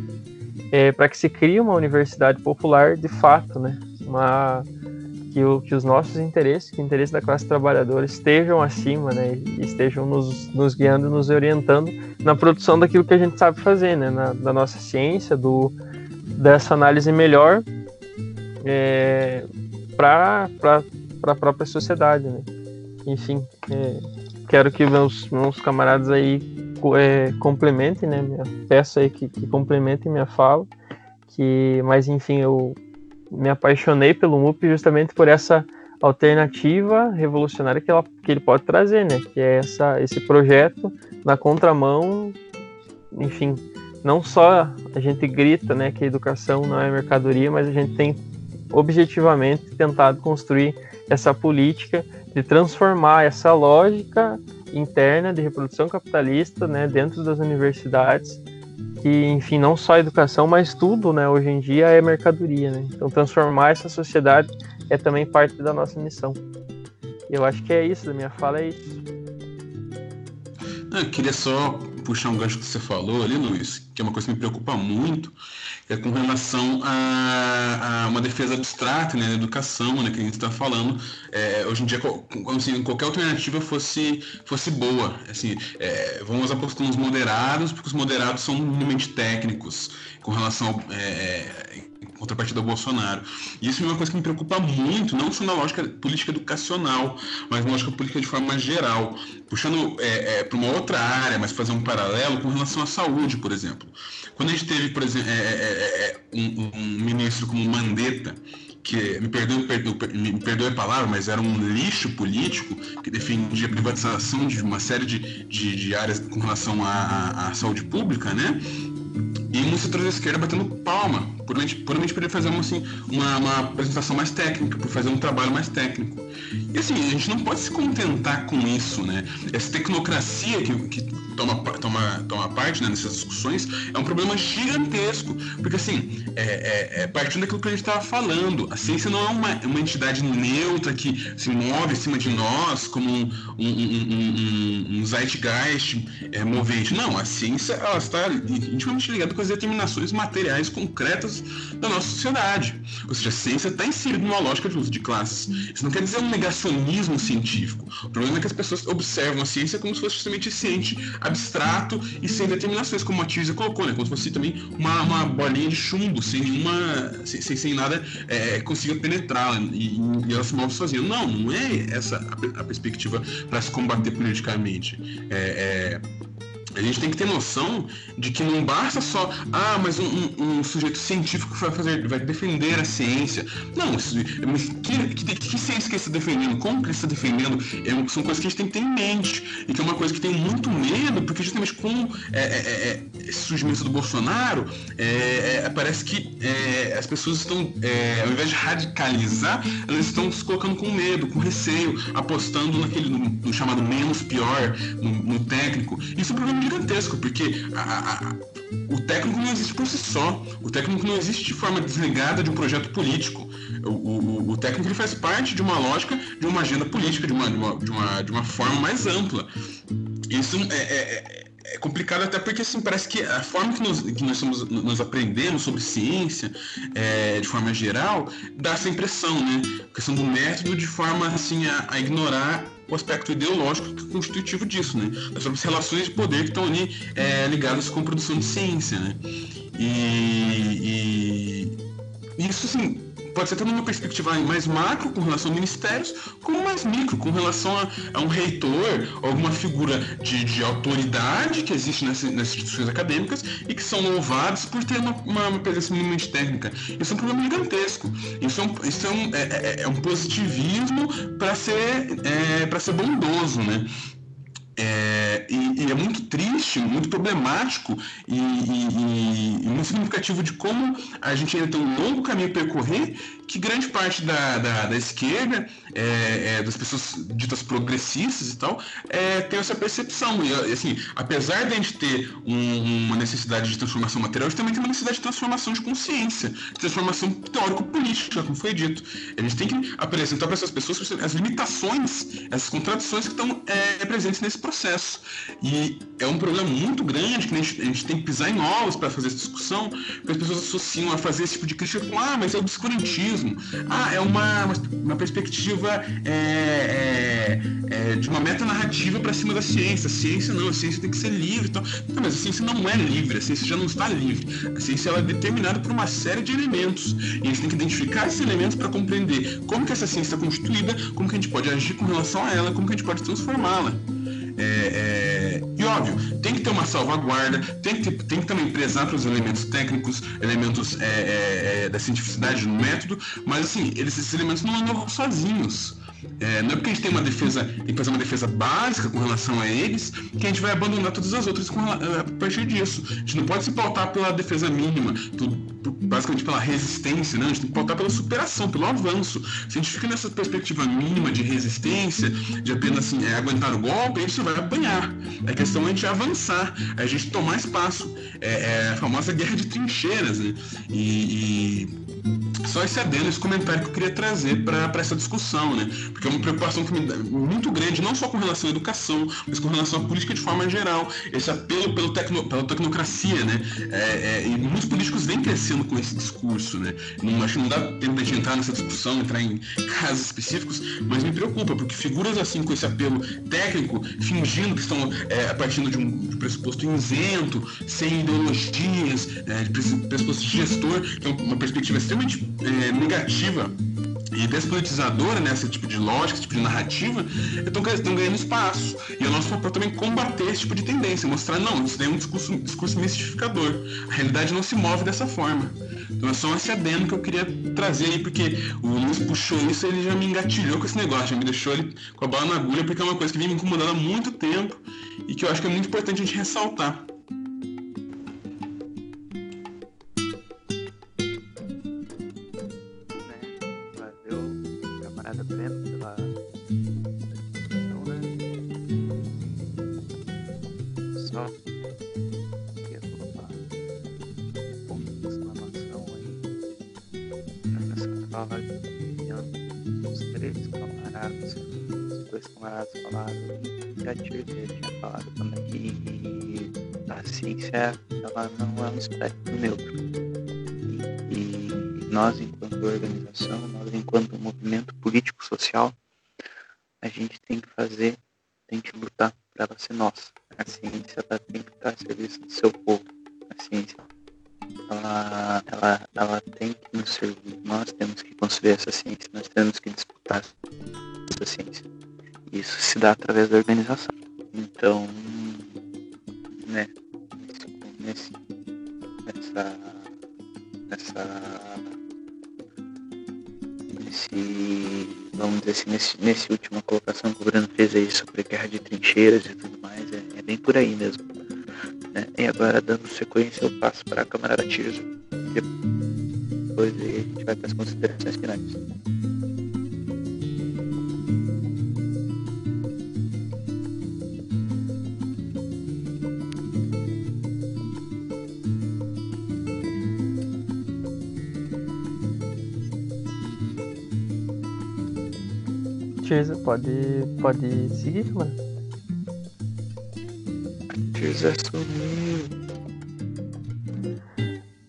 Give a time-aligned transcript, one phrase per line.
[0.71, 3.79] é, para que se crie uma universidade popular de fato, né?
[4.01, 4.63] Uma,
[5.31, 9.33] que, o, que os nossos interesses, que o interesse da classe trabalhadora estejam acima, né?
[9.59, 14.09] Estejam nos, nos guiando, nos orientando na produção daquilo que a gente sabe fazer, né?
[14.09, 15.71] Na, da nossa ciência, do,
[16.37, 17.63] dessa análise melhor
[18.65, 19.45] é,
[19.95, 20.49] para
[21.23, 22.41] a própria sociedade, né?
[23.07, 23.99] Enfim, é,
[24.49, 26.41] quero que meus, meus camaradas aí
[26.97, 28.21] é, complementem, né?
[28.21, 30.65] Minha peça aí que, que complemente minha fala.
[31.29, 32.75] Que, mas enfim, eu
[33.31, 35.65] me apaixonei pelo MUP justamente por essa
[36.01, 39.21] alternativa revolucionária que, ela, que ele pode trazer, né?
[39.33, 40.91] Que é essa, esse projeto
[41.23, 42.33] na contramão,
[43.13, 43.55] enfim,
[44.03, 47.95] não só a gente grita, né, que a educação não é mercadoria, mas a gente
[47.95, 48.15] tem
[48.71, 50.75] objetivamente tentado construir
[51.09, 52.03] essa política
[52.33, 54.39] de transformar essa lógica
[54.73, 58.41] interna de reprodução capitalista né, dentro das universidades,
[59.01, 62.71] que, enfim, não só a educação, mas tudo, né, hoje em dia é mercadoria.
[62.71, 62.87] Né?
[62.93, 64.49] Então, transformar essa sociedade
[64.89, 66.33] é também parte da nossa missão.
[67.29, 69.01] Eu acho que é isso, da minha fala é isso.
[70.93, 74.27] Eu queria só puxar um gancho que você falou ali, Luiz, que é uma coisa
[74.27, 75.31] que me preocupa muito,
[75.91, 80.35] é com relação a, a uma defesa abstrata né, da educação, né, que a gente
[80.35, 81.01] está falando.
[81.31, 81.99] É, hoje em dia,
[82.59, 85.19] se qualquer alternativa fosse, fosse boa.
[85.29, 89.91] Assim, é, vamos apostar nos moderados, porque os moderados são minimamente técnicos
[90.21, 91.91] com relação ao, é, é
[92.21, 93.23] contrapartida do Bolsonaro.
[93.59, 97.17] E isso é uma coisa que me preocupa muito, não só na lógica política educacional,
[97.49, 99.15] mas na lógica política de forma geral.
[99.49, 103.37] Puxando é, é, para uma outra área, mas fazer um paralelo com relação à saúde,
[103.37, 103.89] por exemplo.
[104.35, 108.35] Quando a gente teve, por exemplo, é, é, é, um, um, ministro como Mandetta,
[108.83, 109.67] que me perdoe,
[110.13, 114.79] me perdoe a palavra, mas era um lixo político que defendia a privatização de uma
[114.79, 118.59] série de, de, de áreas com relação à, à saúde pública, né?
[119.53, 123.37] E um setor da esquerda batendo palma, puramente, puramente por ele fazer uma, assim, uma,
[123.37, 126.25] uma, apresentação mais técnica, por fazer um trabalho mais técnico.
[126.73, 129.25] E assim, a gente não pode se contentar com isso, né?
[129.51, 131.01] Essa tecnocracia que, que
[131.35, 135.35] toma, toma, toma parte né, nessas discussões é um problema gigantesco.
[135.61, 139.19] Porque assim, é, é, é partindo daquilo que a gente estava falando, a ciência não
[139.19, 144.99] é uma, uma entidade neutra que se move acima de nós como um, um, um,
[144.99, 146.93] um zeitgeist é, movente.
[146.93, 151.43] Não, a ciência ela está intimamente ligada com determinações materiais concretas
[151.75, 152.79] da nossa sociedade.
[153.07, 155.47] Ou seja, a ciência está inserida numa lógica de uso de classes.
[155.73, 157.87] Isso não quer dizer um negacionismo científico.
[158.03, 161.99] O problema é que as pessoas observam a ciência como se fosse justamente ciente, abstrato
[162.21, 163.93] e sem determinações, como a Tisa colocou, né?
[163.93, 166.71] Como se fosse também uma, uma bolinha de chumbo, sem nenhuma.
[167.25, 169.97] sem, sem, sem nada é, consiga penetrá-la e,
[170.27, 171.01] e, ela se move sozinha.
[171.01, 174.99] Não, não é essa a, a perspectiva para se combater politicamente.
[175.29, 176.01] É, é,
[176.75, 177.87] A gente tem que ter noção
[178.17, 182.19] de que não basta só, ah, mas um, um, um sujeito científico vai fazer, vai
[182.19, 183.45] defender a ciência.
[183.75, 186.57] Não, mas que, que, que ciência que ele está defendendo?
[186.57, 187.57] Como que ele está defendendo?
[187.85, 189.65] É, são coisas que a gente tem que ter em mente.
[189.67, 193.03] E que é uma coisa que tem muito medo, porque justamente com é, é, é
[193.27, 194.65] esse surgimento do Bolsonaro,
[194.97, 196.31] é, é, parece que
[196.97, 197.73] as pessoas estão,
[198.23, 203.19] ao invés de radicalizar, elas estão se colocando com medo, com receio, apostando naquele no,
[203.19, 205.99] no chamado menos pior, no, no técnico.
[206.17, 208.35] Isso é um problema gigantesco, porque a, a,
[208.89, 210.45] o técnico não existe por si só.
[210.61, 213.49] O técnico não existe de forma desligada de um projeto político.
[213.83, 217.33] O, o, o técnico ele faz parte de uma lógica, de uma agenda política, de
[217.33, 219.47] uma, de uma, de uma, de uma forma mais ampla.
[220.29, 224.23] Isso é, é, é, complicado até porque assim, parece que a forma que nós, que
[224.23, 226.51] nós, somos, nós aprendemos sobre ciência,
[226.95, 229.61] é, de forma geral, dá essa impressão, né?
[229.91, 234.07] A questão do método de forma assim, a, a ignorar o aspecto ideológico que é
[234.09, 235.09] constitutivo disso, né?
[235.33, 239.15] As relações de poder que estão ali é, ligadas com a produção de ciência, né?
[239.79, 241.77] E,
[242.37, 242.99] e isso, assim,
[243.33, 247.31] pode ser tanto uma perspectiva mais macro com relação a ministérios, como mais micro com
[247.31, 252.89] relação a, a um reitor, alguma figura de, de autoridade que existe nessas, nessas, instituições
[252.89, 256.71] acadêmicas e que são louvados por ter uma, uma, uma presença minimamente técnica.
[256.99, 258.11] Isso é um problema gigantesco.
[258.41, 262.93] Isso é um, isso é um, é, é, é um positivismo para ser, é, ser
[262.93, 263.85] bondoso, né?
[264.83, 267.95] É, e, e, é muito triste, muito problemático
[268.27, 272.51] e, e, e, muito significativo de como a gente ainda tem um longo caminho a
[272.51, 273.15] percorrer
[273.51, 278.81] que grande parte da, da, da esquerda, é, é, das pessoas ditas progressistas e tal,
[279.09, 280.41] é, tem essa percepção.
[280.41, 284.57] E assim, apesar de a gente ter um, uma necessidade de transformação material, a gente
[284.57, 289.03] também tem uma necessidade de transformação de consciência, transformação teórico-política, como foi dito.
[289.37, 294.05] A gente tem que apresentar para essas pessoas as limitações, essas contradições que estão é,
[294.05, 295.19] presentes nesse processo.
[295.61, 298.61] E é um problema muito grande que a gente, a gente tem que pisar em
[298.61, 302.05] ovos para fazer essa discussão, porque as pessoas associam a fazer esse tipo de crítica
[302.05, 303.57] com, ah, mas é obscurantismo mesmo.
[303.89, 304.71] Ah, é uma,
[305.03, 310.07] uma perspectiva é, é, é, de uma metanarrativa para cima da ciência.
[310.07, 311.67] A ciência não, a ciência tem que ser livre.
[311.69, 314.47] Então, não, mas a ciência não é livre, a ciência já não está livre.
[314.75, 317.15] A ciência ela é determinada por uma série de elementos.
[317.41, 320.45] E a gente tem que identificar esses elementos para compreender como que essa ciência está
[320.45, 323.05] constituída, como que a gente pode agir com relação a ela, como que a gente
[323.05, 323.93] pode transformá-la.
[324.57, 329.07] É, é, e óbvio, tem que ter uma salvaguarda, tem que, tem que também prezar
[329.07, 334.17] para os elementos técnicos, elementos é, é, é, da cientificidade no método, mas assim, eles,
[334.17, 335.95] esses elementos não andam sozinhos.
[336.39, 339.09] É, não é porque a gente tem uma defesa, tem que fazer uma defesa básica
[339.09, 342.65] com relação a eles, que a gente vai abandonar todas as outras com, a partir
[342.65, 343.03] disso.
[343.09, 345.13] A gente não pode se pautar pela defesa mínima,
[346.01, 347.45] basicamente pela resistência, né?
[347.45, 349.41] a gente tem que pautar pela superação, pelo avanço.
[349.69, 353.79] Se a gente fica nessa perspectiva mínima de resistência, de apenas assim, é, aguentar o
[353.79, 355.13] golpe, a gente vai apanhar.
[355.47, 358.13] A questão é a gente avançar, é a gente tomar espaço.
[358.39, 360.53] É, é a famosa guerra de trincheiras, né?
[360.89, 362.00] e, e
[362.71, 365.89] só esse adendo, esse comentário que eu queria trazer para essa discussão, né?
[366.13, 369.27] Porque é uma preocupação que me dá, muito grande, não só com relação à educação,
[369.47, 371.11] mas com relação à política de forma geral.
[371.33, 373.61] Esse apelo pelo tecno, pela tecnocracia, né?
[373.91, 376.93] É, é, e muitos políticos vêm crescendo com esse discurso, né?
[377.21, 379.57] Não, acho que não dá tempo de entrar nessa discussão, entrar em
[379.99, 383.19] casos específicos, mas me preocupa, porque figuras assim com esse apelo
[383.49, 390.07] técnico, fingindo que estão é, partindo de um, de pressuposto isento, sem ideologias, é, de
[390.07, 393.71] pressuposto gestor, que é uma perspectiva extremamente é, negativa
[394.33, 397.25] e despolitizadora nesse tipo de lógica, esse tipo de narrativa,
[397.65, 398.95] estão ganhando espaço.
[399.19, 402.09] E o nosso papel também combater esse tipo de tendência, mostrar, não, isso daí é
[402.09, 403.73] um discurso, discurso mistificador.
[404.09, 405.69] A realidade não se move dessa forma.
[406.09, 409.85] Então é só esse adendo que eu queria trazer aí, porque o Luiz puxou isso
[409.85, 411.73] ele já me engatilhou com esse negócio, já me deixou
[412.15, 414.31] com a bala na agulha, porque é uma coisa que vem me incomodando há muito
[414.31, 414.77] tempo
[415.27, 417.05] e que eu acho que é muito importante a gente ressaltar.
[447.71, 449.93] Ciência ela não é um espectro neutro.
[451.29, 455.93] E, e nós, enquanto organização, nós, enquanto movimento político-social,
[457.01, 458.17] a gente tem que fazer,
[458.67, 460.31] tem que lutar para ela ser nossa.
[460.57, 463.03] A ciência ela tem que estar a serviço do seu povo.
[463.49, 463.97] A ciência
[464.89, 467.59] ela, ela, ela tem que nos servir.
[467.63, 470.43] Nós temos que construir essa ciência, nós temos que disputar
[471.31, 471.85] essa ciência.
[472.51, 474.13] Isso se dá através da organização.
[474.53, 475.07] Então,
[476.67, 476.87] né,
[478.01, 478.31] nesse,
[479.25, 479.77] nessa,
[480.89, 481.79] nessa,
[484.03, 488.67] nesse, vamos dizer assim, nesse, nesse última colocação que o Bruno fez aí sobre guerra
[488.67, 491.23] de trincheiras e tudo mais, é, é bem por aí mesmo.
[492.13, 492.27] Né?
[492.37, 495.01] E agora, dando sequência, eu passo para a camarada Tirso.
[495.53, 498.61] Depois aí a gente vai para as considerações finais.
[516.31, 516.89] Tirza, pode,
[517.41, 518.55] pode seguir, mano.
[521.13, 522.47] Tirza sumiu.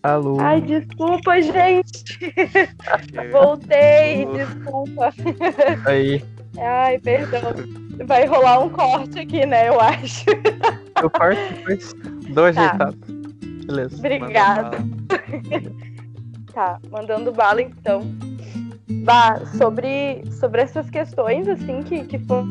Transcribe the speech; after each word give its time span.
Alô? 0.03 0.39
Ai, 0.39 0.61
desculpa, 0.61 1.41
gente. 1.41 2.15
Voltei, 3.29 4.25
desculpa. 4.27 5.13
Aí. 5.85 6.23
Ai, 6.57 6.97
perdão. 6.99 7.41
Vai 8.05 8.25
rolar 8.25 8.61
um 8.61 8.69
corte 8.69 9.19
aqui, 9.19 9.45
né? 9.45 9.67
Eu 9.67 9.81
acho. 9.81 10.23
Eu 11.01 11.09
corto 11.09 11.41
depois 11.55 11.93
dou 12.29 12.45
ajeitado. 12.45 12.95
Tá. 12.95 13.13
Beleza. 13.65 13.97
Obrigada. 13.97 14.77
tá, 16.53 16.79
mandando 16.89 17.33
bala 17.33 17.61
então. 17.61 17.99
Bah, 19.03 19.37
sobre, 19.57 20.23
sobre 20.31 20.61
essas 20.61 20.89
questões 20.89 21.45
assim 21.49 21.83
que, 21.83 22.05
que 22.05 22.17
for, 22.19 22.45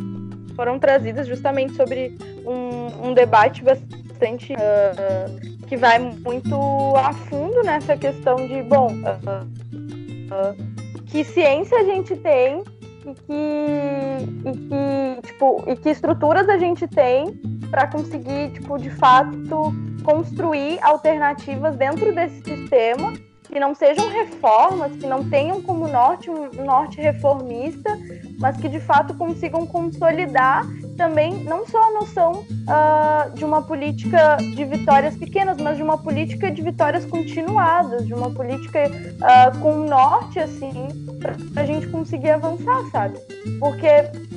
foram 0.54 0.78
trazidas 0.78 1.26
justamente 1.26 1.74
sobre 1.74 2.18
um, 2.44 3.08
um 3.08 3.14
debate 3.14 3.62
bastante 3.64 4.52
uh, 4.52 5.66
que 5.66 5.78
vai 5.78 5.98
muito 5.98 6.54
a 6.96 7.14
fundo 7.14 7.62
nessa 7.62 7.96
questão 7.96 8.36
de 8.36 8.62
bom 8.64 8.92
uh, 8.92 9.44
uh, 9.72 11.02
que 11.06 11.24
ciência 11.24 11.78
a 11.78 11.84
gente 11.84 12.14
tem 12.16 12.62
e 13.06 13.14
que, 13.14 14.48
e 14.48 14.52
que 14.52 15.26
tipo 15.26 15.64
e 15.66 15.74
que 15.74 15.88
estruturas 15.88 16.50
a 16.50 16.58
gente 16.58 16.86
tem 16.86 17.32
para 17.70 17.86
conseguir 17.86 18.50
tipo 18.50 18.78
de 18.78 18.90
fato 18.90 19.72
construir 20.04 20.78
alternativas 20.82 21.76
dentro 21.76 22.14
desse 22.14 22.42
sistema 22.42 23.14
que 23.52 23.60
não 23.60 23.74
sejam 23.74 24.08
reformas, 24.08 24.92
que 24.92 25.06
não 25.06 25.28
tenham 25.28 25.60
como 25.60 25.86
norte 25.86 26.30
um 26.30 26.64
norte 26.64 26.98
reformista, 26.98 27.98
mas 28.38 28.56
que 28.56 28.66
de 28.66 28.80
fato 28.80 29.14
consigam 29.14 29.66
consolidar 29.66 30.66
também 30.96 31.44
não 31.44 31.66
só 31.66 31.78
a 31.82 31.92
noção 31.92 32.32
uh, 32.32 33.34
de 33.34 33.44
uma 33.44 33.60
política 33.60 34.36
de 34.36 34.64
vitórias 34.64 35.16
pequenas, 35.16 35.58
mas 35.58 35.76
de 35.76 35.82
uma 35.82 35.98
política 35.98 36.50
de 36.50 36.62
vitórias 36.62 37.04
continuadas, 37.04 38.06
de 38.06 38.14
uma 38.14 38.30
política 38.30 38.88
uh, 38.88 39.58
com 39.58 39.86
norte, 39.86 40.38
assim, 40.38 40.88
para 41.52 41.62
a 41.62 41.66
gente 41.66 41.88
conseguir 41.88 42.30
avançar, 42.30 42.82
sabe? 42.90 43.18
Porque 43.60 43.86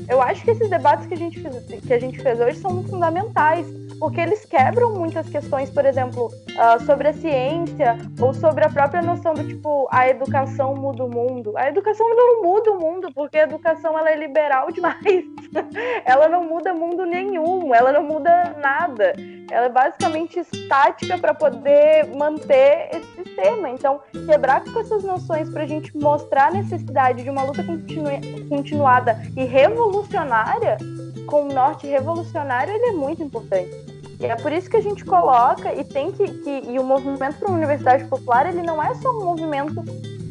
eu 0.10 0.22
acho 0.22 0.44
que 0.44 0.52
esses 0.52 0.70
debates 0.70 1.08
que 1.08 1.14
a 1.14 1.18
gente 1.18 1.40
fez, 1.40 1.82
que 1.82 1.94
a 1.94 2.00
gente 2.00 2.20
fez 2.20 2.40
hoje 2.40 2.60
são 2.60 2.84
fundamentais 2.84 3.66
porque 4.00 4.22
eles 4.22 4.46
quebram 4.46 4.94
muitas 4.94 5.28
questões, 5.30 5.70
por 5.70 5.86
exemplo, 5.86 6.28
uh, 6.28 6.84
sobre 6.86 7.10
a 7.10 7.14
ciência 7.14 7.98
ou 8.20 8.34
sobre 8.34 8.66
a 8.66 8.70
própria 8.70 9.02
noção 9.02 9.34
do 9.34 9.44
tipo 9.46 9.88
a 9.92 10.10
educação 10.10 10.76
muda 10.76 11.04
o 11.04 11.10
mundo. 11.10 11.54
A 11.58 11.70
educação 11.70 12.08
não 12.16 12.44
muda 12.44 12.72
o 12.72 12.80
mundo, 12.80 13.12
porque 13.14 13.38
a 13.38 13.44
educação 13.44 13.98
ela 13.98 14.10
é 14.10 14.16
liberal 14.16 14.72
demais. 14.74 15.26
ela 16.06 16.28
não 16.28 16.44
muda 16.44 16.74
mundo 16.74 17.06
nenhum, 17.06 17.74
ela 17.74 17.92
não 17.92 18.04
muda 18.04 18.56
nada. 18.62 19.14
Ela 19.52 19.68
é 19.68 19.70
basicamente 19.70 20.40
estática 20.40 21.18
para 21.18 21.34
poder 21.34 22.08
manter 22.16 22.90
esse 22.92 23.24
sistema. 23.24 23.70
Então, 23.70 24.00
quebrar 24.26 24.64
com 24.64 24.80
essas 24.80 25.04
noções 25.04 25.50
para 25.50 25.64
a 25.64 25.68
gente 25.68 25.96
mostrar 25.98 26.48
a 26.48 26.52
necessidade 26.52 27.24
de 27.24 27.30
uma 27.30 27.44
luta 27.44 27.64
continu 27.64 28.06
continuada 28.50 29.22
e 29.36 29.44
revolucionária 29.46 30.78
com 31.26 31.44
o 31.44 31.54
norte 31.54 31.88
revolucionário, 31.88 32.74
ele 32.74 32.88
é 32.88 32.92
muito 32.92 33.24
importante. 33.24 33.95
E 34.20 34.26
é 34.26 34.36
por 34.36 34.52
isso 34.52 34.70
que 34.70 34.78
a 34.78 34.82
gente 34.82 35.04
coloca 35.04 35.74
e 35.74 35.84
tem 35.84 36.12
que, 36.12 36.26
que 36.26 36.72
e 36.72 36.80
o 36.80 36.84
movimento 36.84 37.38
para 37.38 37.50
uma 37.50 37.58
universidade 37.58 38.06
popular 38.06 38.48
ele 38.48 38.62
não 38.62 38.82
é 38.82 38.94
só 38.96 39.12
um 39.12 39.26
movimento 39.26 39.84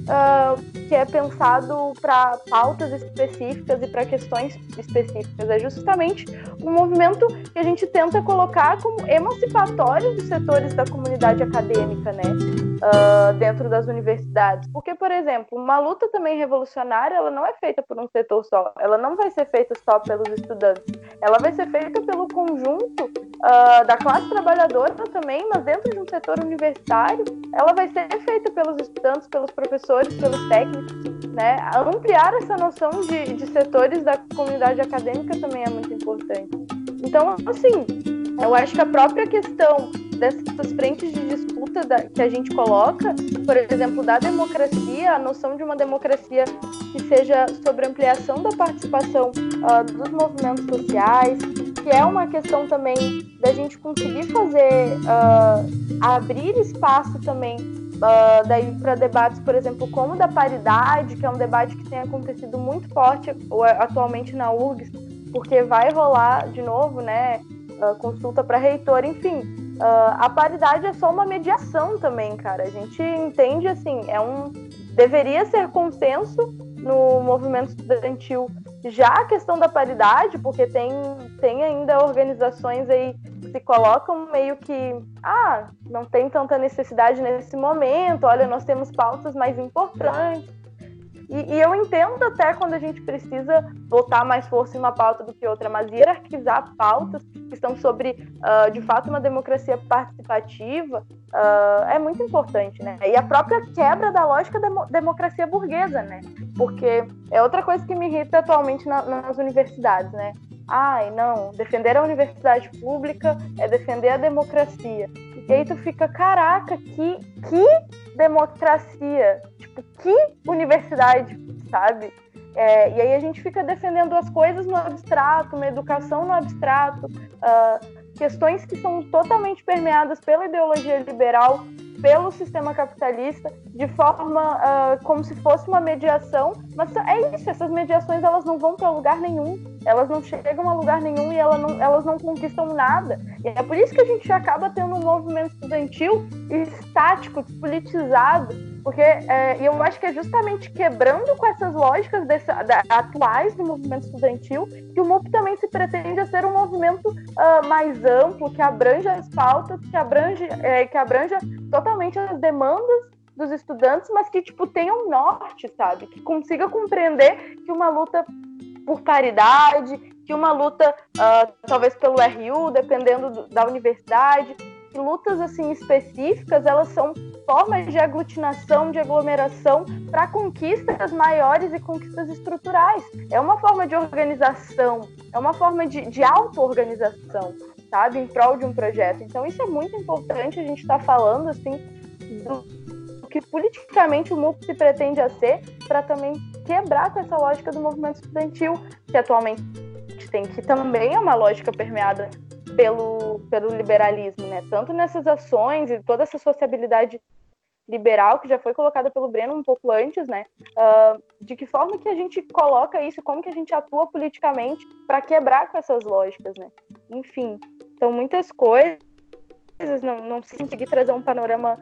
uh, 0.05 0.61
que 0.89 0.95
é 0.95 1.05
pensado 1.05 1.93
para 2.01 2.39
pautas 2.49 2.93
específicas 2.93 3.83
e 3.83 3.87
para 3.89 4.05
questões 4.05 4.55
específicas. 4.79 5.51
É 5.51 5.59
justamente 5.59 6.27
um 6.63 6.73
movimento 6.73 7.27
que 7.53 7.59
a 7.59 7.63
gente 7.63 7.87
tenta 7.87 8.23
colocar 8.23 8.81
como 8.83 9.07
emancipatório 9.07 10.15
dos 10.15 10.25
setores 10.25 10.75
da 10.75 10.85
comunidade 10.85 11.43
acadêmica, 11.43 12.13
né? 12.13 12.23
Uh, 12.23 13.33
dentro 13.39 13.69
das 13.71 13.87
universidades. 13.87 14.69
Porque, 14.71 14.95
por 14.95 15.11
exemplo, 15.11 15.59
uma 15.59 15.79
luta 15.79 16.09
também 16.09 16.37
revolucionária, 16.37 17.15
ela 17.17 17.31
não 17.31 17.47
é 17.47 17.55
feita 17.55 17.83
por 17.83 17.99
um 17.99 18.07
setor 18.09 18.45
só. 18.45 18.73
Ela 18.79 18.99
não 18.99 19.17
vai 19.17 19.31
ser 19.31 19.47
feita 19.47 19.75
só 19.85 19.99
pelos 20.01 20.29
estudantes. 20.29 20.85
Ela 21.21 21.39
vai 21.39 21.53
ser 21.53 21.67
feita 21.71 22.03
pelo 22.03 22.29
conjunto 22.29 23.05
uh, 23.05 23.87
da 23.87 23.97
classe 23.97 24.29
trabalhadora 24.29 24.95
também, 25.15 25.49
mas 25.53 25.65
dentro 25.65 25.91
de 25.91 25.99
um 25.99 26.07
setor 26.09 26.39
universitário, 26.41 27.25
ela 27.55 27.73
vai 27.73 27.89
ser 27.89 28.09
feita 28.21 28.51
pelos 28.51 28.81
estudantes, 28.81 29.29
pelos 29.29 29.51
professores, 29.53 29.94
pelos 30.17 30.49
técnicos, 30.49 30.93
né? 31.33 31.57
Ampliar 31.75 32.35
essa 32.35 32.57
noção 32.57 32.91
de, 33.03 33.35
de 33.35 33.47
setores 33.47 34.03
da 34.03 34.17
comunidade 34.35 34.81
acadêmica 34.81 35.39
também 35.39 35.65
é 35.65 35.71
muito 35.71 35.93
importante. 35.93 36.51
Então, 37.03 37.37
assim, 37.47 37.87
eu 38.43 38.55
acho 38.55 38.75
que 38.75 38.81
a 38.81 38.87
própria 38.87 39.27
questão 39.27 39.91
dessas 40.25 40.73
frentes 40.73 41.13
de 41.13 41.29
disputa 41.29 41.83
da, 41.83 42.03
que 42.03 42.23
a 42.23 42.29
gente 42.29 42.55
coloca, 42.55 43.15
por 43.45 43.57
exemplo, 43.57 44.03
da 44.03 44.19
democracia, 44.19 45.13
a 45.13 45.19
noção 45.19 45.57
de 45.57 45.63
uma 45.63 45.77
democracia 45.77 46.45
que 46.93 47.03
seja 47.09 47.47
sobre 47.65 47.87
ampliação 47.87 48.43
da 48.43 48.51
participação 48.51 49.31
uh, 49.31 49.85
dos 49.85 50.11
movimentos 50.11 50.65
sociais, 50.65 51.39
que 51.83 51.91
é 51.91 52.03
uma 52.05 52.27
questão 52.27 52.67
também 52.67 53.37
da 53.41 53.53
gente 53.53 53.77
conseguir 53.77 54.25
fazer, 54.33 54.97
uh, 55.01 56.01
abrir 56.01 56.57
espaço 56.59 57.21
também 57.21 57.57
uh, 57.57 58.49
daí 58.49 58.75
para 58.81 58.95
debates, 58.95 59.41
por 59.41 59.55
exemplo, 59.55 59.91
como 59.91 60.17
da 60.17 60.29
paridade, 60.29 61.17
que 61.17 61.27
é 61.27 61.29
um 61.29 61.37
debate 61.37 61.77
que 61.77 61.91
tem 61.91 61.99
acontecido 61.99 62.57
muito 62.57 62.89
forte 62.89 63.31
atualmente 63.79 64.35
na 64.35 64.51
URGS, 64.51 64.91
porque 65.33 65.63
vai 65.63 65.93
rolar 65.93 66.49
de 66.49 66.63
novo, 66.63 67.01
né, 67.01 67.41
consulta 67.99 68.43
para 68.43 68.57
reitor, 68.57 69.05
enfim. 69.05 69.64
Uh, 69.75 70.15
a 70.19 70.31
paridade 70.31 70.87
é 70.87 70.93
só 70.93 71.11
uma 71.11 71.27
mediação 71.27 71.99
também, 71.99 72.37
cara. 72.37 72.63
A 72.63 72.71
gente 72.71 73.03
entende 73.03 73.67
assim, 73.67 74.03
é 74.09 74.21
um 74.21 74.53
deveria 74.95 75.45
ser 75.47 75.69
consenso 75.69 76.37
no 76.79 77.21
movimento 77.21 77.71
estudantil 77.71 78.49
já 78.85 79.09
a 79.09 79.25
questão 79.25 79.59
da 79.59 79.69
paridade, 79.69 80.39
porque 80.39 80.67
tem, 80.67 80.91
tem 81.41 81.65
ainda 81.65 82.05
organizações 82.05 82.89
aí 82.91 83.15
que 83.15 83.51
se 83.51 83.61
colocam 83.61 84.31
meio 84.31 84.57
que, 84.57 84.95
ah, 85.23 85.69
não 85.89 86.05
tem 86.05 86.29
tanta 86.29 86.59
necessidade 86.59 87.21
nesse 87.21 87.57
momento, 87.57 88.25
olha, 88.25 88.47
nós 88.47 88.65
temos 88.65 88.91
pautas 88.91 89.35
mais 89.35 89.59
importantes. 89.59 90.49
E, 91.35 91.53
e, 91.53 91.61
eu 91.61 91.75
entendo 91.75 92.23
até 92.23 92.55
quando 92.55 92.75
a 92.75 92.79
gente 92.79 93.01
precisa 93.01 93.61
botar 93.89 94.25
mais 94.25 94.47
força 94.47 94.77
em 94.77 94.79
uma 94.79 94.93
pauta 94.93 95.25
do 95.25 95.35
que 95.35 95.45
outra, 95.45 95.69
mas 95.69 95.91
hierarquizar 95.91 96.73
pautas 96.77 97.25
que 97.25 97.55
estão 97.55 97.77
sobre, 97.77 98.11
uh, 98.39 98.71
de 98.71 98.81
fato, 98.81 99.11
uma 99.11 99.21
democracia 99.21 99.77
participativa 99.77 101.01
uh, 101.01 101.91
é 101.91 101.99
muito 101.99 102.23
importante, 102.23 102.81
né? 102.85 103.01
E 103.05 103.17
a 103.17 103.23
própria 103.23 103.61
quebra 103.75 104.13
da 104.13 104.25
lógica 104.25 104.61
da 104.61 104.85
democracia 104.85 105.45
burguesa, 105.45 106.03
né? 106.03 106.21
Porque 106.57 107.05
é 107.33 107.43
outra 107.43 107.65
coisa 107.65 107.85
que 107.85 107.97
me 107.97 108.07
irrita 108.07 108.39
atualmente 108.39 108.87
na, 108.87 109.03
nas 109.03 109.37
universidades, 109.37 110.13
né? 110.13 110.33
Ai, 110.69 111.11
não, 111.11 111.51
defender 111.51 111.97
a 111.97 112.03
universidade 112.05 112.71
pública 112.79 113.37
é 113.59 113.67
defender 113.67 114.11
a 114.11 114.17
democracia. 114.17 115.11
E 115.49 115.53
aí 115.53 115.65
tu 115.65 115.77
fica, 115.77 116.09
caraca, 116.09 116.77
que, 116.77 117.19
que 117.49 118.17
democracia? 118.17 119.43
Tipo, 119.59 119.83
que 120.01 120.15
universidade, 120.49 121.39
sabe? 121.71 122.13
É, 122.57 122.91
e 122.91 123.01
aí 123.01 123.15
a 123.15 123.19
gente 123.19 123.43
fica 123.43 123.63
defendendo 123.65 124.15
as 124.15 124.31
coisas 124.31 124.65
no 124.65 124.77
abstrato, 124.77 125.57
uma 125.57 125.67
educação 125.67 126.25
no 126.25 126.33
abstrato, 126.33 127.07
uh, 127.07 128.15
questões 128.17 128.65
que 128.65 128.77
são 128.77 129.03
totalmente 129.03 129.65
permeadas 129.65 130.21
pela 130.21 130.47
ideologia 130.47 131.01
liberal, 131.01 131.65
pelo 132.01 132.31
sistema 132.31 132.73
capitalista, 132.73 133.53
de 133.67 133.89
forma 133.89 134.57
uh, 134.57 135.05
como 135.05 135.25
se 135.25 135.35
fosse 135.37 135.67
uma 135.67 135.81
mediação. 135.81 136.53
Mas 136.77 136.95
é 136.97 137.35
isso, 137.35 137.51
essas 137.51 137.71
mediações 137.71 138.23
elas 138.23 138.45
não 138.45 138.57
vão 138.57 138.77
para 138.77 138.91
lugar 138.91 139.19
nenhum 139.19 139.74
elas 139.87 140.09
não 140.09 140.23
chegam 140.23 140.69
a 140.69 140.75
lugar 140.75 141.01
nenhum 141.01 141.33
e 141.33 141.37
elas 141.37 141.61
não, 141.61 141.83
elas 141.83 142.05
não 142.05 142.19
conquistam 142.19 142.67
nada. 142.75 143.21
E 143.45 143.49
é 143.49 143.63
por 143.63 143.77
isso 143.77 143.95
que 143.95 144.01
a 144.01 144.05
gente 144.05 144.31
acaba 144.33 144.71
tendo 144.71 144.95
um 144.95 145.01
movimento 145.01 145.53
estudantil 145.55 146.27
estático, 146.51 147.45
politizado, 147.61 148.55
porque 148.83 149.01
é, 149.01 149.57
eu 149.61 149.83
acho 149.83 149.99
que 149.99 150.07
é 150.07 150.13
justamente 150.13 150.71
quebrando 150.71 151.35
com 151.37 151.47
essas 151.47 151.73
lógicas 151.73 152.27
desse, 152.27 152.47
da, 152.47 152.83
atuais 152.89 153.55
do 153.55 153.65
movimento 153.65 154.05
estudantil 154.05 154.67
que 154.67 155.01
o 155.01 155.05
MUP 155.05 155.31
também 155.31 155.57
se 155.57 155.67
pretende 155.69 156.25
ser 156.27 156.45
um 156.45 156.53
movimento 156.53 157.09
uh, 157.09 157.67
mais 157.67 158.05
amplo, 158.05 158.53
que 158.53 158.61
abrange 158.61 159.09
as 159.09 159.29
pautas, 159.31 159.81
que 159.81 159.97
abrange, 159.97 160.45
é, 160.63 160.87
que 160.87 160.99
abranja 160.99 161.39
totalmente 161.71 162.19
as 162.19 162.39
demandas 162.39 163.15
dos 163.37 163.51
estudantes, 163.51 164.09
mas 164.13 164.29
que 164.29 164.43
tipo 164.43 164.67
tenha 164.67 164.95
um 164.95 165.09
norte, 165.09 165.69
sabe? 165.77 166.07
Que 166.07 166.21
consiga 166.21 166.69
compreender 166.69 167.57
que 167.65 167.73
uma 167.73 167.89
luta 167.89 168.25
por 168.85 169.01
paridade, 169.03 169.97
que 170.27 170.35
uma 170.35 170.53
luta 170.53 170.95
uh, 171.17 171.53
talvez 171.67 171.95
pelo 171.95 172.17
RU, 172.17 172.71
dependendo 172.71 173.31
do, 173.31 173.49
da 173.49 173.67
universidade, 173.67 174.57
lutas 174.95 175.41
assim 175.41 175.71
específicas, 175.73 176.67
elas 176.67 176.89
são 176.89 177.13
formas 177.47 177.87
de 177.87 177.99
aglutinação, 177.99 178.91
de 178.91 178.99
aglomeração 178.99 179.85
para 180.11 180.27
conquistas 180.29 181.13
maiores 181.13 181.73
e 181.73 181.81
conquistas 181.81 182.29
estruturais. 182.29 183.03
É 183.31 183.41
uma 183.41 183.59
forma 183.59 183.87
de 183.87 183.97
organização, 183.97 185.09
é 185.33 185.39
uma 185.39 185.53
forma 185.53 185.87
de, 185.87 186.03
de 186.03 186.23
auto-organização, 186.23 187.55
sabe, 187.91 188.19
em 188.19 188.27
prol 188.27 188.57
de 188.57 188.65
um 188.65 188.73
projeto. 188.73 189.23
Então 189.23 189.45
isso 189.45 189.61
é 189.61 189.67
muito 189.67 189.97
importante 189.97 190.61
a 190.61 190.63
gente 190.63 190.83
estar 190.83 190.99
tá 190.99 191.05
falando 191.05 191.49
assim 191.49 191.73
do 192.45 192.85
que 193.29 193.41
politicamente 193.41 194.33
o 194.33 194.37
MUP 194.37 194.65
se 194.65 194.75
pretende 194.75 195.21
a 195.21 195.29
ser 195.29 195.61
para 195.89 196.03
também 196.03 196.35
quebrar 196.65 197.13
com 197.13 197.21
essa 197.21 197.37
lógica 197.37 197.71
do 197.71 197.81
movimento 197.81 198.17
estudantil, 198.17 198.75
que 199.07 199.17
atualmente 199.17 199.63
tem, 200.31 200.43
que 200.43 200.63
também 200.63 201.15
é 201.15 201.19
uma 201.19 201.35
lógica 201.35 201.71
permeada 201.71 202.29
pelo, 202.77 203.39
pelo 203.51 203.69
liberalismo, 203.69 204.47
né? 204.47 204.63
Tanto 204.69 204.93
nessas 204.93 205.27
ações 205.27 205.91
e 205.91 206.03
toda 206.03 206.25
essa 206.25 206.39
sociabilidade 206.39 207.21
liberal 207.89 208.41
que 208.41 208.49
já 208.49 208.59
foi 208.59 208.73
colocada 208.73 209.11
pelo 209.11 209.29
Breno 209.29 209.55
um 209.55 209.63
pouco 209.63 209.93
antes, 209.93 210.27
né? 210.27 210.47
Uh, 210.61 211.23
de 211.41 211.55
que 211.55 211.67
forma 211.67 211.99
que 211.99 212.09
a 212.09 212.15
gente 212.15 212.43
coloca 212.43 213.01
isso, 213.03 213.23
como 213.23 213.43
que 213.43 213.49
a 213.49 213.53
gente 213.53 213.75
atua 213.75 214.07
politicamente 214.07 214.85
para 215.07 215.21
quebrar 215.21 215.71
com 215.71 215.79
essas 215.79 216.03
lógicas, 216.03 216.55
né? 216.57 216.69
Enfim, 217.11 217.61
são 217.99 218.11
muitas 218.11 218.51
coisas, 218.51 218.99
não, 220.03 220.25
não 220.25 220.41
consegui 220.41 220.87
trazer 220.87 221.13
um 221.13 221.23
panorama 221.23 221.79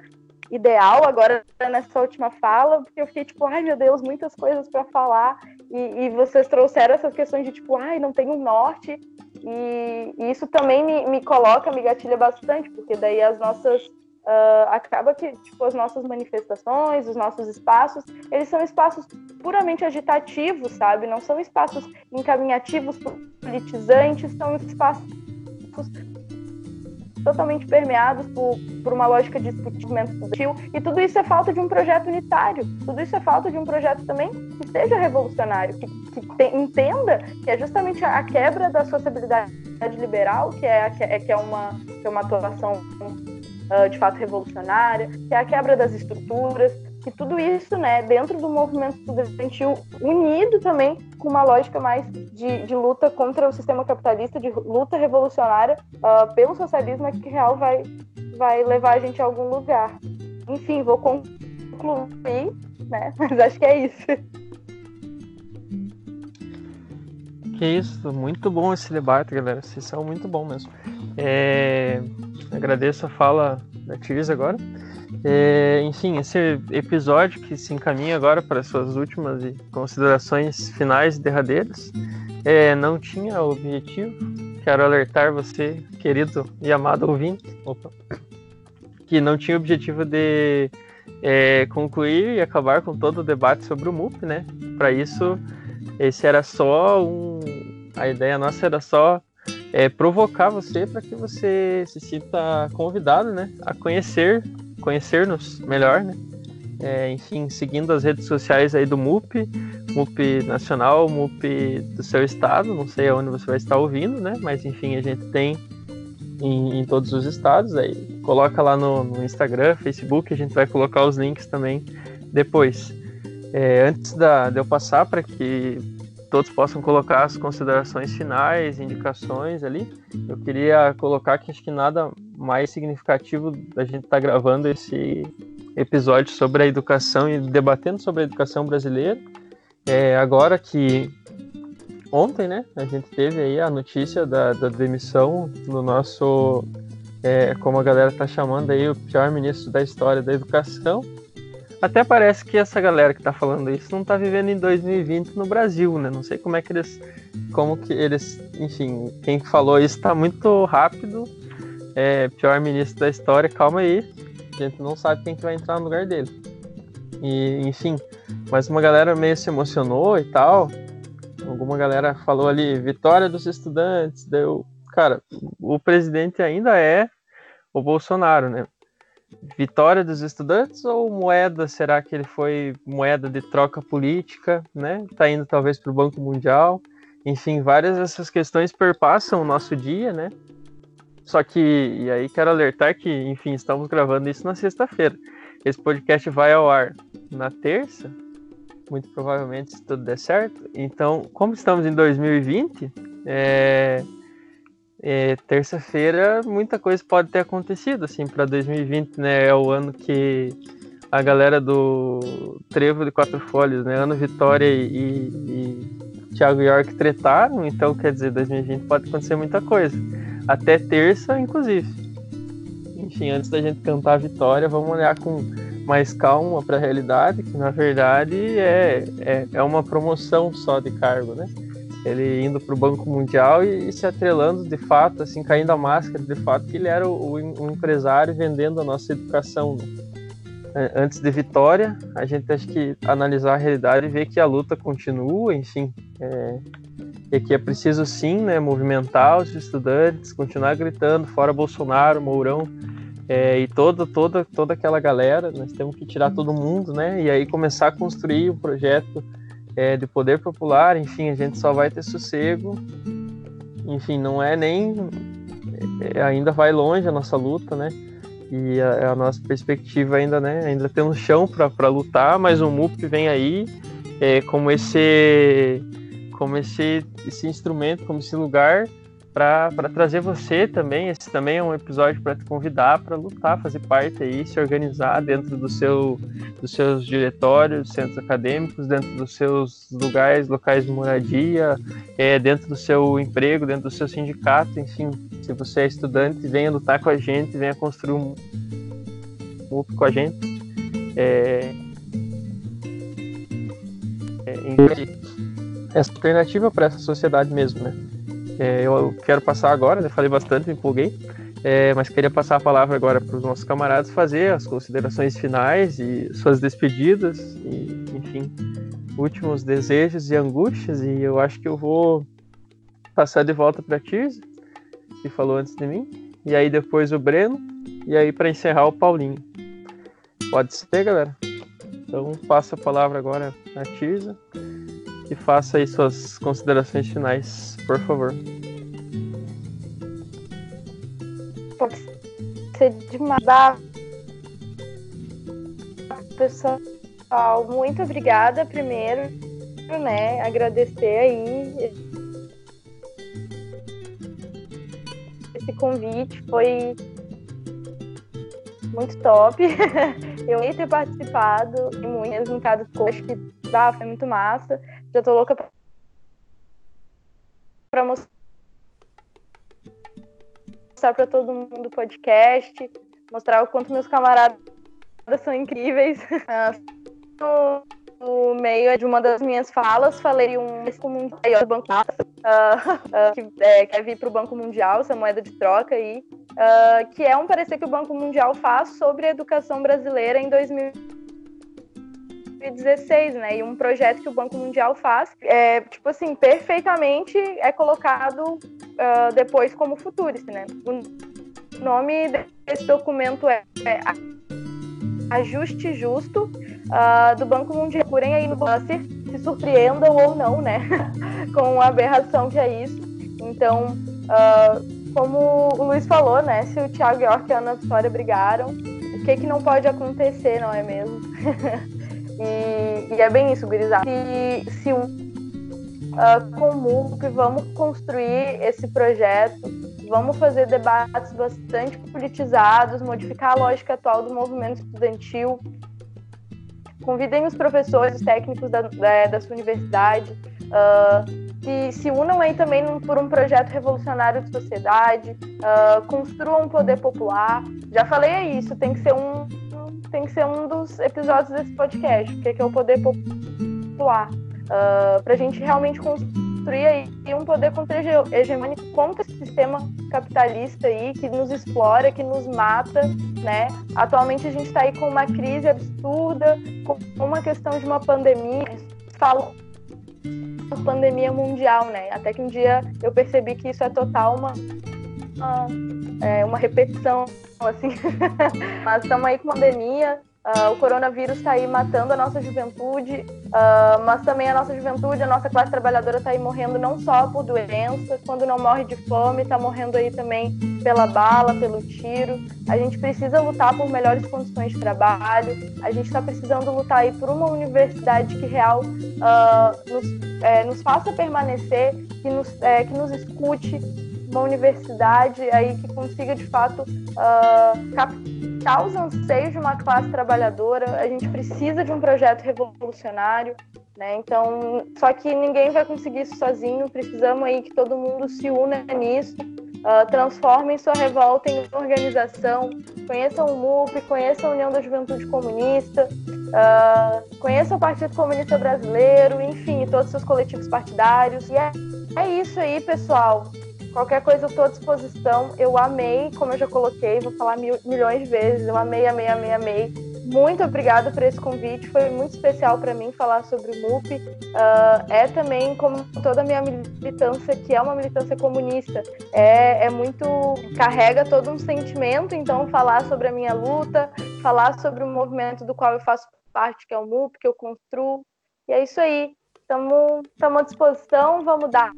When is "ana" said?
417.59-417.75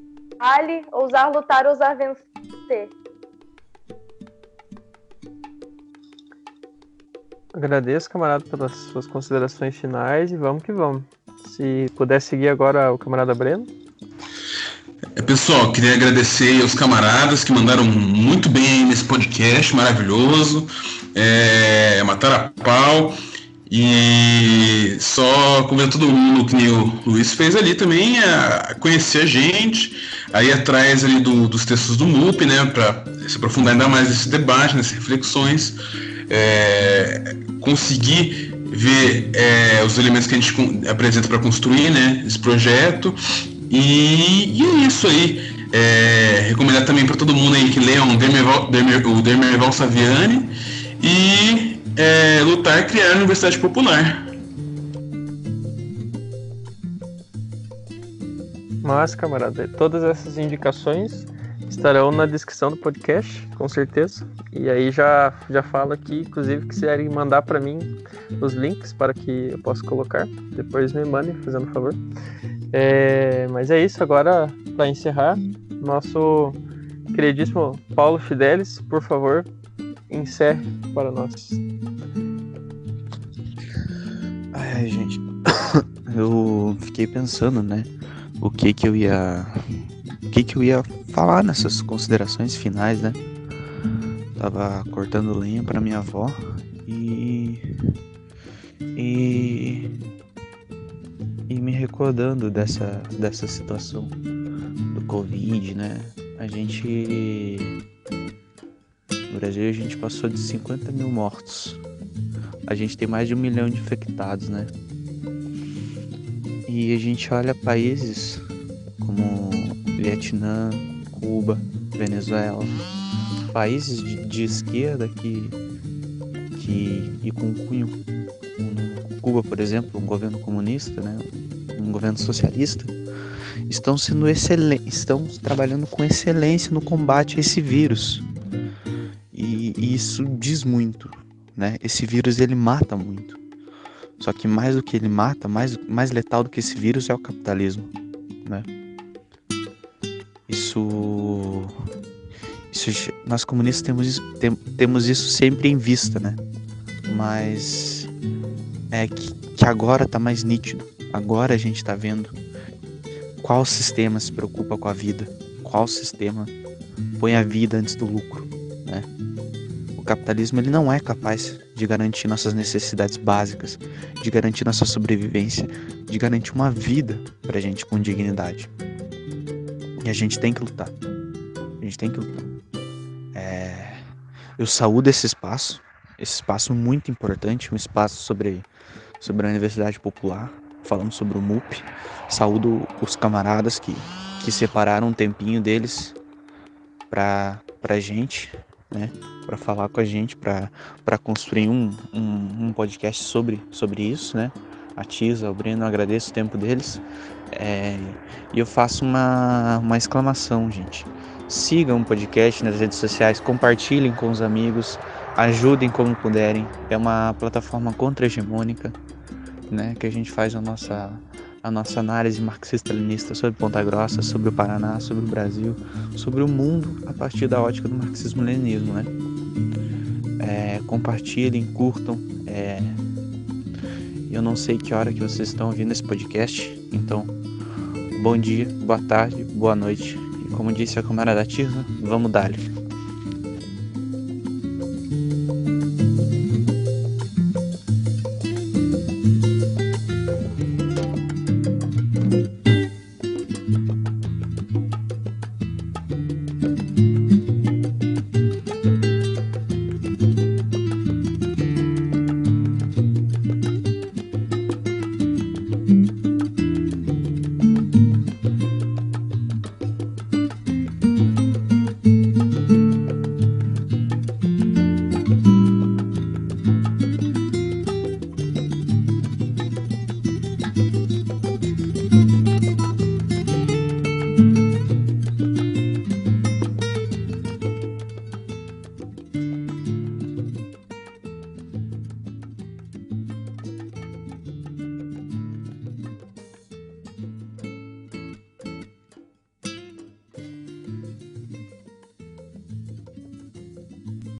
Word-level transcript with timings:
ali, 0.44 0.84
ousar 0.92 1.32
lutar, 1.32 1.66
ousar 1.66 1.96
vencer. 1.96 2.88
Agradeço, 7.54 8.10
camarada, 8.10 8.44
pelas 8.44 8.72
suas 8.72 9.06
considerações 9.06 9.76
finais 9.76 10.32
e 10.32 10.36
vamos 10.36 10.62
que 10.62 10.72
vamos. 10.72 11.04
Se 11.46 11.86
puder 11.94 12.20
seguir 12.20 12.48
agora 12.48 12.92
o 12.92 12.98
camarada 12.98 13.34
Breno. 13.34 13.64
É, 15.14 15.22
pessoal, 15.22 15.70
queria 15.70 15.94
agradecer 15.94 16.60
aos 16.62 16.74
camaradas 16.74 17.44
que 17.44 17.52
mandaram 17.52 17.84
muito 17.84 18.48
bem 18.48 18.84
nesse 18.86 19.04
podcast 19.04 19.74
maravilhoso. 19.76 20.66
É, 21.14 22.02
mataram 22.02 22.46
a 22.46 22.62
pau. 22.62 23.14
E 23.70 24.96
só 25.00 25.64
convidar 25.64 25.90
todo 25.90 26.06
mundo, 26.06 26.46
que 26.46 26.68
o 26.68 27.10
Luiz 27.10 27.32
fez 27.32 27.56
ali 27.56 27.74
também, 27.74 28.18
a 28.20 28.76
conhecer 28.78 29.22
a 29.22 29.26
gente, 29.26 29.96
aí 30.34 30.52
atrás 30.52 31.04
ali 31.04 31.20
do, 31.20 31.48
dos 31.48 31.64
textos 31.64 31.96
do 31.96 32.04
MUP, 32.04 32.44
né, 32.44 32.64
para 32.66 33.04
se 33.26 33.36
aprofundar 33.36 33.72
ainda 33.72 33.88
mais 33.88 34.08
nesse 34.08 34.28
debate, 34.28 34.76
nessas 34.76 34.92
reflexões 34.92 35.74
é, 36.28 37.36
conseguir 37.60 38.52
ver 38.66 39.30
é, 39.32 39.84
os 39.84 39.96
elementos 39.96 40.26
que 40.26 40.34
a 40.34 40.40
gente 40.40 40.88
apresenta 40.88 41.28
para 41.28 41.38
construir 41.38 41.90
né, 41.90 42.24
esse 42.26 42.38
projeto. 42.38 43.14
E, 43.70 44.60
e 44.60 44.62
é 44.62 44.86
isso 44.86 45.06
aí. 45.06 45.54
É, 45.72 46.46
recomendar 46.48 46.84
também 46.84 47.04
para 47.04 47.16
todo 47.16 47.34
mundo 47.34 47.56
aí 47.56 47.68
que 47.70 47.80
leiam 47.80 48.08
o 48.08 49.22
Demerval 49.22 49.72
Saviani 49.72 50.48
e 51.02 51.80
é, 51.96 52.42
lutar 52.44 52.80
e 52.80 52.84
criar 52.84 53.12
a 53.12 53.16
Universidade 53.16 53.58
Popular. 53.58 54.23
Mas, 58.84 59.14
camarada, 59.14 59.66
todas 59.66 60.04
essas 60.04 60.36
indicações 60.36 61.26
estarão 61.70 62.12
na 62.12 62.26
descrição 62.26 62.68
do 62.68 62.76
podcast, 62.76 63.48
com 63.56 63.66
certeza. 63.66 64.28
E 64.52 64.68
aí 64.68 64.90
já, 64.90 65.32
já 65.48 65.62
falo 65.62 65.94
aqui, 65.94 66.20
inclusive, 66.20 66.66
que 66.66 66.74
se 66.74 66.82
quiserem 66.82 67.08
mandar 67.08 67.40
para 67.40 67.58
mim 67.58 67.78
os 68.42 68.52
links 68.52 68.92
para 68.92 69.14
que 69.14 69.48
eu 69.52 69.58
possa 69.60 69.82
colocar, 69.82 70.26
depois 70.54 70.92
me 70.92 71.02
mandem, 71.02 71.34
fazendo 71.36 71.66
favor. 71.72 71.94
É, 72.74 73.46
mas 73.50 73.70
é 73.70 73.82
isso, 73.82 74.02
agora 74.02 74.52
para 74.76 74.86
encerrar, 74.86 75.34
nosso 75.70 76.52
queridíssimo 77.14 77.80
Paulo 77.94 78.18
Fidelis, 78.18 78.82
por 78.82 79.02
favor, 79.02 79.46
encerre 80.10 80.62
para 80.92 81.10
nós. 81.10 81.48
Ai, 84.52 84.88
gente, 84.88 85.18
eu 86.14 86.76
fiquei 86.80 87.06
pensando, 87.06 87.62
né, 87.62 87.82
o 88.44 88.50
que 88.50 88.74
que 88.74 88.86
eu 88.86 88.94
ia 88.94 89.46
que, 90.30 90.44
que 90.44 90.56
eu 90.56 90.62
ia 90.62 90.82
falar 91.08 91.42
nessas 91.42 91.80
considerações 91.80 92.54
finais, 92.54 93.00
né? 93.00 93.12
Tava 94.36 94.84
cortando 94.90 95.36
lenha 95.36 95.62
para 95.62 95.80
minha 95.80 95.98
avó 95.98 96.30
e. 96.86 97.58
E. 98.80 99.90
E 101.48 101.60
me 101.60 101.72
recordando 101.72 102.50
dessa, 102.50 103.00
dessa 103.18 103.46
situação 103.46 104.08
do 104.08 105.00
Covid, 105.06 105.74
né? 105.74 106.00
A 106.38 106.46
gente. 106.46 107.56
No 109.32 109.40
Brasil 109.40 109.68
a 109.68 109.72
gente 109.72 109.96
passou 109.96 110.28
de 110.28 110.38
50 110.38 110.92
mil 110.92 111.08
mortos. 111.08 111.78
A 112.66 112.74
gente 112.74 112.96
tem 112.96 113.08
mais 113.08 113.28
de 113.28 113.34
um 113.34 113.38
milhão 113.38 113.70
de 113.70 113.78
infectados, 113.78 114.48
né? 114.48 114.66
E 116.76 116.92
a 116.92 116.98
gente 116.98 117.32
olha 117.32 117.54
países 117.54 118.40
como 118.98 119.48
Vietnã, 119.96 120.70
Cuba, 121.08 121.56
Venezuela, 121.96 122.64
países 123.52 124.02
de, 124.02 124.24
de 124.24 124.42
esquerda 124.42 125.06
que, 125.06 125.48
que 126.58 127.12
e 127.22 127.30
com 127.30 127.54
cunho, 127.54 127.88
Cuba, 129.22 129.40
por 129.40 129.60
exemplo, 129.60 130.00
um 130.00 130.04
governo 130.04 130.40
comunista, 130.40 131.00
né, 131.00 131.16
um 131.78 131.92
governo 131.92 132.18
socialista, 132.18 132.84
estão 133.70 133.96
sendo 133.96 134.26
estão 134.28 135.28
trabalhando 135.44 135.86
com 135.86 136.02
excelência 136.02 136.72
no 136.72 136.80
combate 136.80 137.36
a 137.36 137.40
esse 137.40 137.60
vírus. 137.60 138.20
E, 139.32 139.74
e 139.78 139.94
isso 139.94 140.24
diz 140.24 140.64
muito, 140.64 141.08
né? 141.56 141.76
Esse 141.80 142.04
vírus 142.04 142.40
ele 142.40 142.56
mata 142.56 142.96
muito. 142.96 143.43
Só 144.24 144.32
que 144.32 144.48
mais 144.48 144.74
do 144.74 144.82
que 144.82 144.96
ele 144.96 145.06
mata, 145.06 145.46
mais, 145.46 145.76
mais 145.86 146.10
letal 146.10 146.42
do 146.42 146.48
que 146.48 146.58
esse 146.58 146.74
vírus 146.74 147.10
é 147.10 147.14
o 147.14 147.18
capitalismo, 147.18 147.86
né? 148.48 148.62
Isso, 150.48 151.66
isso 152.72 153.12
nós 153.26 153.44
comunistas 153.44 153.82
temos 153.82 154.22
tem, 154.40 154.54
temos 154.54 155.08
isso 155.08 155.28
sempre 155.28 155.68
em 155.68 155.76
vista, 155.76 156.18
né? 156.18 156.34
Mas 157.14 158.08
é 158.90 159.06
que, 159.06 159.34
que 159.34 159.64
agora 159.66 160.08
tá 160.08 160.18
mais 160.18 160.42
nítido. 160.42 160.86
Agora 161.12 161.52
a 161.52 161.58
gente 161.58 161.84
tá 161.84 161.94
vendo 161.94 162.30
qual 163.42 163.62
sistema 163.66 164.18
se 164.18 164.32
preocupa 164.32 164.78
com 164.78 164.88
a 164.88 164.94
vida, 164.94 165.28
qual 165.62 165.86
sistema 165.86 166.46
põe 167.20 167.34
a 167.36 167.42
vida 167.42 167.76
antes 167.76 167.94
do 167.94 168.06
lucro? 168.06 168.43
O 170.04 170.06
capitalismo 170.06 170.60
ele 170.60 170.68
não 170.68 170.92
é 170.92 171.00
capaz 171.00 171.58
de 171.74 171.86
garantir 171.86 172.28
nossas 172.28 172.52
necessidades 172.52 173.16
básicas, 173.16 173.78
de 174.22 174.30
garantir 174.30 174.62
nossa 174.62 174.84
sobrevivência, 174.84 175.66
de 176.04 176.18
garantir 176.18 176.52
uma 176.52 176.70
vida 176.70 177.18
pra 177.40 177.58
gente 177.58 177.86
com 177.86 177.98
dignidade. 177.98 178.68
E 180.04 180.10
a 180.10 180.12
gente 180.12 180.38
tem 180.38 180.52
que 180.52 180.60
lutar. 180.60 180.90
A 181.80 181.82
gente 181.82 181.96
tem 181.96 182.10
que 182.10 182.20
lutar. 182.20 182.44
É... 183.34 183.94
Eu 184.58 184.66
saúdo 184.66 185.08
esse 185.08 185.24
espaço, 185.24 185.80
esse 186.18 186.34
espaço 186.34 186.74
muito 186.74 187.10
importante, 187.10 187.72
um 187.72 187.76
espaço 187.76 188.16
sobre, 188.16 188.62
sobre 189.18 189.46
a 189.46 189.48
Universidade 189.48 189.98
Popular, 189.98 190.52
falando 190.82 191.12
sobre 191.12 191.38
o 191.38 191.40
MUP. 191.40 191.82
Saúdo 192.28 192.86
os 193.00 193.16
camaradas 193.16 193.78
que, 193.78 193.96
que 194.44 194.52
separaram 194.52 195.08
um 195.08 195.14
tempinho 195.14 195.62
deles 195.62 196.14
para 197.08 197.58
a 197.88 198.00
gente, 198.00 198.52
né? 198.90 199.10
Para 199.46 199.56
falar 199.56 199.88
com 199.88 200.00
a 200.00 200.04
gente, 200.04 200.36
para 200.36 201.18
construir 201.22 201.68
um, 201.68 201.90
um, 202.12 202.66
um, 202.66 202.72
podcast 202.72 203.22
sobre, 203.22 203.62
sobre 203.70 204.02
isso, 204.02 204.36
né? 204.36 204.50
A 204.96 205.04
Tisa, 205.04 205.50
o 205.50 205.54
Breno, 205.54 205.84
agradeço 205.84 206.30
o 206.30 206.34
tempo 206.34 206.56
deles. 206.56 207.00
É, 207.52 207.98
e 208.52 208.58
eu 208.58 208.66
faço 208.66 209.04
uma, 209.04 209.78
uma 209.78 209.96
exclamação, 209.96 210.70
gente. 210.70 211.04
Sigam 211.48 212.00
o 212.00 212.04
podcast 212.04 212.64
nas 212.64 212.80
redes 212.80 212.98
sociais, 212.98 213.38
compartilhem 213.38 214.12
com 214.12 214.30
os 214.30 214.40
amigos, 214.40 214.98
ajudem 215.36 215.90
como 215.90 216.14
puderem. 216.16 216.66
É 216.88 216.96
uma 216.96 217.34
plataforma 217.38 217.92
contra-hegemônica, 217.92 218.92
né, 219.70 219.94
que 219.98 220.06
a 220.06 220.10
gente 220.10 220.30
faz 220.30 220.54
a 220.54 220.60
nossa, 220.60 221.12
a 221.62 221.70
nossa 221.70 222.00
análise 222.00 222.40
marxista-leninista 222.40 223.34
sobre 223.34 223.58
Ponta 223.58 223.82
Grossa, 223.82 224.22
sobre 224.22 224.48
o 224.48 224.52
Paraná, 224.52 224.98
sobre 225.00 225.24
o 225.24 225.28
Brasil, 225.28 225.76
sobre 226.16 226.42
o 226.42 226.48
mundo 226.48 227.04
a 227.06 227.12
partir 227.12 227.46
da 227.46 227.60
ótica 227.60 227.88
do 227.88 227.94
marxismo-leninismo, 227.94 228.94
né? 228.94 229.04
É, 230.40 230.80
compartilhem, 230.86 231.64
curtam. 231.72 232.18
É, 232.46 232.80
eu 234.30 234.42
não 234.42 234.56
sei 234.56 234.76
que 234.76 234.92
hora 234.92 235.12
que 235.12 235.20
vocês 235.20 235.48
estão 235.48 235.68
ouvindo 235.68 235.92
esse 235.92 236.02
podcast, 236.02 236.78
então 236.92 237.26
bom 238.22 238.36
dia, 238.36 238.66
boa 238.66 239.00
tarde, 239.00 239.44
boa 239.44 239.76
noite. 239.76 240.18
E 240.44 240.50
como 240.50 240.72
disse 240.72 240.98
a 240.98 241.02
camarada 241.02 241.44
Tirna, 241.44 241.84
vamos 242.02 242.30
dar-lhe. 242.30 242.83